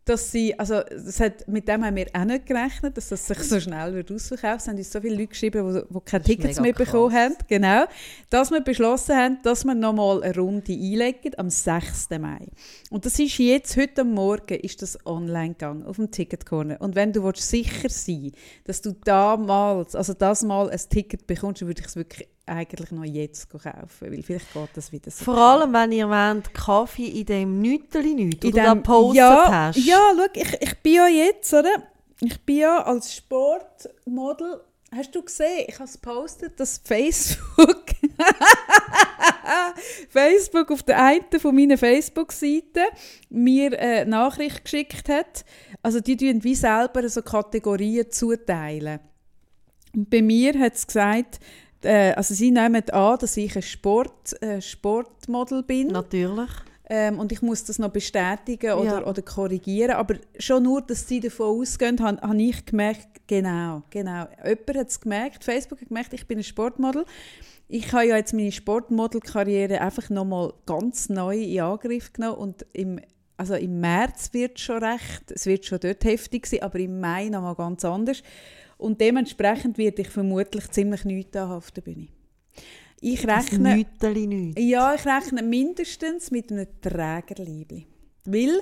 dass 0.09 0.31
sie, 0.31 0.57
also 0.57 0.81
das 0.81 1.19
hat, 1.19 1.47
mit 1.47 1.67
dem 1.67 1.85
haben 1.85 1.95
wir 1.95 2.07
auch 2.13 2.25
nicht 2.25 2.47
gerechnet, 2.47 2.97
dass 2.97 3.09
das 3.09 3.27
sich 3.27 3.37
so 3.39 3.59
schnell 3.59 3.93
wird 3.93 4.11
ausverkaufen. 4.11 4.57
Es 4.57 4.67
haben 4.67 4.77
uns 4.77 4.91
so 4.91 4.99
viele 4.99 5.15
Leute 5.15 5.27
geschrieben, 5.27 5.73
die, 5.73 5.93
die 5.93 5.99
keine 6.03 6.23
Tickets 6.23 6.59
mehr 6.59 6.73
bekommen 6.73 7.13
haben, 7.13 7.35
genau, 7.47 7.85
dass 8.29 8.49
wir 8.49 8.61
beschlossen 8.61 9.15
haben, 9.15 9.37
dass 9.43 9.63
wir 9.65 9.75
nochmal 9.75 10.23
eine 10.23 10.35
Runde 10.35 10.73
einlegen 10.73 11.37
am 11.37 11.49
6. 11.49 12.09
Mai. 12.19 12.47
Und 12.89 13.05
das 13.05 13.19
ist 13.19 13.37
jetzt, 13.37 13.77
heute 13.77 14.03
Morgen, 14.03 14.59
ist 14.59 14.81
das 14.81 14.97
online 15.05 15.49
gegangen, 15.49 15.85
auf 15.85 15.97
dem 15.97 16.09
Ticketcorner. 16.09 16.81
Und 16.81 16.95
wenn 16.95 17.13
du 17.13 17.23
willst, 17.23 17.47
sicher 17.47 17.89
sein 17.89 18.31
dass 18.65 18.81
du 18.81 18.93
damals, 19.03 19.95
also 19.95 20.13
das 20.13 20.43
mal 20.43 20.69
ein 20.69 20.79
Ticket 20.89 21.27
bekommst, 21.27 21.61
würde 21.61 21.81
ich 21.81 21.87
es 21.87 21.95
wirklich 21.95 22.27
eigentlich 22.49 22.91
noch 22.91 23.03
jetzt 23.05 23.49
kaufen, 23.49 23.87
weil 24.11 24.21
vielleicht 24.23 24.53
geht 24.53 24.69
das 24.73 24.91
wieder 24.91 25.11
so. 25.11 25.23
Vor 25.25 25.37
allem, 25.37 25.71
wenn 25.73 25.91
ihr 25.91 26.09
wollt, 26.09 26.53
Kaffee 26.53 27.07
in 27.19 27.25
dem 27.25 27.61
Nüteli 27.61 28.13
nicht 28.13 28.43
In 28.43 28.51
dem- 28.51 28.77
gepostet 28.77 29.17
ja, 29.17 29.51
hast. 29.51 29.77
Ja, 29.77 30.11
schau, 30.15 30.25
ich, 30.33 30.57
ich 30.61 30.77
bin 30.79 30.93
ja 30.93 31.07
jetzt, 31.07 31.53
oder? 31.53 31.83
Ich 32.21 32.39
bin 32.45 32.57
ja 32.57 32.83
als 32.83 33.15
Sportmodel. 33.15 34.61
Hast 34.95 35.13
du 35.15 35.21
gesehen? 35.21 35.65
Ich 35.67 35.75
habe 35.75 35.83
es 35.85 35.93
gepostet, 36.01 36.59
dass 36.59 36.81
Facebook. 36.83 37.85
Facebook 40.09 40.71
auf 40.71 40.83
der 40.83 41.03
einen 41.03 41.39
von 41.39 41.55
meinen 41.55 41.77
Facebook-Seiten 41.77 42.85
mir 43.29 43.79
eine 43.79 44.09
Nachricht 44.09 44.63
geschickt 44.63 45.09
hat. 45.09 45.45
Also 45.81 45.99
die 45.99 46.17
tun 46.17 46.43
wie 46.43 46.55
selber 46.55 47.07
so 47.07 47.21
Kategorien 47.21 48.09
zuteilen. 48.11 48.99
Und 49.95 50.09
bei 50.09 50.21
mir 50.21 50.57
hat 50.59 50.75
es 50.75 50.87
gesagt, 50.87 51.39
Äh, 51.83 52.11
also 52.13 52.33
sie 52.33 52.51
nehmen 52.51 52.89
an, 52.89 53.17
dass 53.19 53.37
ich 53.37 53.55
ein 53.55 53.61
Sport, 53.61 54.41
äh, 54.41 54.61
Sportmodel 54.61 55.63
bin. 55.63 55.87
Natürlich. 55.87 56.49
Ähm, 56.91 57.19
und 57.19 57.31
ich 57.31 57.43
muss 57.43 57.63
das 57.63 57.77
noch 57.77 57.91
bestätigen 57.91 58.73
oder, 58.73 59.01
Ja. 59.01 59.05
oder 59.05 59.21
korrigieren. 59.21 59.91
Aber 59.91 60.15
schon 60.39 60.63
nur, 60.63 60.81
dass 60.81 61.07
sie 61.07 61.19
davon 61.19 61.61
ausgehen, 61.61 62.01
habe 62.03 62.19
hab 62.19 62.33
ich 62.35 62.65
gemerkt, 62.65 63.07
genau, 63.27 63.83
genau. 63.91 64.27
Jemand 64.43 64.75
hat 64.75 64.87
es 64.89 64.99
gemerkt, 64.99 65.43
Facebook 65.43 65.81
hat 65.81 65.87
gemerkt, 65.89 66.13
ich 66.13 66.27
bin 66.27 66.39
ein 66.39 66.43
Sportmodel. 66.43 67.05
Ich 67.67 67.93
habe 67.93 68.07
ja 68.07 68.17
jetzt 68.17 68.33
meine 68.33 68.51
Sportmodel-Karriere 68.51 69.81
einfach 69.81 70.09
nochmal 70.09 70.53
ganz 70.65 71.09
neu 71.09 71.37
in 71.37 71.61
Angriff 71.61 72.11
genommen 72.11 72.37
und 72.39 72.65
im, 72.73 72.99
also 73.37 73.53
im 73.53 73.79
März 73.79 74.33
wird 74.33 74.57
es 74.57 74.63
schon 74.63 74.83
recht, 74.83 75.29
es 75.29 75.45
wird 75.45 75.65
schon 75.65 75.79
dort 75.79 76.03
heftig 76.03 76.47
sein, 76.47 76.63
aber 76.63 76.79
im 76.79 76.99
Mai 76.99 77.29
nochmal 77.29 77.53
ganz 77.53 77.85
anders. 77.85 78.23
Und 78.79 78.99
dementsprechend 79.01 79.77
werde 79.77 80.01
ich 80.01 80.09
vermutlich 80.09 80.71
ziemlich 80.71 81.03
nichts 81.03 81.31
der 81.31 81.61
Bühne. 81.83 82.07
Ich 83.01 83.21
Das 83.25 83.51
rechne... 83.51 83.75
Nüteli 83.75 84.25
nicht. 84.25 84.57
Ja, 84.59 84.95
ich 84.95 85.05
rechne 85.05 85.43
mindestens 85.43 86.31
mit 86.31 86.49
einem 86.51 86.65
Trägerliebli. 86.81 87.85
Weil 88.25 88.61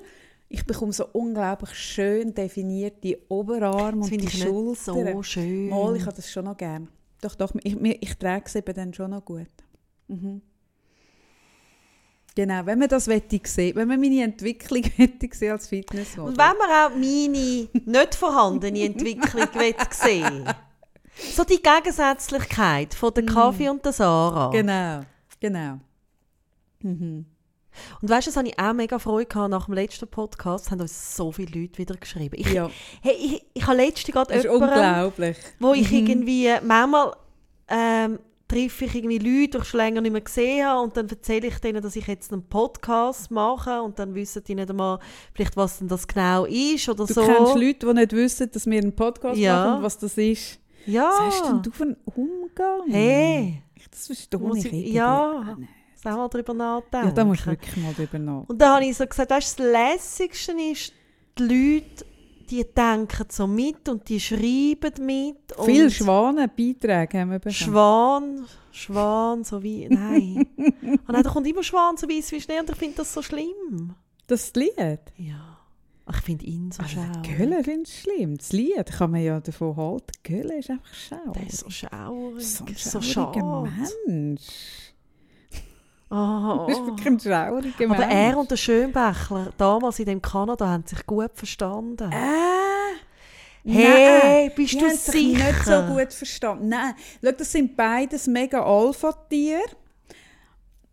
ich 0.49 0.65
bekomme 0.65 0.91
so 0.91 1.05
unglaublich 1.13 1.71
schön 1.75 2.33
definierte 2.33 3.19
Oberarme 3.29 4.01
Das 4.01 4.03
und 4.03 4.09
finde 4.09 4.25
die 4.25 4.37
ich 4.37 4.43
so 4.75 5.23
schön. 5.23 5.69
Mal, 5.69 5.95
ich 5.95 6.05
habe 6.05 6.15
das 6.15 6.31
schon 6.31 6.45
noch 6.45 6.57
gern. 6.57 6.89
Doch, 7.21 7.35
doch, 7.35 7.53
ich, 7.63 7.75
mir- 7.79 7.97
ich 8.01 8.15
trage 8.17 8.45
es 8.47 8.55
eben 8.55 8.73
dann 8.73 8.93
schon 8.93 9.11
noch 9.11 9.23
gut. 9.23 9.47
Mhm. 10.07 10.41
Genau, 12.37 12.63
wenn 12.67 12.77
man 12.77 12.87
das 12.87 13.07
wette 13.07 13.39
sehen, 13.45 13.75
wenn 13.75 13.87
man 13.87 13.99
meine 13.99 14.21
Entwicklung 14.23 14.83
wette 14.97 15.27
sehen 15.35 15.53
als 15.53 15.67
Fitnessmodel. 15.67 16.33
Und 16.33 16.37
wenn 16.37 16.55
man 16.57 16.69
auch 16.69 16.89
meine 16.91 17.67
nicht 17.73 18.15
vorhandene 18.15 18.83
Entwicklung 18.85 19.47
will 19.55 19.73
sehen 19.89 20.43
so 21.33 21.43
die 21.43 21.59
Gegensätzlichkeit 21.63 22.93
von 22.93 23.11
der 23.11 23.25
Kaffee 23.25 23.69
und 23.69 23.83
der 23.83 23.91
Sarah. 23.91 24.51
Genau, 24.51 25.01
genau. 25.39 25.79
Mhm. 26.83 27.25
Und 28.01 28.09
weißt 28.09 28.27
du, 28.27 28.29
das 28.29 28.37
habe 28.37 28.49
ich 28.49 28.59
auch 28.59 28.73
mega 28.73 28.99
Freude 28.99 29.25
gehabt 29.25 29.49
nach 29.49 29.65
dem 29.65 29.73
letzten 29.73 30.07
Podcast. 30.07 30.69
haben 30.69 30.81
uns 30.81 31.15
so 31.15 31.31
viele 31.31 31.59
Leute 31.59 31.79
wieder 31.79 31.95
geschrieben. 31.95 32.35
Ich, 32.37 32.53
Ja, 32.53 32.69
hey, 33.01 33.15
ich, 33.19 33.45
ich 33.55 33.65
habe 33.65 33.77
letztens 33.77 34.13
gerade 34.13 34.31
das 34.31 34.45
ist 34.45 34.51
jemanden, 34.51 34.75
unglaublich. 34.75 35.37
wo 35.59 35.73
ich 35.73 35.89
Mhm. 35.91 35.97
irgendwie, 36.07 36.53
manchmal 36.63 37.15
ähm, 37.67 38.19
treffe 38.47 38.85
ich 38.85 38.95
irgendwie 38.95 39.17
Leute, 39.17 39.57
die 39.57 39.63
ich 39.63 39.63
schon 39.69 39.79
länger 39.79 40.01
nicht 40.01 40.11
mehr 40.11 40.21
gesehen 40.21 40.65
habe 40.65 40.81
und 40.81 40.95
dann 40.95 41.07
erzähle 41.09 41.47
ich 41.47 41.59
denen, 41.59 41.81
dass 41.83 41.95
ich 41.95 42.07
jetzt 42.07 42.31
einen 42.31 42.43
Podcast 42.47 43.29
mache 43.31 43.81
und 43.81 43.99
dann 43.99 44.15
wissen 44.15 44.43
die 44.47 44.55
nicht 44.55 44.69
einmal, 44.69 44.99
vielleicht 45.33 45.57
was 45.57 45.79
denn 45.79 45.87
das 45.87 46.07
genau 46.07 46.45
ist 46.45 46.87
oder 46.87 47.05
Du 47.05 47.13
so. 47.13 47.21
kennst 47.25 47.55
Leute, 47.55 47.85
die 47.87 47.93
nicht 47.93 48.11
wissen, 48.13 48.49
dass 48.51 48.65
wir 48.65 48.79
einen 48.81 48.95
Podcast 48.95 49.37
Ja. 49.37 49.55
machen 49.65 49.77
und 49.77 49.83
was 49.83 49.97
das 49.97 50.17
ist. 50.17 50.59
ja. 50.85 51.09
Was 51.09 51.19
hast 51.41 51.45
denn 51.49 51.61
du 51.61 51.71
für 51.71 51.83
einen 51.83 51.97
Umgang? 52.05 52.81
Hey, 52.89 53.63
Ich- 53.75 53.89
Das 53.89 54.05
verstehe 54.07 54.39
Muss 54.39 54.57
ich 54.59 54.65
ich- 54.65 54.73
irgendwie 54.73 54.93
ja. 54.93 55.55
nicht. 55.57 55.69
muss 56.03 56.13
auch 56.13 56.17
mal 56.17 56.27
darüber 56.29 56.53
nachdenken. 56.53 57.07
Ja, 57.07 57.13
da 57.13 57.25
musst 57.25 57.41
du 57.41 57.45
wirklich 57.47 57.77
mal 57.77 57.93
drüber 57.93 58.19
nachdenken. 58.19 58.45
Und 58.51 58.61
dann 58.61 58.73
habe 58.75 58.85
ich 58.85 58.95
so 58.97 59.05
gesagt, 59.05 59.29
weißt, 59.29 59.59
du, 59.59 59.63
das 59.63 59.71
Lässigste 59.73 60.51
ist, 60.71 60.93
die 61.37 61.43
Leute, 61.43 62.05
die 62.49 62.63
denken 62.65 63.25
so 63.29 63.47
mit 63.47 63.87
und 63.89 64.07
die 64.09 64.19
schreiben 64.19 65.05
mit. 65.05 65.37
Viele 65.65 65.89
Schwanenbeiträge 65.89 67.19
haben 67.19 67.31
wir 67.31 67.39
bekommen. 67.39 67.53
Schwan, 67.53 68.45
Schwan, 68.71 69.43
so 69.43 69.61
wie, 69.61 69.87
nein. 69.89 70.47
und 70.57 71.13
dann 71.13 71.23
kommt 71.23 71.47
immer 71.47 71.63
Schwan, 71.63 71.97
so 71.97 72.07
weiss 72.07 72.31
wie 72.31 72.41
Schnee 72.41 72.59
und 72.59 72.69
ich 72.69 72.75
finde 72.75 72.97
das 72.97 73.13
so 73.13 73.21
schlimm. 73.21 73.95
das 74.27 74.53
Lied? 74.55 74.99
Ja. 75.17 75.57
Ach, 76.09 76.19
ich 76.19 76.23
finde 76.23 76.45
ihn 76.45 76.71
so 76.71 76.81
Also, 76.83 76.95
schaurig. 76.95 77.37
Gölle 77.37 77.63
finde 77.65 77.83
ich 77.89 77.99
schlimm. 77.99 78.37
Das 78.37 78.53
Lied 78.53 78.85
kann 78.85 79.11
man 79.11 79.21
ja 79.21 79.41
davon 79.41 79.75
halten. 79.75 80.07
Gölle 80.23 80.59
ist 80.59 80.69
einfach 80.69 80.93
schau. 80.93 81.31
Der 81.33 81.47
ist 81.47 81.57
so 81.59 81.69
schaurig, 81.69 82.47
so 82.47 82.63
ein 82.65 82.75
so 82.77 83.01
schauriger 83.01 83.65
schade. 83.67 83.91
Mensch. 84.07 84.86
Oh, 86.09 86.65
Das 86.67 86.77
ist 86.77 86.85
wirklich 86.85 87.27
ein. 87.27 87.91
Aber 87.91 88.03
er 88.05 88.37
und 88.37 88.49
der 88.49 88.55
Schönbächler, 88.57 89.49
damals 89.57 89.99
in 89.99 90.05
dem 90.05 90.21
Kanada, 90.21 90.67
haben 90.67 90.85
sich 90.85 91.05
gut 91.05 91.31
verstanden. 91.33 92.11
Äh, 92.11 92.15
Hey, 93.69 94.19
nein, 94.47 94.51
bist 94.55 94.73
die 94.73 94.77
du 94.77 94.85
haben 94.85 94.95
sich 94.95 95.11
sicher? 95.13 95.45
nicht 95.45 95.65
so 95.65 95.81
gut 95.93 96.13
verstanden. 96.13 96.69
Nein, 96.69 96.93
schau, 97.21 97.31
das 97.33 97.51
sind 97.51 97.75
beides 97.75 98.25
mega 98.27 98.63
Alpha-Tiere. 98.63 99.59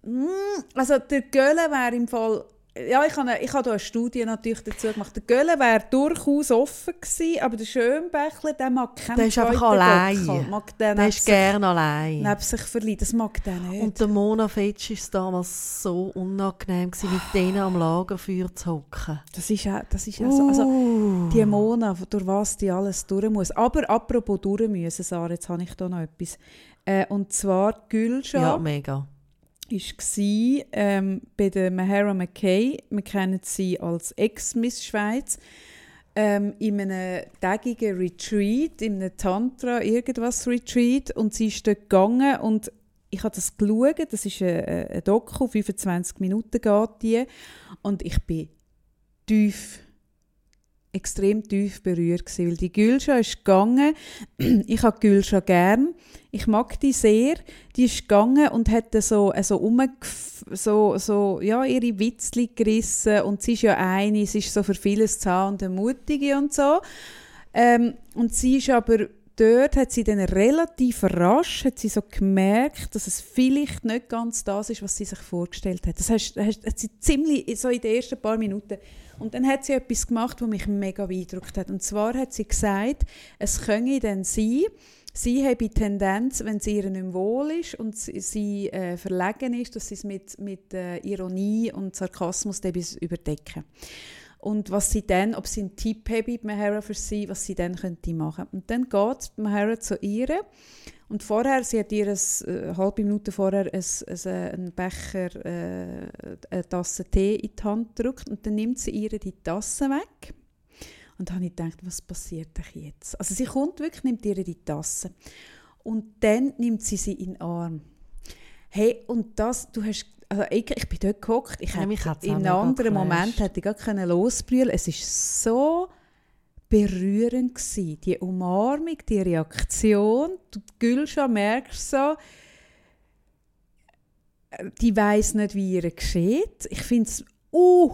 Mm, 0.03 0.27
Also 0.75 0.99
der 0.99 1.23
Gölle 1.23 1.71
wäre 1.71 1.95
im 1.95 2.09
Fall... 2.09 2.45
Ja, 2.77 3.05
ich 3.07 3.17
habe, 3.17 3.31
ich 3.41 3.53
habe 3.53 3.63
da 3.63 3.71
eine 3.71 3.79
Studie 3.79 4.25
natürlich 4.25 4.65
dazu 4.65 4.89
gemacht. 4.89 5.15
Der 5.15 5.23
Gölle 5.23 5.57
wäre 5.61 5.85
durchaus 5.91 6.51
offen 6.51 6.95
gewesen, 7.01 7.41
aber 7.41 7.57
der 7.57 7.65
Schönbächler, 7.67 8.53
der 8.53 8.69
mag 8.71 8.97
keinen 8.97 9.17
Der 9.17 9.27
ist 9.27 9.39
einfach 9.39 9.63
allein. 9.63 10.51
Mag 10.51 10.77
den 10.77 10.97
Der 10.97 11.07
ist 11.09 11.25
gerne 11.25 11.69
allein. 11.69 12.21
neben 12.23 12.41
sich 12.41 12.61
verliehen. 12.63 12.97
Das 12.99 13.13
mag 13.13 13.41
der 13.45 13.55
nicht. 13.61 13.81
Und 13.81 14.01
der 14.01 14.09
Mona 14.09 14.49
Fetsch 14.49 14.91
war 14.91 14.97
damals 15.13 15.83
so 15.83 16.11
unangenehm, 16.17 16.91
gewesen, 16.91 17.13
mit 17.13 17.23
denen 17.33 17.59
am 17.59 17.79
Lagerfeuer 17.79 18.53
zu 18.53 18.73
hocken. 18.73 19.21
das 19.33 19.49
ist 19.51 19.69
auch, 19.69 19.83
das 19.89 20.09
ist 20.09 20.21
auch 20.21 20.33
so. 20.33 20.49
Also, 20.49 20.63
Uh. 20.65 21.29
die 21.33 21.47
Mona, 21.47 21.95
durch 22.11 22.27
was 22.27 22.57
die 22.57 22.73
alles 22.73 23.07
durch 23.07 23.31
muss. 23.31 23.53
Aber 23.53 23.89
apropos 23.89 24.41
durch 24.41 24.69
müssen, 24.69 25.05
Sarah, 25.05 25.31
jetzt 25.31 25.49
habe 25.49 25.63
ich 25.63 25.75
da 25.77 25.89
noch 25.89 26.01
etwas. 26.01 26.39
Äh, 26.85 27.07
und 27.09 27.33
zwar 27.33 27.85
Gülscha. 27.89 28.39
ja, 28.41 28.59
mega. 28.59 29.07
War 29.71 30.67
ähm, 30.73 31.23
bei 31.37 31.49
der 31.49 31.71
Mahara 31.71 32.15
McKay. 32.15 32.79
Wir 32.91 33.03
kennen 33.03 33.41
sie 33.43 33.81
als 33.81 34.13
Ex-Miss 34.13 34.85
Schweiz. 34.85 35.39
Ähm, 36.17 36.55
in 36.61 36.81
einem 36.81 37.25
tägigen 37.41 37.99
Retreat, 37.99 38.81
in 38.83 39.03
einem 39.03 39.17
Tantra, 39.17 39.83
irgendwas 39.83 40.47
Retreat. 40.47 41.11
Und 41.11 41.35
sie 41.35 41.49
ist 41.49 41.67
dort 41.67 41.81
gegangen 41.81 42.41
und 42.41 42.71
ich 43.11 43.23
habe 43.23 43.35
das 43.35 43.57
geschaut. 43.57 44.13
Das 44.13 44.27
ist 44.27 44.43
ein, 44.43 44.65
ein 44.65 45.05
Doku, 45.05 45.47
25 45.47 46.21
Minuten 46.21 46.61
geht 46.61 46.91
die. 47.03 47.25
Und 47.83 48.03
ich 48.03 48.23
bin 48.27 48.49
tief, 49.27 49.84
extrem 50.95 51.43
tief 51.43 51.83
berührt 51.83 52.27
gewesen, 52.27 52.49
weil 52.49 52.57
die 52.57 52.73
Gülscha 52.73 53.17
ist 53.17 53.45
gegangen. 53.45 53.95
ich 54.39 54.83
habe 54.83 55.01
Gülscha 55.01 55.41
gern. 55.41 55.95
Ich 56.31 56.47
mag 56.47 56.79
die 56.81 56.93
sehr 56.93 57.37
die 57.77 57.85
ist 57.85 58.03
gegangen 58.03 58.49
und 58.49 58.71
hat 58.71 58.93
so, 59.03 59.33
so, 59.43 59.57
umgef- 59.57 60.45
so, 60.51 60.97
so 60.99 61.41
ja, 61.41 61.65
ihre 61.65 61.99
Witzli 61.99 62.51
gerissen 62.55 63.23
und 63.23 63.43
sie 63.43 63.55
ist 63.55 63.63
ja 63.63 63.77
eine, 63.77 64.27
sie 64.27 64.39
ist 64.39 64.53
so 64.53 64.63
für 64.63 64.75
vieles 64.75 65.19
zu 65.19 65.31
haben 65.31 65.55
und 65.55 65.63
eine 65.63 65.75
Mutige 65.75 66.37
und 66.37 66.53
so. 66.53 66.81
Ähm, 67.53 67.95
und 68.15 68.35
sie 68.35 68.59
ist 68.59 68.71
aber 68.71 69.09
dort, 69.37 69.77
hat 69.77 69.91
sie 69.91 70.05
dann 70.05 70.21
relativ 70.21 71.03
rasch 71.03 71.65
hat 71.65 71.79
sie 71.79 71.89
so 71.89 72.03
gemerkt, 72.03 72.95
dass 72.95 73.07
es 73.07 73.21
vielleicht 73.21 73.85
nicht 73.85 74.09
ganz 74.09 74.45
das 74.45 74.71
ist, 74.71 74.83
was 74.83 74.97
sie 74.97 75.05
sich 75.05 75.19
vorgestellt 75.19 75.87
hat. 75.87 75.99
Das 75.99 76.11
heißt, 76.11 76.37
hat 76.37 76.79
sie 76.79 76.91
ziemlich, 77.01 77.61
so 77.61 77.69
in 77.69 77.81
den 77.81 77.97
ersten 77.97 78.21
paar 78.21 78.39
Minuten 78.39 78.79
und 79.19 79.35
dann 79.35 79.47
hat 79.47 79.65
sie 79.65 79.73
etwas 79.73 80.07
gemacht, 80.07 80.41
was 80.41 80.49
mich 80.49 80.67
mega 80.67 81.07
beeindruckt 81.07 81.57
hat. 81.57 81.71
Und 81.71 81.83
zwar 81.83 82.15
hat 82.15 82.33
sie 82.33 82.47
gesagt, 82.47 83.05
es 83.39 83.63
könne 83.63 84.01
dann 84.01 84.25
sein, 84.25 84.65
sie 85.13 85.45
habe 85.45 85.57
die 85.57 85.69
Tendenz, 85.71 86.45
wenn 86.45 86.57
es 86.57 86.67
ihr 86.67 86.91
nicht 86.91 87.13
wohl 87.13 87.51
ist 87.53 87.75
und 87.77 87.97
sie, 87.97 88.21
sie 88.21 88.69
äh, 88.71 88.97
verlegen 88.97 89.55
ist, 89.55 89.77
dass 89.77 89.89
sie 89.89 89.95
es 89.95 90.05
mit, 90.05 90.39
mit 90.41 90.75
äh, 90.75 90.99
Ironie 90.99 91.73
und 91.73 91.95
Sarkasmus 91.95 92.61
überdecken. 93.01 93.65
Und 94.39 94.71
was 94.71 94.91
sie 94.91 95.07
dann, 95.07 95.35
ob 95.35 95.47
sie 95.47 95.61
einen 95.61 95.77
Tipp 95.77 96.11
habe, 96.11 96.39
Mahara 96.43 96.83
für 96.83 96.93
sie, 96.93 97.29
was 97.31 97.47
sie 97.47 97.55
dann 97.55 97.77
könnte 97.77 98.13
machen. 98.13 98.47
Und 98.53 98.71
dann 98.71 98.91
geht 98.91 99.33
Mahara 99.37 99.81
zu 99.81 99.97
ihr 100.03 100.45
und 101.15 101.23
vorher, 101.23 101.63
sie 101.63 101.79
hat 101.79 101.93
ihr 101.93 102.09
ein, 102.09 102.19
äh, 102.45 102.63
eine 102.65 102.77
halbe 102.77 103.05
Minute 103.05 103.31
vorher 103.31 103.73
ein, 103.73 103.85
ein, 104.09 104.53
einen 104.53 104.73
Becher, 104.73 105.47
äh, 105.47 106.09
eine 106.51 106.69
Tasse 106.69 107.05
Tee 107.05 107.37
in 107.37 107.53
die 107.55 107.63
Hand 107.63 107.95
gedrückt 107.95 108.29
und 108.29 108.45
dann 108.45 108.57
nimmt 108.57 108.81
sie 108.81 108.91
ihr 108.91 109.11
die 109.11 109.31
Tasse 109.31 109.85
weg. 109.91 110.35
Und 111.17 111.29
dann 111.29 111.37
habe 111.37 111.47
ich 111.47 111.55
gedacht, 111.55 111.79
was 111.87 112.03
passiert 112.03 112.49
denn 112.59 112.83
jetzt? 112.83 113.17
Also 113.21 113.33
sie 113.33 113.45
kommt 113.45 113.79
wirklich, 113.79 114.03
nimmt 114.03 114.27
ihr 114.27 114.43
die 114.43 114.57
Tasse 114.57 115.13
und 115.85 116.05
dann 116.19 116.53
nimmt 116.59 116.83
sie 116.83 116.97
sie 116.97 117.13
in 117.13 117.35
den 117.35 117.41
Arm. 117.41 117.81
Hey, 118.69 119.05
und 119.07 119.39
das, 119.39 119.71
du 119.71 119.85
hast, 119.85 120.07
also 120.29 120.43
ich, 120.51 120.69
ich 120.69 120.89
bin 120.89 120.99
dort 121.01 121.23
gehockt, 121.23 121.61
ich 121.61 121.73
Ja, 121.77 121.83
hätte 121.83 122.27
in 122.27 122.35
einem 122.35 122.57
anderen. 122.57 122.93
Moment 122.93 123.39
hätte 123.39 123.61
ich 123.61 123.63
gar 123.63 123.75
können 123.75 124.09
losbrüllen. 124.09 124.71
Es 124.71 124.89
ist 124.89 125.45
so 125.45 125.91
berührend 126.75 127.55
gsi, 127.55 127.99
die 128.03 128.19
Umarmung, 128.19 128.99
die 129.09 129.21
Reaktion. 129.21 130.31
Du 130.51 130.59
Gülscha 130.81 131.29
merkst 131.29 131.91
so, 131.91 132.17
die 134.81 134.97
weiß 134.97 135.35
nicht, 135.35 135.55
wie 135.55 135.75
ihr 135.75 135.89
geschieht. 135.89 136.67
Ich 136.71 136.83
finde 136.83 137.09
es 137.09 137.25
uh, 137.53 137.93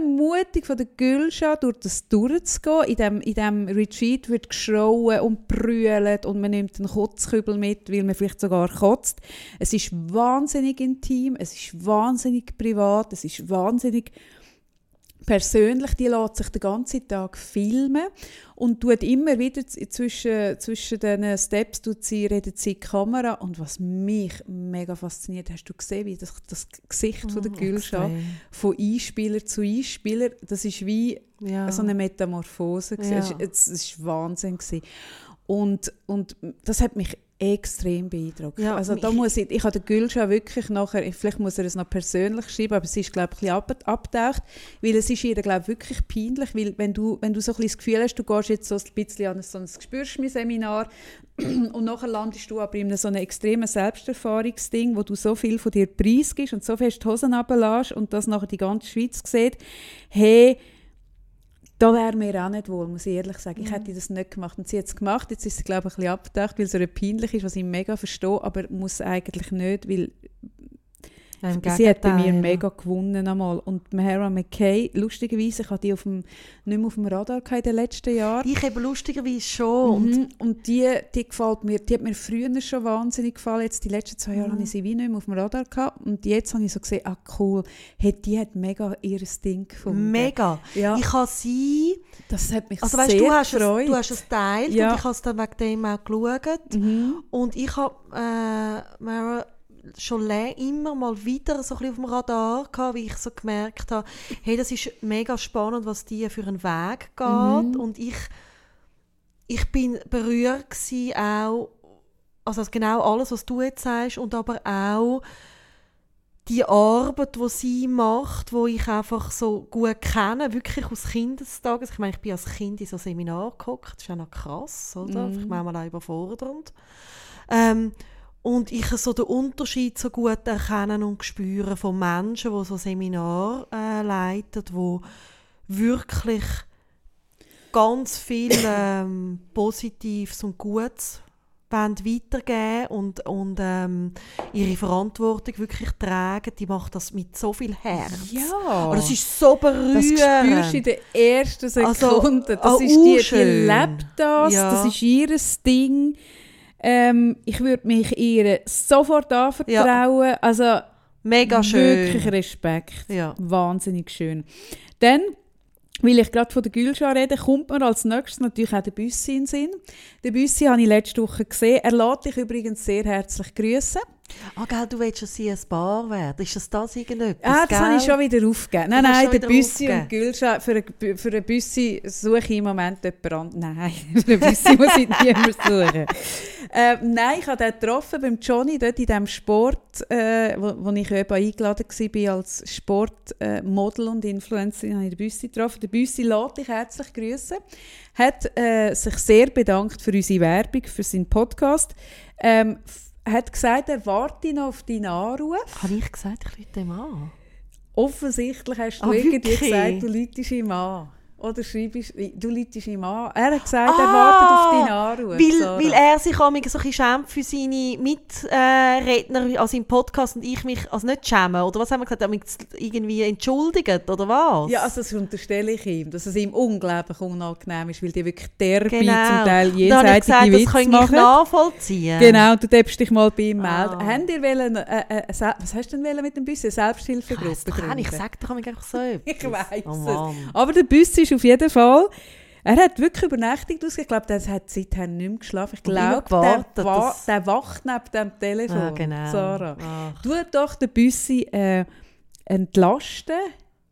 mutig 0.00 0.64
von 0.64 0.78
der 0.78 0.86
Gülscha 0.86 1.56
durch 1.56 1.80
das 1.80 2.08
durchzugehen. 2.08 2.84
In 2.86 2.96
dem, 2.96 3.20
in 3.20 3.34
dem 3.34 3.68
Retreat 3.68 4.30
wird 4.30 4.48
geschrauen 4.48 5.20
und 5.20 5.46
brüllt 5.46 6.24
und 6.24 6.40
man 6.40 6.52
nimmt 6.52 6.78
einen 6.78 6.88
Kotzkübel 6.88 7.58
mit, 7.58 7.92
weil 7.92 8.04
man 8.04 8.14
vielleicht 8.14 8.40
sogar 8.40 8.70
kotzt. 8.70 9.20
Es 9.58 9.74
ist 9.74 9.90
wahnsinnig 9.92 10.80
intim, 10.80 11.36
es 11.38 11.52
ist 11.52 11.84
wahnsinnig 11.84 12.56
privat, 12.56 13.12
es 13.12 13.24
ist 13.24 13.50
wahnsinnig 13.50 14.12
persönlich, 15.26 15.94
die 15.94 16.06
lässt 16.08 16.36
sich 16.36 16.48
den 16.48 16.60
ganzen 16.60 17.06
Tag 17.06 17.36
filmen 17.36 18.06
und 18.54 18.80
tut 18.80 19.02
immer 19.02 19.38
wieder 19.38 19.66
zwischen, 19.66 20.58
zwischen 20.58 20.98
den 21.00 21.36
Steps 21.36 21.82
tut 21.82 22.02
sie, 22.04 22.26
redet 22.26 22.58
sie 22.58 22.70
in 22.72 22.74
die 22.76 22.80
Kamera 22.80 23.34
und 23.34 23.58
was 23.58 23.78
mich 23.78 24.32
mega 24.46 24.96
fasziniert, 24.96 25.50
hast 25.50 25.64
du 25.64 25.74
gesehen, 25.74 26.06
wie 26.06 26.16
das, 26.16 26.32
das 26.48 26.66
Gesicht 26.88 27.30
von 27.30 27.42
der 27.42 27.52
Gülscha 27.52 28.06
Extrem. 28.06 28.24
von 28.50 28.76
Einspieler 28.78 29.44
zu 29.44 29.60
Einspieler, 29.62 30.30
das 30.46 30.64
ist 30.64 30.84
wie 30.86 31.20
Ja. 31.40 31.70
so 31.70 31.82
eine 31.82 31.94
Metamorphose. 31.94 32.96
Ja. 33.02 33.24
Es, 33.38 33.68
es 33.68 34.02
war 34.04 34.22
Wahnsinn. 34.24 34.56
Gewesen. 34.58 34.82
Und, 35.46 35.92
und 36.06 36.36
das 36.64 36.80
hat 36.80 36.94
mich 36.96 37.16
extrem 37.40 38.08
beeindruckt. 38.08 38.58
Ja, 38.58 38.74
also 38.76 38.96
da 38.96 39.10
ich- 39.10 39.14
muss 39.14 39.36
ich, 39.36 39.50
ich 39.50 39.62
habe 39.62 39.78
den 39.78 39.84
Gülscha 39.84 40.28
wirklich 40.28 40.68
nachher, 40.70 41.12
vielleicht 41.12 41.38
muss 41.38 41.56
er 41.58 41.64
es 41.66 41.76
noch 41.76 41.88
persönlich 41.88 42.48
schreiben, 42.50 42.74
aber 42.74 42.86
sie 42.86 43.00
ist 43.00 43.12
glaube 43.12 43.30
ich 43.34 43.48
ein 43.50 43.62
bisschen 43.62 43.76
ab, 43.76 43.82
abgetaucht, 43.84 44.42
weil 44.82 44.96
es 44.96 45.08
ist 45.08 45.22
ihr 45.22 45.36
glaube 45.36 45.62
ich 45.62 45.68
wirklich 45.68 46.08
peinlich, 46.08 46.54
weil 46.54 46.74
wenn 46.78 46.92
du, 46.92 47.18
wenn 47.20 47.32
du 47.32 47.40
so 47.40 47.52
ein 47.52 47.56
bisschen 47.56 47.68
das 47.68 47.78
Gefühl 47.78 48.02
hast, 48.02 48.14
du 48.16 48.24
gehst 48.24 48.48
jetzt 48.48 48.68
so 48.68 48.74
ein 48.74 48.82
bisschen 48.94 49.26
an 49.26 49.42
so 49.42 49.58
ein 49.58 49.66
Gespürschmi-Seminar 49.66 50.88
und 51.38 51.84
nachher 51.84 52.08
landest 52.08 52.50
du 52.50 52.60
aber 52.60 52.74
in 52.74 52.96
so 52.96 53.06
einem 53.06 53.22
extremen 53.22 53.68
Selbsterfahrungsding, 53.68 54.96
wo 54.96 55.02
du 55.04 55.14
so 55.14 55.34
viel 55.36 55.58
von 55.60 55.70
dir 55.70 55.86
preisgibst 55.86 56.52
und 56.54 56.64
so 56.64 56.76
fest 56.76 57.04
die 57.04 57.08
Hosen 57.08 57.34
runterlässt 57.34 57.92
und 57.92 58.12
das 58.12 58.26
nachher 58.26 58.48
die 58.48 58.56
ganze 58.56 58.88
Schweiz 58.88 59.22
sieht, 59.24 59.58
hey, 60.08 60.56
da 61.78 61.92
wäre 61.92 62.16
mir 62.16 62.44
auch 62.44 62.48
nicht 62.48 62.68
wohl, 62.68 62.88
muss 62.88 63.06
ich 63.06 63.14
ehrlich 63.14 63.38
sagen. 63.38 63.62
Ich 63.62 63.70
hätte 63.70 63.94
das 63.94 64.10
nicht 64.10 64.32
gemacht. 64.32 64.58
Und 64.58 64.66
sie 64.66 64.78
hat 64.78 64.86
es 64.86 64.96
gemacht. 64.96 65.30
Jetzt 65.30 65.46
ist 65.46 65.58
sie, 65.58 65.64
glaube 65.64 65.88
ich, 65.88 65.94
ein 65.94 65.96
bisschen 65.96 66.12
abgedacht, 66.12 66.58
weil 66.58 66.66
es 66.66 66.74
ihr 66.74 66.86
peinlich 66.86 67.34
ist, 67.34 67.44
was 67.44 67.56
ich 67.56 67.64
mega 67.64 67.96
verstehe, 67.96 68.42
aber 68.42 68.64
muss 68.68 69.00
eigentlich 69.00 69.52
nicht, 69.52 69.88
weil 69.88 70.10
Ja, 71.40 71.50
im 71.50 71.60
sie 71.76 71.88
hat 71.88 72.00
bei 72.00 72.12
mir 72.14 72.32
mega 72.32 72.68
gewonnen 72.68 73.26
einmal. 73.28 73.58
Und 73.60 73.92
Mahara 73.92 74.28
McKay, 74.28 74.90
lustigerweise, 74.94 75.62
ich 75.62 75.70
hatte 75.70 75.82
die 75.86 75.92
auf 75.92 76.02
dem, 76.02 76.24
nicht 76.64 76.78
mehr 76.78 76.86
auf 76.86 76.94
dem 76.94 77.06
Radar 77.06 77.42
in 77.52 77.62
den 77.62 77.74
letzten 77.76 78.14
Jahren. 78.16 78.48
Ich 78.48 78.62
eben 78.62 78.82
lustigerweise 78.82 79.40
schon. 79.40 79.90
Und 79.90 80.08
Mhm. 80.08 80.28
Und 80.38 80.66
die, 80.66 80.88
die 81.14 81.28
gefällt 81.28 81.64
mir, 81.64 81.78
die 81.78 81.94
hat 81.94 82.00
mir 82.02 82.14
früher 82.14 82.48
schon 82.60 82.82
wahnsinnig 82.84 83.36
gefallen. 83.36 83.62
Jetzt 83.62 83.84
die 83.84 83.88
letzten 83.88 84.18
zwei 84.18 84.34
Jahre 84.36 84.48
Mhm. 84.48 84.52
habe 84.54 84.62
ich 84.64 84.70
sie 84.70 84.82
wie 84.84 84.94
nicht 84.94 85.08
mehr 85.08 85.18
auf 85.18 85.26
dem 85.26 85.34
Radar 85.34 85.64
gehabt. 85.64 86.04
Und 86.06 86.24
jetzt 86.26 86.52
habe 86.54 86.64
ich 86.64 86.72
so 86.72 86.80
gesehen, 86.80 87.02
ah 87.04 87.16
cool, 87.38 87.62
hey, 87.98 88.12
die 88.12 88.38
hat 88.38 88.54
mega 88.56 88.96
ihr 89.02 89.20
Ding 89.44 89.68
gefunden. 89.68 90.10
mega. 90.10 90.58
Ja, 90.74 90.96
Ich 90.96 91.12
habe 91.12 91.28
sie, 91.30 92.00
das 92.28 92.52
hat 92.52 92.68
mich 92.70 92.82
also 92.82 92.98
weißt, 92.98 93.10
sehr 93.10 93.20
du 93.20 93.30
hast, 93.30 93.52
es, 93.52 93.58
gefreut. 93.60 93.88
du 93.88 93.94
hast 93.94 94.10
es 94.10 94.22
geteilt 94.22 94.72
Ja. 94.74 94.90
und 94.90 94.96
ich 94.98 95.04
habe 95.04 95.12
es 95.12 95.22
dann 95.22 95.38
wegen 95.38 95.56
dem 95.60 95.84
auch 95.84 96.04
geschaut. 96.04 96.74
Mhm. 96.74 97.22
Und 97.30 97.54
ich 97.56 97.76
habe 97.76 97.94
äh, 98.12 99.02
Mara 99.04 99.46
schon 99.96 100.28
immer 100.30 100.94
mal 100.94 101.24
wieder 101.24 101.62
so 101.62 101.76
ein 101.76 101.78
bisschen 101.78 101.90
auf 101.90 101.96
dem 101.96 102.04
Radar 102.04 102.68
gehabt, 102.70 102.94
wie 102.94 103.06
ich 103.06 103.16
so 103.16 103.30
gemerkt 103.30 103.90
habe, 103.90 104.08
hey, 104.42 104.56
das 104.56 104.70
ist 104.70 104.90
mega 105.02 105.38
spannend, 105.38 105.86
was 105.86 106.04
die 106.04 106.28
für 106.28 106.46
einen 106.46 106.62
Weg 106.62 107.10
geht. 107.16 107.74
Mhm. 107.74 107.80
Und 107.80 107.98
ich, 107.98 108.16
ich 109.46 109.70
bin 109.72 109.98
berührt 110.10 110.70
gewesen 110.70 111.16
auch, 111.16 111.70
also 112.44 112.62
genau 112.70 113.00
alles, 113.02 113.32
was 113.32 113.44
du 113.44 113.62
jetzt 113.62 113.82
sagst, 113.82 114.18
und 114.18 114.34
aber 114.34 114.60
auch 114.64 115.22
die 116.48 116.64
Arbeit, 116.64 117.36
die 117.36 117.48
sie 117.48 117.88
macht, 117.88 118.52
wo 118.52 118.66
ich 118.66 118.88
einfach 118.88 119.30
so 119.30 119.66
gut 119.70 120.00
kenne, 120.00 120.52
wirklich 120.52 120.90
aus 120.90 121.08
Kindestages. 121.08 121.90
Ich 121.90 121.98
meine, 121.98 122.12
ich 122.12 122.20
bin 122.20 122.32
als 122.32 122.46
Kind 122.46 122.80
in 122.80 122.86
so 122.86 122.96
Seminar 122.96 123.52
gehockt, 123.58 123.92
das 123.96 124.02
ist 124.02 124.08
ja 124.08 124.16
noch 124.16 124.30
krass, 124.30 124.96
oder? 124.96 125.26
Mhm. 125.26 125.40
Ich 125.40 125.46
manchmal 125.46 125.76
auch 125.76 125.86
überfordernd. 125.86 126.72
Ähm, 127.50 127.92
und 128.42 128.72
ich 128.72 128.86
so 128.86 129.12
den 129.12 129.24
Unterschied 129.26 129.98
so 129.98 130.10
gut 130.10 130.46
erkennen 130.46 131.02
und 131.02 131.24
spüren 131.24 131.76
von 131.76 131.98
Menschen, 131.98 132.52
die 132.52 132.64
so 132.64 132.76
Seminar 132.76 133.66
äh, 133.72 134.02
leiten, 134.02 134.64
wo 134.72 135.00
wirklich 135.66 136.44
ganz 137.72 138.18
viel 138.18 138.52
ähm, 138.64 139.40
Positives 139.52 140.42
und 140.44 140.56
Gutes 140.56 141.20
wollen 141.70 141.96
weitergeben 141.98 142.86
und, 142.88 143.26
und 143.26 143.58
ähm, 143.60 144.12
ihre 144.52 144.76
Verantwortung 144.76 145.58
wirklich 145.58 145.90
tragen. 145.98 146.52
Die 146.58 146.66
macht 146.66 146.94
das 146.94 147.12
mit 147.12 147.36
so 147.36 147.52
viel 147.52 147.74
Herz. 147.74 148.30
Ja. 148.30 148.86
Und 148.86 148.96
das 148.96 149.10
ist 149.10 149.38
so 149.38 149.56
berührend. 149.56 149.96
Das 149.96 150.06
spürst 150.06 150.72
du 150.72 150.76
in 150.78 150.82
den 150.82 150.98
ersten 151.12 151.84
Also, 151.84 152.10
Sekunden. 152.10 152.58
das 152.62 152.80
ah, 152.80 152.82
ist 152.82 152.96
die, 152.96 153.36
die 153.36 153.44
lebt 153.66 154.06
das, 154.16 154.52
Ja. 154.54 154.70
das 154.70 154.86
ist 154.86 155.02
ihr 155.02 155.36
Ding. 155.66 156.16
Ähm, 156.80 157.36
ich 157.44 157.60
würde 157.60 157.86
mich 157.86 158.16
ihr 158.16 158.60
sofort 158.66 159.32
anvertrauen. 159.32 160.36
Also 160.40 160.80
Mega 161.22 161.62
schön. 161.62 162.12
wirklich 162.12 162.32
Respekt. 162.32 163.04
Ja. 163.08 163.34
Wahnsinnig 163.38 164.10
schön. 164.10 164.44
Dann, 165.00 165.20
weil 166.00 166.18
ich 166.18 166.30
gerade 166.30 166.52
von 166.52 166.62
der 166.62 166.72
Gülschar 166.72 167.14
rede, 167.14 167.36
kommt 167.36 167.70
mir 167.70 167.82
als 167.82 168.04
nächstes 168.04 168.40
natürlich 168.40 168.72
auch 168.72 168.82
der 168.82 168.92
Büssi 168.92 169.32
in 169.32 169.38
den 169.38 169.46
Sinn. 169.46 169.70
Den 170.22 170.32
Büssi 170.32 170.66
habe 170.66 170.80
ich 170.80 170.86
letzte 170.86 171.22
Woche 171.22 171.44
gesehen. 171.44 171.80
Er 171.82 171.92
lässt 171.92 172.24
dich 172.24 172.36
übrigens 172.36 172.84
sehr 172.84 173.04
herzlich 173.04 173.54
grüßen. 173.54 174.00
Ah, 174.54 174.64
gell, 174.68 174.86
du 174.88 174.98
willst 174.98 175.20
schon 175.20 175.28
sie 175.28 175.50
ein 175.50 175.58
Bar 175.68 176.08
werden. 176.10 176.42
Ist 176.42 176.56
das 176.56 176.68
das 176.68 176.96
irgendetwas? 176.96 177.50
Ah, 177.50 177.66
das 177.66 177.78
habe 177.78 177.96
ich 177.96 178.04
gell? 178.04 178.10
schon 178.10 178.20
wieder 178.20 178.48
aufgegeben. 178.48 178.90
Nein, 178.90 179.02
nein, 179.02 179.30
der 179.30 179.38
Büssi 179.40 179.88
und 179.88 180.08
Gülscha, 180.08 180.60
für 180.60 180.72
einen, 180.72 181.16
für 181.18 181.28
einen 181.28 181.44
Büssi 181.44 182.02
suche 182.04 182.38
ich 182.38 182.50
im 182.50 182.64
Moment 182.64 182.98
jemand 183.04 183.32
anderes. 183.32 183.76
Nein, 183.76 183.92
für 184.24 184.32
einen 184.32 184.40
Büssi 184.40 184.76
muss 184.76 184.96
ich 184.96 185.08
niemand 185.08 185.54
suchen. 185.62 186.06
Äh, 186.70 186.96
nein, 187.02 187.38
ich 187.40 187.46
habe 187.46 187.56
den 187.56 187.72
getroffen 187.72 188.20
beim 188.20 188.38
Johnny, 188.40 188.78
dort 188.78 188.98
in 188.98 189.06
diesem 189.06 189.26
Sport, 189.26 190.10
äh, 190.10 190.54
wo, 190.58 190.74
wo 190.76 190.90
ich 190.92 191.10
eben 191.10 191.34
eingeladen 191.34 191.86
war 191.88 192.34
als 192.34 192.62
Sportmodel 192.66 194.08
und 194.08 194.24
Influencerin, 194.24 194.96
habe 194.96 195.04
ich 195.04 195.10
den 195.10 195.16
Büssi 195.16 195.48
getroffen. 195.48 195.80
Der 195.80 195.88
Büssi 195.88 196.22
lässt 196.22 196.58
dich 196.58 196.68
herzlich 196.68 197.12
grüßen, 197.12 197.58
hat 198.14 198.58
äh, 198.58 198.92
sich 198.94 199.16
sehr 199.16 199.46
bedankt 199.46 200.02
für 200.02 200.12
unsere 200.12 200.40
Werbung, 200.40 200.82
für 200.84 201.02
seinen 201.02 201.26
Podcast. 201.26 201.94
Ähm, 202.40 202.78
hat 203.32 203.52
gesagt, 203.52 203.88
er 203.88 204.04
warte 204.06 204.52
noch 204.52 204.68
auf 204.68 204.82
deinen 204.82 205.06
Anruf. 205.06 205.82
Habe 205.82 205.94
ich 205.94 206.10
gesagt, 206.12 206.44
ich 206.52 206.58
rufe 206.58 206.72
dem 206.74 206.90
an? 206.90 207.30
Offensichtlich 207.94 208.78
hast 208.78 209.00
du 209.00 209.06
Ah, 209.06 209.12
irgendwie 209.12 209.32
wirklich? 209.50 209.60
gesagt, 209.60 210.02
du 210.02 210.06
läutest 210.08 210.50
ihm 210.52 210.70
an. 210.70 211.08
Oder 211.40 211.62
schreibst, 211.62 212.14
du 212.34 212.50
läutest 212.50 212.88
ihm 212.88 213.04
an. 213.04 213.30
Er 213.32 213.52
hat 213.54 213.62
gesagt, 213.62 213.94
er 213.96 214.04
Ah, 214.08 214.12
wartet 214.12 214.48
auf 214.50 214.70
deinen 214.72 214.92
Anruf. 215.28 215.38
Weil, 215.38 215.60
Sarah. 215.60 215.78
weil 215.78 215.92
er 215.92 216.18
sich 216.18 216.40
auch 216.40 216.50
so 216.68 216.78
ein 216.80 216.92
schämt 216.92 217.30
für 217.30 217.42
seine 217.44 217.96
Mitredner 218.52 219.60
also 219.60 219.76
im 219.76 219.84
Podcast 219.84 220.36
und 220.36 220.44
ich 220.44 220.64
mich, 220.64 220.92
also 220.92 221.06
nicht 221.06 221.26
schämen, 221.26 221.62
oder 221.62 221.80
was 221.80 221.90
haben 221.90 222.00
wir 222.00 222.06
gesagt, 222.06 222.22
er 222.22 222.28
mich 222.28 222.42
irgendwie 222.76 223.22
entschuldigt, 223.22 223.88
oder 224.10 224.28
was? 224.28 224.70
ja, 224.70 224.80
also 224.82 225.00
das 225.00 225.12
unterstelle 225.12 225.72
ich 225.72 225.86
ihm, 225.86 226.10
dass 226.10 226.26
es 226.26 226.36
ihm 226.36 226.52
unglaublich 226.52 227.20
unangenehm 227.20 227.90
ist, 227.90 228.02
weil 228.02 228.12
die 228.12 228.24
wirklich 228.24 228.48
derbe, 228.58 228.88
genau. 228.88 229.12
zum 229.12 229.44
Teil 229.44 229.68
ich 229.68 229.74
jenseitige 229.76 230.20
gesagt, 230.20 230.42
das 230.48 230.60
Witze 230.60 230.72
kann 230.90 231.04
ich 231.04 231.10
nachvollziehen. 231.10 232.18
Genau, 232.20 232.56
du 232.56 232.66
darfst 232.68 232.98
dich 233.00 233.10
mal 233.10 233.30
bei 233.30 233.42
ihm 233.44 233.60
Ah. 233.64 233.86
melden. 233.88 234.06
Habt 234.12 234.30
ihr 234.30 234.42
wollen, 234.42 234.76
äh, 234.76 235.04
äh, 235.08 235.32
Se- 235.32 235.54
was 235.60 235.74
hast 235.74 235.92
du 235.92 235.96
denn 235.96 236.04
wollen 236.04 236.22
mit 236.22 236.36
dem 236.36 236.44
Büssi? 236.44 236.66
Eine 236.66 236.68
Ich 236.68 236.74
Selbsthilfegruppe 236.74 237.52
ich 237.52 237.64
gründen? 237.64 238.04
sage 238.10 238.32
doch 238.40 238.50
einfach 238.50 238.82
so 238.82 238.98
etwas. 239.24 239.34
Ich 239.36 239.50
weiss 239.50 239.82
oh, 239.86 240.32
es. 240.32 240.54
Aber 240.54 240.72
der 240.72 240.82
Büssi 240.82 241.27
ist 241.30 241.36
auf 241.36 241.44
jeden 241.44 241.70
Fall. 241.70 242.08
Er 242.64 242.76
hat 242.76 242.98
wirklich 242.98 243.24
übernächtigt 243.24 243.82
ausgesehen. 243.82 244.02
Ich 244.02 244.08
glaube, 244.08 244.26
der 244.26 244.46
hat 244.46 244.68
seither 244.68 245.06
nicht 245.06 245.28
mehr 245.28 245.38
geschlafen. 245.38 245.76
Ich 245.76 245.82
glaube, 245.82 246.28
der, 246.28 246.84
wa 246.84 247.14
der 247.26 247.46
wacht 247.46 247.84
neben 247.84 248.10
dem 248.12 248.38
Telefon. 248.38 248.76
Ah, 248.76 248.90
genau. 248.90 249.30
Sarah. 249.30 249.76
Ach. 249.80 250.22
Tu 250.22 250.34
doch 250.50 250.74
den 250.74 250.90
Büssi 250.90 251.42
äh, 251.52 251.84
entlasten. 252.44 253.36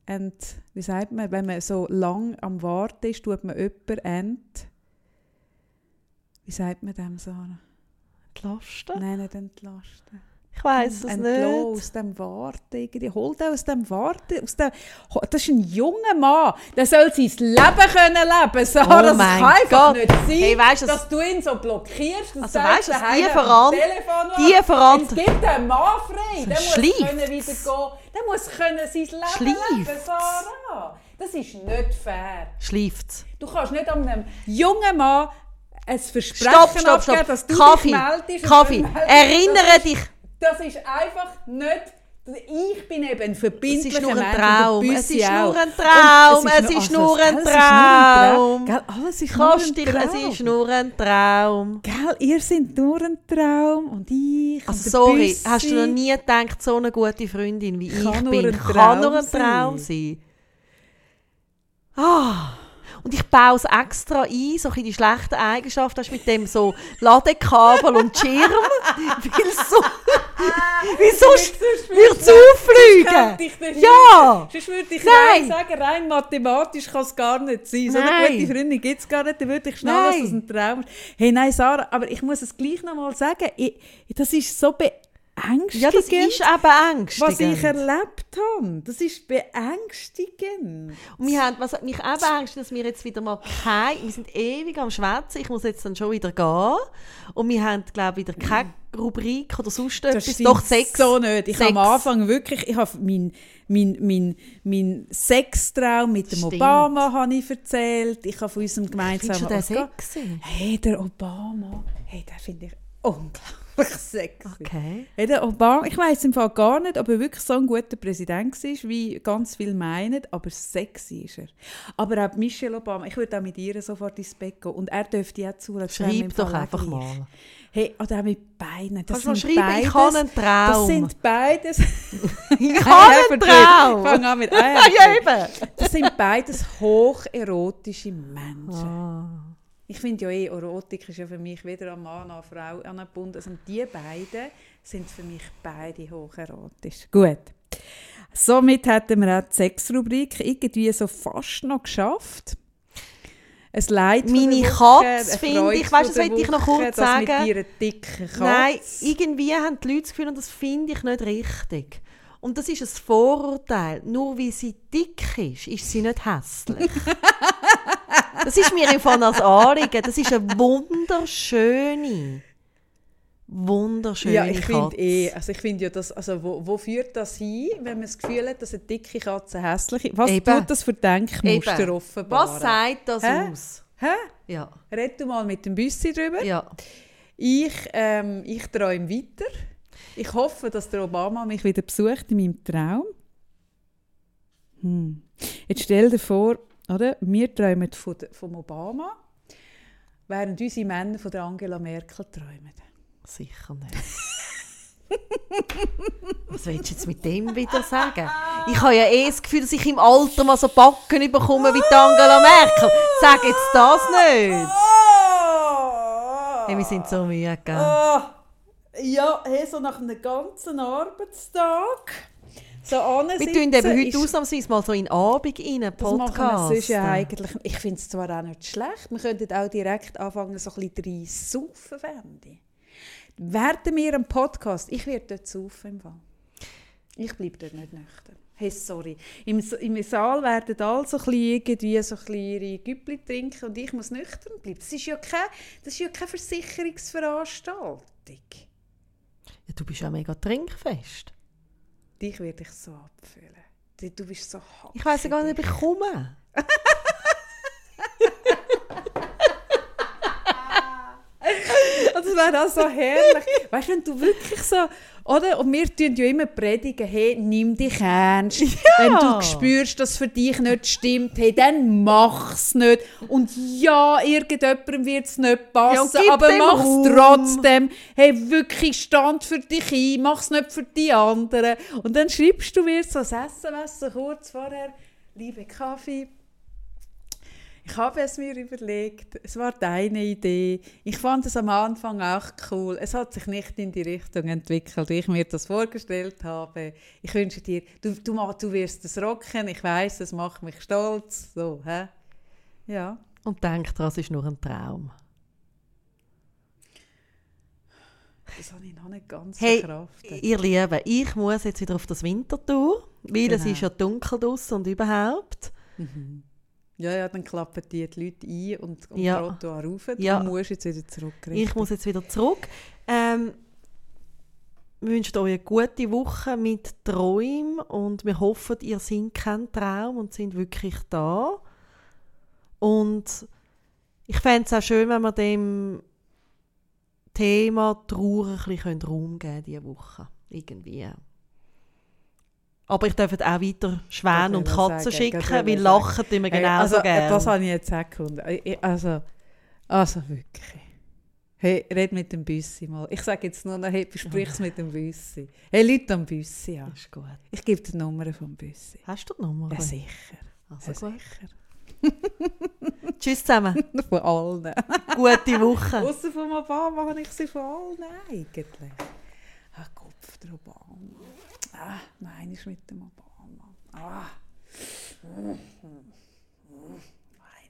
Und, 0.09 0.35
wie 0.75 0.83
sagt 0.83 1.13
man, 1.13 1.31
wenn 1.31 1.47
man 1.47 1.61
so 1.61 1.87
lang 1.89 2.37
am 2.41 2.63
Warten 2.63 3.07
ist, 3.07 3.25
tut 3.25 3.45
man 3.45 3.57
jemanden 3.57 3.99
ent. 3.99 4.69
Wie 6.45 6.53
sagt 6.53 6.83
man 6.83 6.95
dem, 6.95 7.19
Sarah? 7.19 7.59
Entlasten? 8.29 9.01
Nein, 9.01 9.19
nicht 9.19 9.35
entlasten. 9.35 10.21
Ich 10.57 10.65
weiss 10.65 11.05
es 11.05 11.16
nicht. 11.16 11.45
aus 11.45 11.93
dem 11.93 12.19
Warten. 12.19 12.59
Irgendwie. 12.73 13.11
Hol 13.11 13.37
den 13.37 13.53
aus 13.53 13.62
dem 13.65 13.89
Warten. 13.91 14.43
Aus 14.43 14.57
dem, 14.57 14.70
das 15.31 15.43
ist 15.43 15.49
ein 15.49 15.61
junger 15.61 16.15
Mann. 16.19 16.55
Der 16.74 16.87
soll 16.87 17.12
sein 17.15 17.31
Leben 17.39 17.57
können 17.93 18.16
leben 18.16 18.66
Sarah, 18.66 18.99
Oh 18.99 19.03
das 19.03 19.16
mein 19.16 19.39
kann 19.41 19.53
einfach 19.53 19.87
Gott. 19.89 19.97
nicht 19.97 20.09
sein, 20.11 20.27
Hey, 20.28 20.59
weisst 20.59 20.83
du, 20.83 20.87
dass 20.87 21.09
du 21.09 21.20
ihn 21.20 21.43
so 21.43 21.55
blockierst. 21.57 22.37
Also 22.41 22.59
weisst 22.59 22.89
du, 22.89 22.93
die 22.93 22.99
Telefon 23.77 24.31
die 24.39 24.57
an. 24.57 24.65
Veran- 24.65 25.03
Es 25.03 25.15
gibt 25.15 25.45
einen 25.45 25.66
Mann 25.66 26.01
frei. 26.09 26.45
Der 26.47 26.57
muss 26.57 26.74
können 26.74 27.19
wieder 27.19 27.27
gehen. 27.28 27.99
Der 28.15 28.23
muss 28.27 28.49
können 28.49 28.78
sein 28.78 28.93
Leben 28.95 29.12
leben, 29.12 29.85
Schleift's. 29.85 30.07
Sarah. 30.07 30.97
Das 31.19 31.28
ist 31.28 31.55
nicht 31.55 31.95
fair. 32.03 32.47
Schleift's. 32.59 33.24
Du 33.39 33.47
kannst 33.47 33.73
nicht 33.73 33.89
einem 33.89 34.24
jungen 34.47 34.97
Mann 34.97 35.28
ein 35.89 35.99
Versprechen 36.01 36.51
Stopp, 36.53 36.70
stopp, 36.78 36.95
abgeben, 36.95 37.16
stopp. 37.19 37.27
dass 37.28 37.47
du 37.47 37.57
Kaffee. 37.57 37.93
dich 38.27 38.43
meldest. 38.43 38.45
Kaffee. 38.45 38.85
Erinnere 39.07 39.74
Das 39.77 39.83
dich. 39.85 39.99
Das 40.41 40.61
ist 40.61 40.79
einfach 40.79 41.47
nicht... 41.47 41.93
Ich 42.29 42.89
bin 42.89 43.05
eben 43.05 43.23
ein 43.23 43.31
Es 43.31 43.39
verbindlicher 43.39 43.99
ist 43.99 44.03
nur 44.03 44.11
ein 44.11 44.19
Mensch 44.19 44.37
Traum. 44.37 44.91
Es 44.91 45.11
ist 45.11 45.31
nur 45.31 45.57
ein 45.57 45.73
Traum. 45.77 46.47
Es 46.47 46.71
ist 46.71 46.77
also, 46.77 46.99
nur 46.99 47.19
ein 47.23 47.37
gell, 47.37 47.47
es 47.47 47.53
ist 47.53 47.71
nur 47.71 48.67
ein 48.67 48.67
Traum. 48.67 48.83
Alles 48.89 49.23
ist 49.23 49.37
nur 49.37 49.55
ein 49.55 49.75
Traum. 49.75 50.03
es 50.03 50.33
ist 50.33 50.41
nur 50.41 50.69
ein 50.69 50.97
Traum. 50.97 51.81
Gell, 51.83 52.17
ihr 52.19 52.41
seid 52.41 52.77
nur 52.77 53.01
ein 53.01 53.19
Traum 53.29 53.87
und 53.91 54.11
ich 54.11 54.69
Also 54.69 54.87
und 54.87 54.91
sorry, 54.91 55.29
Büssi. 55.29 55.45
hast 55.45 55.71
du 55.71 55.75
noch 55.77 55.87
nie 55.87 56.11
gedacht, 56.11 56.61
so 56.61 56.77
eine 56.79 56.91
gute 56.91 57.29
Freundin 57.29 57.79
wie 57.79 57.87
ich 57.87 58.03
nur 58.03 58.13
bin, 58.23 58.59
kann 58.59 59.01
nur 59.01 59.17
ein. 59.17 59.31
Traum 59.31 59.79
sein? 59.79 60.21
Ah. 61.95 62.55
Und 63.07 63.15
ich 63.15 63.24
baue 63.27 63.55
es 63.55 63.65
extra 63.65 64.23
ein, 64.23 64.59
so 64.59 64.69
ein 64.69 64.83
die 64.83 64.93
schlechten 64.93 65.37
Eigenschaften 65.37 66.01
hast 66.01 66.11
mit 66.11 66.27
dem 66.27 66.45
so 66.45 66.74
Ladekabel 66.99 67.95
und 67.95 68.19
Schirm, 68.19 68.51
weil 68.51 69.53
so, 69.53 69.77
weil 69.77 71.12
sonst 71.15 71.61
würde 71.89 72.20
es 72.20 72.28
auffliegen. 72.28 73.81
Ja! 73.81 74.49
Sonst 74.51 74.66
würde 74.66 74.87
ich 74.91 75.05
Nein. 75.05 75.15
rein 75.31 75.47
sagen, 75.47 75.81
rein 75.81 76.09
mathematisch 76.09 76.91
kann 76.91 77.03
es 77.03 77.15
gar 77.15 77.39
nicht 77.39 77.69
sein. 77.69 77.93
So 77.93 78.01
eine 78.01 78.28
gute 78.28 78.53
Freundin 78.53 78.81
gibt 78.81 79.01
es 79.01 79.09
gar 79.09 79.23
nicht, 79.23 79.41
dann 79.41 79.51
würde 79.51 79.70
ich 79.70 79.78
schnell, 79.78 79.95
dass 79.95 80.23
das 80.23 80.33
ein 80.33 80.49
Traum 80.49 80.81
ist. 80.81 80.89
Hey, 81.16 81.31
nein, 81.31 81.53
Sarah, 81.53 81.87
aber 81.93 82.11
ich 82.11 82.23
muss 82.23 82.43
es 82.43 82.57
gleich 82.57 82.83
noch 82.83 82.97
mal 82.97 83.15
sagen, 83.15 83.51
ich, 83.57 83.77
das 84.16 84.33
ist 84.33 84.59
so 84.59 84.73
beängstigend, 85.37 85.75
Ja, 85.83 85.91
das 85.91 86.05
ist 86.07 86.13
eben 86.41 86.99
ängstigend. 87.01 87.21
was 87.21 87.41
ich 87.41 87.63
erlebt 87.65 88.27
habe. 88.59 88.83
Das 88.85 89.01
ist 89.01 89.29
beängstigend. 89.29 90.95
Und 91.19 91.27
wir 91.29 91.43
haben, 91.43 91.57
was 91.59 91.73
hat 91.75 91.83
mich 91.83 92.01
auch 92.03 92.19
beängstigt, 92.19 92.57
dass 92.67 92.73
wir 92.73 92.85
jetzt 92.85 93.05
wieder 93.05 93.21
mal 93.21 93.41
kein, 93.63 94.03
wir 94.03 94.11
sind 94.11 94.35
ewig 94.35 94.79
am 94.79 94.91
Schwätzen, 94.91 95.41
ich 95.41 95.49
muss 95.49 95.63
jetzt 95.63 95.85
dann 95.85 95.95
schon 95.95 96.11
wieder 96.11 96.33
gehen. 96.33 96.77
Und 97.35 97.49
wir 97.49 97.63
haben, 97.63 97.85
glaube 97.93 98.21
ich, 98.21 98.27
wieder 98.27 98.39
keine 98.39 98.73
Rubrik 98.97 99.59
oder 99.59 99.71
sonst 99.71 100.03
Das 100.05 100.15
etwas. 100.27 100.39
Doch, 100.39 100.61
sechs. 100.61 100.97
so 100.97 101.19
nicht. 101.19 101.49
Ich 101.49 101.61
habe 101.61 101.69
am. 101.71 101.77
Anfang 101.77 102.29
wirklich, 102.29 102.67
ich 102.67 102.77
habe 102.77 102.91
mein, 102.99 103.33
mein, 103.69 103.97
mein, 104.01 104.37
mein 104.65 105.07
Sextraum 105.11 106.13
mit 106.13 106.33
dem 106.33 106.39
Stimmt. 106.39 106.55
Obama 106.55 107.13
habe 107.13 107.35
ich 107.35 107.49
erzählt. 107.51 108.25
Ich 108.25 108.41
habe 108.41 108.49
von 108.49 108.63
unserem 108.63 108.89
Findest 108.89 109.23
gemeinsamen 109.23 109.43
du 109.43 109.49
den 109.49 109.63
sexy? 109.63 110.39
Hey, 110.41 110.79
der 110.79 110.99
Obama, 111.01 111.85
hey, 112.07 112.25
den 112.25 112.39
finde 112.39 112.67
ich 112.67 112.73
unglaublich 113.03 113.65
sexy. 113.85 114.48
Okay. 114.61 115.07
Hey, 115.16 115.27
der 115.27 115.43
Obama, 115.43 115.86
ich 115.86 115.97
weiß 115.97 116.24
im 116.24 116.32
Fall 116.32 116.48
gar 116.51 116.81
nicht, 116.81 116.97
ob 116.98 117.09
er 117.09 117.19
wirklich 117.20 117.43
so 117.43 117.55
ein 117.55 117.66
guter 117.66 117.97
Präsident 117.97 118.55
war, 118.62 118.89
wie 118.90 119.19
ganz 119.20 119.57
viele 119.57 119.74
meinen, 119.74 120.23
aber 120.31 120.51
sexy 120.51 121.23
ist 121.23 121.39
er. 121.39 121.47
Aber 121.97 122.24
auch 122.27 122.36
Michelle 122.36 122.77
Obama, 122.77 123.07
ich 123.07 123.16
würde 123.16 123.36
auch 123.36 123.43
mit 123.43 123.59
ihr 123.59 123.81
sofort 123.82 124.19
ins 124.19 124.35
Bett 124.35 124.61
gehen 124.61 124.73
und 124.73 124.89
er 124.89 125.05
dürfte 125.05 125.43
ja 125.43 125.57
zu. 125.57 125.78
Schreib 125.89 126.35
doch 126.35 126.53
einfach 126.53 126.78
gleich. 126.86 126.90
mal. 126.90 127.27
Hey, 127.73 127.94
oder 128.01 128.20
auch 128.20 128.23
mit 128.23 128.57
Beinen. 128.57 129.05
Das 129.05 129.23
Kannst 129.23 129.43
sind 129.43 129.55
schreiben, 129.55 129.81
ich 129.82 129.93
beides- 129.93 129.94
habe 129.94 130.19
einen 130.19 130.35
Traum. 130.35 130.66
Das 130.69 130.86
sind 130.86 131.23
beides. 131.23 131.78
ich 132.59 132.85
habe 132.86 133.15
einen 133.32 133.40
Traum. 133.40 134.03
Fang 134.03 134.24
an 134.24 134.39
mit 134.39 134.51
Ja, 134.53 134.61
ja, 134.89 135.15
eben. 135.15 135.53
Das 135.77 135.93
sind 135.93 136.16
beides 136.16 136.65
hocherotische 136.81 138.12
Menschen. 138.12 138.86
Ah. 138.89 139.45
Ich 139.89 140.01
finde 140.01 140.25
ja 140.25 140.31
eh, 140.31 140.47
Erotik 140.47 141.09
ist 141.09 141.19
ja 141.19 141.27
für 141.27 141.39
mich 141.39 141.65
weder 141.65 141.93
an 141.93 142.03
Mann 142.03 142.29
noch 142.29 142.37
an 142.37 142.43
Frau 142.43 142.81
angebunden. 142.89 143.37
Also 143.37 143.51
die 143.67 143.85
beiden 143.87 144.51
sind 144.83 145.09
für 145.09 145.23
mich 145.23 145.43
beide 145.63 146.11
hocherotisch. 146.11 147.09
Gut. 147.11 147.39
Somit 148.33 148.87
hätten 148.87 149.21
wir 149.21 149.39
auch 149.39 149.49
die 149.49 149.55
Sexrubrik 149.55 150.41
irgendwie 150.41 150.93
so 150.93 151.07
fast 151.07 151.63
noch 151.65 151.83
geschafft. 151.83 152.57
Ein 153.73 153.85
Leid 153.89 154.31
Meine 154.31 154.63
Katze, 154.63 155.39
finde 155.39 155.75
ich, 155.75 155.93
weißt 155.93 156.11
du, 156.11 156.15
das 156.15 156.31
wollte 156.31 156.43
ich 156.43 156.49
noch 156.49 156.65
kurz 156.65 156.97
sagen. 156.97 157.27
mit 157.27 157.47
ihrer 157.47 157.65
dicken 157.79 158.27
Katze. 158.27 158.43
Nein, 158.43 158.81
irgendwie 159.03 159.55
haben 159.55 159.79
die 159.83 159.89
Leute 159.89 160.03
das 160.03 160.11
Gefühl, 160.11 160.29
und 160.29 160.39
das 160.39 160.49
finde 160.49 160.95
ich 160.95 161.03
nicht 161.03 161.21
richtig. 161.23 162.01
Und 162.41 162.57
das 162.57 162.69
ist 162.69 162.83
ein 162.83 162.89
Vorurteil. 162.89 164.03
Nur 164.05 164.39
weil 164.39 164.53
sie 164.53 164.75
dick 164.93 165.23
ist, 165.37 165.67
ist 165.67 165.91
sie 165.91 166.01
nicht 166.01 166.25
hässlich. 166.25 166.91
das 168.45 168.57
ist 168.57 168.73
mir 168.75 168.93
im 168.93 169.01
Fall 169.01 169.23
als 169.23 169.41
Anliegen. 169.41 170.03
Das 170.03 170.17
ist 170.19 170.33
eine 170.33 170.59
wunderschöne, 170.59 172.43
wunderschöne 173.47 174.35
Ja, 174.35 174.47
ich 174.47 174.65
finde 174.65 174.97
eh, 174.97 175.33
also 175.33 175.53
ich 175.53 175.59
finde 175.59 175.85
ja, 175.85 175.91
das, 175.91 176.13
also 176.13 176.43
wo, 176.43 176.67
wo 176.67 176.79
führt 176.79 177.17
das 177.17 177.37
hin, 177.37 177.71
wenn 177.83 177.95
man 177.95 178.03
das 178.03 178.19
Gefühl 178.19 178.49
hat, 178.49 178.61
dass 178.61 178.75
eine 178.75 178.83
dicke 178.83 179.19
Katze 179.19 179.63
hässlich 179.63 180.07
ist? 180.07 180.17
Was 180.17 180.31
Eben. 180.31 180.45
tut 180.45 180.71
das 180.71 180.83
für 180.83 180.93
Denkmuster 180.93 181.81
Eben. 181.81 181.91
offenbaren? 181.91 182.49
Was 182.49 182.61
sagt 182.61 183.09
das 183.09 183.23
Hä? 183.23 183.49
aus? 183.51 183.85
Hä? 183.97 184.07
Ja, 184.47 184.71
Red 184.93 185.21
du 185.21 185.27
mal 185.27 185.45
mit 185.45 185.65
dem 185.65 185.75
Büssi 185.75 186.13
drüber. 186.13 186.43
ja. 186.45 186.69
Ich, 187.39 187.75
ähm, 187.93 188.43
ich 188.47 188.67
träume 188.69 189.11
weiter. 189.11 189.45
Ich 190.17 190.33
hoffe, 190.33 190.71
dass 190.71 190.89
der 190.89 191.05
Obama 191.05 191.45
mich 191.45 191.63
wieder 191.65 191.83
besucht 191.83 192.31
in 192.31 192.39
meinem 192.39 192.65
Traum. 192.65 193.05
Hm. 194.81 195.23
Jetzt 195.69 195.83
stell 195.83 196.09
dir 196.09 196.19
vor, 196.19 196.59
oder? 196.89 197.17
wir 197.21 197.55
träumen 197.55 197.91
von, 197.93 198.55
Obama, 198.55 199.17
während 200.29 200.61
unsere 200.61 200.87
Männer 200.87 201.19
von 201.19 201.31
der 201.31 201.45
Angela 201.45 201.79
Merkel 201.79 202.25
träumen. 202.31 202.73
Sicher 203.25 203.75
nicht. 203.75 203.95
Was 206.49 206.67
willst 206.67 206.91
du 206.91 206.95
jetzt 206.95 207.07
mit 207.07 207.25
dem 207.25 207.55
wieder 207.55 207.83
sagen? 207.83 208.29
Ich 208.69 208.81
habe 208.81 208.95
ja 208.95 209.07
eh 209.07 209.27
das 209.27 209.43
Gefühl, 209.43 209.61
dass 209.61 209.73
ich 209.73 209.87
im 209.87 209.99
Alter 209.99 210.45
mal 210.45 210.57
so 210.57 210.69
Backen 210.69 211.31
bekomme 211.31 211.73
wie 211.75 211.83
die 211.91 211.95
Angela 211.95 212.41
Merkel. 212.41 212.91
Sag 213.21 213.45
jetzt 213.45 213.71
das 213.73 214.01
nicht. 214.11 214.69
Hey, 216.67 216.77
wir 216.77 216.85
sind 216.85 217.09
so 217.09 217.25
müde, 217.25 217.59
gell? 217.65 217.77
Ah, 217.77 218.35
ja, 219.01 219.41
hey, 219.45 219.67
so 219.67 219.79
nach 219.79 219.99
einem 219.99 220.21
ganzen 220.21 220.81
Arbeitstag. 220.81 222.13
So 222.89 222.97
Wir 222.97 223.53
tun 223.53 223.73
eben 223.73 224.07
heute 224.07 224.19
ausnahmsweise 224.19 224.69
mal 224.69 224.81
so 224.81 224.93
in 224.93 225.09
Abend 225.09 225.59
rein, 225.59 225.81
Das 225.81 225.97
Podcast. 225.97 226.69
sonst 226.69 226.87
ja 226.87 227.11
eigentlich. 227.11 227.51
Ich 227.65 227.77
finde 227.79 227.97
es 227.97 228.09
zwar 228.09 228.31
auch 228.31 228.43
nicht 228.43 228.65
schlecht. 228.65 229.11
Wir 229.11 229.19
könnten 229.19 229.53
auch 229.53 229.69
direkt 229.69 230.21
anfangen, 230.21 230.57
so 230.57 230.71
ein 230.71 230.89
bisschen 230.89 231.05
rein 231.05 231.27
saufen, 231.27 231.99
Fendi. 231.99 232.61
Werden 233.39 233.97
wir 233.97 234.15
einen 234.15 234.25
Podcast? 234.25 234.93
Ich 234.93 235.05
werde 235.05 235.27
dort 235.27 235.49
saufen 235.49 235.91
im 235.91 236.01
Fall. 236.01 236.21
Ich 237.17 237.35
bleibe 237.35 237.59
dort 237.59 237.75
nicht 237.75 237.93
nüchtern. 237.93 238.37
Hey, 238.55 238.71
sorry. 238.71 239.17
Im, 239.47 239.59
Im 239.59 240.03
Saal 240.05 240.45
werden 240.45 240.81
alle 240.81 241.09
so 241.09 241.19
ein 241.19 241.33
irgendwie 241.33 242.01
so 242.03 242.15
ein 242.15 242.35
ihre 242.35 242.79
Güppli 242.79 243.19
trinken 243.19 243.65
und 243.67 243.77
ich 243.77 243.93
muss 243.95 244.13
nüchtern 244.13 244.61
bleiben. 244.63 244.79
Das 244.79 244.93
ist 244.93 245.07
ja 245.07 245.17
keine, 245.17 245.49
das 245.83 245.95
ist 245.95 245.99
ja 245.99 246.09
keine 246.09 246.29
Versicherungsveranstaltung. 246.29 247.99
Ja, 249.67 249.75
du 249.75 249.85
bist 249.85 250.01
ja 250.03 250.09
mega 250.09 250.35
trinkfest. 250.37 251.33
Dich 252.20 252.40
werde 252.40 252.62
ich 252.62 252.70
so 252.70 252.93
abfüllen. 252.94 253.55
Du- 254.01 254.24
bist 254.26 254.51
so 254.51 254.60
hart. 254.60 254.94
Ich 254.94 255.05
weiss 255.05 255.22
ja 255.24 255.30
gar 255.30 255.43
nicht, 255.43 255.59
ob 255.59 255.64
ich 255.64 255.70
komme. 255.70 256.36
Das 262.14 262.26
wäre 262.37 262.65
auch 262.65 262.69
so 262.69 262.89
herrlich. 262.89 263.45
Weißt 263.71 263.89
du, 263.89 263.93
wenn 263.93 264.05
du 264.05 264.21
wirklich 264.21 264.63
so. 264.63 264.77
Oder? 265.25 265.59
Und 265.59 265.73
wir 265.73 265.87
tun 265.87 266.15
ja 266.15 266.27
immer 266.27 266.47
predigen, 266.47 267.05
hey, 267.05 267.35
nimm 267.35 267.77
dich 267.77 268.01
ernst. 268.01 268.61
Wenn 268.99 269.13
du 269.13 269.43
spürst, 269.43 269.99
dass 269.99 270.11
es 270.11 270.17
für 270.19 270.29
dich 270.29 270.61
nicht 270.61 270.87
stimmt, 270.87 271.37
hey, 271.37 271.53
dann 271.53 272.05
mach's 272.05 272.77
nicht. 272.77 273.01
Und 273.27 273.51
ja, 273.81 274.21
irgendjemandem 274.23 275.05
wird 275.05 275.25
es 275.27 275.37
nicht 275.39 275.59
Ja, 275.59 275.71
passen, 275.73 276.21
gib 276.23 276.31
aber 276.31 276.57
mach's 276.57 276.85
Raum. 276.85 277.05
trotzdem. 277.17 277.91
Hey, 278.15 278.51
wirklich 278.51 279.01
stand 279.03 279.43
für 279.43 279.59
dich 279.59 279.91
ein, 279.93 280.23
mach's 280.23 280.51
nicht 280.51 280.71
für 280.71 280.85
die 280.85 281.13
anderen. 281.13 281.77
Und 282.05 282.15
dann 282.15 282.29
schreibst 282.29 282.77
du 282.77 282.85
mir 282.85 283.03
so 283.03 283.19
ein 283.19 283.25
SMS 283.25 283.99
so 283.99 284.11
kurz 284.11 284.51
vorher, 284.53 284.93
liebe 285.35 285.65
Kaffee. 285.65 286.29
Ich 287.89 287.97
habe 287.97 288.21
es 288.21 288.37
mir 288.37 288.55
überlegt, 288.57 289.39
es 289.45 289.57
war 289.57 289.71
deine 289.71 290.25
Idee. 290.25 290.81
Ich 291.05 291.19
fand 291.19 291.47
es 291.47 291.57
am 291.57 291.69
Anfang 291.69 292.21
auch 292.21 292.47
cool. 292.73 292.99
Es 293.01 293.15
hat 293.15 293.33
sich 293.33 293.47
nicht 293.47 293.79
in 293.79 293.93
die 293.93 294.03
Richtung 294.03 294.45
entwickelt, 294.49 295.09
wie 295.09 295.21
ich 295.21 295.29
mir 295.29 295.45
das 295.45 295.67
vorgestellt 295.67 296.43
habe. 296.43 296.95
Ich 297.23 297.33
wünsche 297.33 297.61
dir, 297.61 297.83
du, 298.01 298.13
du, 298.15 298.35
du 298.61 298.73
wirst 298.73 299.05
es 299.05 299.17
rocken, 299.23 299.69
ich 299.69 299.85
weiß, 299.85 300.19
es 300.21 300.33
macht 300.33 300.65
mich 300.65 300.81
stolz. 300.83 301.55
So, 301.55 301.81
hä? 301.85 302.09
Ja. 302.89 303.19
Und 303.45 303.63
denk 303.63 303.95
dran, 303.95 304.09
es 304.09 304.19
ist 304.19 304.33
nur 304.33 304.45
ein 304.45 304.61
Traum. 304.61 305.13
Das 308.59 308.73
habe 308.73 308.85
ich 308.87 308.95
noch 308.95 309.09
nicht 309.09 309.29
ganz 309.29 309.61
Hey, 309.61 309.79
verkraftet. 309.81 310.43
ihr 310.43 310.59
Lieben, 310.59 311.01
ich 311.05 311.37
muss 311.37 311.65
jetzt 311.65 311.81
wieder 311.81 311.95
auf 311.95 312.07
das 312.07 312.23
Wintertour, 312.25 313.07
weil 313.23 313.53
es 313.53 313.63
Genau. 313.63 313.73
ist 313.75 313.81
ja 313.83 313.89
dunkel 313.91 314.39
draussen 314.41 314.75
und 314.75 314.87
überhaupt. 314.89 315.73
Ja, 316.98 317.12
ja, 317.12 317.28
dann 317.28 317.44
klappen 317.44 317.82
die, 317.93 318.09
die 318.09 318.20
Leute 318.24 318.47
ein 318.47 318.77
und, 318.78 319.10
und 319.10 319.18
Ja. 319.18 319.39
Trottoir 319.40 319.85
rauf. 319.85 320.06
Du 320.06 320.23
Ja. 320.23 320.43
musst 320.43 320.70
jetzt 320.70 320.85
wieder 320.86 321.06
zurück. 321.06 321.35
Ich 321.51 321.74
muss 321.74 321.90
jetzt 321.90 322.06
wieder 322.06 322.27
zurück. 322.27 322.66
Ähm, 323.06 323.52
wir 325.01 325.10
wünschen 325.10 325.36
euch 325.39 325.48
eine 325.55 325.59
gute 325.59 326.10
Woche 326.10 326.56
mit 326.56 326.94
Träumen 327.05 327.81
und 327.81 328.24
wir 328.24 328.40
hoffen, 328.40 328.77
ihr 328.81 328.98
seid 328.98 329.35
kein 329.35 329.70
Traum 329.70 330.16
und 330.16 330.32
sind 330.32 330.55
wirklich 330.55 330.97
da. 331.10 331.60
Und 332.78 333.47
ich 334.27 334.39
fände 334.39 334.64
es 334.66 334.73
auch 334.73 334.82
schön, 334.82 335.09
wenn 335.10 335.20
wir 335.23 335.32
dem 335.32 336.02
Thema 337.35 338.02
Trauer 338.06 338.56
ein 338.66 338.74
bisschen 338.77 339.02
Raum 339.02 339.39
geben 339.39 339.62
diese 339.64 339.85
Woche. 339.85 340.28
Irgendwie. 340.48 341.06
Aber 342.89 343.07
ich 343.09 343.15
darf 343.15 343.33
auch 343.33 343.41
weiter 343.61 344.01
Schwäne 344.09 344.59
und 344.59 344.67
Katzen 344.69 345.11
schicken, 345.11 345.41
weil 345.43 345.65
sagen. 345.67 345.79
lachen 345.79 346.25
wir 346.31 346.41
Hey, 346.43 346.51
genauso 346.51 346.83
also, 346.83 346.97
äh, 346.99 347.03
gerne. 347.03 347.29
Das 347.31 347.47
habe 347.47 347.63
ich 347.65 347.69
jetzt 347.71 347.93
auch 347.93 348.09
gefunden. 348.11 348.43
Ich- 348.65 348.85
Also, 348.85 349.23
also 349.89 350.23
wirklich. 350.29 350.83
Hey, 351.59 351.85
red 351.93 352.13
mit 352.13 352.31
dem 352.33 352.45
Büssi 352.45 352.87
mal. 352.87 353.09
Ich 353.11 353.23
sage 353.23 353.47
jetzt 353.49 353.65
nur 353.65 353.79
noch, 353.79 353.89
hey, 353.91 354.05
besprich 354.05 354.49
es 354.51 354.59
mit 354.61 354.77
dem 354.79 354.93
Büssi. 354.93 355.49
Hey, 355.73 355.83
Leute 355.91 356.15
am 356.15 356.25
Büssi 356.27 356.79
an. 356.79 356.93
ist 356.93 357.11
gut. 357.11 357.25
Ich 357.51 357.65
gebe 357.65 357.81
die 357.81 357.97
Nummer 357.97 358.33
vom 358.33 358.55
Büssi. 358.55 359.01
Hast 359.05 359.31
du 359.31 359.35
die 359.35 359.43
Nummer? 359.43 359.73
Ja, 359.73 359.81
sicher. 359.81 360.37
Also 360.69 360.93
Ja, 360.93 361.11
gut. 361.11 361.21
sicher. 361.21 362.13
Tschüss 363.19 363.41
zusammen. 363.45 363.83
Von 364.09 364.19
allen. 364.21 364.75
Gute 365.17 365.61
Woche. 365.61 366.03
Außer 366.03 366.31
von 366.31 366.53
Obama 366.53 367.07
habe 367.09 367.21
ich 367.23 367.29
sie 367.29 367.47
von 367.47 367.63
allen 367.63 368.05
eigentlich. 368.31 368.93
Ah, 369.75 369.87
Kopf 369.95 370.37
der 370.39 370.53
Obama. 370.55 370.86
Ah, 371.78 372.01
nein, 372.20 372.53
ist 372.53 372.66
mit 372.66 372.90
dem 372.90 373.03
Obama. 373.03 373.74
Ah. 373.93 374.27
Nein, 375.23 375.59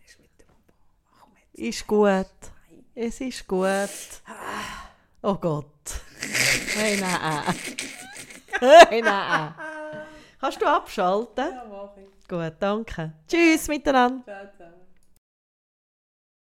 ist 0.07 0.19
mit 0.20 0.31
dem 0.39 0.49
Obama. 0.49 0.87
Komm 1.20 1.33
jetzt. 1.53 1.59
Ist 1.59 1.87
gut. 1.87 2.27
Es 2.95 3.20
ist 3.20 3.47
gut. 3.47 4.23
Oh 5.23 5.35
Gott. 5.35 6.01
Hey, 6.74 6.99
nein. 7.01 7.55
Hey, 8.61 9.03
nein. 9.03 9.55
Kannst 10.41 10.61
du 10.62 10.66
abschalten? 10.66 11.53
Ja, 11.53 11.65
mach 11.69 11.97
ich. 11.97 12.28
Gut, 12.28 12.55
danke. 12.61 13.12
Tschüss 13.27 13.69
miteinander. 13.69 14.24
Ciao, 14.24 14.47
ciao. 14.57 14.86